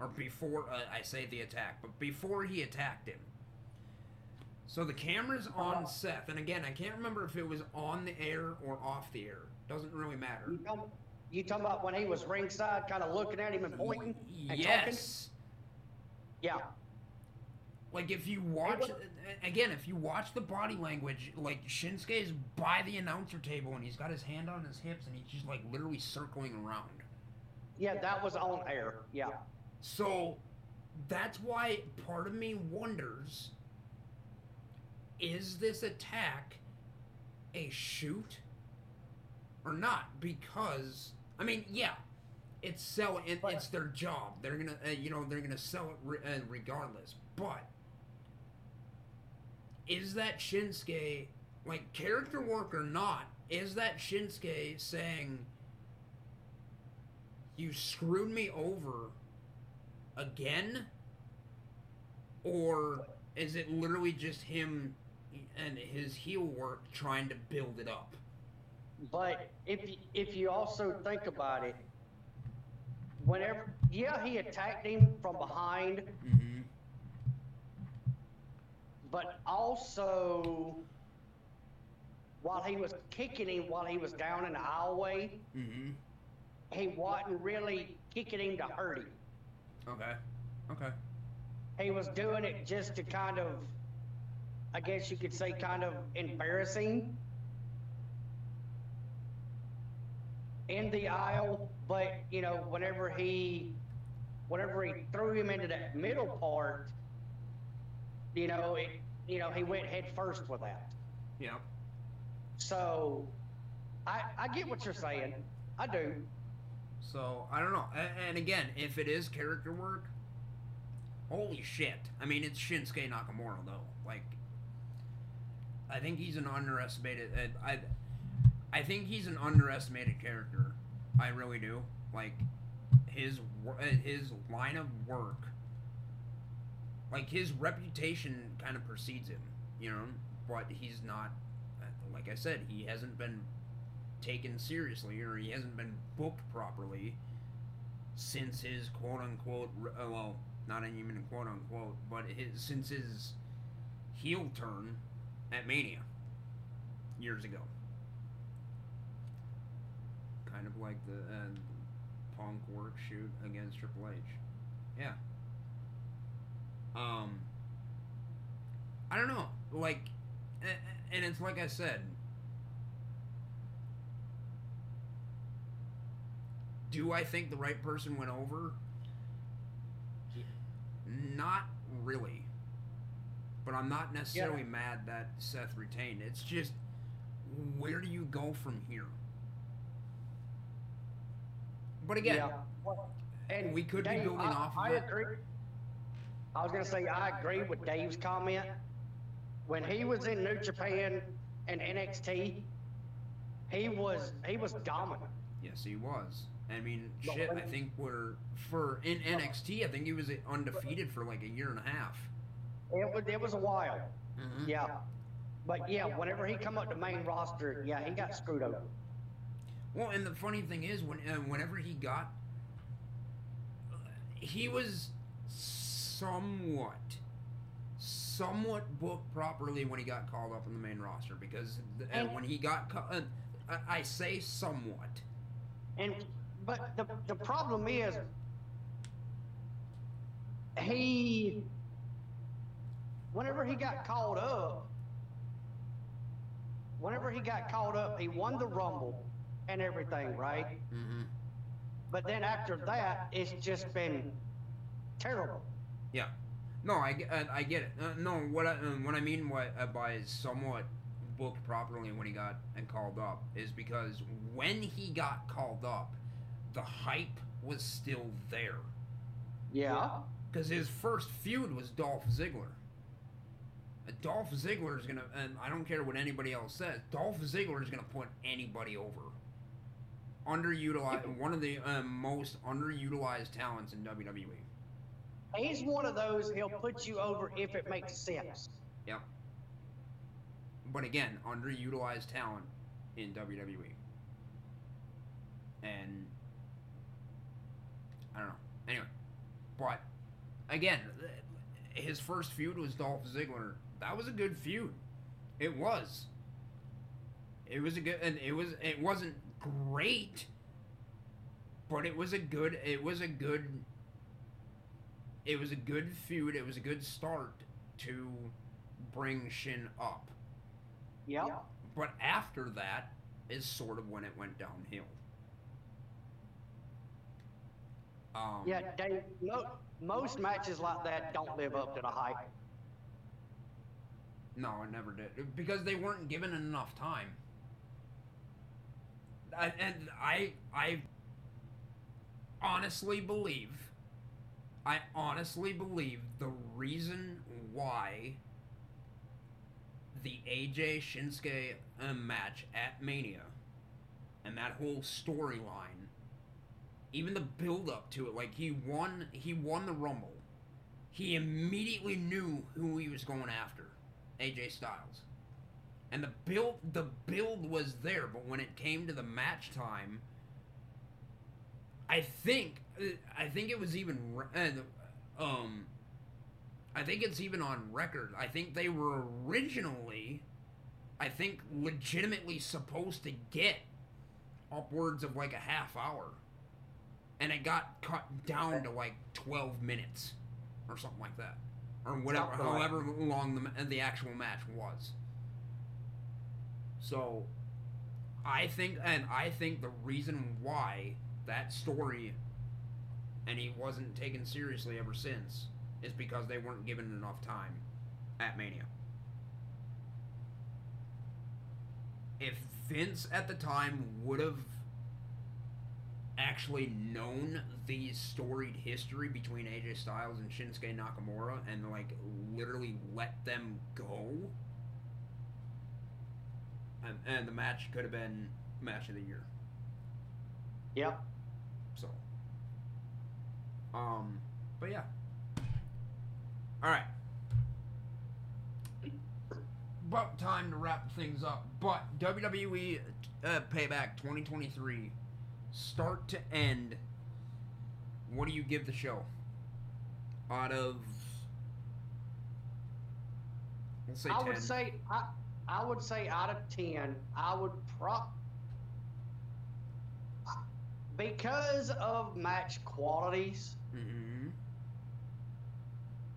or 0.00 0.08
before 0.08 0.64
uh, 0.72 0.80
I 0.92 1.02
say 1.02 1.26
the 1.30 1.42
attack, 1.42 1.78
but 1.82 1.96
before 1.98 2.44
he 2.44 2.62
attacked 2.62 3.08
him. 3.08 3.18
So 4.66 4.84
the 4.84 4.92
camera's 4.92 5.48
on 5.56 5.86
Seth, 5.86 6.28
and 6.28 6.38
again, 6.38 6.62
I 6.66 6.70
can't 6.70 6.96
remember 6.96 7.24
if 7.24 7.36
it 7.36 7.46
was 7.46 7.62
on 7.74 8.04
the 8.04 8.14
air 8.20 8.54
or 8.64 8.78
off 8.84 9.12
the 9.12 9.26
air. 9.26 9.42
Doesn't 9.68 9.92
really 9.92 10.16
matter. 10.16 10.44
You 10.50 10.58
talking, 10.58 10.90
you 11.30 11.42
talking 11.42 11.64
about 11.64 11.84
when 11.84 11.94
he 11.94 12.04
was 12.04 12.24
ringside, 12.24 12.84
kind 12.88 13.02
of 13.02 13.14
looking 13.14 13.40
at 13.40 13.52
him 13.52 13.64
and 13.64 13.76
pointing 13.76 14.14
and 14.48 14.48
talking? 14.48 14.64
Yes. 14.64 15.30
Yeah. 16.42 16.58
Like 17.92 18.10
if 18.10 18.26
you 18.26 18.40
watch 18.42 18.88
again, 19.42 19.70
if 19.72 19.88
you 19.88 19.96
watch 19.96 20.32
the 20.32 20.40
body 20.40 20.76
language, 20.76 21.32
like 21.36 21.66
Shinsuke 21.66 22.10
is 22.10 22.32
by 22.56 22.82
the 22.86 22.96
announcer 22.98 23.38
table 23.38 23.74
and 23.74 23.82
he's 23.82 23.96
got 23.96 24.10
his 24.10 24.22
hand 24.22 24.48
on 24.48 24.64
his 24.64 24.78
hips 24.78 25.06
and 25.06 25.16
he's 25.16 25.24
just 25.26 25.46
like 25.46 25.60
literally 25.72 25.98
circling 25.98 26.54
around. 26.64 26.88
Yeah, 27.78 27.98
that 28.00 28.22
was 28.22 28.36
on 28.36 28.60
air. 28.68 28.94
Yeah. 29.12 29.28
So 29.80 30.36
that's 31.08 31.40
why 31.40 31.80
part 32.06 32.26
of 32.26 32.34
me 32.34 32.54
wonders 32.54 33.50
is 35.18 35.58
this 35.58 35.82
attack 35.82 36.58
a 37.54 37.68
shoot 37.70 38.38
or 39.64 39.72
not? 39.72 40.20
Because, 40.20 41.12
I 41.38 41.44
mean, 41.44 41.64
yeah, 41.68 41.94
it's 42.62 42.82
selling. 42.82 43.24
It, 43.26 43.40
it's 43.44 43.68
their 43.68 43.86
job. 43.86 44.34
They're 44.42 44.56
gonna, 44.56 44.76
uh, 44.86 44.90
you 44.90 45.10
know, 45.10 45.24
they're 45.28 45.40
gonna 45.40 45.58
sell 45.58 45.90
it 45.90 45.96
re- 46.04 46.18
uh, 46.24 46.40
regardless. 46.48 47.14
But 47.36 47.64
is 49.90 50.14
that 50.14 50.38
Shinsuke, 50.38 51.26
like 51.66 51.92
character 51.92 52.40
work 52.40 52.72
or 52.74 52.84
not? 52.84 53.24
Is 53.50 53.74
that 53.74 53.98
Shinsuke 53.98 54.80
saying, 54.80 55.44
"You 57.56 57.72
screwed 57.72 58.30
me 58.30 58.50
over 58.50 59.10
again," 60.16 60.86
or 62.44 63.04
is 63.34 63.56
it 63.56 63.68
literally 63.70 64.12
just 64.12 64.42
him 64.42 64.94
and 65.56 65.76
his 65.76 66.14
heel 66.14 66.42
work 66.44 66.80
trying 66.92 67.28
to 67.28 67.34
build 67.48 67.80
it 67.80 67.88
up? 67.88 68.14
But 69.10 69.50
if 69.66 69.82
y- 69.84 69.96
if 70.14 70.36
you 70.36 70.50
also 70.50 70.92
think 71.02 71.26
about 71.26 71.64
it, 71.64 71.74
whenever 73.24 73.66
yeah 73.90 74.22
he 74.24 74.38
attacked 74.38 74.86
him 74.86 75.08
from 75.20 75.36
behind, 75.36 76.02
Mm-hmm. 76.24 76.60
But 79.10 79.40
also 79.46 80.76
while 82.42 82.62
he 82.62 82.76
was 82.76 82.94
kicking 83.10 83.48
him 83.48 83.64
while 83.68 83.84
he 83.84 83.98
was 83.98 84.12
down 84.12 84.44
in 84.46 84.52
the 84.52 84.58
aisleway, 84.58 85.30
Mm-hmm. 85.56 85.90
he 86.72 86.88
wasn't 86.88 87.40
really 87.40 87.96
kicking 88.14 88.40
him 88.40 88.56
to 88.56 88.64
hurt 88.64 88.98
him. 88.98 89.08
Okay. 89.88 90.12
Okay. 90.70 90.90
He 91.78 91.90
was 91.90 92.08
doing 92.08 92.44
it 92.44 92.66
just 92.66 92.94
to 92.96 93.02
kind 93.02 93.38
of, 93.38 93.46
I 94.74 94.80
guess 94.80 95.10
you 95.10 95.16
could 95.16 95.34
say, 95.34 95.52
kind 95.52 95.82
of 95.82 95.94
embarrassing 96.14 97.16
in 100.68 100.90
the 100.90 101.08
aisle. 101.08 101.68
But 101.88 102.14
you 102.30 102.42
know, 102.42 102.64
whenever 102.68 103.08
he, 103.10 103.72
whenever 104.48 104.84
he 104.84 104.92
threw 105.12 105.32
him 105.32 105.50
into 105.50 105.66
that 105.68 105.96
middle 105.96 106.26
part, 106.26 106.88
you 108.34 108.48
know, 108.48 108.76
it, 108.76 108.88
you 109.26 109.38
know, 109.38 109.50
he 109.50 109.64
went 109.64 109.86
head 109.86 110.04
first 110.14 110.48
with 110.48 110.60
that. 110.60 110.90
Yeah. 111.38 111.54
So, 112.58 113.26
I 114.06 114.22
I 114.38 114.48
get 114.48 114.68
what 114.68 114.84
you're 114.84 114.94
saying. 114.94 115.34
I 115.78 115.86
do. 115.86 116.12
So 117.00 117.46
I 117.50 117.60
don't 117.60 117.72
know. 117.72 117.86
And, 118.28 118.36
again, 118.36 118.66
if 118.76 118.98
it 118.98 119.08
is 119.08 119.28
character 119.28 119.72
work, 119.72 120.04
holy 121.28 121.62
shit! 121.62 121.98
I 122.20 122.26
mean, 122.26 122.44
it's 122.44 122.58
Shinsuke 122.58 123.10
Nakamura 123.10 123.64
though. 123.66 123.86
Like, 124.06 124.24
I 125.90 125.98
think 125.98 126.18
he's 126.18 126.36
an 126.36 126.46
underestimated. 126.46 127.30
Uh, 127.34 127.66
I, 127.66 127.78
I 128.72 128.82
think 128.82 129.06
he's 129.06 129.26
an 129.26 129.38
underestimated 129.38 130.20
character. 130.22 130.74
I 131.20 131.28
really 131.28 131.58
do. 131.58 131.82
Like, 132.14 132.34
his 133.06 133.40
uh, 133.66 133.82
his 134.04 134.32
line 134.52 134.76
of 134.76 134.86
work. 135.06 135.48
Like 137.12 137.28
his 137.28 137.52
reputation 137.52 138.36
kind 138.62 138.76
of 138.76 138.86
precedes 138.86 139.28
him, 139.28 139.40
you 139.80 139.90
know. 139.90 140.04
But 140.48 140.66
he's 140.68 141.00
not. 141.04 141.30
uh, 141.80 141.84
Like 142.12 142.28
I 142.28 142.34
said, 142.34 142.60
he 142.68 142.84
hasn't 142.84 143.16
been 143.18 143.40
taken 144.22 144.58
seriously 144.58 145.20
or 145.22 145.36
he 145.36 145.50
hasn't 145.50 145.76
been 145.76 145.94
booked 146.18 146.40
properly 146.52 147.14
since 148.16 148.60
his 148.60 148.90
quote 148.90 149.20
unquote 149.22 149.70
uh, 149.98 150.10
well 150.10 150.36
not 150.68 150.82
even 150.84 151.24
quote 151.30 151.46
unquote 151.46 151.96
but 152.10 152.26
his 152.26 152.60
since 152.60 152.90
his 152.90 153.32
heel 154.14 154.50
turn 154.54 154.94
at 155.52 155.66
Mania 155.66 156.00
years 157.18 157.44
ago 157.44 157.60
kind 160.52 160.66
of 160.66 160.76
like 160.78 160.96
the 161.06 161.14
uh, 161.34 161.46
Punk 162.36 162.60
work 162.68 162.94
shoot 163.08 163.30
against 163.44 163.78
Triple 163.78 164.08
H 164.10 164.16
yeah 164.98 165.12
um 166.94 167.38
I 169.10 169.16
don't 169.16 169.28
know 169.28 169.48
like 169.72 170.00
and 171.12 171.24
it's 171.24 171.40
like 171.40 171.58
I 171.58 171.66
said 171.66 172.00
Do 176.90 177.12
I 177.12 177.22
think 177.22 177.50
the 177.50 177.56
right 177.56 177.80
person 177.82 178.16
went 178.18 178.30
over? 178.30 178.72
Not 181.36 181.62
really. 182.02 182.42
But 183.64 183.74
I'm 183.74 183.88
not 183.88 184.12
necessarily 184.12 184.64
mad 184.64 185.00
that 185.06 185.30
Seth 185.38 185.76
retained. 185.76 186.22
It's 186.22 186.42
just 186.42 186.72
where 187.78 188.00
do 188.00 188.08
you 188.08 188.26
go 188.30 188.52
from 188.62 188.80
here? 188.88 189.06
But 192.06 192.16
again, 192.16 192.36
Yeah. 192.36 192.50
And 193.48 193.74
We 193.74 193.82
could 193.82 194.04
be 194.04 194.18
building 194.18 194.40
I, 194.40 194.52
off 194.52 194.72
of 194.72 194.78
I 194.78 194.92
that. 194.92 195.08
agree. 195.08 195.36
I 196.54 196.62
was 196.62 196.72
gonna 196.72 196.84
say 196.84 197.06
I 197.06 197.38
agree 197.38 197.62
with 197.62 197.84
Dave's 197.84 198.16
comment. 198.16 198.64
When 199.66 199.84
he 199.84 200.04
was 200.04 200.26
in 200.26 200.42
New 200.42 200.58
Japan 200.58 201.22
and 201.68 201.80
NXT, 201.80 202.62
he 203.70 203.88
was 203.88 204.32
he 204.46 204.56
was 204.56 204.72
dominant. 204.84 205.30
yes, 205.62 205.84
he 205.84 205.96
was. 205.96 206.42
I 206.70 206.80
mean, 206.80 207.10
shit. 207.20 207.50
I 207.50 207.60
think 207.60 207.90
we're 207.96 208.34
for 208.70 209.00
in 209.04 209.18
NXT. 209.20 209.84
I 209.84 209.88
think 209.88 210.04
he 210.06 210.12
was 210.12 210.30
undefeated 210.48 211.10
for 211.12 211.24
like 211.24 211.42
a 211.42 211.48
year 211.48 211.70
and 211.70 211.78
a 211.78 211.88
half. 211.88 212.16
It 212.92 213.12
was 213.14 213.24
it 213.28 213.40
was 213.40 213.54
a 213.54 213.58
while. 213.58 214.00
Mhm. 214.38 214.66
Yeah. 214.68 214.86
But 215.66 215.88
yeah, 215.88 216.06
whenever 216.06 216.46
he 216.46 216.54
come 216.54 216.78
up 216.78 216.90
to 216.90 216.96
main 216.96 217.22
roster, 217.24 217.84
yeah, 217.86 218.02
he 218.02 218.10
got 218.10 218.34
screwed 218.34 218.62
over. 218.62 218.80
Well, 219.94 220.10
and 220.10 220.24
the 220.26 220.34
funny 220.34 220.62
thing 220.62 220.84
is, 220.84 221.02
when 221.02 221.18
uh, 221.28 221.34
whenever 221.36 221.76
he 221.76 221.94
got, 221.94 222.32
he 224.40 224.68
was 224.68 225.10
somewhat, 226.20 227.00
somewhat 227.98 228.98
booked 229.00 229.32
properly 229.34 229.84
when 229.84 229.98
he 229.98 230.04
got 230.04 230.30
called 230.30 230.52
up 230.52 230.66
in 230.66 230.74
the 230.74 230.78
main 230.78 230.98
roster 230.98 231.34
because 231.34 231.78
And- 232.12 232.34
when 232.34 232.44
he 232.44 232.58
got, 232.58 232.90
uh, 232.94 233.20
I, 233.68 233.98
I 233.98 234.02
say 234.02 234.38
somewhat. 234.38 235.08
And 235.98 236.14
but 236.66 236.96
the 236.96 237.06
the 237.26 237.34
problem 237.34 237.88
is 237.88 238.14
he 240.78 241.62
whenever 243.32 243.64
he 243.64 243.74
got 243.74 244.04
called 244.06 244.38
up 244.38 244.86
whenever 247.00 247.30
he 247.30 247.40
got 247.40 247.70
called 247.70 247.96
up 247.96 248.18
he 248.20 248.28
won 248.28 248.58
the 248.58 248.66
rumble 248.66 249.22
and 249.68 249.82
everything, 249.82 250.36
right? 250.36 250.66
Mm-hmm. 250.94 251.22
But 252.10 252.26
then 252.26 252.44
after 252.44 252.76
that 252.76 253.28
it's 253.32 253.52
just 253.60 253.92
been 253.92 254.30
terrible. 255.18 255.60
Yeah. 256.12 256.26
No, 256.82 256.94
I, 256.94 257.12
ge- 257.12 257.28
uh, 257.30 257.44
I 257.52 257.62
get 257.62 257.82
it. 257.82 257.90
Uh, 258.00 258.14
no, 258.18 258.34
what 258.50 258.66
I, 258.66 258.72
uh, 258.72 258.96
what 259.02 259.14
I 259.14 259.20
mean 259.20 259.48
what, 259.48 259.74
uh, 259.78 259.86
by 259.86 260.20
somewhat 260.24 260.84
booked 261.38 261.66
properly 261.66 262.12
when 262.12 262.26
he 262.26 262.32
got 262.32 262.56
and 262.76 262.88
called 262.88 263.18
up 263.18 263.42
is 263.54 263.70
because 263.70 264.22
when 264.54 264.82
he 264.82 265.10
got 265.10 265.48
called 265.48 265.84
up, 265.84 266.12
the 266.74 266.82
hype 266.82 267.38
was 267.62 267.82
still 267.82 268.26
there. 268.50 268.78
Yeah. 269.72 270.10
Because 270.50 270.68
his 270.68 270.88
first 270.88 271.28
feud 271.42 271.74
was 271.74 271.90
Dolph 271.90 272.24
Ziggler. 272.28 272.72
Uh, 274.08 274.12
Dolph 274.22 274.50
Ziggler 274.52 274.98
is 274.98 275.06
gonna, 275.06 275.22
and 275.36 275.56
I 275.62 275.68
don't 275.68 275.84
care 275.84 276.02
what 276.02 276.16
anybody 276.16 276.52
else 276.52 276.74
says. 276.74 277.00
Dolph 277.12 277.40
Ziggler 277.40 277.82
is 277.82 277.90
gonna 277.90 278.02
put 278.12 278.28
anybody 278.44 278.96
over. 278.96 279.22
Underutilized, 280.46 281.36
one 281.38 281.52
of 281.52 281.60
the 281.60 281.78
uh, 281.78 282.02
most 282.02 282.56
underutilized 282.64 283.52
talents 283.52 283.92
in. 283.92 284.00
WWE. 284.00 284.46
He's 285.56 285.82
one 285.82 286.06
of 286.06 286.14
those 286.14 286.52
he'll 286.54 286.68
put 286.68 287.06
you 287.06 287.18
over 287.18 287.50
if 287.56 287.74
it 287.74 287.88
makes 287.88 288.16
sense. 288.16 288.68
Yep. 289.06 289.20
But 290.92 291.04
again, 291.04 291.38
underutilized 291.46 292.32
talent 292.32 292.64
in 293.16 293.32
WWE. 293.32 293.92
And 295.82 296.26
I 298.34 298.40
don't 298.40 298.48
know. 298.48 298.54
Anyway, 298.88 299.06
but 299.78 300.00
again, 300.68 301.00
his 301.94 302.20
first 302.20 302.52
feud 302.52 302.78
was 302.78 302.94
Dolph 302.94 303.24
Ziggler. 303.24 303.74
That 304.00 304.16
was 304.16 304.28
a 304.28 304.32
good 304.32 304.56
feud. 304.56 304.92
It 305.58 305.76
was. 305.76 306.26
It 307.66 307.80
was 307.80 307.96
a 307.96 308.00
good, 308.00 308.18
and 308.22 308.38
it 308.38 308.52
was. 308.52 308.68
It 308.82 309.00
wasn't 309.00 309.34
great, 309.60 310.46
but 311.88 312.04
it 312.04 312.16
was 312.16 312.32
a 312.32 312.38
good. 312.38 312.78
It 312.84 313.02
was 313.02 313.20
a 313.20 313.28
good. 313.28 313.64
It 315.44 315.58
was 315.58 315.72
a 315.72 315.76
good 315.76 316.14
feud. 316.28 316.54
It 316.54 316.66
was 316.66 316.76
a 316.76 316.80
good 316.80 317.04
start 317.04 317.54
to 317.98 318.28
bring 319.14 319.48
Shin 319.50 319.88
up. 320.00 320.30
Yep. 321.26 321.64
But 321.96 322.10
after 322.20 322.70
that 322.70 323.12
is 323.48 323.64
sort 323.64 323.98
of 323.98 324.08
when 324.10 324.24
it 324.24 324.32
went 324.36 324.58
downhill. 324.58 325.04
Um, 328.34 328.62
Yeah, 328.64 328.82
Dave, 328.96 329.22
mo- 329.42 329.72
most 330.00 330.38
matches 330.38 330.78
like 330.78 331.02
that 331.04 331.34
don't 331.34 331.56
live 331.56 331.74
up 331.74 331.96
to 331.96 332.00
the 332.00 332.08
hype. 332.08 332.36
No, 334.56 334.82
it 334.84 334.92
never 334.92 335.12
did 335.12 335.56
because 335.56 335.84
they 335.84 335.94
weren't 335.94 336.28
given 336.28 336.52
enough 336.52 336.94
time. 336.98 337.28
I, 339.56 339.72
and 339.78 340.08
I, 340.22 340.52
I, 340.74 341.02
honestly 342.62 343.20
believe, 343.20 343.70
I 344.84 345.00
honestly 345.14 345.72
believe 345.72 346.20
the 346.38 346.50
reason 346.74 347.42
why 347.72 348.34
the 350.22 350.40
AJ 350.48 351.02
Shinsuke 351.02 351.74
match 352.14 352.66
at 352.74 353.02
Mania 353.02 353.42
and 354.44 354.56
that 354.56 354.72
whole 354.72 355.02
storyline, 355.02 356.08
even 357.12 357.34
the 357.34 357.40
build 357.40 357.90
up 357.90 358.10
to 358.10 358.26
it, 358.26 358.34
like 358.34 358.54
he 358.54 358.70
won, 358.70 359.26
he 359.32 359.52
won 359.52 359.86
the 359.86 359.92
Rumble. 359.92 360.32
He 361.10 361.34
immediately 361.34 362.16
knew 362.16 362.62
who 362.74 362.96
he 362.96 363.08
was 363.08 363.24
going 363.24 363.50
after, 363.50 363.88
AJ 364.40 364.72
Styles, 364.72 365.20
and 366.12 366.22
the 366.22 366.30
build, 366.44 366.76
the 366.92 367.06
build 367.26 367.68
was 367.68 367.94
there. 368.02 368.26
But 368.26 368.46
when 368.46 368.60
it 368.60 368.76
came 368.76 369.06
to 369.06 369.12
the 369.12 369.22
match 369.22 369.72
time, 369.74 370.20
I 372.10 372.22
think, 372.22 372.74
I 373.38 373.46
think 373.46 373.70
it 373.70 373.78
was 373.78 373.96
even, 373.96 374.18
um, 375.38 375.86
I 376.92 377.04
think 377.04 377.22
it's 377.22 377.40
even 377.40 377.62
on 377.62 377.88
record. 377.92 378.34
I 378.36 378.48
think 378.48 378.74
they 378.74 378.88
were 378.88 379.22
originally, 379.46 380.42
I 381.20 381.28
think, 381.28 381.60
legitimately 381.72 382.58
supposed 382.58 383.22
to 383.22 383.32
get 383.52 383.76
upwards 384.72 385.22
of 385.22 385.36
like 385.36 385.52
a 385.52 385.58
half 385.58 385.96
hour. 385.96 386.26
And 387.38 387.52
it 387.52 387.62
got 387.62 388.02
cut 388.02 388.26
down 388.44 388.82
to 388.82 388.90
like 388.90 389.14
12 389.34 389.80
minutes 389.80 390.32
or 390.88 390.98
something 390.98 391.20
like 391.20 391.36
that. 391.36 391.58
Or 392.04 392.14
whatever, 392.14 392.46
however 392.56 393.04
long 393.18 393.54
the, 393.54 393.84
the 393.84 394.00
actual 394.00 394.34
match 394.34 394.60
was. 394.74 395.12
So, 396.98 397.44
I 398.44 398.66
think, 398.66 398.98
and 399.04 399.26
I 399.30 399.50
think 399.50 399.80
the 399.80 399.90
reason 400.02 400.56
why 400.60 401.14
that 401.50 401.72
story 401.72 402.32
and 403.48 403.58
he 403.58 403.72
wasn't 403.76 404.14
taken 404.14 404.46
seriously 404.46 404.98
ever 405.00 405.12
since 405.12 405.66
is 406.00 406.12
because 406.12 406.46
they 406.46 406.58
weren't 406.58 406.86
given 406.86 407.06
enough 407.06 407.44
time 407.44 407.74
at 408.38 408.56
Mania. 408.56 408.84
If 412.38 412.54
Vince 412.88 413.26
at 413.32 413.48
the 413.48 413.54
time 413.54 414.04
would 414.22 414.38
have 414.38 414.58
actually 416.38 416.92
known 416.96 417.60
the 417.86 418.12
storied 418.12 418.76
history 418.76 419.28
between 419.28 419.66
AJ 419.66 419.98
Styles 419.98 420.38
and 420.38 420.48
Shinsuke 420.50 420.96
Nakamura 420.96 421.58
and 421.70 421.90
like 421.90 422.16
literally 422.54 422.94
let 423.14 423.44
them 423.44 423.80
go, 423.96 424.36
and, 427.04 427.18
and 427.26 427.48
the 427.48 427.52
match 427.52 427.90
could 427.92 428.02
have 428.02 428.12
been 428.12 428.48
match 428.80 429.08
of 429.08 429.16
the 429.16 429.20
year. 429.22 429.42
Yep. 430.94 431.20
So, 432.00 432.08
um, 433.94 434.38
but 434.80 434.90
yeah. 434.90 435.02
All 436.82 436.90
right. 436.90 437.04
About 440.08 440.38
time 440.38 440.70
to 440.70 440.76
wrap 440.76 441.12
things 441.14 441.44
up. 441.44 441.66
But 441.78 442.02
WWE 442.18 443.00
uh, 443.44 443.60
Payback 443.72 444.16
2023, 444.16 445.10
start 445.70 446.26
to 446.28 446.38
end. 446.52 446.96
What 448.32 448.48
do 448.48 448.54
you 448.54 448.62
give 448.62 448.86
the 448.86 448.92
show? 448.92 449.24
Out 450.50 450.72
of, 450.72 450.96
I 454.28 454.38
10. 454.38 454.46
would 454.46 454.58
say 454.58 454.94
I 455.08 455.24
I 455.68 455.84
would 455.84 456.02
say 456.02 456.28
out 456.28 456.50
of 456.50 456.56
ten, 456.74 457.14
I 457.36 457.54
would 457.54 457.72
prop 457.98 458.32
because 461.20 461.90
of 461.90 462.34
match 462.34 462.82
qualities. 462.84 463.74
hmm 463.92 464.48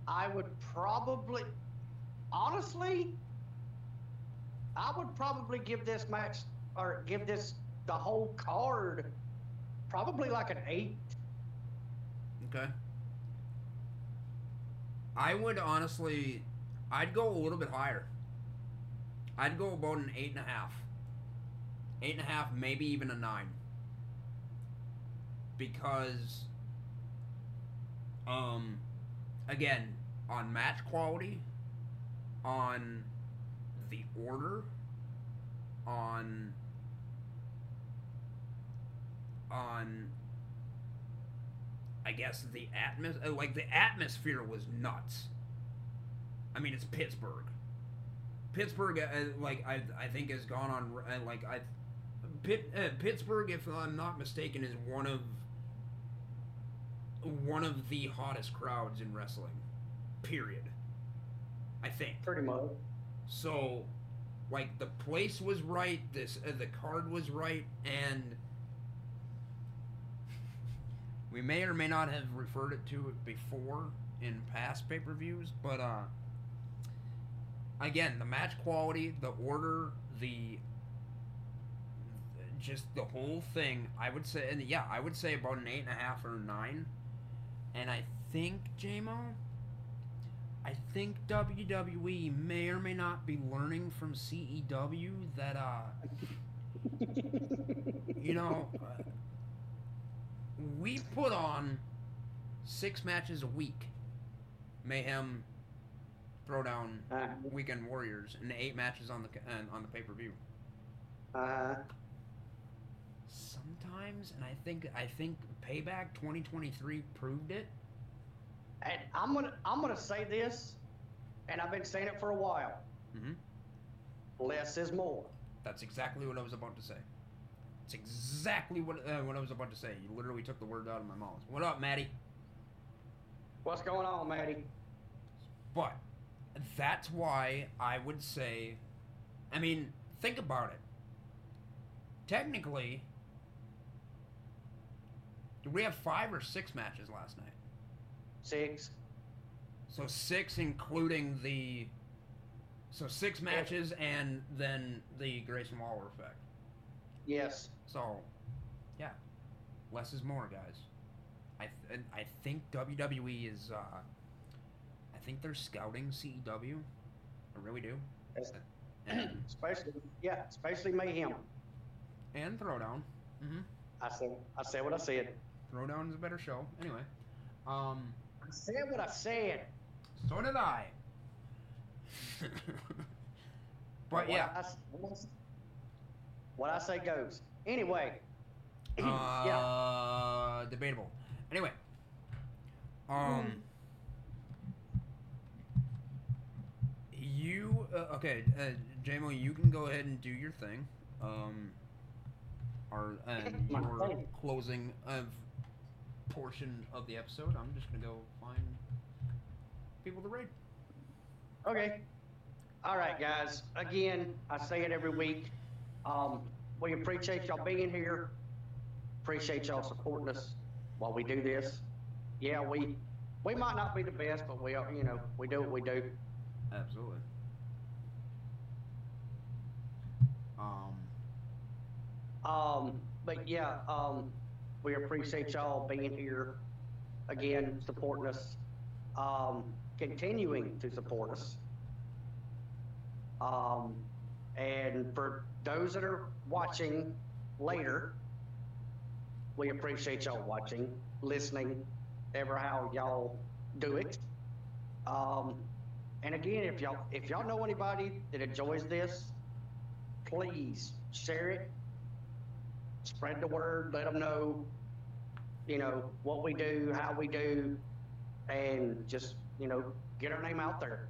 I 0.06 0.28
would 0.28 0.48
probably, 0.60 1.44
honestly, 2.32 3.16
I 4.76 4.92
would 4.98 5.16
probably 5.16 5.60
give 5.60 5.86
this 5.86 6.10
match 6.10 6.40
or 6.76 7.04
give 7.08 7.26
this 7.26 7.54
the 7.88 7.94
whole 7.94 8.34
card 8.36 9.06
probably 9.90 10.30
like 10.30 10.50
an 10.50 10.58
eight. 10.68 10.98
Okay. 12.50 12.68
I 15.16 15.34
would 15.36 15.58
honestly, 15.58 16.44
I'd 16.92 17.14
go 17.14 17.30
a 17.30 17.38
little 17.38 17.58
bit 17.58 17.70
higher. 17.70 18.06
I'd 19.38 19.58
go 19.58 19.72
about 19.72 20.00
an 20.00 20.12
eight 20.18 20.32
and 20.32 20.40
a 20.40 20.50
half. 20.50 20.74
Eight 22.02 22.18
and 22.18 22.22
a 22.22 22.26
half, 22.26 22.54
maybe 22.54 22.86
even 22.86 23.10
a 23.10 23.16
nine. 23.16 23.48
Because, 25.72 26.42
um, 28.28 28.80
again, 29.48 29.94
on 30.30 30.52
match 30.52 30.84
quality, 30.90 31.40
on 32.44 33.06
the 33.90 34.04
order, 34.26 34.64
on, 35.88 36.54
on 39.50 40.10
I 42.06 42.12
guess 42.12 42.44
the 42.52 42.68
atmos 42.76 43.38
like 43.38 43.54
the 43.54 43.74
atmosphere 43.74 44.44
was 44.44 44.64
nuts. 44.82 45.24
I 46.54 46.60
mean, 46.60 46.74
it's 46.74 46.84
Pittsburgh. 46.84 47.46
Pittsburgh, 48.52 49.00
uh, 49.00 49.42
like 49.42 49.66
I, 49.66 49.82
I 49.98 50.08
think 50.12 50.30
has 50.30 50.44
gone 50.44 50.70
on 50.70 50.92
uh, 51.10 51.26
like 51.26 51.46
I, 51.46 51.62
Pitt, 52.44 52.70
uh, 52.76 52.90
Pittsburgh, 53.00 53.50
if 53.50 53.66
I'm 53.68 53.96
not 53.96 54.20
mistaken, 54.20 54.66
is 54.66 54.74
one 54.86 55.08
of 55.08 55.22
one 57.26 57.64
of 57.64 57.90
the 57.90 58.08
hottest 58.08 58.54
crowds 58.54 59.02
in 59.02 59.14
wrestling. 59.14 59.54
Period. 60.22 60.64
I 61.84 61.90
think. 61.90 62.22
Pretty 62.24 62.42
much. 62.42 62.62
So, 63.28 63.84
like 64.52 64.78
the 64.80 64.86
place 64.86 65.42
was 65.42 65.62
right, 65.62 66.02
this 66.14 66.40
uh, 66.48 66.52
the 66.58 66.68
card 66.68 67.12
was 67.12 67.30
right, 67.30 67.66
and 67.86 68.36
we 71.32 71.42
may 71.42 71.64
or 71.64 71.74
may 71.74 71.88
not 71.88 72.12
have 72.12 72.24
referred 72.36 72.74
it 72.74 72.86
to 72.88 73.08
it 73.10 73.26
before 73.26 73.86
in 74.22 74.42
past 74.54 74.88
pay 74.88 75.00
per 75.00 75.14
views, 75.14 75.50
but 75.62 75.80
uh, 75.80 76.04
again, 77.82 78.16
the 78.20 78.26
match 78.26 78.54
quality, 78.64 79.14
the 79.20 79.32
order, 79.44 79.90
the 80.20 80.58
just 82.62 82.86
the 82.96 83.04
whole 83.04 83.44
thing, 83.54 83.88
I 84.00 84.10
would 84.10 84.26
say, 84.26 84.48
and 84.50 84.62
yeah, 84.62 84.84
I 84.90 85.00
would 85.02 85.18
say 85.18 85.34
about 85.34 85.58
an 85.58 85.68
eight 85.68 85.82
and 85.82 85.90
a 85.90 85.94
half 85.94 86.24
or 86.24 86.40
nine, 86.40 86.86
and 87.76 87.90
I 87.90 88.04
think 88.32 88.62
JMO. 88.80 89.18
I 90.66 90.74
think 90.94 91.18
WWE 91.28 92.38
may 92.38 92.70
or 92.70 92.80
may 92.80 92.94
not 92.94 93.26
be 93.26 93.38
learning 93.52 93.92
from 94.00 94.14
CEW 94.14 95.12
that, 95.36 95.58
uh, 95.58 95.82
you 98.16 98.34
know, 98.34 98.68
uh, 98.82 99.04
we 100.80 101.00
put 101.14 101.34
on 101.34 101.78
six 102.64 103.04
matches 103.04 103.44
a 103.44 103.48
week. 103.48 103.88
Mayhem, 104.86 105.44
Throwdown, 106.50 107.00
Uh, 107.12 107.28
Weekend 107.52 107.86
Warriors, 107.86 108.38
and 108.42 108.54
eight 108.58 108.76
matches 108.76 109.10
on 109.10 109.24
the 109.24 109.30
uh, 109.40 109.76
on 109.76 109.82
the 109.82 109.88
pay 109.90 110.02
per 110.02 110.14
view. 110.14 110.32
uh, 111.36 111.76
Sometimes, 113.94 114.34
and 114.36 114.44
I 114.44 114.54
think 114.64 114.88
I 114.96 115.06
think 115.06 115.38
Payback 115.68 116.14
2023 116.16 117.04
proved 117.14 117.52
it. 117.52 117.68
and 118.82 119.00
I'm 119.14 119.34
gonna 119.34 119.54
I'm 119.66 119.82
gonna 119.82 119.98
say 119.98 120.24
this, 120.26 120.74
and 121.50 121.62
I've 121.62 121.72
been 121.72 121.86
saying 121.86 122.08
it 122.08 122.20
for 122.20 122.30
a 122.30 122.34
while. 122.36 122.80
Mhm. 123.16 123.36
Less 124.40 124.78
is 124.78 124.92
more. 124.92 125.24
That's 125.64 125.84
exactly 125.84 126.28
what 126.28 126.38
I 126.38 126.42
was 126.42 126.54
about 126.54 126.76
to 126.76 126.82
say. 126.82 126.98
It's 127.86 127.94
exactly 127.94 128.82
what 128.82 129.08
uh, 129.08 129.22
what 129.22 129.36
I 129.36 129.40
was 129.40 129.52
about 129.52 129.72
to 129.72 129.78
say. 129.78 129.96
You 130.02 130.16
literally 130.16 130.44
took 130.44 130.60
the 130.60 130.66
word 130.66 130.88
out 130.88 131.00
of 131.00 131.08
my 131.08 131.16
mouth. 131.16 131.40
What 131.48 131.64
up, 131.64 131.80
Maddie? 131.80 132.10
What's 133.64 133.82
going 133.82 134.06
on, 134.06 134.28
Maddie? 134.28 134.66
But 135.74 135.96
that's 136.76 137.10
why 137.12 137.68
I 137.80 138.00
would 138.00 138.22
say, 138.22 138.76
I 139.52 139.60
mean, 139.60 139.92
think 140.22 140.38
about 140.38 140.72
it. 140.72 140.80
Technically, 142.28 143.02
did 145.64 145.74
we 145.74 145.82
have 145.84 145.96
five 145.96 146.34
or 146.34 146.42
six 146.42 146.76
matches 146.76 147.10
last 147.10 147.38
night? 147.38 147.48
Six. 148.44 148.92
So 149.88 150.04
six, 150.08 150.58
including 150.58 151.40
the. 151.42 151.88
So 152.92 153.08
six 153.08 153.42
matches 153.42 153.92
and 153.94 154.44
then 154.58 155.02
the 155.18 155.40
Grayson 155.42 155.80
Waller 155.80 156.04
effect. 156.16 156.36
Yes. 157.26 157.70
So, 157.88 158.18
yeah, 159.00 159.10
less 159.92 160.14
is 160.14 160.24
more, 160.24 160.48
guys. 160.52 160.76
I 161.60 161.70
th- 161.88 162.02
I 162.14 162.26
think 162.44 162.62
WWE 162.72 163.52
is. 163.52 163.72
Uh, 163.74 163.78
I 165.16 165.18
think 165.26 165.42
they're 165.42 165.54
scouting 165.54 166.10
CEW. 166.12 166.80
I 167.56 167.60
really 167.64 167.82
do. 167.82 167.96
Yes. 168.38 168.52
And, 169.08 169.30
especially 169.48 169.94
yeah, 170.22 170.44
especially 170.50 170.92
mayhem. 170.92 171.34
and 172.36 172.60
Throwdown. 172.60 173.02
Mm-hmm. 173.44 173.60
I 174.02 174.10
said 174.10 174.32
I 174.58 174.64
said 174.64 174.84
what 174.84 174.94
I 174.94 174.98
said. 174.98 175.30
Throwdown 175.74 176.10
is 176.10 176.16
a 176.16 176.20
better 176.20 176.38
show. 176.38 176.66
Anyway, 176.82 177.02
um, 177.66 178.14
I'm 178.44 178.52
saying 178.52 178.92
what 178.92 179.00
I'm 179.00 179.10
saying. 179.10 179.60
so 180.30 180.40
did 180.42 180.56
I. 180.56 180.86
but 184.12 184.30
yeah, 184.30 184.50
what 184.92 185.12
I 185.12 185.16
what 186.58 186.70
I 186.70 186.78
say 186.80 187.00
goes. 187.00 187.42
Anyway. 187.66 188.20
yeah. 189.00 189.08
uh, 189.08 190.66
debatable. 190.66 191.10
Anyway, 191.52 191.72
um, 193.10 193.54
you 197.20 197.88
uh, 197.96 198.16
okay? 198.16 198.44
Uh, 198.60 198.66
JMO, 199.04 199.40
you 199.40 199.54
can 199.54 199.72
go 199.72 199.88
ahead 199.88 200.06
and 200.06 200.22
do 200.22 200.30
your 200.30 200.52
thing. 200.52 200.88
Um, 201.24 201.72
our 202.92 203.18
and 203.28 203.68
your 203.70 204.24
closing 204.40 204.94
of 205.08 205.26
portion 206.34 206.86
of 206.94 207.06
the 207.08 207.18
episode. 207.18 207.56
I'm 207.56 207.74
just 207.76 207.92
gonna 207.92 208.04
go 208.04 208.22
find 208.42 208.60
people 210.04 210.22
to 210.24 210.30
rate. 210.30 210.48
Okay. 211.66 212.02
All 212.84 212.98
right, 212.98 213.20
guys. 213.20 213.64
Again, 213.76 214.34
I 214.50 214.58
say 214.58 214.82
it 214.82 214.92
every 214.92 215.10
week. 215.10 215.52
Um, 216.06 216.42
we 216.80 216.94
appreciate 216.94 217.46
y'all 217.46 217.64
being 217.64 217.90
here. 217.92 218.32
Appreciate 219.24 219.68
y'all 219.68 219.84
supporting 219.84 220.30
us 220.30 220.56
while 221.00 221.14
we 221.14 221.24
do 221.24 221.42
this. 221.42 221.80
Yeah, 222.40 222.62
we 222.62 222.96
we 223.44 223.56
might 223.56 223.76
not 223.76 223.96
be 223.96 224.04
the 224.04 224.12
best, 224.12 224.44
but 224.48 224.62
we 224.62 224.76
are, 224.76 224.92
you 224.92 225.04
know, 225.04 225.20
we 225.38 225.48
do 225.48 225.62
what 225.62 225.72
we 225.72 225.82
do. 225.82 226.04
Absolutely. 226.74 227.20
Um, 230.60 230.96
Um, 232.46 233.02
but 233.26 233.48
yeah, 233.48 233.80
um, 233.88 234.32
we 234.84 234.96
appreciate 234.96 235.54
y'all 235.54 235.88
being 235.88 236.16
here 236.18 236.56
again, 237.30 237.80
supporting 237.86 238.28
us, 238.28 238.58
um, 239.18 239.64
continuing 239.98 240.78
to 240.80 240.90
support 240.92 241.32
us. 241.32 241.56
Um, 243.40 243.94
and 244.58 245.14
for 245.14 245.46
those 245.64 245.94
that 245.94 246.04
are 246.04 246.26
watching 246.50 247.14
later, 247.60 248.14
we 249.56 249.70
appreciate 249.70 250.26
y'all 250.26 250.44
watching, 250.46 250.88
listening, 251.22 251.86
ever 252.36 252.58
how 252.58 252.92
y'all 252.94 253.38
do 253.80 253.98
it. 253.98 254.18
Um, 255.08 255.56
and 256.24 256.36
again, 256.36 256.64
if 256.64 256.82
y'all 256.82 256.98
if 257.12 257.30
y'all 257.30 257.46
know 257.46 257.64
anybody 257.64 258.12
that 258.32 258.42
enjoys 258.42 258.84
this, 258.86 259.24
please 260.26 260.94
share 261.12 261.50
it, 261.50 261.70
spread 263.04 263.42
the 263.42 263.48
word, 263.48 263.92
let 263.94 264.06
them 264.06 264.20
know, 264.20 264.66
you 265.68 265.78
know, 265.78 266.10
what 266.24 266.44
we 266.44 266.54
do, 266.54 266.92
how 266.94 267.16
we 267.18 267.28
do, 267.28 267.78
and 268.50 269.08
just, 269.08 269.36
you 269.60 269.68
know, 269.68 269.84
get 270.20 270.32
our 270.32 270.42
name 270.42 270.60
out 270.60 270.80
there. 270.80 271.08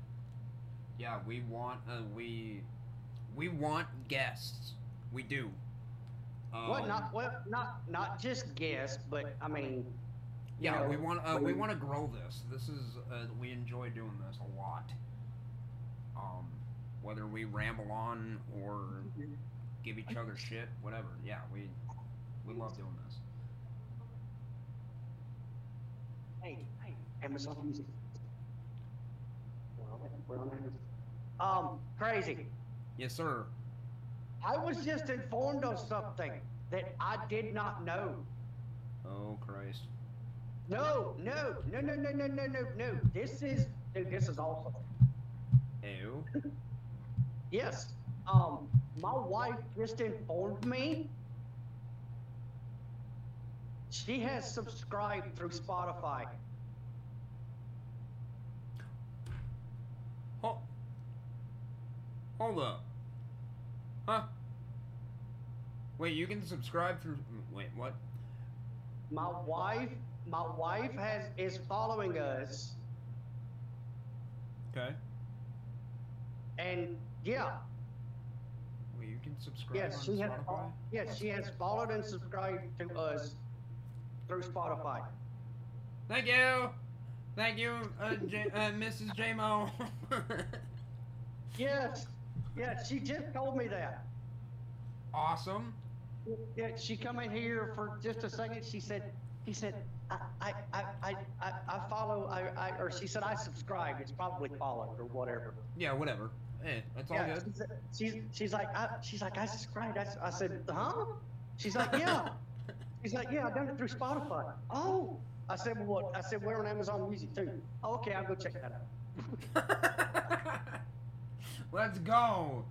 yeah, 0.99 1.19
we 1.25 1.41
want 1.49 1.79
uh, 1.89 2.01
we 2.15 2.61
we 3.35 3.49
want 3.49 3.87
guests. 4.07 4.73
We 5.11 5.23
do. 5.23 5.49
Um, 6.53 6.69
What 6.69 6.87
not 6.87 7.13
well 7.13 7.31
not 7.47 7.81
not 7.89 8.19
just 8.19 8.53
guests, 8.55 8.99
but 9.09 9.35
I 9.41 9.47
mean 9.47 9.85
Yeah, 10.59 10.81
know, 10.81 10.87
we 10.87 10.97
want 10.97 11.19
uh, 11.25 11.37
we 11.39 11.45
we- 11.45 11.53
want 11.53 11.71
to 11.71 11.77
grow 11.77 12.09
this. 12.23 12.41
This 12.51 12.69
is 12.69 12.97
uh, 13.11 13.25
we 13.39 13.51
enjoy 13.51 13.89
doing 13.89 14.13
this 14.27 14.37
a 14.39 14.57
lot. 14.59 14.91
Um, 16.15 16.47
whether 17.01 17.25
we 17.25 17.45
ramble 17.45 17.91
on 17.91 18.39
or 18.61 19.03
give 19.83 19.97
each 19.97 20.15
other 20.15 20.35
shit, 20.37 20.69
whatever. 20.81 21.09
Yeah, 21.25 21.39
we 21.51 21.69
we 22.47 22.53
love 22.53 22.75
doing 22.77 22.89
this. 23.05 23.15
Hey, 26.41 26.57
hey, 26.83 26.95
Amazon 27.23 27.57
Music. 27.63 27.85
We're 29.77 29.93
on 29.93 29.99
it, 30.05 30.11
we're 30.27 30.37
on. 30.37 30.73
Um, 31.39 31.79
crazy. 31.97 32.45
Yes, 32.97 33.13
sir. 33.13 33.45
I 34.45 34.57
was 34.57 34.83
just 34.83 35.09
informed 35.09 35.63
of 35.63 35.79
something 35.79 36.33
that 36.71 36.95
I 36.99 37.17
did 37.29 37.53
not 37.53 37.85
know. 37.85 38.15
Oh 39.05 39.37
Christ. 39.45 39.81
No, 40.69 41.13
no, 41.17 41.55
no, 41.71 41.81
no, 41.81 41.93
no, 41.95 42.11
no, 42.11 42.27
no, 42.27 42.45
no, 42.45 42.59
no. 42.77 42.99
This 43.13 43.41
is, 43.41 43.67
dude, 43.93 44.09
this 44.09 44.27
is 44.29 44.39
awesome. 44.39 44.73
Ew. 45.83 46.23
Yes. 47.51 47.89
Um, 48.25 48.67
my 48.99 49.13
wife 49.13 49.59
just 49.77 50.01
informed 50.01 50.65
me. 50.65 51.07
She 53.93 54.19
has 54.21 54.51
subscribed 54.51 55.37
through 55.37 55.49
Spotify. 55.49 56.25
Hold. 60.41 60.57
Hold 62.39 62.59
up. 62.59 62.83
Huh? 64.07 64.23
Wait, 65.99 66.15
you 66.15 66.25
can 66.25 66.43
subscribe 66.43 67.03
through. 67.03 67.19
Wait, 67.53 67.67
what? 67.75 67.93
My 69.11 69.29
wife, 69.45 69.89
my 70.27 70.43
wife 70.57 70.95
has 70.95 71.25
is 71.37 71.59
following 71.69 72.17
us, 72.17 72.71
Okay. 74.75 74.95
and 76.57 76.97
yeah, 77.23 77.51
Wait, 78.99 79.09
you 79.09 79.19
can 79.21 79.39
subscribe 79.39 79.75
yes, 79.75 80.03
she 80.03 80.17
has. 80.17 80.31
Yes, 80.91 81.15
she 81.15 81.27
has 81.27 81.51
followed 81.59 81.91
and 81.91 82.03
subscribed 82.03 82.63
to 82.79 82.89
us 82.97 83.35
through 84.27 84.41
Spotify. 84.41 85.01
Thank 86.07 86.27
you. 86.27 86.69
Thank 87.35 87.57
you, 87.57 87.73
uh, 87.99 88.13
J- 88.27 88.45
uh, 88.53 88.71
Mrs. 88.71 89.15
JMO. 89.15 89.69
Yes, 91.57 92.07
yes, 92.57 92.89
she 92.89 92.99
just 92.99 93.31
told 93.33 93.55
me 93.57 93.67
that. 93.67 94.03
awesome. 95.13 95.73
Yeah, 96.55 96.69
she 96.77 96.95
come 96.97 97.19
in 97.19 97.29
here 97.29 97.73
for 97.75 97.99
just 98.01 98.23
a 98.23 98.29
second. 98.29 98.63
She 98.65 98.79
said, 98.79 99.03
he 99.45 99.53
said, 99.53 99.75
I, 100.09 100.17
I, 100.41 100.53
I, 101.03 101.15
I, 101.41 101.51
I, 101.67 101.79
follow, 101.89 102.27
I, 102.31 102.69
I, 102.69 102.69
or 102.79 102.89
she 102.91 103.05
said, 103.05 103.21
I 103.23 103.35
subscribe. 103.35 103.97
It's 103.99 104.11
probably 104.11 104.49
followed 104.57 104.95
or 104.99 105.05
whatever. 105.05 105.53
Yeah, 105.77 105.93
whatever. 105.93 106.31
Hey, 106.63 106.81
that's 106.95 107.11
all 107.11 107.17
yeah, 107.17 107.35
good. 107.35 107.43
she 107.45 107.51
said- 107.57 107.71
she's, 107.95 108.13
she's 108.31 108.53
like, 108.53 108.75
I, 108.75 108.87
she's 109.03 109.21
like, 109.21 109.37
I 109.37 109.45
subscribed. 109.45 109.97
I, 109.99 110.07
I 110.23 110.29
said, 110.31 110.59
huh? 110.69 111.05
She's 111.57 111.75
like, 111.75 111.91
yeah. 111.99 112.29
She's 113.03 113.13
like, 113.13 113.29
yeah, 113.31 113.45
I 113.45 113.51
done 113.51 113.67
it 113.67 113.77
through 113.77 113.89
Spotify. 113.89 114.53
Oh, 114.71 115.17
I 115.49 115.57
said, 115.57 115.77
well, 115.77 116.03
what? 116.03 116.15
I 116.15 116.21
said, 116.21 116.41
we're 116.41 116.57
on 116.57 116.65
Amazon 116.65 117.07
Music 117.09 117.35
too. 117.35 117.49
Oh, 117.83 117.95
okay, 117.95 118.13
I'll 118.13 118.23
go 118.23 118.33
check 118.33 118.53
that 118.53 118.71
out. 119.55 119.69
Let's 121.73 121.99
go. 121.99 122.63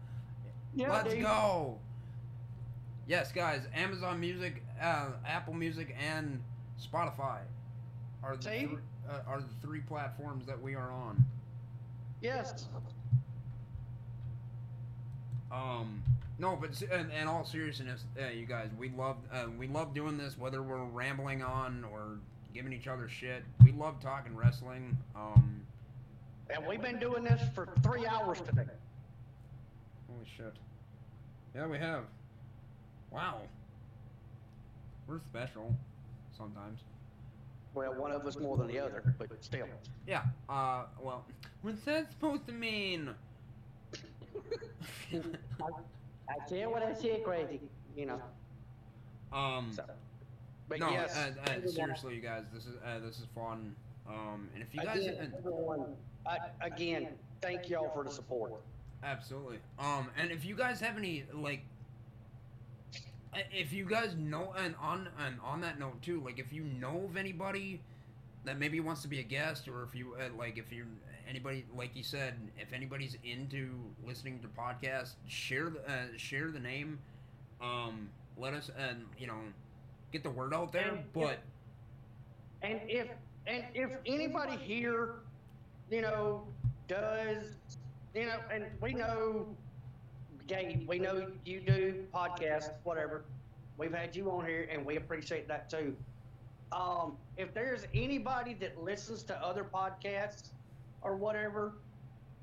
Yeah, 0.74 0.90
Let's 0.92 1.12
dude. 1.12 1.22
go. 1.22 1.78
Yes, 3.06 3.30
guys. 3.30 3.62
Amazon 3.74 4.18
Music, 4.18 4.62
uh, 4.80 5.08
Apple 5.26 5.52
Music, 5.52 5.94
and 6.00 6.40
Spotify 6.80 7.40
are 8.22 8.36
the 8.36 8.42
thr- 8.66 8.76
uh, 9.10 9.18
are 9.26 9.40
the 9.40 9.52
three 9.60 9.80
platforms 9.80 10.46
that 10.46 10.60
we 10.60 10.74
are 10.74 10.90
on. 10.90 11.22
Yes. 12.22 12.68
Um, 15.50 16.02
no, 16.42 16.58
but 16.60 16.70
in, 16.82 17.10
in 17.12 17.28
all 17.28 17.44
seriousness, 17.44 18.04
uh, 18.20 18.26
you 18.26 18.46
guys, 18.46 18.68
we 18.76 18.90
love 18.90 19.16
uh, 19.32 19.46
we 19.56 19.68
love 19.68 19.94
doing 19.94 20.18
this, 20.18 20.36
whether 20.36 20.60
we're 20.60 20.82
rambling 20.82 21.40
on 21.40 21.84
or 21.84 22.18
giving 22.52 22.72
each 22.72 22.88
other 22.88 23.08
shit. 23.08 23.44
We 23.64 23.70
love 23.70 24.00
talking 24.02 24.36
wrestling. 24.36 24.98
Um, 25.14 25.60
And 26.50 26.66
we've 26.66 26.82
been 26.82 26.98
doing 26.98 27.22
this 27.22 27.40
for 27.54 27.68
three 27.84 28.06
hours 28.06 28.40
today. 28.40 28.64
holy 30.10 30.26
shit. 30.36 30.52
Yeah, 31.54 31.68
we 31.68 31.78
have. 31.78 32.02
Wow. 33.12 33.42
We're 35.06 35.20
special. 35.20 35.72
Sometimes. 36.36 36.80
Well, 37.72 37.94
one 37.94 38.10
of 38.10 38.26
us 38.26 38.36
more 38.36 38.56
than 38.56 38.66
the 38.66 38.80
other, 38.80 39.14
but 39.16 39.28
still. 39.44 39.68
Yeah. 40.08 40.22
Uh. 40.48 40.86
Well, 41.00 41.24
what's 41.62 41.84
that 41.84 42.10
supposed 42.10 42.48
to 42.48 42.52
mean? 42.52 43.10
I 46.28 46.48
say 46.48 46.66
what 46.66 46.82
I 46.82 46.92
say, 46.94 47.20
crazy. 47.24 47.60
You 47.96 48.06
know. 48.06 48.22
um. 49.32 49.72
So. 49.72 49.84
But 50.68 50.78
no. 50.80 50.90
yes. 50.90 51.16
uh, 51.16 51.32
uh, 51.50 51.68
seriously, 51.68 52.14
you 52.14 52.20
guys, 52.20 52.44
this 52.54 52.64
is 52.64 52.76
uh, 52.84 52.98
this 53.00 53.18
is 53.18 53.26
fun. 53.34 53.74
Um. 54.08 54.48
And 54.54 54.62
if 54.62 54.74
you 54.74 54.82
guys. 54.82 55.06
Again, 55.06 55.32
everyone, 55.36 55.84
again, 56.60 57.08
thank 57.40 57.68
y'all 57.68 57.90
for 57.90 58.04
the 58.04 58.10
support. 58.10 58.52
Absolutely. 59.04 59.58
Um, 59.78 60.08
and 60.16 60.30
if 60.30 60.44
you 60.44 60.54
guys 60.54 60.80
have 60.80 60.96
any 60.96 61.24
like, 61.34 61.62
if 63.52 63.72
you 63.72 63.84
guys 63.84 64.14
know, 64.16 64.54
and 64.56 64.74
on 64.80 65.08
and 65.26 65.36
on 65.42 65.60
that 65.62 65.78
note 65.78 66.00
too, 66.02 66.22
like 66.24 66.38
if 66.38 66.52
you 66.52 66.62
know 66.62 67.06
of 67.10 67.16
anybody 67.16 67.80
that 68.44 68.58
maybe 68.58 68.80
wants 68.80 69.02
to 69.02 69.08
be 69.08 69.18
a 69.20 69.24
guest, 69.24 69.68
or 69.68 69.82
if 69.82 69.94
you 69.94 70.14
uh, 70.14 70.28
like, 70.38 70.56
if 70.56 70.72
you 70.72 70.86
anybody 71.28 71.64
like 71.76 71.94
you 71.94 72.02
said, 72.02 72.34
if 72.58 72.72
anybody's 72.72 73.16
into 73.24 73.70
listening 74.06 74.40
to 74.40 74.48
podcasts, 74.48 75.14
share 75.26 75.70
the 75.70 75.80
uh, 75.80 76.06
share 76.16 76.50
the 76.50 76.60
name. 76.60 76.98
Um, 77.60 78.08
let 78.36 78.54
us 78.54 78.70
and 78.76 79.04
you 79.18 79.26
know 79.26 79.38
get 80.12 80.22
the 80.22 80.30
word 80.30 80.54
out 80.54 80.72
there. 80.72 80.88
And, 80.88 81.12
but 81.12 81.38
And 82.62 82.80
if 82.88 83.08
and 83.46 83.64
if 83.74 83.90
anybody 84.06 84.56
here, 84.56 85.16
you 85.90 86.02
know, 86.02 86.46
does 86.88 87.56
you 88.14 88.26
know, 88.26 88.38
and 88.52 88.64
we 88.80 88.92
know, 88.92 89.46
Gabe, 90.46 90.86
we 90.86 90.98
know 90.98 91.28
you 91.44 91.60
do 91.60 92.04
podcasts, 92.14 92.70
whatever. 92.84 93.24
We've 93.78 93.92
had 93.92 94.14
you 94.14 94.30
on 94.30 94.44
here, 94.44 94.68
and 94.70 94.84
we 94.84 94.96
appreciate 94.96 95.48
that 95.48 95.70
too. 95.70 95.96
Um, 96.72 97.16
if 97.36 97.52
there's 97.54 97.86
anybody 97.94 98.54
that 98.54 98.82
listens 98.82 99.22
to 99.24 99.36
other 99.42 99.64
podcasts 99.64 100.50
or 101.02 101.16
whatever, 101.16 101.74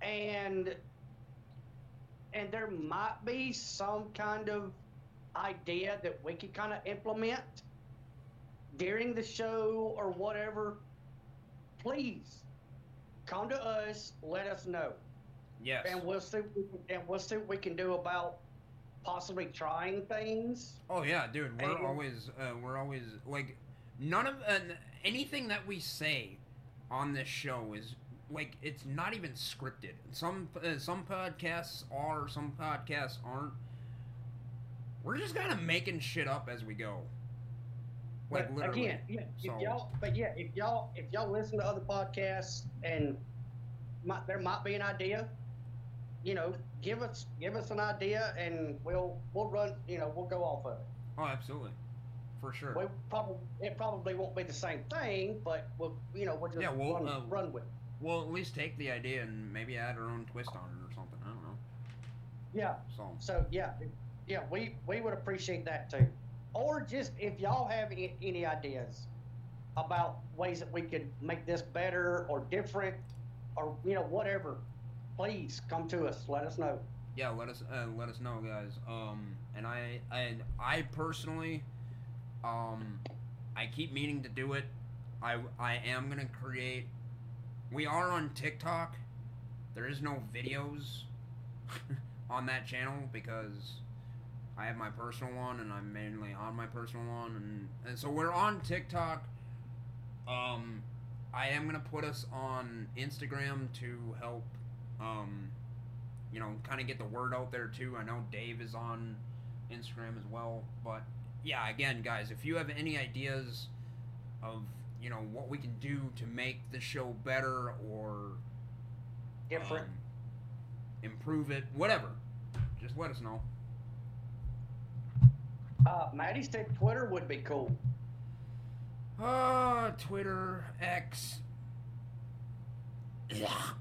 and 0.01 0.75
and 2.33 2.51
there 2.51 2.69
might 2.69 3.17
be 3.25 3.51
some 3.51 4.05
kind 4.13 4.49
of 4.49 4.71
idea 5.35 5.97
that 6.03 6.19
we 6.23 6.33
could 6.33 6.53
kind 6.53 6.73
of 6.73 6.79
implement 6.85 7.41
during 8.77 9.13
the 9.13 9.23
show 9.23 9.93
or 9.97 10.11
whatever, 10.11 10.77
please 11.79 12.43
come 13.25 13.49
to 13.49 13.63
us. 13.65 14.13
Let 14.21 14.47
us 14.47 14.65
know, 14.65 14.93
Yes. 15.63 15.85
and 15.89 16.03
we'll 16.03 16.21
see. 16.21 16.37
What 16.39 16.55
we 16.55 16.63
can, 16.63 16.79
and 16.89 17.07
we'll 17.07 17.19
see 17.19 17.37
what 17.37 17.47
we 17.47 17.57
can 17.57 17.75
do 17.75 17.93
about 17.93 18.37
possibly 19.03 19.45
trying 19.45 20.05
things. 20.05 20.73
Oh 20.89 21.03
yeah, 21.03 21.27
dude. 21.27 21.59
We're 21.61 21.75
And- 21.77 21.85
always 21.85 22.29
uh, 22.39 22.51
we're 22.61 22.77
always 22.77 23.03
like 23.25 23.57
none 23.99 24.27
of 24.27 24.35
uh, 24.47 24.59
anything 25.03 25.47
that 25.47 25.65
we 25.65 25.79
say 25.79 26.37
on 26.91 27.13
this 27.13 27.27
show 27.27 27.73
is 27.73 27.95
like 28.31 28.57
it's 28.61 28.85
not 28.85 29.13
even 29.15 29.31
scripted. 29.31 29.93
Some 30.11 30.49
uh, 30.63 30.77
some 30.77 31.03
podcasts 31.09 31.83
are, 31.91 32.27
some 32.27 32.53
podcasts 32.59 33.17
aren't. 33.25 33.53
We're 35.03 35.17
just 35.17 35.35
kind 35.35 35.51
of 35.51 35.61
making 35.61 35.99
shit 35.99 36.27
up 36.27 36.49
as 36.51 36.63
we 36.63 36.73
go. 36.73 36.99
Like 38.31 38.49
but 38.49 38.57
literally. 38.57 38.85
again, 38.87 38.99
yeah, 39.07 39.21
if 39.21 39.43
So- 39.45 39.59
y'all, 39.59 39.91
but 39.99 40.15
yeah, 40.15 40.33
if 40.37 40.55
y'all 40.55 40.91
if 40.95 41.05
y'all 41.11 41.31
listen 41.31 41.57
to 41.59 41.65
other 41.65 41.81
podcasts 41.81 42.63
and 42.83 43.17
might, 44.05 44.25
there 44.27 44.39
might 44.39 44.63
be 44.63 44.75
an 44.75 44.81
idea, 44.83 45.27
you 46.23 46.35
know, 46.35 46.53
give 46.81 47.01
us 47.01 47.25
give 47.39 47.55
us 47.55 47.71
an 47.71 47.79
idea 47.79 48.35
and 48.37 48.79
we'll 48.83 49.17
we'll 49.33 49.49
run, 49.49 49.73
you 49.87 49.97
know, 49.97 50.11
we'll 50.15 50.27
go 50.27 50.43
off 50.43 50.65
of 50.65 50.73
it. 50.73 50.85
Oh, 51.17 51.25
absolutely, 51.25 51.71
for 52.39 52.53
sure. 52.53 52.75
We 52.77 52.83
probably 53.09 53.37
it 53.61 53.75
probably 53.77 54.13
won't 54.13 54.35
be 54.35 54.43
the 54.43 54.53
same 54.53 54.83
thing, 54.91 55.39
but 55.43 55.67
we'll 55.79 55.95
you 56.13 56.25
know 56.27 56.35
we'll 56.35 56.51
just 56.51 56.61
Yeah, 56.61 56.71
we'll, 56.71 56.93
run, 56.93 57.07
uh, 57.07 57.21
run 57.27 57.51
with. 57.51 57.63
it. 57.63 57.69
We'll 57.99 58.21
at 58.21 58.31
least 58.31 58.55
take 58.55 58.77
the 58.77 58.91
idea 58.91 59.21
and 59.23 59.51
maybe 59.51 59.77
add 59.77 59.97
our 59.97 60.09
own 60.09 60.25
twist 60.31 60.51
on 60.55 60.69
it 60.69 60.89
or 60.89 60.93
something. 60.93 61.19
I 61.23 61.27
don't 61.29 61.43
know. 61.43 61.57
Yeah. 62.53 62.75
So 62.95 63.15
So 63.19 63.45
yeah, 63.51 63.73
yeah, 64.27 64.41
we 64.51 64.75
we 64.87 65.01
would 65.01 65.13
appreciate 65.13 65.65
that 65.65 65.89
too. 65.89 66.07
Or 66.53 66.81
just 66.81 67.11
if 67.19 67.39
y'all 67.39 67.67
have 67.67 67.91
any, 67.91 68.15
any 68.21 68.45
ideas 68.45 69.07
about 69.77 70.19
ways 70.35 70.59
that 70.59 70.71
we 70.71 70.81
could 70.81 71.07
make 71.21 71.45
this 71.45 71.61
better 71.61 72.25
or 72.29 72.41
different, 72.51 72.95
or 73.55 73.75
you 73.85 73.93
know 73.95 74.03
whatever, 74.03 74.57
please 75.17 75.61
come 75.69 75.87
to 75.89 76.05
us. 76.07 76.25
Let 76.27 76.43
us 76.45 76.57
know. 76.57 76.79
yeah, 77.15 77.29
let 77.29 77.49
us 77.49 77.63
uh, 77.71 77.85
let 77.97 78.09
us 78.09 78.19
know, 78.19 78.41
guys. 78.45 78.79
Um, 78.87 79.35
and 79.55 79.67
I 79.67 79.99
and 80.11 80.43
I 80.59 80.83
personally, 80.83 81.63
um, 82.43 82.99
I 83.55 83.67
keep 83.67 83.91
meaning 83.93 84.23
to 84.23 84.29
do 84.29 84.53
it. 84.53 84.65
I 85.21 85.37
I 85.59 85.75
am 85.85 86.09
gonna 86.09 86.25
create. 86.41 86.85
We 87.71 87.85
are 87.85 88.11
on 88.11 88.31
TikTok. 88.33 88.95
There 89.75 89.87
is 89.87 90.01
no 90.01 90.23
videos 90.33 91.01
on 92.29 92.47
that 92.47 92.65
channel 92.65 93.07
because 93.13 93.73
I 94.57 94.65
have 94.65 94.75
my 94.75 94.89
personal 94.89 95.33
one 95.33 95.59
and 95.59 95.71
I'm 95.71 95.93
mainly 95.93 96.33
on 96.33 96.55
my 96.55 96.65
personal 96.65 97.05
one 97.05 97.35
and, 97.35 97.69
and 97.87 97.99
so 97.99 98.09
we're 98.09 98.33
on 98.33 98.59
TikTok. 98.61 99.23
Um, 100.27 100.81
I 101.31 101.49
am 101.49 101.67
gonna 101.67 101.79
put 101.79 102.03
us 102.03 102.25
on 102.33 102.87
Instagram 102.97 103.71
to 103.79 104.15
help. 104.19 104.43
Um, 104.99 105.51
you 106.33 106.39
know, 106.39 106.55
kind 106.63 106.81
of 106.81 106.87
get 106.87 106.97
the 106.97 107.05
word 107.05 107.33
out 107.33 107.51
there 107.51 107.67
too. 107.67 107.95
I 107.97 108.03
know 108.03 108.23
Dave 108.31 108.61
is 108.61 108.73
on 108.73 109.15
Instagram 109.71 110.17
as 110.17 110.25
well, 110.31 110.63
but 110.83 111.03
yeah, 111.43 111.69
again, 111.69 112.01
guys, 112.01 112.31
if 112.31 112.45
you 112.45 112.55
have 112.57 112.69
any 112.69 112.97
ideas 112.97 113.67
of 114.41 114.63
you 115.01 115.09
know 115.09 115.17
what 115.31 115.49
we 115.49 115.57
can 115.57 115.73
do 115.79 115.99
to 116.17 116.25
make 116.27 116.59
the 116.71 116.79
show 116.79 117.15
better 117.23 117.73
or 117.89 118.31
Different. 119.49 119.85
um, 119.87 119.93
improve 121.03 121.51
it, 121.51 121.63
whatever, 121.73 122.07
just 122.81 122.97
let 122.97 123.09
us 123.11 123.21
know. 123.21 123.41
Uh, 125.85 126.09
Maddie 126.13 126.43
said 126.43 126.67
Twitter 126.77 127.05
would 127.05 127.27
be 127.27 127.37
cool. 127.37 127.71
Uh, 129.21 129.91
Twitter, 129.97 130.65
X, 130.81 131.39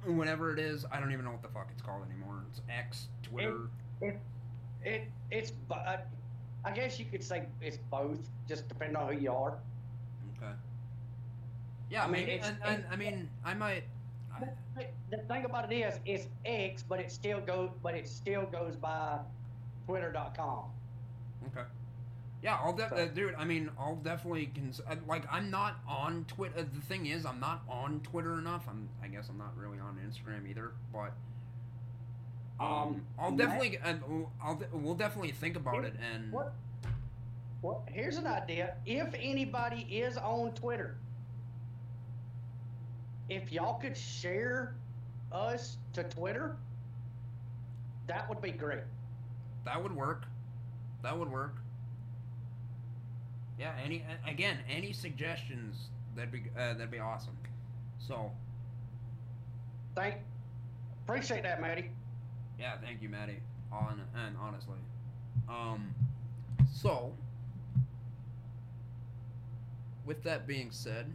whatever 0.05 0.53
it 0.53 0.59
is, 0.59 0.85
I 0.91 1.01
don't 1.01 1.13
even 1.13 1.25
know 1.25 1.33
what 1.33 1.43
the 1.43 1.49
fuck 1.49 1.69
it's 1.73 1.83
called 1.83 2.03
anymore. 2.11 2.45
It's 2.51 2.61
X, 2.69 3.09
Twitter. 3.23 3.69
It 4.01 4.19
it 4.85 5.03
it's 5.31 5.51
bu- 5.51 5.75
uh, 5.75 5.99
I 6.65 6.71
guess 6.73 6.99
you 6.99 7.05
could 7.05 7.23
say 7.23 7.47
it's 7.61 7.79
both, 7.91 8.19
just 8.49 8.69
depending 8.69 8.97
on 8.97 9.13
who 9.13 9.19
you 9.21 9.33
are. 9.33 9.59
Okay. 10.37 10.53
Yeah, 11.91 12.05
I 12.05 12.09
mean, 12.09 12.29
it's- 12.29 12.47
and, 12.49 12.59
and 12.65 12.85
I 12.91 12.97
mean, 12.97 13.29
I 13.45 13.55
might. 13.55 13.85
I, 14.35 14.41
But- 14.41 14.57
but 14.75 14.93
The 15.11 15.19
thing 15.19 15.45
about 15.47 15.73
it 15.73 15.75
is, 15.77 15.99
it's 16.05 16.27
X, 16.45 16.83
but 16.83 17.01
it 17.01 17.11
still 17.11 17.41
goes, 17.41 17.71
but 17.83 17.95
it 17.95 18.07
still 18.07 18.45
goes 18.47 18.77
by 18.77 19.19
Twitter.com. 19.87 20.65
Okay. 21.47 21.67
Yeah, 22.43 22.57
I'll 22.57 22.75
def- 22.75 22.91
So- 22.91 22.97
uh, 22.97 23.07
dude. 23.07 23.35
I 23.37 23.45
mean, 23.45 23.71
I'll 23.79 23.97
definitely 23.97 24.47
cons- 24.55 24.81
uh, 24.87 24.97
like. 25.07 25.25
I'm 25.33 25.51
not 25.51 25.77
on 25.89 26.25
Twitter. 26.27 26.61
Uh, 26.61 26.65
the 26.73 26.81
thing 26.83 27.07
is, 27.07 27.25
I'm 27.27 27.41
not 27.41 27.63
on 27.69 28.01
Twitter 28.01 28.39
enough. 28.39 28.69
I'm. 28.69 28.89
I 29.03 29.09
guess 29.09 29.29
I'm 29.31 29.39
not 29.39 29.57
really 29.57 29.79
on 29.81 29.97
Instagram 30.07 30.47
either. 30.49 30.73
But 30.93 31.13
um, 32.61 32.69
Um, 32.71 33.07
I'll 33.19 33.31
Matt- 33.31 33.39
definitely. 33.61 33.79
Uh, 33.79 34.27
I'll. 34.43 34.55
de- 34.57 34.69
We'll 34.73 34.95
definitely 34.95 35.33
think 35.33 35.57
about 35.57 35.85
it. 35.85 35.95
And 36.01 36.31
What? 36.33 36.53
Well, 37.63 37.83
here's 37.89 38.19
an 38.19 38.27
idea. 38.27 38.77
If 38.87 39.15
anybody 39.15 39.81
is 39.91 40.17
on 40.17 40.53
Twitter, 40.53 40.97
if 43.29 43.53
y'all 43.53 43.79
could 43.79 43.97
share 43.97 44.75
us 45.33 45.77
to 45.93 46.05
Twitter, 46.05 46.57
that 48.07 48.29
would 48.29 48.41
be 48.41 48.51
great. 48.51 48.81
that 49.65 49.83
would 49.83 49.95
work. 49.95 50.25
That 51.03 51.17
would 51.19 51.31
work. 51.31 51.57
Yeah. 53.59 53.73
Any 53.85 54.05
again, 54.27 54.59
any 54.69 54.93
suggestions? 54.93 55.89
That'd 56.17 56.33
be 56.33 56.45
uh, 56.59 56.75
that'd 56.75 56.91
be 56.91 56.99
awesome. 56.99 57.37
So 57.99 58.31
Thank, 59.95 60.17
appreciate 61.05 61.43
that, 61.43 61.61
Maddie. 61.61 61.91
Yeah, 62.59 62.77
thank 62.81 63.03
you, 63.03 63.09
Maddie. 63.09 63.41
On 63.73 64.01
and 64.27 64.37
honestly, 64.41 64.79
um, 65.49 65.93
so 66.73 67.13
with 70.07 70.23
that 70.23 70.47
being 70.47 70.71
said, 70.71 71.07